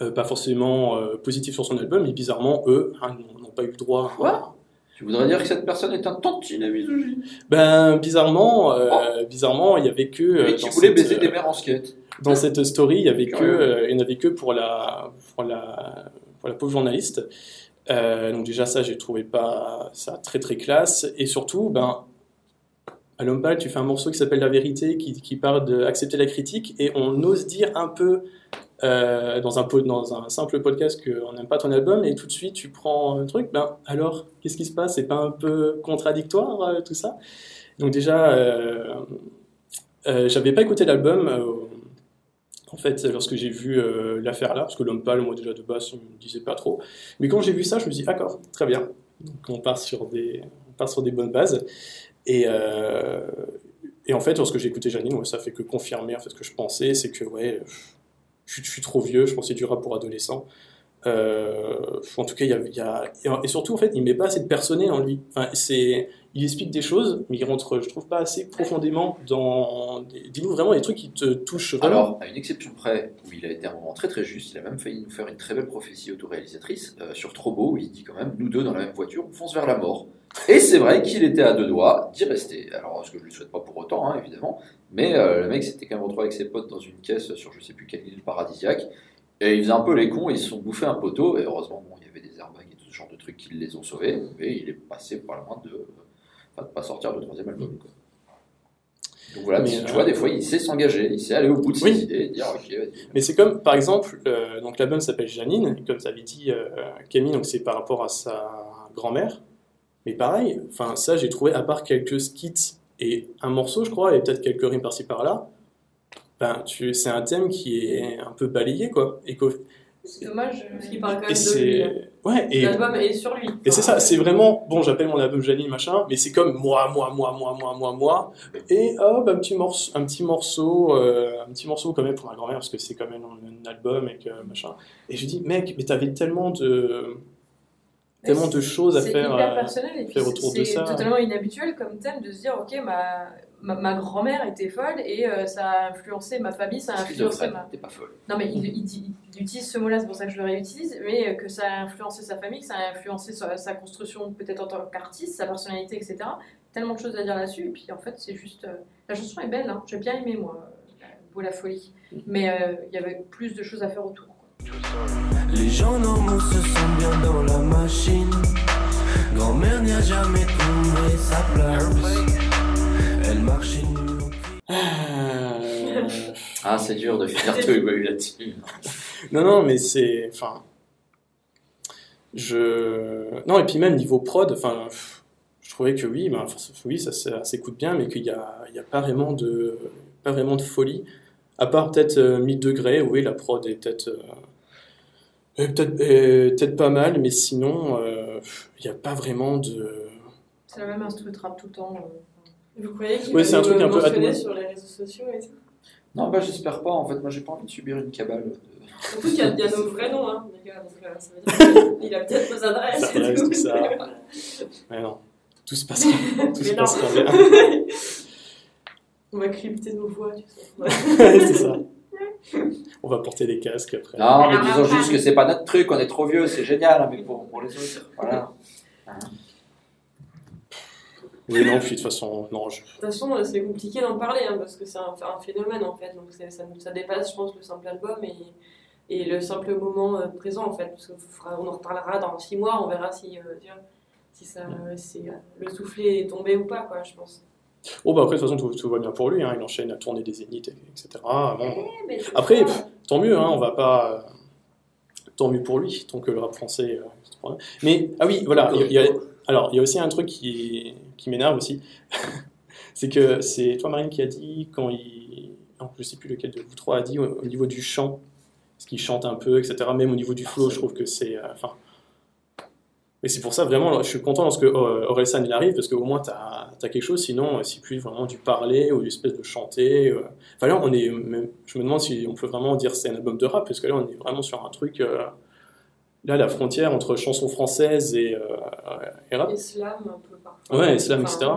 euh, 0.00 0.10
pas 0.10 0.24
forcément 0.24 0.98
positifs 1.22 1.54
sur 1.54 1.64
son 1.64 1.78
album, 1.78 2.02
mais 2.04 2.12
bizarrement, 2.12 2.64
eux 2.66 2.92
hein, 3.00 3.16
n'ont 3.40 3.50
pas 3.50 3.62
eu 3.62 3.68
le 3.68 3.76
droit. 3.76 4.12
Quoi? 4.16 4.56
Tu 4.96 5.04
voudrais 5.04 5.26
dire 5.26 5.38
que 5.38 5.46
cette 5.46 5.64
personne 5.64 5.92
est 5.92 6.06
un 6.06 6.14
tantinet 6.14 6.68
misogyne 6.70 7.22
Ben, 7.48 7.96
bizarrement, 7.98 8.72
euh, 8.72 9.24
bizarrement, 9.24 9.76
il 9.76 9.86
y 9.86 9.88
avait 9.88 10.08
que. 10.08 10.22
euh, 10.22 10.48
et 10.48 10.54
qui 10.56 10.68
voulait 10.70 10.88
cette, 10.88 10.96
baiser 10.96 11.16
euh, 11.16 11.18
des 11.20 11.28
mères 11.28 11.48
en 11.48 11.52
skate. 11.52 11.96
dans 12.22 12.34
cette 12.34 12.62
story, 12.64 12.98
il 13.00 13.04
y 13.06 13.08
avait 13.08 13.26
que, 13.26 13.86
il 13.88 13.96
n'y 13.96 14.02
avait 14.02 14.16
que 14.16 14.28
pour 14.28 14.52
la, 14.52 15.12
pour 15.34 15.44
la, 15.44 16.12
pour 16.40 16.48
la 16.48 16.54
pauvre 16.56 16.72
journaliste. 16.72 17.26
Euh, 17.90 18.32
donc 18.32 18.46
déjà 18.46 18.64
ça, 18.66 18.82
j'ai 18.82 18.96
trouvé 18.96 19.24
pas 19.24 19.90
ça 19.92 20.18
très 20.18 20.38
très 20.38 20.56
classe. 20.56 21.06
Et 21.16 21.26
surtout, 21.26 21.70
ben, 21.70 22.04
à 23.18 23.24
l'homme 23.24 23.42
tu 23.58 23.68
fais 23.68 23.78
un 23.78 23.84
morceau 23.84 24.10
qui 24.10 24.18
s'appelle 24.18 24.40
La 24.40 24.48
Vérité, 24.48 24.96
qui, 24.96 25.12
qui 25.20 25.36
parle 25.36 25.64
d'accepter 25.64 26.16
la 26.16 26.26
critique, 26.26 26.74
et 26.78 26.90
on 26.94 27.22
ose 27.22 27.46
dire 27.46 27.70
un 27.74 27.88
peu 27.88 28.22
euh, 28.82 29.40
dans, 29.40 29.58
un, 29.58 29.68
dans 29.84 30.14
un 30.14 30.28
simple 30.28 30.60
podcast 30.60 31.02
qu'on 31.04 31.32
n'aime 31.34 31.46
pas 31.46 31.58
ton 31.58 31.70
album, 31.70 32.04
et 32.04 32.14
tout 32.14 32.26
de 32.26 32.32
suite 32.32 32.54
tu 32.54 32.70
prends 32.70 33.18
un 33.18 33.26
truc, 33.26 33.50
ben 33.52 33.76
alors, 33.86 34.26
qu'est-ce 34.40 34.56
qui 34.56 34.64
se 34.64 34.72
passe? 34.72 34.94
C'est 34.94 35.06
pas 35.06 35.16
un 35.16 35.30
peu 35.30 35.80
contradictoire 35.82 36.60
euh, 36.62 36.80
tout 36.80 36.94
ça? 36.94 37.18
Donc 37.78 37.90
déjà, 37.90 38.36
J'avais 40.06 40.52
pas 40.52 40.62
écouté 40.62 40.84
l'album. 40.84 41.28
En 42.74 42.76
fait, 42.76 43.04
lorsque 43.04 43.36
j'ai 43.36 43.50
vu 43.50 43.78
euh, 43.78 44.20
l'affaire 44.20 44.52
là, 44.52 44.62
parce 44.62 44.74
que 44.74 44.82
l'homme 44.82 45.04
pâle, 45.04 45.20
moi 45.20 45.36
déjà 45.36 45.52
de 45.52 45.62
base, 45.62 45.92
il 45.92 46.00
me 46.00 46.18
disait 46.18 46.40
pas 46.40 46.56
trop. 46.56 46.80
Mais 47.20 47.28
quand 47.28 47.40
j'ai 47.40 47.52
vu 47.52 47.62
ça, 47.62 47.78
je 47.78 47.86
me 47.86 47.92
suis 47.92 48.00
dit, 48.00 48.06
d'accord, 48.06 48.40
très 48.52 48.66
bien. 48.66 48.88
Donc 49.20 49.48
on 49.48 49.60
part 49.60 49.78
sur 49.78 50.06
des, 50.06 50.42
on 50.68 50.72
part 50.72 50.88
sur 50.88 51.02
des 51.02 51.12
bonnes 51.12 51.30
bases. 51.30 51.64
Et, 52.26 52.44
euh, 52.48 53.30
et 54.06 54.12
en 54.12 54.18
fait, 54.18 54.36
lorsque 54.36 54.58
j'ai 54.58 54.68
écouté 54.68 54.90
Janine, 54.90 55.14
ouais, 55.14 55.24
ça 55.24 55.38
fait 55.38 55.52
que 55.52 55.62
confirmer 55.62 56.16
en 56.16 56.18
fait, 56.18 56.30
ce 56.30 56.34
que 56.34 56.42
je 56.42 56.52
pensais, 56.52 56.94
c'est 56.94 57.12
que 57.12 57.24
ouais, 57.24 57.60
je, 58.44 58.60
suis 58.62 58.82
trop 58.82 59.00
vieux, 59.00 59.24
je 59.26 59.34
pensais 59.34 59.54
du 59.54 59.64
rap 59.64 59.80
pour 59.80 59.94
adolescents. 59.94 60.46
Euh, 61.06 62.00
en 62.16 62.24
tout 62.24 62.34
cas, 62.34 62.44
il 62.44 62.74
y 62.74 62.80
a, 62.80 63.12
et 63.44 63.48
surtout 63.48 63.74
en 63.74 63.76
fait, 63.76 63.92
il 63.94 64.02
met 64.02 64.14
pas 64.14 64.26
assez 64.26 64.40
de 64.40 64.48
personnel 64.48 64.90
en 64.90 64.98
lui. 64.98 65.20
Enfin, 65.28 65.48
c'est, 65.52 66.08
il 66.36 66.42
explique 66.42 66.72
des 66.72 66.82
choses, 66.82 67.24
mais 67.28 67.36
il 67.36 67.44
rentre, 67.44 67.80
je 67.80 67.88
trouve 67.88 68.08
pas 68.08 68.18
assez 68.18 68.48
profondément 68.50 69.18
dans. 69.28 70.02
Dis-nous 70.30 70.50
vraiment 70.50 70.74
des 70.74 70.80
trucs 70.80 70.96
qui 70.96 71.10
te 71.10 71.32
touchent 71.32 71.76
vraiment. 71.76 71.94
Alors, 71.94 72.18
à 72.20 72.26
une 72.26 72.36
exception 72.36 72.72
près, 72.74 73.12
où 73.24 73.32
il 73.32 73.46
a 73.46 73.50
été 73.52 73.68
un 73.68 73.74
moment 73.74 73.92
très 73.92 74.08
très 74.08 74.24
juste, 74.24 74.50
il 74.52 74.58
a 74.58 74.62
même 74.62 74.78
failli 74.78 75.02
nous 75.02 75.10
faire 75.10 75.28
une 75.28 75.36
très 75.36 75.54
belle 75.54 75.68
prophétie 75.68 76.10
autoréalisatrice 76.10 76.96
euh, 77.00 77.14
sur 77.14 77.32
Trop 77.32 77.52
beau, 77.52 77.72
où 77.72 77.76
il 77.76 77.90
dit 77.92 78.02
quand 78.02 78.14
même 78.14 78.34
Nous 78.38 78.48
deux 78.48 78.64
dans 78.64 78.72
la 78.72 78.80
même 78.80 78.94
voiture, 78.94 79.24
on 79.28 79.32
fonce 79.32 79.54
vers 79.54 79.66
la 79.66 79.78
mort. 79.78 80.08
Et 80.48 80.58
c'est 80.58 80.78
vrai 80.78 81.02
qu'il 81.02 81.22
était 81.22 81.42
à 81.42 81.52
deux 81.52 81.66
doigts 81.66 82.10
d'y 82.12 82.24
rester. 82.24 82.72
Alors, 82.72 83.06
ce 83.06 83.12
que 83.12 83.18
je 83.18 83.22
ne 83.22 83.28
lui 83.28 83.34
souhaite 83.34 83.52
pas 83.52 83.60
pour 83.60 83.76
autant, 83.76 84.08
hein, 84.08 84.20
évidemment, 84.20 84.60
mais 84.92 85.14
euh, 85.14 85.42
le 85.42 85.48
mec 85.48 85.62
s'était 85.62 85.86
quand 85.86 85.94
même 85.94 86.04
retrouvé 86.04 86.24
avec 86.24 86.32
ses 86.32 86.46
potes 86.46 86.68
dans 86.68 86.80
une 86.80 86.96
caisse 86.96 87.32
sur 87.34 87.52
je 87.52 87.60
sais 87.60 87.74
plus 87.74 87.86
quelle 87.86 88.06
île 88.08 88.22
paradisiaque, 88.22 88.82
et 89.40 89.54
ils 89.54 89.62
faisaient 89.62 89.72
un 89.72 89.82
peu 89.82 89.94
les 89.94 90.08
cons, 90.08 90.30
ils 90.30 90.38
se 90.38 90.48
sont 90.48 90.58
bouffés 90.58 90.86
un 90.86 90.94
poteau, 90.94 91.38
et 91.38 91.44
heureusement, 91.44 91.84
bon, 91.88 91.94
il 92.00 92.06
y 92.08 92.10
avait 92.10 92.26
des 92.26 92.38
airbags 92.38 92.66
et 92.72 92.76
tout 92.76 92.86
ce 92.90 92.92
genre 92.92 93.08
de 93.08 93.16
trucs 93.16 93.36
qui 93.36 93.54
les 93.54 93.76
ont 93.76 93.84
sauvés, 93.84 94.20
mais 94.36 94.56
il 94.56 94.68
est 94.68 94.72
passé 94.72 95.20
par 95.22 95.36
la 95.36 95.42
main 95.42 95.60
de 95.64 95.86
enfin, 96.56 96.66
de 96.66 96.72
pas 96.72 96.82
sortir 96.82 97.12
le 97.14 97.20
troisième 97.20 97.48
album. 97.48 97.76
quoi. 97.78 97.90
Donc 99.34 99.44
voilà, 99.44 99.60
Mais, 99.60 99.70
tu 99.70 99.78
euh, 99.84 99.92
vois, 99.92 100.04
des 100.04 100.14
fois, 100.14 100.28
il 100.28 100.42
sait 100.42 100.58
s'engager, 100.60 101.08
il 101.12 101.18
sait 101.18 101.34
aller 101.34 101.48
au 101.48 101.56
bout 101.56 101.72
de 101.72 101.76
ses 101.76 101.84
Oui. 101.84 101.98
idées 102.02 102.14
et 102.24 102.28
dire 102.28 102.46
ok, 102.54 102.70
vas-y. 102.70 102.90
Mais 103.14 103.20
c'est 103.20 103.34
comme, 103.34 103.62
par 103.62 103.74
exemple, 103.74 104.20
euh, 104.28 104.60
donc 104.60 104.78
l'album 104.78 105.00
s'appelle 105.00 105.26
Janine, 105.28 105.76
et 105.76 105.84
comme 105.84 105.96
tu 105.96 106.06
avais 106.06 106.22
dit, 106.22 106.50
euh, 106.52 106.68
Camille, 107.10 107.32
donc 107.32 107.44
c'est 107.44 107.60
par 107.60 107.74
rapport 107.74 108.04
à 108.04 108.08
sa 108.08 108.88
grand-mère. 108.94 109.42
Mais 110.06 110.12
pareil, 110.12 110.60
enfin 110.68 110.96
ça 110.96 111.16
j'ai 111.16 111.30
trouvé, 111.30 111.52
à 111.52 111.62
part 111.62 111.82
quelques 111.82 112.20
skits 112.20 112.76
et 113.00 113.26
un 113.40 113.50
morceau, 113.50 113.84
je 113.84 113.90
crois, 113.90 114.14
et 114.14 114.22
peut-être 114.22 114.42
quelques 114.42 114.68
rimes 114.70 114.82
par-ci 114.82 115.04
par-là, 115.04 115.48
ben, 116.38 116.62
c'est 116.66 117.08
un 117.08 117.22
thème 117.22 117.48
qui 117.48 117.86
est 117.86 118.18
un 118.18 118.32
peu 118.32 118.46
balayé, 118.46 118.90
quoi. 118.90 119.20
Et, 119.26 119.36
C'est 120.04 120.26
dommage. 120.26 120.66
Parce 120.70 120.88
qu'il 120.88 121.00
parle 121.00 121.14
quand 121.14 121.22
et 121.22 121.24
même 121.24 121.30
de 121.32 121.34
c'est... 121.34 121.64
lui. 121.64 121.84
Ouais, 122.24 122.48
et... 122.50 122.62
L'album 122.62 122.94
est 122.94 123.12
sur 123.12 123.34
lui. 123.34 123.48
Et 123.64 123.70
c'est 123.70 123.82
ça, 123.82 124.00
c'est 124.00 124.16
vraiment, 124.16 124.66
bon, 124.68 124.82
j'appelle 124.82 125.08
mon 125.08 125.18
album 125.18 125.40
Janine, 125.40 125.68
machin, 125.68 126.06
mais 126.08 126.16
c'est 126.16 126.32
comme 126.32 126.54
moi, 126.58 126.90
moi, 126.92 127.10
moi, 127.14 127.34
moi, 127.38 127.56
moi, 127.58 127.74
moi, 127.74 127.92
moi, 127.92 128.32
et 128.68 128.96
hop, 128.98 129.28
un 129.28 129.36
petit 129.36 129.56
morceau, 129.56 129.92
un 129.94 130.04
petit 130.04 130.22
morceau, 130.22 130.96
euh, 130.96 131.42
un 131.46 131.52
petit 131.52 131.66
morceau 131.66 131.92
quand 131.92 132.02
même 132.02 132.14
pour 132.14 132.28
ma 132.28 132.34
grand-mère, 132.36 132.56
parce 132.56 132.68
que 132.68 132.78
c'est 132.78 132.94
quand 132.94 133.08
même 133.08 133.22
un, 133.24 133.68
album 133.68 134.08
et 134.08 134.18
que 134.18 134.30
machin. 134.46 134.74
Et 135.08 135.16
je 135.16 135.26
dis, 135.26 135.40
mec, 135.40 135.74
mais 135.76 135.84
t'avais 135.84 136.12
tellement 136.12 136.50
de, 136.50 137.16
tellement 138.22 138.48
de 138.48 138.60
choses 138.60 138.96
à 138.96 139.02
C'est 139.02 139.12
faire, 139.12 139.34
euh, 139.34 139.54
personnel 139.54 139.92
et 139.96 140.04
puis 140.04 140.14
faire 140.14 140.26
autour 140.26 140.52
de 140.52 140.64
c'est 140.64 140.74
ça. 140.74 140.82
totalement 140.82 141.16
inhabituel 141.16 141.74
comme 141.76 141.98
thème 141.98 142.20
de 142.20 142.30
se 142.32 142.40
dire 142.40 142.56
ok 142.60 142.84
ma, 142.84 143.28
ma, 143.64 143.74
ma 143.74 143.94
grand-mère 143.94 144.46
était 144.46 144.68
folle 144.68 145.00
et 145.04 145.26
euh, 145.26 145.46
ça 145.46 145.68
a 145.70 145.90
influencé 145.90 146.38
ma 146.38 146.52
famille, 146.52 146.80
ça 146.80 146.94
a 146.94 147.00
influencé 147.02 147.48
ma... 147.48 147.66
t'es 147.70 147.78
pas 147.78 147.88
folle. 147.88 148.12
Non 148.28 148.36
mais 148.38 148.50
il, 148.52 148.64
il 148.66 148.84
dit- 148.84 149.12
il 149.34 149.42
utilise 149.42 149.68
ce 149.70 149.78
mot-là, 149.78 149.98
c'est 149.98 150.06
pour 150.06 150.14
ça 150.14 150.26
que 150.26 150.32
je 150.32 150.38
le 150.38 150.44
réutilise, 150.44 150.96
mais 151.04 151.28
euh, 151.30 151.34
que 151.34 151.48
ça 151.48 151.62
a 151.66 151.80
influencé 151.82 152.22
sa 152.22 152.36
famille, 152.36 152.60
que 152.60 152.66
ça 152.66 152.74
a 152.76 152.90
influencé 152.96 153.32
sa, 153.32 153.56
sa 153.56 153.74
construction 153.74 154.32
peut-être 154.32 154.60
en 154.62 154.66
tant 154.68 154.84
qu'artiste, 154.92 155.34
sa 155.36 155.46
personnalité, 155.46 155.96
etc. 155.96 156.18
Tellement 156.72 156.94
de 156.94 157.00
choses 157.00 157.16
à 157.16 157.22
dire 157.24 157.34
là-dessus 157.34 157.66
et 157.68 157.70
puis 157.70 157.86
en 157.92 157.98
fait 157.98 158.14
c'est 158.18 158.34
juste... 158.36 158.64
euh, 158.64 158.74
La 159.08 159.14
chanson 159.14 159.40
est 159.40 159.48
belle, 159.48 159.68
hein. 159.70 159.82
j'ai 159.86 159.96
bien 159.98 160.14
aimé 160.20 160.36
moi, 160.36 160.70
Beau 161.32 161.40
la 161.40 161.50
folie, 161.50 161.92
mais 162.28 162.48
euh, 162.48 162.76
il 162.88 162.94
y 162.94 162.98
avait 162.98 163.24
plus 163.30 163.54
de 163.56 163.62
choses 163.64 163.82
à 163.82 163.88
faire 163.88 164.06
autour. 164.06 164.26
Les 165.52 165.68
gens 165.68 165.98
normaux 165.98 166.38
se 166.38 166.54
sentent 166.60 166.96
bien 166.98 167.10
dans 167.24 167.42
la 167.42 167.58
machine. 167.58 168.30
Grand-mère 169.34 169.82
n'y 169.82 169.90
a 169.92 170.00
jamais 170.00 170.46
trouvé 170.46 171.16
sa 171.16 171.40
place. 171.54 172.33
Ah, 176.64 176.78
c'est 176.78 176.94
dur 176.94 177.18
de 177.18 177.26
finir 177.26 177.58
tout 177.58 177.70
égoïste 177.70 178.04
là-dessus. 178.10 178.54
Non, 179.32 179.44
non, 179.44 179.62
mais 179.62 179.76
c'est. 179.78 180.28
Enfin. 180.32 180.62
Je. 182.32 183.46
Non, 183.46 183.58
et 183.58 183.64
puis 183.66 183.78
même 183.78 183.96
niveau 183.96 184.18
prod, 184.20 184.50
enfin. 184.52 184.88
Je 185.60 185.70
trouvais 185.70 185.94
que 185.94 186.06
oui, 186.06 186.28
ben, 186.28 186.46
oui 186.84 186.98
ça, 187.00 187.10
ça 187.10 187.42
s'écoute 187.44 187.76
bien, 187.76 187.94
mais 187.94 188.06
qu'il 188.06 188.22
n'y 188.22 188.30
a, 188.30 188.64
il 188.68 188.76
y 188.76 188.78
a 188.78 188.84
pas, 188.84 189.00
vraiment 189.00 189.32
de, 189.32 189.76
pas 190.22 190.30
vraiment 190.30 190.54
de 190.56 190.62
folie. 190.62 191.04
À 191.58 191.66
part 191.66 191.90
peut-être 191.90 192.18
euh, 192.18 192.38
1000 192.38 192.60
degrés, 192.60 193.00
oui, 193.00 193.22
la 193.22 193.32
prod 193.32 193.64
est 193.66 193.74
peut-être. 193.76 194.08
euh, 195.58 195.66
peut-être 195.68 195.96
peut-être 195.96 196.76
pas 196.76 196.90
mal, 196.90 197.20
mais 197.20 197.30
sinon, 197.30 197.98
euh, 197.98 198.40
il 198.78 198.86
n'y 198.86 198.90
a 198.90 198.94
pas 198.94 199.14
vraiment 199.14 199.56
de. 199.58 200.08
C'est 200.66 200.80
la 200.80 200.86
même 200.86 201.02
instru 201.02 201.30
trap 201.32 201.56
tout 201.60 201.66
le 201.66 201.72
temps. 201.72 202.10
Vous 202.76 202.94
croyez 202.94 203.18
qu'il 203.18 203.32
va 203.34 203.44
c'est 203.44 203.54
un 203.54 203.58
nous 203.58 203.64
truc 203.64 203.80
un 203.80 203.88
peu 203.88 204.00
sur 204.34 204.54
les 204.54 204.66
réseaux 204.66 204.86
sociaux 204.86 205.26
et 205.32 205.38
tout 205.40 205.48
Non, 206.14 206.28
bah 206.30 206.40
j'espère 206.40 206.82
pas. 206.82 206.90
En 206.90 207.06
fait, 207.06 207.16
moi, 207.20 207.30
j'ai 207.30 207.40
pas 207.40 207.52
envie 207.52 207.66
de 207.66 207.70
subir 207.70 207.96
une 207.98 208.10
cabale. 208.10 208.44
de- 208.50 208.56
Surtout 209.00 209.28
qu'il 209.28 209.36
y, 209.38 209.42
a- 209.42 209.48
il 209.48 209.58
y 209.58 209.62
a 209.62 209.70
nos 209.70 209.88
vrais 209.90 210.10
noms, 210.10 210.28
hein, 210.28 210.46
les 210.52 210.70
gars. 210.70 210.80
Donc, 210.80 210.92
euh, 211.02 211.08
ça 211.18 211.30
veut 211.34 211.72
dire 211.72 211.98
qu'il 212.00 212.14
a 212.14 212.20
peut-être 212.24 212.50
nos 212.50 212.64
adresses 212.64 213.00
Ça 213.00 213.30
et 213.30 213.34
tout. 213.34 213.44
tout 213.48 213.52
ça. 213.52 213.74
Mais 214.90 215.00
non, 215.02 215.18
tout 215.66 215.74
se 215.74 215.84
passera, 215.86 216.10
tout 216.48 216.54
se 216.54 216.62
Mais 216.64 216.70
non. 216.70 216.76
passera 216.76 217.12
bien. 217.12 217.24
On 219.32 219.38
va 219.38 219.48
crypter 219.48 219.92
nos 219.94 220.06
voix, 220.08 220.32
tu 220.32 220.42
sais. 220.46 220.70
Ouais, 220.78 221.40
c'est 221.40 221.54
ça. 221.54 221.76
On 223.02 223.08
va 223.08 223.18
porter 223.18 223.46
des 223.46 223.58
casques 223.58 223.94
après. 223.94 224.16
Non, 224.18 224.48
mais 224.50 224.58
disons 224.60 224.84
juste 224.84 225.10
que 225.10 225.18
c'est 225.18 225.32
pas 225.34 225.44
notre 225.46 225.64
truc, 225.64 225.90
on 225.90 225.98
est 225.98 226.06
trop 226.06 226.26
vieux, 226.26 226.46
c'est 226.46 226.62
génial, 226.64 227.08
mais 227.10 227.22
pour, 227.22 227.46
pour 227.48 227.62
les 227.62 227.68
autres, 227.70 228.10
voilà. 228.16 228.52
Oui, 231.48 231.64
non, 231.64 231.78
puis 231.78 231.90
de 231.90 231.94
toute 231.96 232.02
façon, 232.02 232.48
non, 232.50 232.68
je... 232.70 232.80
De 232.80 232.86
toute 232.86 233.00
façon, 233.00 233.44
c'est 233.44 233.62
compliqué 233.62 234.00
d'en 234.00 234.18
parler 234.18 234.40
hein, 234.48 234.56
parce 234.58 234.76
que 234.76 234.84
c'est 234.86 234.98
un, 234.98 235.14
un 235.22 235.38
phénomène 235.40 235.84
en 235.84 235.94
fait. 235.94 236.14
Donc 236.14 236.32
ça, 236.32 236.48
ça 236.50 236.90
dépasse, 236.90 237.32
je 237.32 237.36
pense, 237.36 237.54
le 237.54 237.62
simple 237.62 237.86
album 237.88 238.16
et, 238.22 238.34
et 239.10 239.24
le 239.24 239.40
simple 239.40 239.74
moment 239.76 240.18
euh, 240.18 240.28
présent 240.28 240.66
en 240.66 240.72
fait. 240.72 240.88
Parce 240.88 241.06
qu'on 241.08 241.66
en 241.66 241.72
reparlera 241.72 242.18
dans 242.18 242.38
six 242.38 242.56
mois, 242.56 242.82
on 242.82 242.88
verra 242.88 243.12
si, 243.12 243.38
euh, 243.38 243.42
si 244.32 244.44
ça, 244.46 244.62
si, 244.96 245.28
euh, 245.28 245.32
le 245.58 245.70
soufflet 245.70 246.20
est 246.20 246.26
tombé 246.28 246.56
ou 246.56 246.64
pas, 246.66 246.82
quoi, 246.82 247.02
je 247.02 247.14
pense. 247.14 247.44
Oh, 248.06 248.14
bah 248.14 248.22
après, 248.22 248.36
de 248.36 248.40
toute 248.40 248.48
façon, 248.50 248.68
tout, 248.70 248.74
tout 248.74 248.88
va 248.88 248.98
bien 248.98 249.10
pour 249.12 249.28
lui. 249.28 249.42
Hein. 249.42 249.52
Il 249.56 249.62
enchaîne 249.62 249.90
à 249.90 249.96
tourner 249.96 250.22
des 250.22 250.32
zéniths, 250.32 250.68
etc. 250.68 251.08
Bon. 251.22 251.58
c'est 252.08 252.34
Après, 252.34 252.66
ça. 252.66 252.88
tant 253.06 253.18
mieux, 253.18 253.36
hein, 253.36 253.50
on 253.50 253.58
va 253.58 253.72
pas. 253.72 254.24
Tant 255.36 255.48
mieux 255.50 255.62
pour 255.62 255.80
lui, 255.80 256.06
tant 256.10 256.20
que 256.20 256.30
le 256.30 256.38
rap 256.40 256.54
français. 256.54 257.00
euh. 257.44 257.48
Mais, 257.82 258.10
ah 258.20 258.26
oui, 258.26 258.42
voilà. 258.46 258.70
il 258.74 258.92
y 258.92 258.98
a- 258.98 259.06
alors, 259.46 259.68
il 259.72 259.76
y 259.76 259.78
a 259.78 259.82
aussi 259.82 259.98
un 259.98 260.08
truc 260.08 260.26
qui, 260.26 260.94
qui 261.16 261.28
m'énerve 261.30 261.56
aussi. 261.56 261.80
c'est 262.94 263.08
que 263.08 263.40
c'est 263.40 263.76
toi, 263.78 263.90
Marine, 263.90 264.08
qui 264.10 264.22
a 264.22 264.26
dit, 264.26 264.68
quand 264.72 264.88
il. 264.90 265.50
Non, 265.80 265.90
je 265.98 266.02
sais 266.04 266.16
plus 266.16 266.28
lequel 266.30 266.52
de 266.52 266.60
vous 266.62 266.74
trois 266.76 266.98
a 266.98 267.02
dit, 267.02 267.18
au, 267.18 267.24
au 267.40 267.44
niveau 267.46 267.66
du 267.66 267.82
chant, 267.82 268.20
parce 268.76 268.86
qu'il 268.86 268.98
chante 268.98 269.24
un 269.24 269.34
peu, 269.34 269.58
etc. 269.58 269.90
Même 269.94 270.12
au 270.12 270.16
niveau 270.16 270.34
du 270.34 270.44
flow, 270.44 270.70
je 270.70 270.76
trouve 270.78 270.92
que 270.94 271.04
c'est. 271.04 271.36
euh, 271.36 271.42
Enfin. 271.52 271.72
Mais 273.24 273.30
c'est 273.30 273.40
pour 273.40 273.54
ça, 273.54 273.64
vraiment, 273.64 274.02
je 274.02 274.08
suis 274.10 274.20
content 274.20 274.42
lorsque 274.42 274.64
euh, 274.64 275.06
Orelsan 275.08 275.42
il 275.46 275.52
arrive, 275.54 275.72
parce 275.72 275.88
qu'au 275.88 276.04
moins, 276.04 276.20
tu 276.20 276.28
as, 276.30 276.68
quelque 276.90 277.00
chose, 277.00 277.24
sinon, 277.24 277.58
euh, 277.60 277.62
c'est 277.62 277.80
plus 277.80 277.98
vraiment 277.98 278.26
du 278.26 278.36
parler 278.36 278.92
ou 278.92 279.00
une 279.00 279.06
espèce 279.06 279.32
de 279.34 279.42
chanter. 279.42 280.10
euh. 280.10 280.20
Enfin 280.56 280.66
là, 280.66 280.78
on 280.84 280.92
est, 280.92 281.08
même- 281.08 281.48
je 281.64 281.78
me 281.78 281.84
demande 281.84 282.00
si 282.00 282.26
on 282.28 282.34
peut 282.34 282.46
vraiment 282.48 282.76
dire 282.76 282.90
que 282.90 282.98
c'est 282.98 283.08
un 283.08 283.14
album 283.14 283.38
de 283.38 283.46
rap, 283.46 283.64
parce 283.66 283.80
que 283.80 283.86
là, 283.86 283.96
on 283.96 284.06
est 284.06 284.14
vraiment 284.16 284.42
sur 284.42 284.62
un 284.62 284.68
truc. 284.68 285.00
euh, 285.00 285.24
là, 286.26 286.36
la 286.36 286.48
frontière 286.48 286.92
entre 286.92 287.16
chanson 287.16 287.48
française 287.48 288.14
et, 288.14 288.36
et 289.30 289.36
rap. 289.36 289.50
Islam, 289.52 289.94
un 290.06 290.18
peu 290.28 290.36
parfois. 290.36 290.78
Ouais, 290.78 290.96
islam, 290.96 291.22
Enfin, 291.24 291.34
etc. 291.34 291.50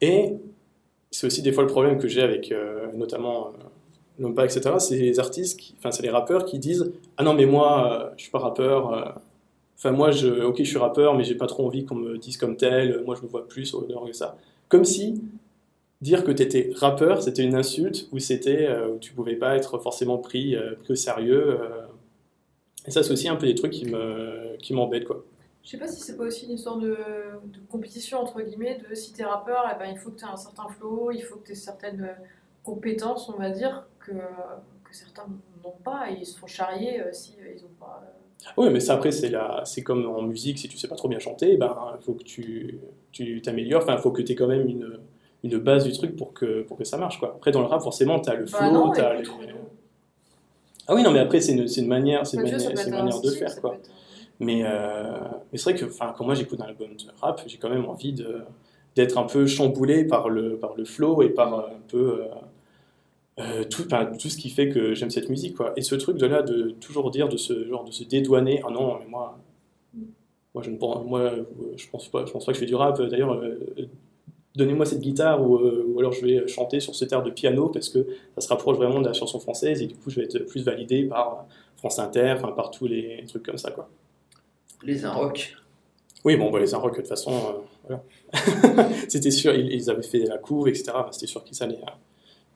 Et 0.00 0.36
c'est 1.10 1.26
aussi 1.26 1.42
des 1.42 1.52
fois 1.52 1.64
le 1.64 1.68
problème 1.68 1.98
que 1.98 2.08
j'ai 2.08 2.22
avec 2.22 2.50
notamment 2.94 3.52
Lompa, 4.18 4.46
etc. 4.46 4.70
C'est 4.78 4.96
les 4.96 5.20
artistes, 5.20 5.60
qui- 5.60 5.74
enfin 5.78 5.90
c'est 5.90 6.02
les 6.02 6.08
rappeurs 6.10 6.46
qui 6.46 6.58
disent 6.58 6.90
Ah 7.18 7.24
non, 7.24 7.34
mais 7.34 7.44
moi, 7.44 8.10
je 8.16 8.22
suis 8.22 8.30
pas 8.32 8.38
rappeur. 8.38 9.20
Euh, 9.84 9.88
Enfin, 9.88 9.90
moi, 9.92 10.10
ok, 10.10 10.58
je 10.58 10.64
suis 10.64 10.78
rappeur, 10.78 11.14
mais 11.14 11.24
j'ai 11.24 11.34
pas 11.34 11.46
trop 11.46 11.66
envie 11.66 11.84
qu'on 11.84 11.94
me 11.94 12.18
dise 12.18 12.36
comme 12.36 12.56
tel. 12.56 13.02
Moi, 13.04 13.16
je 13.16 13.22
me 13.22 13.28
vois 13.28 13.48
plus 13.48 13.74
au 13.74 13.84
dehors 13.84 14.06
que 14.06 14.12
ça. 14.12 14.36
Comme 14.68 14.84
si 14.84 15.22
dire 16.00 16.24
que 16.24 16.30
tu 16.30 16.42
étais 16.42 16.70
rappeur, 16.76 17.22
c'était 17.22 17.44
une 17.44 17.54
insulte, 17.54 18.08
ou 18.12 18.18
c'était 18.18 18.66
euh, 18.66 18.96
tu 19.00 19.12
pouvais 19.12 19.36
pas 19.36 19.56
être 19.56 19.78
forcément 19.78 20.18
pris, 20.18 20.56
euh, 20.56 20.74
au 20.88 20.94
sérieux. 20.94 21.60
euh. 21.60 21.86
Et 22.86 22.90
ça, 22.90 23.02
c'est 23.02 23.12
aussi 23.12 23.28
un 23.28 23.36
peu 23.36 23.46
des 23.46 23.54
trucs 23.54 23.72
qui 23.72 23.86
me 23.86 24.56
qui 24.58 24.72
m'embêtent, 24.72 25.04
quoi. 25.04 25.24
Je 25.62 25.70
sais 25.70 25.78
pas 25.78 25.86
si 25.86 26.00
c'est 26.00 26.16
pas 26.16 26.24
aussi 26.24 26.46
une 26.46 26.52
histoire 26.52 26.78
de, 26.78 26.96
compétition 27.68 28.18
entre 28.18 28.40
guillemets, 28.40 28.78
de 28.88 28.94
si 28.94 29.12
t'es 29.12 29.24
rappeur, 29.24 29.64
eh 29.72 29.78
ben, 29.78 29.90
il 29.90 29.98
faut 29.98 30.10
que 30.10 30.18
tu 30.18 30.24
aies 30.24 30.28
un 30.28 30.36
certain 30.36 30.68
flow, 30.68 31.10
il 31.10 31.20
faut 31.20 31.36
que 31.36 31.46
tu 31.46 31.52
aies 31.52 31.56
certaines 31.56 32.02
euh, 32.02 32.24
compétences, 32.64 33.28
on 33.28 33.38
va 33.38 33.50
dire, 33.50 33.86
que, 33.98 34.12
que 34.12 34.94
certains 34.94 35.26
n'ont 35.62 35.76
pas 35.84 36.10
et 36.10 36.14
ils 36.14 36.26
se 36.26 36.38
font 36.38 36.46
charrier 36.46 37.00
euh, 37.00 37.12
si 37.12 37.34
euh, 37.40 37.52
ils 37.54 37.64
ont 37.64 37.74
pas. 37.78 38.02
Oui, 38.56 38.68
mais 38.70 38.80
ça 38.80 38.94
après, 38.94 39.12
c'est 39.12 39.28
la... 39.28 39.62
c'est 39.64 39.82
comme 39.82 40.06
en 40.06 40.22
musique, 40.22 40.58
si 40.58 40.68
tu 40.68 40.76
sais 40.78 40.88
pas 40.88 40.96
trop 40.96 41.08
bien 41.08 41.18
chanter, 41.18 41.56
ben, 41.56 41.74
il 41.98 42.04
faut 42.04 42.14
que 42.14 42.24
tu 42.24 42.78
tu 43.12 43.42
t'améliores, 43.42 43.82
enfin, 43.82 43.96
il 43.96 44.00
faut 44.00 44.10
que 44.10 44.22
tu 44.22 44.32
aies 44.32 44.34
quand 44.34 44.46
même 44.46 44.68
une, 44.68 44.98
une 45.42 45.58
base 45.58 45.84
du 45.84 45.92
truc 45.92 46.16
pour 46.16 46.32
que, 46.32 46.62
pour 46.62 46.76
que 46.76 46.84
ça 46.84 46.96
marche. 46.96 47.18
Quoi. 47.18 47.34
Après, 47.36 47.50
dans 47.50 47.60
le 47.60 47.66
rap, 47.66 47.82
forcément, 47.82 48.20
tu 48.20 48.30
as 48.30 48.34
le 48.34 48.44
Bah 48.44 48.58
flow, 48.58 48.92
as 48.92 49.20
écoute, 49.20 49.34
Ah 50.86 50.94
oui, 50.94 51.02
non, 51.02 51.10
mais 51.10 51.18
après, 51.20 51.40
c'est 51.40 51.52
une, 51.52 51.66
c'est 51.68 51.80
une 51.80 51.88
manière, 51.88 52.26
c'est 52.26 52.36
une 52.36 52.46
ça 52.46 52.52
manière, 52.52 52.78
c'est 52.78 52.88
une 52.88 52.94
manière 52.94 53.20
de 53.20 53.30
faire. 53.30 53.60
Quoi. 53.60 53.74
être 53.74 53.90
Mais, 54.40 54.62
euh, 54.64 55.18
mais 55.52 55.58
c'est 55.58 55.70
vrai 55.70 55.78
que 55.78 55.84
enfin, 55.84 56.14
quand 56.16 56.24
moi 56.24 56.34
j'écoute 56.34 56.60
un 56.60 56.64
album 56.64 56.88
de 56.88 57.20
rap, 57.20 57.42
j'ai 57.46 57.58
quand 57.58 57.68
même 57.68 57.84
envie 57.84 58.14
de, 58.14 58.38
d'être 58.96 59.18
un 59.18 59.24
peu 59.24 59.46
chamboulé 59.46 60.04
par 60.04 60.30
le, 60.30 60.56
par 60.56 60.74
le 60.76 60.84
flow 60.84 61.22
et 61.22 61.28
par 61.28 61.54
euh, 61.54 61.66
un 61.68 61.80
peu 61.88 62.22
euh, 62.22 62.28
euh, 63.40 63.64
tout, 63.64 63.84
tout 64.18 64.28
ce 64.28 64.36
qui 64.36 64.50
fait 64.50 64.68
que 64.68 64.94
j'aime 64.94 65.10
cette 65.10 65.28
musique. 65.28 65.56
Quoi. 65.56 65.72
Et 65.76 65.82
ce 65.82 65.94
truc 65.94 66.16
de 66.16 66.26
là, 66.26 66.42
de 66.42 66.70
toujours 66.80 67.10
dire, 67.10 67.28
de 67.28 67.36
se, 67.36 67.66
genre, 67.68 67.84
de 67.84 67.90
se 67.90 68.04
dédouaner, 68.04 68.62
ah 68.66 68.70
non, 68.70 68.98
mais 68.98 69.06
moi, 69.06 69.38
moi, 70.54 70.62
je 70.62 70.70
ne 70.70 70.76
pense, 70.76 71.04
moi, 71.04 71.32
je 71.76 71.88
pense 71.88 72.08
pas, 72.08 72.26
je 72.26 72.32
pense 72.32 72.44
pas 72.44 72.52
que 72.52 72.56
je 72.58 72.60
fais 72.60 72.66
du 72.66 72.74
rap. 72.74 73.00
D'ailleurs, 73.00 73.32
euh, 73.34 73.58
donnez-moi 74.56 74.84
cette 74.84 75.00
guitare 75.00 75.42
ou, 75.42 75.56
euh, 75.56 75.86
ou 75.88 76.00
alors 76.00 76.12
je 76.12 76.24
vais 76.24 76.48
chanter 76.48 76.80
sur 76.80 76.94
cet 76.94 77.12
air 77.12 77.22
de 77.22 77.30
piano 77.30 77.68
parce 77.68 77.88
que 77.88 78.06
ça 78.34 78.40
se 78.40 78.48
rapproche 78.48 78.76
vraiment 78.76 79.00
de 79.00 79.06
la 79.06 79.12
chanson 79.12 79.38
française 79.38 79.80
et 79.80 79.86
du 79.86 79.94
coup 79.94 80.10
je 80.10 80.16
vais 80.16 80.24
être 80.24 80.40
plus 80.40 80.64
validé 80.64 81.04
par 81.04 81.46
France 81.76 82.00
Inter, 82.00 82.34
enfin, 82.36 82.52
par 82.52 82.70
tous 82.72 82.86
les 82.86 83.24
trucs 83.28 83.44
comme 83.44 83.58
ça. 83.58 83.70
Quoi. 83.70 83.88
Les 84.82 85.04
un 85.04 85.12
rock. 85.12 85.54
Oui, 86.24 86.36
bon, 86.36 86.50
bah, 86.50 86.58
les 86.58 86.74
Inrocks, 86.74 86.92
de 86.92 86.98
toute 86.98 87.08
façon, 87.08 87.32
voilà. 87.86 88.02
c'était 89.08 89.30
sûr, 89.30 89.54
ils, 89.54 89.72
ils 89.72 89.88
avaient 89.88 90.02
fait 90.02 90.24
la 90.26 90.36
couve, 90.36 90.68
etc. 90.68 90.92
C'était 91.12 91.26
sûr 91.26 91.42
qu'ils 91.44 91.62
allaient, 91.62 91.80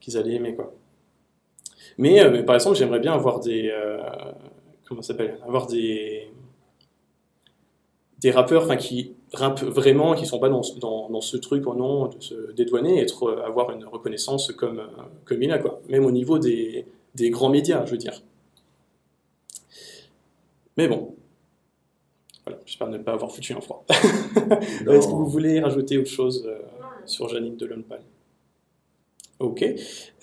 qu'ils 0.01 0.17
allaient 0.17 0.35
aimer, 0.35 0.55
quoi. 0.55 0.73
Mais, 1.99 2.21
euh, 2.21 2.31
mais 2.31 2.43
par 2.43 2.55
exemple, 2.57 2.77
j'aimerais 2.77 3.01
bien 3.01 3.13
avoir 3.13 3.41
des. 3.41 3.71
euh, 3.73 3.99
comment 4.87 5.03
ça 5.03 5.09
s'appelle 5.09 5.39
Avoir 5.47 5.67
des. 5.67 6.29
Des 8.21 8.31
rappeurs 8.31 8.65
enfin, 8.65 8.77
qui 8.77 9.13
rappent 9.35 9.63
vraiment, 9.63 10.15
qui 10.15 10.25
sont 10.25 10.39
pas 10.39 10.49
dans, 10.49 10.63
ce- 10.63 10.79
dans, 10.79 11.11
dans 11.11 11.21
ce 11.21 11.37
truc 11.37 11.67
au 11.67 11.75
nom 11.75 12.07
de 12.09 12.21
se 12.23 12.53
dédouaner, 12.53 13.01
être, 13.01 13.25
euh, 13.25 13.45
avoir 13.45 13.71
une 13.71 13.85
reconnaissance 13.85 14.51
comme, 14.53 14.83
comme 15.27 15.43
il 15.43 15.51
a, 15.53 15.59
quoi. 15.59 15.81
Même 15.91 16.07
au 16.07 16.11
niveau 16.11 16.39
des, 16.39 16.87
des 17.15 17.29
grands 17.31 17.51
médias, 17.51 17.85
je 17.85 17.91
veux 17.91 17.99
dire. 17.99 18.23
Mais 20.77 20.89
bon. 20.89 21.15
Voilà, 22.47 22.61
j'espère 22.67 22.89
ne 22.89 22.99
pas 22.99 23.13
avoir 23.13 23.31
foutu 23.33 23.53
un 23.55 23.61
froid. 23.61 23.85
Est-ce 23.91 25.07
que 25.07 25.13
vous 25.13 25.27
voulez 25.27 25.61
rajouter 25.61 25.99
autre 25.99 26.11
chose 26.11 26.45
euh, 26.47 26.59
sur 27.07 27.29
Janine 27.29 27.57
de 27.57 27.67
Longpal 27.67 28.01
Ok. 29.45 29.65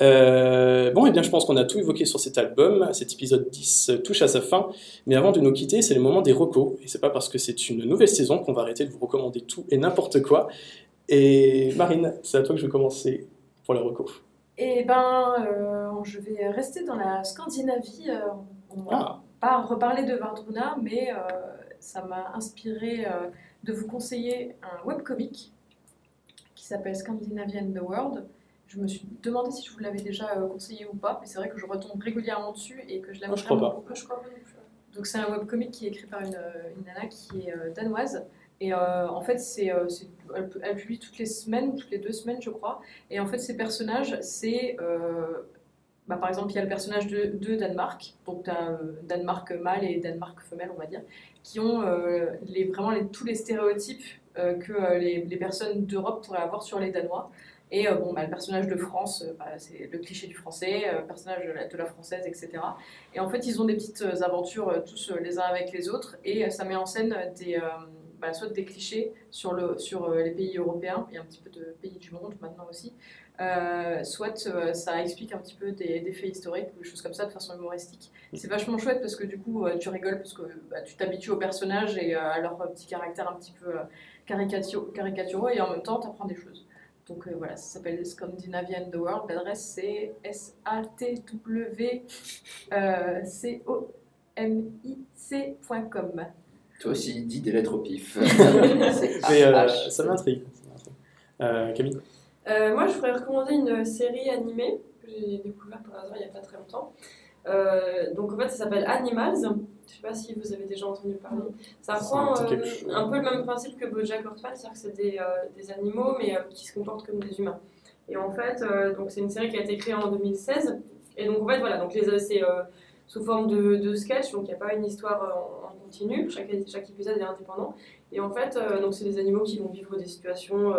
Euh, 0.01 0.91
bon, 0.91 1.05
et 1.05 1.11
bien, 1.11 1.21
je 1.21 1.29
pense 1.29 1.45
qu'on 1.45 1.57
a 1.57 1.63
tout 1.63 1.77
évoqué 1.79 2.05
sur 2.05 2.19
cet 2.19 2.37
album. 2.37 2.89
Cet 2.93 3.13
épisode 3.13 3.49
10 3.49 3.91
touche 4.03 4.21
à 4.21 4.27
sa 4.27 4.41
fin. 4.41 4.69
Mais 5.05 5.15
avant 5.15 5.31
de 5.31 5.39
nous 5.39 5.51
quitter, 5.51 5.81
c'est 5.81 5.93
le 5.93 6.01
moment 6.01 6.21
des 6.21 6.31
recos. 6.33 6.73
Et 6.81 6.87
c'est 6.87 6.99
pas 6.99 7.09
parce 7.09 7.29
que 7.29 7.37
c'est 7.37 7.69
une 7.69 7.83
nouvelle 7.85 8.07
saison 8.07 8.39
qu'on 8.39 8.53
va 8.53 8.61
arrêter 8.63 8.85
de 8.85 8.91
vous 8.91 8.99
recommander 8.99 9.41
tout 9.41 9.65
et 9.69 9.77
n'importe 9.77 10.21
quoi. 10.21 10.47
Et 11.09 11.73
Marine, 11.75 12.13
c'est 12.23 12.37
à 12.37 12.41
toi 12.43 12.55
que 12.55 12.61
je 12.61 12.65
vais 12.65 12.71
commencer 12.71 13.27
pour 13.65 13.73
les 13.73 13.81
recos. 13.81 14.09
Eh 14.57 14.83
ben, 14.83 15.35
euh, 15.47 16.03
je 16.03 16.19
vais 16.19 16.49
rester 16.49 16.83
dans 16.83 16.95
la 16.95 17.23
Scandinavie. 17.23 18.05
euh, 18.09 18.19
on 18.75 18.81
va 18.83 18.89
Ah. 18.91 19.21
pas 19.39 19.61
reparler 19.61 20.03
de 20.03 20.15
Vardruna, 20.15 20.77
mais 20.81 21.09
euh, 21.11 21.15
ça 21.79 22.01
m'a 22.03 22.31
inspiré 22.35 23.05
euh, 23.05 23.27
de 23.63 23.73
vous 23.73 23.87
conseiller 23.87 24.55
un 24.63 24.87
webcomic 24.87 25.51
qui 26.55 26.65
s'appelle 26.65 26.95
Scandinavian 26.95 27.65
The 27.73 27.81
World. 27.81 28.25
Je 28.71 28.77
me 28.79 28.87
suis 28.87 29.03
demandé 29.21 29.51
si 29.51 29.65
je 29.67 29.71
vous 29.73 29.79
l'avais 29.79 29.99
déjà 30.01 30.37
euh, 30.37 30.47
conseillé 30.47 30.85
ou 30.91 30.95
pas, 30.95 31.17
mais 31.19 31.27
c'est 31.27 31.37
vrai 31.39 31.49
que 31.49 31.57
je 31.57 31.65
retombe 31.65 32.01
régulièrement 32.01 32.53
dessus 32.53 32.81
et 32.87 32.99
que 33.01 33.11
je 33.13 33.19
l'aime 33.19 33.31
vraiment 33.43 33.61
beaucoup. 33.81 33.95
Je 33.95 34.03
crois 34.05 34.21
pas 34.21 34.27
non 34.29 34.33
plus. 34.43 34.55
Donc 34.95 35.05
c'est 35.07 35.17
un 35.17 35.29
webcomic 35.29 35.71
qui 35.71 35.85
est 35.85 35.89
écrit 35.89 36.07
par 36.07 36.21
une, 36.21 36.35
euh, 36.35 36.69
une 36.77 36.85
nana 36.85 37.07
qui 37.07 37.47
est 37.47 37.53
euh, 37.53 37.69
danoise. 37.73 38.25
Et 38.61 38.73
euh, 38.73 39.09
en 39.09 39.21
fait, 39.21 39.39
c'est, 39.39 39.71
euh, 39.73 39.87
elle, 40.35 40.49
elle 40.61 40.75
publie 40.77 40.99
toutes 40.99 41.17
les 41.17 41.25
semaines, 41.25 41.75
toutes 41.75 41.91
les 41.91 41.97
deux 41.97 42.11
semaines, 42.13 42.41
je 42.41 42.49
crois. 42.49 42.81
Et 43.09 43.19
en 43.19 43.25
fait, 43.27 43.39
ces 43.39 43.57
personnages, 43.57 44.17
c'est. 44.21 44.77
euh, 44.79 45.41
bah, 46.07 46.17
par 46.17 46.29
exemple, 46.29 46.51
il 46.51 46.55
y 46.55 46.59
a 46.59 46.63
le 46.63 46.67
personnage 46.69 47.07
de, 47.07 47.25
de 47.25 47.55
Danemark, 47.55 48.15
donc 48.25 48.47
as 48.47 48.79
Danemark 49.03 49.51
mâle 49.51 49.83
et 49.85 49.97
Danemark 49.99 50.39
femelle, 50.41 50.69
on 50.75 50.79
va 50.79 50.85
dire, 50.85 51.01
qui 51.43 51.59
ont 51.59 51.81
euh, 51.83 52.31
les, 52.47 52.65
vraiment 52.65 52.91
les- 52.91 53.07
tous 53.07 53.23
les 53.25 53.35
stéréotypes 53.35 54.03
euh, 54.37 54.55
que 54.55 54.73
euh, 54.73 54.97
les, 54.97 55.23
les 55.25 55.37
personnes 55.37 55.85
d'Europe 55.85 56.23
pourraient 56.25 56.39
avoir 56.41 56.63
sur 56.63 56.79
les 56.79 56.91
Danois. 56.91 57.31
Et 57.71 57.87
euh, 57.87 57.95
bon, 57.95 58.13
bah, 58.13 58.23
le 58.23 58.29
personnage 58.29 58.67
de 58.67 58.75
France, 58.75 59.23
euh, 59.25 59.33
bah, 59.39 59.57
c'est 59.57 59.89
le 59.91 59.97
cliché 59.99 60.27
du 60.27 60.35
français, 60.35 60.83
euh, 60.87 60.99
le 60.99 61.07
personnage 61.07 61.45
de 61.45 61.77
la, 61.77 61.85
française, 61.85 62.27
etc. 62.27 62.49
Et 63.15 63.19
en 63.19 63.29
fait, 63.29 63.47
ils 63.47 63.61
ont 63.61 63.65
des 63.65 63.75
petites 63.75 64.03
aventures 64.21 64.83
tous 64.85 65.13
les 65.21 65.39
uns 65.39 65.43
avec 65.43 65.71
les 65.71 65.89
autres, 65.89 66.17
et 66.25 66.49
ça 66.49 66.65
met 66.65 66.75
en 66.75 66.85
scène 66.85 67.15
bah, 68.19 68.33
soit 68.33 68.49
des 68.49 68.65
clichés 68.65 69.13
sur, 69.31 69.53
le, 69.53 69.79
sur 69.79 70.13
les 70.13 70.31
pays 70.31 70.57
européens, 70.57 71.07
et 71.11 71.17
un 71.17 71.23
petit 71.23 71.39
peu 71.39 71.49
de 71.49 71.75
pays 71.81 71.97
du 71.97 72.11
monde 72.11 72.35
maintenant 72.39 72.67
aussi, 72.69 72.93
soit 74.03 74.37
ça 74.73 75.01
explique 75.01 75.33
un 75.33 75.39
petit 75.39 75.55
peu 75.55 75.71
des, 75.71 76.11
faits 76.11 76.37
historiques 76.37 76.67
ou 76.77 76.83
des 76.83 76.87
choses 76.87 77.01
comme 77.01 77.13
ça 77.13 77.25
de 77.25 77.31
façon 77.31 77.55
humoristique. 77.55 78.11
C'est 78.33 78.47
vachement 78.49 78.77
chouette 78.77 79.01
parce 79.01 79.15
que 79.15 79.25
du 79.25 79.39
coup, 79.39 79.65
tu 79.79 79.89
rigoles 79.89 80.17
parce 80.17 80.33
que 80.33 80.43
tu 80.85 80.95
t'habitues 80.95 81.31
aux 81.31 81.37
personnages 81.37 81.97
et 81.97 82.13
à 82.13 82.39
leur 82.39 82.57
petit 82.71 82.85
caractère 82.85 83.29
un 83.29 83.33
petit 83.33 83.53
peu 83.53 83.73
caricatu- 84.27 84.91
caricaturaux, 84.93 85.49
et 85.49 85.61
en 85.61 85.71
même 85.71 85.81
temps, 85.81 85.99
tu 85.99 86.07
apprends 86.07 86.25
des 86.25 86.35
choses. 86.35 86.67
Donc 87.11 87.27
euh, 87.27 87.33
voilà, 87.37 87.57
ça 87.57 87.73
s'appelle 87.73 88.05
Scandinavian 88.05 88.89
The 88.89 88.95
World. 88.95 89.29
L'adresse 89.29 89.73
c'est 89.75 90.13
S-A-T-W 90.23 92.03
euh, 92.71 93.25
C-O-M-I-C.com. 93.25 93.85
Toi 96.79 96.91
aussi, 96.91 97.25
dis 97.25 97.41
des 97.41 97.51
lettres 97.51 97.73
au 97.73 97.79
pif. 97.79 98.17
Mais 99.29 99.43
euh, 99.43 99.67
ça 99.67 100.05
m'intrigue. 100.05 100.43
Euh, 101.41 101.73
Camille 101.73 101.99
Euh, 102.47 102.73
moi, 102.73 102.87
je 102.87 102.93
voudrais 102.93 103.11
recommander 103.11 103.55
une 103.55 103.83
série 103.83 104.29
animée 104.29 104.79
que 105.01 105.09
j'ai 105.09 105.39
découverte 105.39 105.83
par 105.83 106.05
hasard 106.05 106.15
il 106.15 106.21
n'y 106.21 106.29
a 106.29 106.33
pas 106.33 106.39
très 106.39 106.55
longtemps. 106.55 106.93
Euh, 107.47 108.13
donc 108.13 108.33
en 108.33 108.37
fait, 108.37 108.49
ça 108.49 108.57
s'appelle 108.57 108.85
Animals. 108.87 109.37
Je 109.41 109.47
ne 109.47 109.53
sais 109.85 110.01
pas 110.01 110.13
si 110.13 110.33
vous 110.33 110.53
avez 110.53 110.65
déjà 110.65 110.87
entendu 110.87 111.15
parler. 111.15 111.41
Ça 111.81 111.99
dit 111.99 112.55
euh, 112.55 112.93
un 112.93 113.07
peu 113.09 113.17
le 113.17 113.23
même 113.23 113.43
principe 113.43 113.77
que 113.77 113.87
BoJack 113.87 114.25
Horseman, 114.25 114.51
c'est-à-dire 114.55 114.71
que 114.71 114.77
c'est 114.77 114.95
des, 114.95 115.17
euh, 115.19 115.47
des 115.55 115.71
animaux 115.71 116.15
mais 116.17 116.37
qui 116.49 116.65
se 116.67 116.73
comportent 116.73 117.05
comme 117.05 117.19
des 117.19 117.39
humains. 117.39 117.59
Et 118.07 118.17
en 118.17 118.31
fait, 118.31 118.63
donc 118.97 119.11
c'est 119.11 119.21
une 119.21 119.29
série 119.29 119.49
qui 119.49 119.57
a 119.57 119.61
été 119.61 119.77
créée 119.77 119.93
en 119.93 120.09
2016. 120.11 120.79
Et 121.17 121.27
donc 121.27 121.41
en 121.41 121.47
fait, 121.47 121.59
voilà, 121.59 121.77
donc 121.77 121.93
les 121.93 122.19
c'est 122.19 122.41
sous 123.07 123.23
forme 123.23 123.47
de, 123.47 123.75
de 123.75 123.95
sketch, 123.95 124.31
donc 124.31 124.43
il 124.43 124.47
n'y 124.47 124.53
a 124.53 124.57
pas 124.57 124.73
une 124.73 124.85
histoire 124.85 125.21
en, 125.21 125.67
en 125.67 125.75
continu. 125.79 126.29
Chaque, 126.29 126.49
chaque 126.67 126.89
épisode 126.89 127.17
est 127.17 127.23
indépendant. 127.23 127.75
Et 128.11 128.19
en 128.19 128.29
fait, 128.29 128.57
donc 128.81 128.93
c'est 128.93 129.05
des 129.05 129.17
animaux 129.17 129.43
qui 129.43 129.59
vont 129.59 129.69
vivre 129.69 129.97
des 129.97 130.05
situations. 130.05 130.73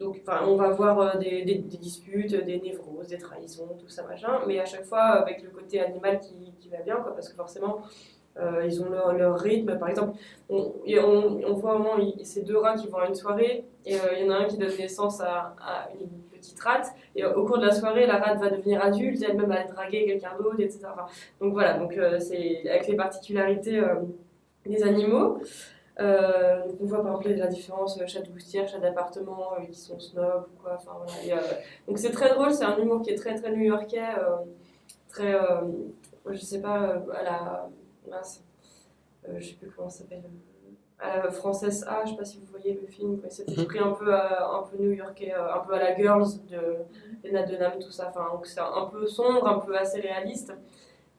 Donc, 0.00 0.22
on 0.26 0.56
va 0.56 0.70
voir 0.70 0.98
euh, 0.98 1.18
des, 1.18 1.44
disputes, 1.44 2.34
des 2.34 2.58
névroses, 2.58 3.08
des 3.08 3.18
trahisons, 3.18 3.68
tout 3.78 3.88
ça 3.88 4.02
machin, 4.04 4.40
mais 4.46 4.58
à 4.58 4.64
chaque 4.64 4.84
fois 4.84 5.02
avec 5.02 5.42
le 5.42 5.50
côté 5.50 5.78
animal 5.78 6.20
qui, 6.20 6.68
va 6.70 6.78
bien, 6.78 6.96
quoi, 6.96 7.14
parce 7.14 7.28
que 7.28 7.36
forcément, 7.36 7.82
euh, 8.38 8.64
ils 8.64 8.82
ont 8.82 8.88
leur, 8.88 9.38
rythme. 9.38 9.78
Par 9.78 9.90
exemple, 9.90 10.16
on, 10.48 10.72
voit 11.54 11.74
au 11.74 11.78
moment 11.78 11.96
ces 12.22 12.42
deux 12.42 12.56
rats 12.56 12.76
qui 12.76 12.88
vont 12.88 12.98
à 12.98 13.08
une 13.08 13.14
soirée, 13.14 13.66
et 13.84 13.96
euh, 13.96 14.14
il 14.16 14.24
y 14.24 14.28
en 14.28 14.32
a 14.32 14.38
un 14.38 14.44
qui 14.46 14.56
donne 14.56 14.74
naissance 14.78 15.20
à, 15.20 15.54
une 16.00 16.08
petite 16.30 16.60
rate, 16.60 16.94
et 17.14 17.24
au 17.26 17.44
cours 17.44 17.58
de 17.58 17.66
la 17.66 17.72
soirée, 17.72 18.06
la 18.06 18.16
rate 18.16 18.40
va 18.40 18.48
devenir 18.48 18.82
adulte, 18.82 19.22
elle-même 19.22 19.48
va 19.48 19.64
draguer 19.64 20.06
quelqu'un 20.06 20.32
d'autre, 20.38 20.60
etc. 20.60 20.80
Donc 21.42 21.52
voilà, 21.52 21.76
donc 21.76 21.98
c'est 22.20 22.66
avec 22.66 22.88
les 22.88 22.96
particularités 22.96 23.82
des 24.64 24.82
animaux. 24.82 25.40
Euh, 26.00 26.66
donc 26.66 26.76
on 26.80 26.86
voit 26.86 27.02
par 27.02 27.20
exemple 27.20 27.38
la 27.38 27.46
différence 27.46 28.00
euh, 28.00 28.06
chat 28.06 28.20
de 28.22 28.28
gouttière, 28.30 28.66
chat 28.66 28.78
d'appartement 28.78 29.52
euh, 29.58 29.64
qui 29.66 29.78
sont 29.78 29.98
snobs 30.00 30.46
ou 30.56 30.62
quoi. 30.62 30.74
Enfin, 30.76 30.92
voilà. 30.96 31.12
Et, 31.24 31.32
euh, 31.32 31.36
donc 31.86 31.98
c'est 31.98 32.10
très 32.12 32.30
drôle, 32.34 32.52
c'est 32.52 32.64
un 32.64 32.78
humour 32.78 33.02
qui 33.02 33.10
est 33.10 33.16
très 33.16 33.34
très 33.34 33.50
new-yorkais, 33.54 34.00
euh, 34.18 34.36
très, 35.08 35.34
je 36.30 36.38
sais 36.38 36.60
pas, 36.62 37.02
à 37.14 37.22
la 37.22 37.68
mince, 38.10 38.42
je 39.36 39.44
sais 39.46 39.54
plus 39.54 39.70
comment 39.76 39.90
ça 39.90 39.98
s'appelle, 39.98 40.22
à 40.98 41.16
la 41.24 41.30
française 41.30 41.84
A, 41.88 42.04
je 42.04 42.10
sais 42.10 42.16
pas 42.16 42.24
si 42.24 42.38
vous 42.38 42.46
voyez 42.50 42.78
le 42.80 42.86
film, 42.86 43.18
quoi. 43.20 43.28
cet 43.30 43.48
esprit 43.50 43.78
un 43.78 43.92
peu 43.92 44.14
à- 44.14 44.46
un 44.54 44.62
peu 44.62 44.76
new-yorkais, 44.78 45.32
un 45.32 45.58
peu 45.60 45.74
à 45.74 45.78
la 45.78 45.96
Girls 45.96 46.28
de 46.50 46.76
Lena 47.28 47.42
Dunham, 47.42 47.72
tout 47.80 47.90
ça. 47.90 48.08
Enfin, 48.08 48.26
donc 48.32 48.46
c'est 48.46 48.60
un 48.60 48.86
peu 48.92 49.06
sombre, 49.06 49.46
un 49.48 49.58
peu 49.58 49.76
assez 49.76 50.00
réaliste. 50.00 50.52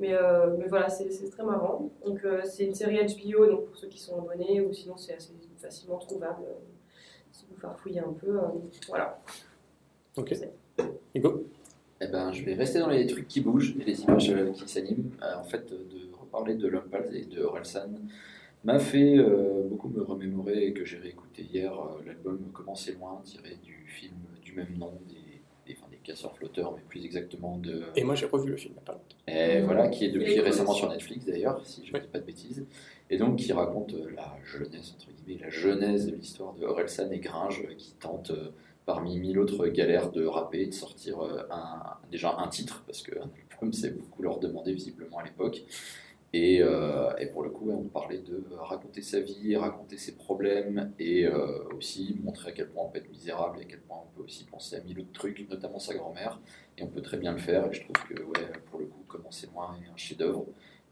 Mais, 0.02 0.14
euh, 0.14 0.56
mais 0.57 0.68
voilà, 0.68 0.90
c'est 0.90 1.11
c'est 1.11 1.30
très 1.30 1.44
marrant. 1.44 1.90
Donc 2.06 2.26
euh, 2.26 2.41
c'est 2.44 2.65
une 2.65 2.73
série 2.73 2.98
HBO, 3.06 3.45
donc 3.45 3.65
pour 3.68 3.78
ceux 3.78 3.88
qui 3.88 3.99
sont 3.99 4.18
abonnés, 4.19 4.60
ou 4.60 4.73
sinon 4.73 4.98
c'est 4.98 5.14
assez 5.14 5.32
facilement 5.57 5.99
trouvable 5.99 6.44
euh, 6.44 6.53
si 7.32 7.45
vous 7.49 7.56
farfouillez 7.56 7.99
un 7.99 8.14
peu. 8.14 8.36
euh, 8.40 8.48
voilà. 8.88 9.22
Ok. 10.18 10.34
Hugo 11.14 11.45
Eh 12.02 12.07
ben, 12.07 12.32
je 12.32 12.44
vais 12.44 12.56
rester 12.56 12.80
dans 12.80 12.90
les 12.90 13.06
trucs 13.06 13.28
qui 13.28 13.41
bougent 13.41 13.76
et 13.80 13.84
les 13.84 14.02
images 14.02 14.32
euh, 14.32 14.52
qui 14.52 14.68
s'animent. 14.68 15.11
Euh, 15.22 15.36
en 15.40 15.44
fait, 15.44 15.69
de 15.72 16.11
reparler 16.19 16.56
de 16.56 16.68
Lumpals 16.68 17.15
et 17.15 17.26
de 17.26 17.44
Orelsan 17.44 17.91
m'a 18.64 18.80
fait 18.80 19.18
euh, 19.18 19.64
beaucoup 19.69 19.90
me 19.90 20.02
remémorer 20.02 20.73
que 20.73 20.84
j'ai 20.84 20.98
réécouté 20.98 21.44
hier 21.44 21.73
euh, 21.73 22.02
l'album 22.06 22.40
Commencer 22.53 22.94
loin, 22.94 23.22
tiré 23.23 23.57
du 23.64 23.86
film 23.86 24.15
du 24.44 24.53
même 24.53 24.76
nom 24.80 24.94
des 25.07 25.20
casseurs 26.03 26.36
flotteurs, 26.36 26.73
mais 26.76 26.82
plus 26.88 27.03
exactement 27.06 27.57
de. 27.57 27.84
Et 27.95 28.03
moi 28.03 28.15
j'ai 28.15 28.26
revu 28.26 28.49
le 28.49 28.57
film 28.57 28.73
il 28.73 28.78
y 28.78 28.80
a 28.80 28.84
pas 28.84 28.94
longtemps. 28.94 29.18
Et 29.28 29.61
voilà, 29.61 29.88
qui 29.90 30.06
est 30.06 30.10
depuis 30.10 30.40
récemment 30.40 30.73
sur 30.73 30.90
Netflix 30.90 31.26
d'ailleurs, 31.26 31.61
si 31.65 31.86
je 31.86 31.94
ne 31.94 31.99
dis 31.99 32.07
pas 32.07 32.19
de 32.19 32.26
bêtises, 32.26 32.65
et 33.10 33.18
donc 33.18 33.38
qui 33.38 33.53
raconte 33.53 33.94
euh, 33.94 34.11
la 34.15 34.36
jeunesse, 34.44 34.95
entre 34.95 35.11
guillemets, 35.11 35.41
la 35.41 35.49
genèse 35.49 36.07
de 36.07 36.15
l'histoire 36.15 36.53
de 36.53 36.65
Orelsan 36.65 37.11
et 37.11 37.19
Gringe, 37.19 37.64
euh, 37.69 37.73
qui 37.76 37.94
tentent 37.94 38.32
euh, 38.32 38.52
parmi 38.86 39.19
mille 39.19 39.40
autres 39.40 39.68
galères 39.68 40.11
de 40.11 40.26
rapper, 40.26 40.65
de 40.65 40.73
sortir 40.73 41.22
euh, 41.22 41.44
un, 41.52 41.82
déjà 42.11 42.36
un 42.38 42.48
titre, 42.48 42.84
parce 42.86 43.02
qu'un 43.02 43.30
album, 43.53 43.73
c'est 43.73 43.98
beaucoup 43.98 44.23
leur 44.23 44.40
demander 44.40 44.73
visiblement 44.73 45.19
à 45.19 45.23
l'époque. 45.23 45.64
Et, 46.33 46.61
euh, 46.61 47.13
et 47.17 47.25
pour 47.25 47.43
le 47.43 47.49
coup, 47.49 47.69
on 47.71 47.89
parlait 47.89 48.19
de 48.19 48.43
raconter 48.55 49.01
sa 49.01 49.19
vie, 49.19 49.55
raconter 49.57 49.97
ses 49.97 50.15
problèmes, 50.15 50.93
et 50.97 51.25
euh, 51.25 51.63
aussi 51.75 52.17
montrer 52.23 52.51
à 52.51 52.51
quel 52.53 52.69
point 52.69 52.85
on 52.85 52.89
peut 52.89 52.99
être 52.99 53.09
misérable, 53.09 53.59
et 53.59 53.63
à 53.63 53.65
quel 53.65 53.81
point 53.81 53.97
on 53.97 54.17
peut 54.17 54.23
aussi 54.23 54.45
penser 54.45 54.77
à 54.77 54.81
mille 54.81 54.99
autres 55.01 55.11
trucs, 55.11 55.49
notamment 55.49 55.79
sa 55.79 55.93
grand-mère. 55.93 56.39
Et 56.77 56.83
on 56.83 56.87
peut 56.87 57.01
très 57.01 57.17
bien 57.17 57.33
le 57.33 57.37
faire, 57.37 57.69
et 57.69 57.73
je 57.73 57.83
trouve 57.83 58.07
que, 58.07 58.23
ouais, 58.23 58.47
pour 58.69 58.79
le 58.79 58.85
coup, 58.85 59.01
Commencer 59.11 59.47
loin 59.47 59.77
est 59.85 59.91
un 59.91 59.97
chef-d'œuvre, 59.97 60.45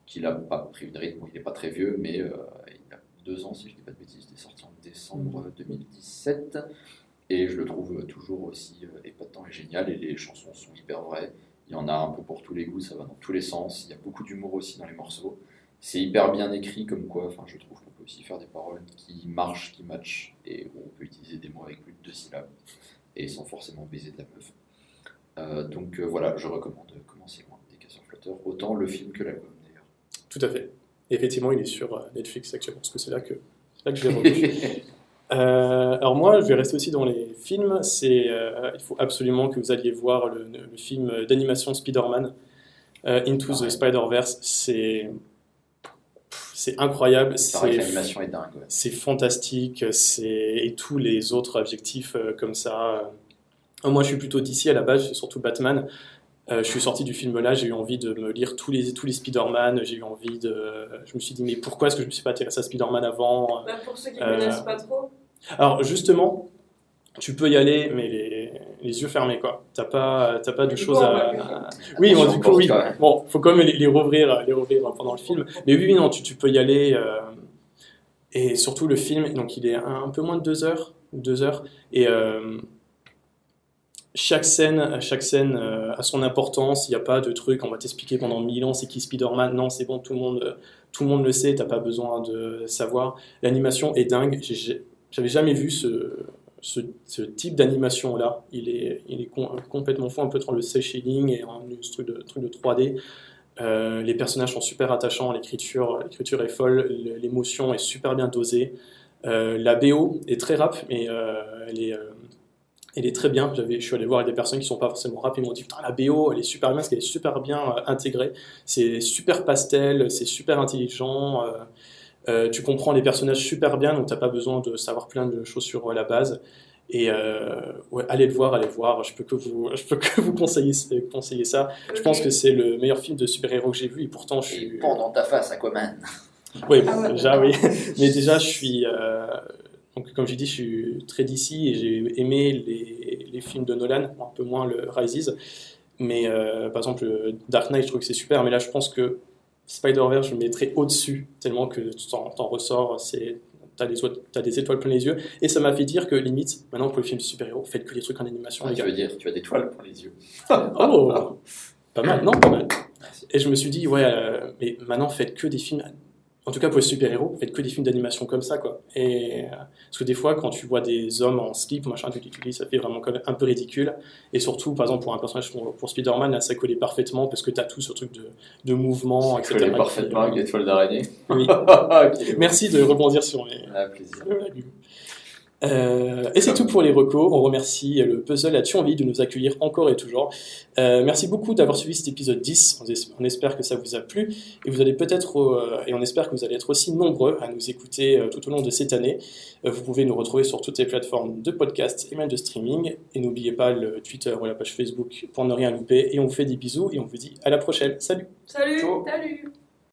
qu'il 0.06 0.26
a 0.26 0.34
pas 0.34 0.60
pris 0.60 0.88
une 0.88 0.98
rythme, 0.98 1.26
il 1.28 1.34
n'est 1.36 1.44
pas 1.44 1.54
très 1.54 1.70
vieux, 1.70 1.96
mais 1.98 2.20
euh, 2.20 2.36
il 2.68 2.94
a 2.94 3.00
deux 3.24 3.46
ans, 3.46 3.54
si 3.54 3.70
je 3.70 3.76
dis 3.76 3.82
pas 3.82 3.92
de 3.92 3.98
bêtises, 3.98 4.28
il 4.30 4.34
est 4.34 4.38
sorti 4.38 4.66
en 4.66 4.74
décembre 4.84 5.50
2017. 5.56 6.58
Et 7.30 7.48
je 7.48 7.56
le 7.58 7.66
trouve 7.66 8.06
toujours 8.08 8.44
aussi 8.44 8.80
euh, 8.84 9.00
épatant 9.06 9.46
et 9.46 9.52
génial. 9.52 9.90
Et 9.90 9.96
les 9.96 10.18
chansons 10.18 10.54
sont 10.54 10.74
hyper 10.74 11.02
vraies. 11.02 11.32
Il 11.70 11.74
y 11.74 11.76
en 11.76 11.88
a 11.88 11.94
un 11.94 12.12
peu 12.12 12.24
pour 12.24 12.42
tous 12.42 12.54
les 12.54 12.66
goûts, 12.66 12.80
ça 12.80 12.96
va 12.96 13.04
dans 13.04 13.18
tous 13.22 13.32
les 13.32 13.42
sens. 13.42 13.86
Il 13.86 13.92
y 13.92 13.94
a 13.94 13.98
beaucoup 13.98 14.24
d'humour 14.24 14.56
aussi 14.56 14.80
dans 14.80 14.86
les 14.86 14.96
morceaux. 14.96 15.40
C'est 15.80 16.02
hyper 16.02 16.32
bien 16.32 16.52
écrit, 16.52 16.86
comme 16.86 17.08
quoi, 17.08 17.28
enfin, 17.28 17.44
je 17.46 17.58
trouve 17.58 17.80
qu'on 17.80 17.92
peut 17.92 18.04
aussi 18.04 18.24
faire 18.24 18.40
des 18.40 18.48
paroles 18.48 18.82
qui 18.98 19.28
marchent, 19.28 19.72
qui 19.74 19.84
matchent, 19.84 20.36
et 20.46 20.72
où 20.74 20.84
on 20.86 20.90
peut 20.90 21.04
utiliser 21.04 21.38
des 21.38 21.50
mots 21.50 21.64
avec 21.64 21.82
plus 21.84 21.94
de 21.94 22.04
deux 22.04 22.12
syllabes, 22.12 22.50
et 23.16 23.28
sans 23.28 23.46
forcément 23.46 23.88
baiser 23.90 24.12
de 24.12 24.18
la 24.18 24.26
meuf. 24.36 24.52
Euh, 25.38 25.68
donc 25.68 26.00
euh, 26.00 26.06
voilà, 26.06 26.36
je 26.38 26.48
recommande 26.48 26.92
Commencer 27.08 27.44
loin 27.48 27.58
des 27.72 27.78
Casseurs 27.78 28.04
Flotteurs, 28.04 28.46
autant 28.46 28.74
le 28.74 28.88
film 28.88 29.12
que 29.12 29.24
l'album 29.24 29.52
d'ailleurs. 29.64 29.86
Tout 30.28 30.40
à 30.42 30.50
fait. 30.50 30.72
Et 31.10 31.16
effectivement, 31.16 31.52
il 31.52 31.60
est 31.60 31.66
sur 31.66 31.94
euh, 31.94 32.10
Netflix 32.16 32.54
actuellement, 32.54 32.82
parce 32.82 32.92
que 32.92 33.00
c'est 33.00 33.12
là 33.12 33.22
que, 33.22 33.36
là 33.86 33.92
que 33.92 33.98
je 33.98 34.10
l'ai 34.10 34.16
revu. 34.16 34.82
Euh, 35.32 35.98
alors 35.98 36.16
moi, 36.16 36.42
je 36.42 36.48
vais 36.48 36.56
rester 36.56 36.76
aussi 36.76 36.92
dans 36.92 37.06
les 37.06 37.36
films. 37.40 37.80
C'est, 37.84 38.30
euh, 38.30 38.72
il 38.74 38.80
faut 38.82 38.96
absolument 39.00 39.50
que 39.50 39.60
vous 39.60 39.72
alliez 39.72 39.92
voir 39.92 40.28
le, 40.28 40.44
le 40.72 40.78
film 40.78 41.26
d'animation 41.28 41.74
Spider-Man, 41.74 42.34
euh, 43.06 43.22
Into 43.28 43.54
the 43.54 43.70
Spider-Verse. 43.70 44.40
C'est, 44.42 45.12
c'est 46.54 46.80
incroyable. 46.80 47.38
C'est 47.38 47.58
vrai 47.58 47.70
que 47.70 47.76
C'est, 47.76 47.82
l'animation 47.82 48.22
est 48.22 48.28
dingue. 48.28 48.56
ouais. 48.56 48.66
c'est 48.68 48.90
fantastique. 48.90 49.86
C'est 49.92 50.26
et 50.64 50.74
tous 50.76 50.98
les 50.98 51.32
autres 51.34 51.60
adjectifs 51.60 52.16
euh, 52.16 52.34
comme 52.34 52.56
ça. 52.56 53.12
Euh, 53.86 53.90
Moi, 53.90 54.04
je 54.04 54.10
suis 54.10 54.18
plutôt 54.18 54.42
d'ici 54.42 54.70
à 54.70 54.74
la 54.74 54.82
base. 54.82 55.08
C'est 55.08 55.14
surtout 55.14 55.40
Batman. 55.40 55.88
Euh, 56.52 56.64
je 56.64 56.68
suis 56.72 56.82
sorti 56.82 57.04
du 57.04 57.14
film 57.14 57.38
là, 57.38 57.54
j'ai 57.54 57.68
eu 57.68 57.74
envie 57.74 58.00
de 58.00 58.12
me 58.16 58.32
lire 58.32 58.56
tous 58.56 58.72
les, 58.72 58.92
tous 58.96 59.06
les 59.06 59.12
Spider-Man, 59.14 59.82
j'ai 59.84 59.98
eu 59.98 60.02
envie 60.02 60.40
de... 60.40 60.90
Je 61.06 61.14
me 61.14 61.20
suis 61.20 61.36
dit, 61.36 61.44
mais 61.44 61.56
pourquoi 61.56 61.88
est-ce 61.90 61.96
que 61.96 62.02
je 62.02 62.08
me 62.08 62.12
suis 62.12 62.24
pas 62.24 62.32
intéressé 62.32 62.58
à 62.60 62.64
Spider-Man 62.64 63.04
avant? 63.04 63.66
Bah, 63.68 63.74
pour 63.86 63.96
ceux 63.96 64.10
qui 64.10 64.20
Euh, 64.20 64.40
connaissent 64.40 64.62
pas 64.62 64.76
trop, 64.78 65.12
Alors 65.58 65.84
justement, 65.84 66.48
tu 67.20 67.36
peux 67.36 67.50
y 67.50 67.58
aller, 67.58 67.92
mais 67.94 68.08
les, 68.08 68.54
les 68.82 69.02
yeux 69.02 69.08
fermés, 69.08 69.40
quoi. 69.40 69.64
T'as 69.74 69.84
pas, 69.86 70.40
t'as 70.44 70.54
pas 70.54 70.66
de 70.68 70.76
Du 70.76 70.78
choses 70.82 71.00
à... 71.08 71.32
Oui, 72.00 72.14
bon, 72.14 72.22
du 72.32 72.40
coup, 72.40 72.52
oui. 72.58 72.68
Bon, 73.00 73.26
faut 73.28 73.40
quand 73.40 73.56
même 73.56 73.66
les, 73.66 73.74
les 73.78 73.88
rouvrir, 73.88 74.44
les 74.46 74.54
rouvrir 74.54 74.82
pendant 74.96 75.12
le 75.14 75.18
film. 75.20 75.46
Mais 75.68 75.76
oui, 75.76 75.86
oui, 75.88 75.94
non, 75.96 76.10
tu, 76.10 76.24
tu 76.24 76.36
peux 76.36 76.50
y 76.50 76.58
aller. 76.58 76.94
euh, 76.94 77.20
Et 78.34 78.56
surtout 78.56 78.88
le 78.88 78.96
film, 78.96 79.34
donc 79.34 79.58
il 79.58 79.66
est 79.66 79.76
un, 79.76 80.04
un 80.06 80.10
peu 80.10 80.22
moins 80.22 80.38
de 80.38 80.44
deux 80.44 80.64
heures, 80.64 80.94
deux 81.12 81.42
heures, 81.42 81.64
et 81.92 82.08
euh, 82.08 82.60
chaque 84.16 84.46
scène, 84.46 85.00
chaque 85.02 85.22
scène 85.24 85.56
euh, 85.56 85.94
a 85.94 86.04
son 86.04 86.22
importance. 86.24 86.88
Il 86.88 86.92
n'y 86.92 86.96
a 86.96 87.00
pas 87.00 87.22
de 87.22 87.32
truc, 87.32 87.64
on 87.64 87.70
va 87.70 87.78
t'expliquer 87.78 88.18
pendant 88.18 88.40
mille 88.40 88.64
ans 88.66 88.74
c'est 88.74 88.88
qui 88.88 89.00
Spider-Man. 89.02 89.54
Non, 89.56 89.70
c'est 89.70 89.86
bon, 89.86 90.00
tout 90.00 90.14
le 90.14 90.20
monde, 90.20 90.44
euh, 90.44 90.54
tout 90.92 91.04
le 91.04 91.10
monde 91.10 91.24
le 91.26 91.32
sait. 91.32 91.56
T'as 91.56 91.66
pas 91.66 91.80
besoin 91.80 92.22
de 92.22 92.64
savoir. 92.66 93.16
L'animation 93.44 93.94
est 93.96 94.06
dingue. 94.06 94.40
J'ai- 94.42 94.84
J'avais 95.12 95.30
jamais 95.30 95.54
vu 95.54 95.72
ce, 95.72 96.26
ce, 96.62 96.82
ce 97.06 97.22
type 97.22 97.56
d'animation 97.56 98.16
là. 98.16 98.44
Il 98.52 98.70
est, 98.70 99.04
complètement 99.70 100.10
fou, 100.10 100.22
un 100.22 100.28
peu 100.28 100.40
dans 100.40 100.54
le 100.54 100.62
cel 100.62 100.82
shading 100.82 101.30
et 101.30 101.44
truc 101.92 102.08
de, 102.08 102.22
truc 102.22 102.44
de 102.44 102.50
3D. 102.50 103.00
Euh, 103.62 104.02
les 104.02 104.14
personnages 104.14 104.54
sont 104.54 104.62
super 104.62 104.92
attachants, 104.92 105.32
l'écriture, 105.32 106.00
est 106.12 106.48
folle, 106.48 106.88
l'émotion 107.22 107.74
est 107.74 107.80
super 107.80 108.16
bien 108.16 108.28
dosée. 108.28 108.74
Euh, 109.26 109.58
la 109.58 109.76
BO 109.76 110.22
est 110.28 110.40
très 110.40 110.56
rap, 110.56 110.78
mais 110.88 111.10
euh, 111.10 111.34
elle, 111.68 113.06
est, 113.06 113.12
très 113.16 113.30
bien. 113.30 113.54
Je 113.54 113.80
suis 113.80 113.96
allé 113.96 114.06
voir 114.06 114.24
des 114.24 114.32
personnes 114.32 114.60
qui 114.60 114.66
sont 114.66 114.78
pas 114.78 114.88
forcément 114.88 115.20
rap, 115.20 115.38
ils 115.38 115.44
m'ont 115.44 115.52
dit 115.52 115.64
putain 115.64 115.82
la 115.82 115.92
BO 115.92 116.32
elle 116.32 116.40
est 116.40 116.44
super 116.44 116.70
bien 116.70 116.78
parce 116.78 116.90
qu'elle 116.90 117.00
est 117.00 117.02
super 117.02 117.42
bien 117.42 117.76
intégrée. 117.86 118.32
C'est 118.66 119.02
super 119.02 119.44
pastel, 119.44 120.10
c'est 120.10 120.26
super 120.26 120.60
intelligent. 120.60 121.44
Euh, 122.28 122.50
tu 122.50 122.62
comprends 122.64 122.92
les 122.92 123.02
personnages 123.02 123.44
super 123.46 123.78
bien, 123.78 123.94
donc 123.94 124.08
t'as 124.08 124.18
pas 124.18 124.28
besoin 124.30 124.60
de 124.60 124.76
savoir 124.76 125.08
plein 125.08 125.26
de 125.26 125.44
choses 125.44 125.64
sur 125.64 125.90
euh, 125.90 125.94
la 125.94 126.04
base. 126.04 126.42
Et 126.92 127.10
euh, 127.12 127.62
ouais, 127.92 128.04
allez 128.10 128.26
le 128.26 128.34
voir, 128.34 128.54
allez 128.56 128.66
le 128.66 128.72
voir. 128.72 129.04
Je 129.04 129.14
peux 129.14 129.24
que 129.24 129.36
vous, 129.36 129.70
je 129.76 129.84
peux 129.84 129.96
que 129.96 130.22
vous 130.22 130.34
conseiller, 130.34 130.74
conseiller 131.12 131.46
ça. 131.46 131.70
Je 131.94 132.02
pense 132.02 132.20
que 132.20 132.30
c'est 132.32 132.52
le 132.52 132.78
meilleur 132.78 133.00
film 133.00 133.16
de 133.18 133.26
super-héros 133.28 133.72
que 133.72 133.78
j'ai 133.78 133.88
vu 133.88 134.04
et 134.04 134.08
pourtant 134.08 134.42
je 134.42 134.54
Et 134.54 134.58
suis. 134.58 134.78
pendant 134.80 135.10
ta 135.12 135.24
face, 135.24 135.52
Aquaman. 135.52 135.98
Oui, 136.68 136.82
Ah 136.88 137.00
ouais, 137.00 137.12
déjà, 137.14 137.40
oui. 137.40 137.52
Mais 138.00 138.10
déjà, 138.12 138.40
je 138.40 138.48
suis. 138.48 138.86
euh, 138.86 139.28
donc, 139.96 140.12
comme 140.14 140.26
j'ai 140.26 140.36
dit, 140.36 140.48
je 140.48 140.52
suis 140.52 141.06
très 141.08 141.24
d'ici 141.24 141.70
et 141.70 141.74
j'ai 141.76 142.20
aimé 142.20 142.54
les, 142.66 143.28
les 143.32 143.42
films 143.42 143.66
de 143.66 143.76
Nolan, 143.76 144.06
un 144.20 144.34
peu 144.36 144.44
moins 144.44 144.66
le 144.66 144.90
Rises. 144.90 145.36
Mais 146.00 146.28
euh, 146.28 146.70
par 146.70 146.80
exemple, 146.80 147.06
le 147.06 147.36
Dark 147.50 147.70
Knight, 147.70 147.84
je 147.84 147.88
trouve 147.90 148.00
que 148.00 148.06
c'est 148.08 148.14
super. 148.14 148.44
Mais 148.44 148.50
là, 148.50 148.58
je 148.58 148.70
pense 148.70 148.90
que 148.90 149.20
Spider-Verse, 149.70 150.28
je 150.28 150.32
le 150.34 150.40
mettrais 150.40 150.74
au-dessus, 150.76 151.28
tellement 151.40 151.68
que 151.68 151.80
tu 151.80 152.08
t'en 152.08 152.48
ressors. 152.48 153.00
C'est. 153.00 153.40
T'as 153.78 153.86
des, 153.86 153.96
t'as 154.34 154.42
des 154.42 154.60
étoiles 154.60 154.80
plein 154.80 154.92
les 154.92 155.06
yeux. 155.06 155.16
Et 155.42 155.48
ça 155.48 155.62
m'a 155.62 155.74
fait 155.74 155.86
dire 155.86 156.06
que, 156.08 156.16
limite, 156.16 156.66
maintenant 156.74 156.90
pour 156.90 156.98
le 156.98 157.04
film 157.04 157.18
de 157.18 157.24
super-héros, 157.24 157.64
faites 157.64 157.86
que 157.86 157.94
des 157.94 158.02
trucs 158.02 158.20
en 158.20 158.26
animation, 158.26 158.66
Ah, 158.68 158.74
tu 158.74 158.82
veux 158.82 158.92
dire, 158.92 159.16
tu 159.18 159.30
as 159.30 159.32
des 159.32 159.42
toiles 159.42 159.70
pour 159.70 159.84
les 159.84 160.04
yeux. 160.04 160.12
Oh 160.50 161.38
Pas 161.94 162.04
mal, 162.04 162.22
non, 162.26 162.32
pas 162.32 162.50
mal. 162.50 162.68
Merci. 163.00 163.26
Et 163.32 163.40
je 163.40 163.48
me 163.48 163.56
suis 163.56 163.70
dit, 163.70 163.88
ouais, 163.88 164.04
euh, 164.04 164.52
mais 164.60 164.76
maintenant 164.86 165.08
faites 165.08 165.34
que 165.34 165.48
des 165.48 165.58
films, 165.60 165.82
en 166.50 166.52
tout 166.52 166.60
cas 166.60 166.68
pour 166.70 166.78
les 166.78 166.82
super-héros, 166.84 167.36
faites 167.40 167.52
que 167.54 167.62
des 167.62 167.70
films 167.70 167.86
d'animation 167.86 168.26
comme 168.26 168.42
ça, 168.42 168.58
quoi. 168.58 168.82
Et, 168.96 169.44
euh, 169.44 169.48
parce 169.50 169.98
que 170.00 170.04
des 170.04 170.14
fois, 170.16 170.36
quand 170.36 170.50
tu 170.50 170.66
vois 170.66 170.82
des 170.82 171.22
hommes 171.22 171.40
en 171.40 171.54
slip, 171.54 171.86
machin, 171.86 172.10
tu 172.12 172.20
te 172.20 172.42
dis, 172.42 172.54
ça 172.54 172.66
fait 172.66 172.78
vraiment 172.78 173.00
quand 173.00 173.12
même 173.12 173.22
un 173.28 173.34
peu 173.34 173.46
ridicule. 173.46 173.94
Et 174.34 174.40
surtout, 174.40 174.74
par 174.74 174.86
exemple, 174.88 175.04
pour 175.04 175.14
un 175.14 175.20
personnage 175.20 175.52
pour, 175.52 175.76
pour 175.76 175.90
Spider-Man, 175.90 176.32
là, 176.32 176.42
ça 176.42 176.56
collait 176.56 176.76
parfaitement 176.76 177.28
parce 177.28 177.42
que 177.42 177.52
tu 177.52 177.62
as 177.62 177.66
tout 177.66 177.82
ce 177.82 177.94
truc 177.94 178.12
de, 178.14 178.30
de 178.66 178.74
mouvement, 178.74 179.36
Ça 179.36 179.40
etc. 179.40 179.54
collait 179.60 179.72
parfaitement 179.78 180.22
avec 180.22 180.36
les 180.36 180.46
toiles 180.46 180.66
d'araignée. 180.66 181.04
Oui. 181.30 181.48
Ok. 182.00 182.36
Merci 182.38 182.70
de 182.70 182.82
rebondir 182.82 183.24
sur 183.24 183.46
mes, 183.46 183.66
Ah, 183.76 183.86
plaisir. 183.88 184.16
euh, 184.30 184.48
et 185.62 186.40
c'est 186.42 186.54
tout 186.54 186.66
pour 186.66 186.82
les 186.82 186.92
recos. 186.92 187.30
On 187.34 187.42
remercie 187.42 187.96
le 187.96 188.22
puzzle 188.22 188.56
à 188.56 188.62
envie 188.78 188.96
de 188.96 189.04
nous 189.04 189.20
accueillir 189.20 189.56
encore 189.60 189.90
et 189.90 189.96
toujours. 189.96 190.34
Euh, 190.78 191.04
merci 191.04 191.28
beaucoup 191.28 191.54
d'avoir 191.54 191.76
suivi 191.76 191.94
cet 191.96 192.08
épisode 192.08 192.40
10. 192.40 192.82
On, 192.82 192.86
es- 192.90 193.12
on 193.20 193.24
espère 193.26 193.58
que 193.58 193.64
ça 193.64 193.76
vous 193.76 193.96
a 193.96 194.00
plu 194.00 194.34
et 194.66 194.70
vous 194.72 194.80
allez 194.80 194.94
peut-être 194.94 195.38
euh, 195.40 195.84
et 195.88 195.94
on 195.94 196.02
espère 196.02 196.30
que 196.30 196.36
vous 196.36 196.46
allez 196.46 196.56
être 196.56 196.70
aussi 196.70 196.94
nombreux 196.94 197.38
à 197.42 197.52
nous 197.52 197.70
écouter 197.70 198.18
euh, 198.18 198.28
tout 198.30 198.48
au 198.48 198.52
long 198.52 198.62
de 198.62 198.70
cette 198.70 198.94
année. 198.94 199.18
Euh, 199.66 199.72
vous 199.72 199.84
pouvez 199.84 200.06
nous 200.06 200.16
retrouver 200.16 200.44
sur 200.46 200.62
toutes 200.62 200.78
les 200.78 200.86
plateformes 200.86 201.42
de 201.42 201.52
podcast 201.52 202.08
et 202.12 202.16
même 202.16 202.30
de 202.30 202.38
streaming. 202.38 202.96
Et 203.14 203.20
n'oubliez 203.20 203.52
pas 203.52 203.72
le 203.72 204.00
Twitter 204.02 204.34
ou 204.40 204.46
la 204.46 204.56
page 204.56 204.74
Facebook 204.74 205.28
pour 205.34 205.44
ne 205.46 205.54
rien 205.54 205.72
louper. 205.72 206.10
Et 206.14 206.20
on 206.20 206.26
vous 206.28 206.34
fait 206.34 206.46
des 206.46 206.56
bisous 206.56 206.90
et 206.94 207.00
on 207.00 207.06
vous 207.06 207.18
dit 207.18 207.34
à 207.44 207.50
la 207.50 207.58
prochaine. 207.58 207.96
Salut. 208.00 208.28
Salut 208.46 208.80
Ciao. 208.80 209.04
Salut 209.06 209.52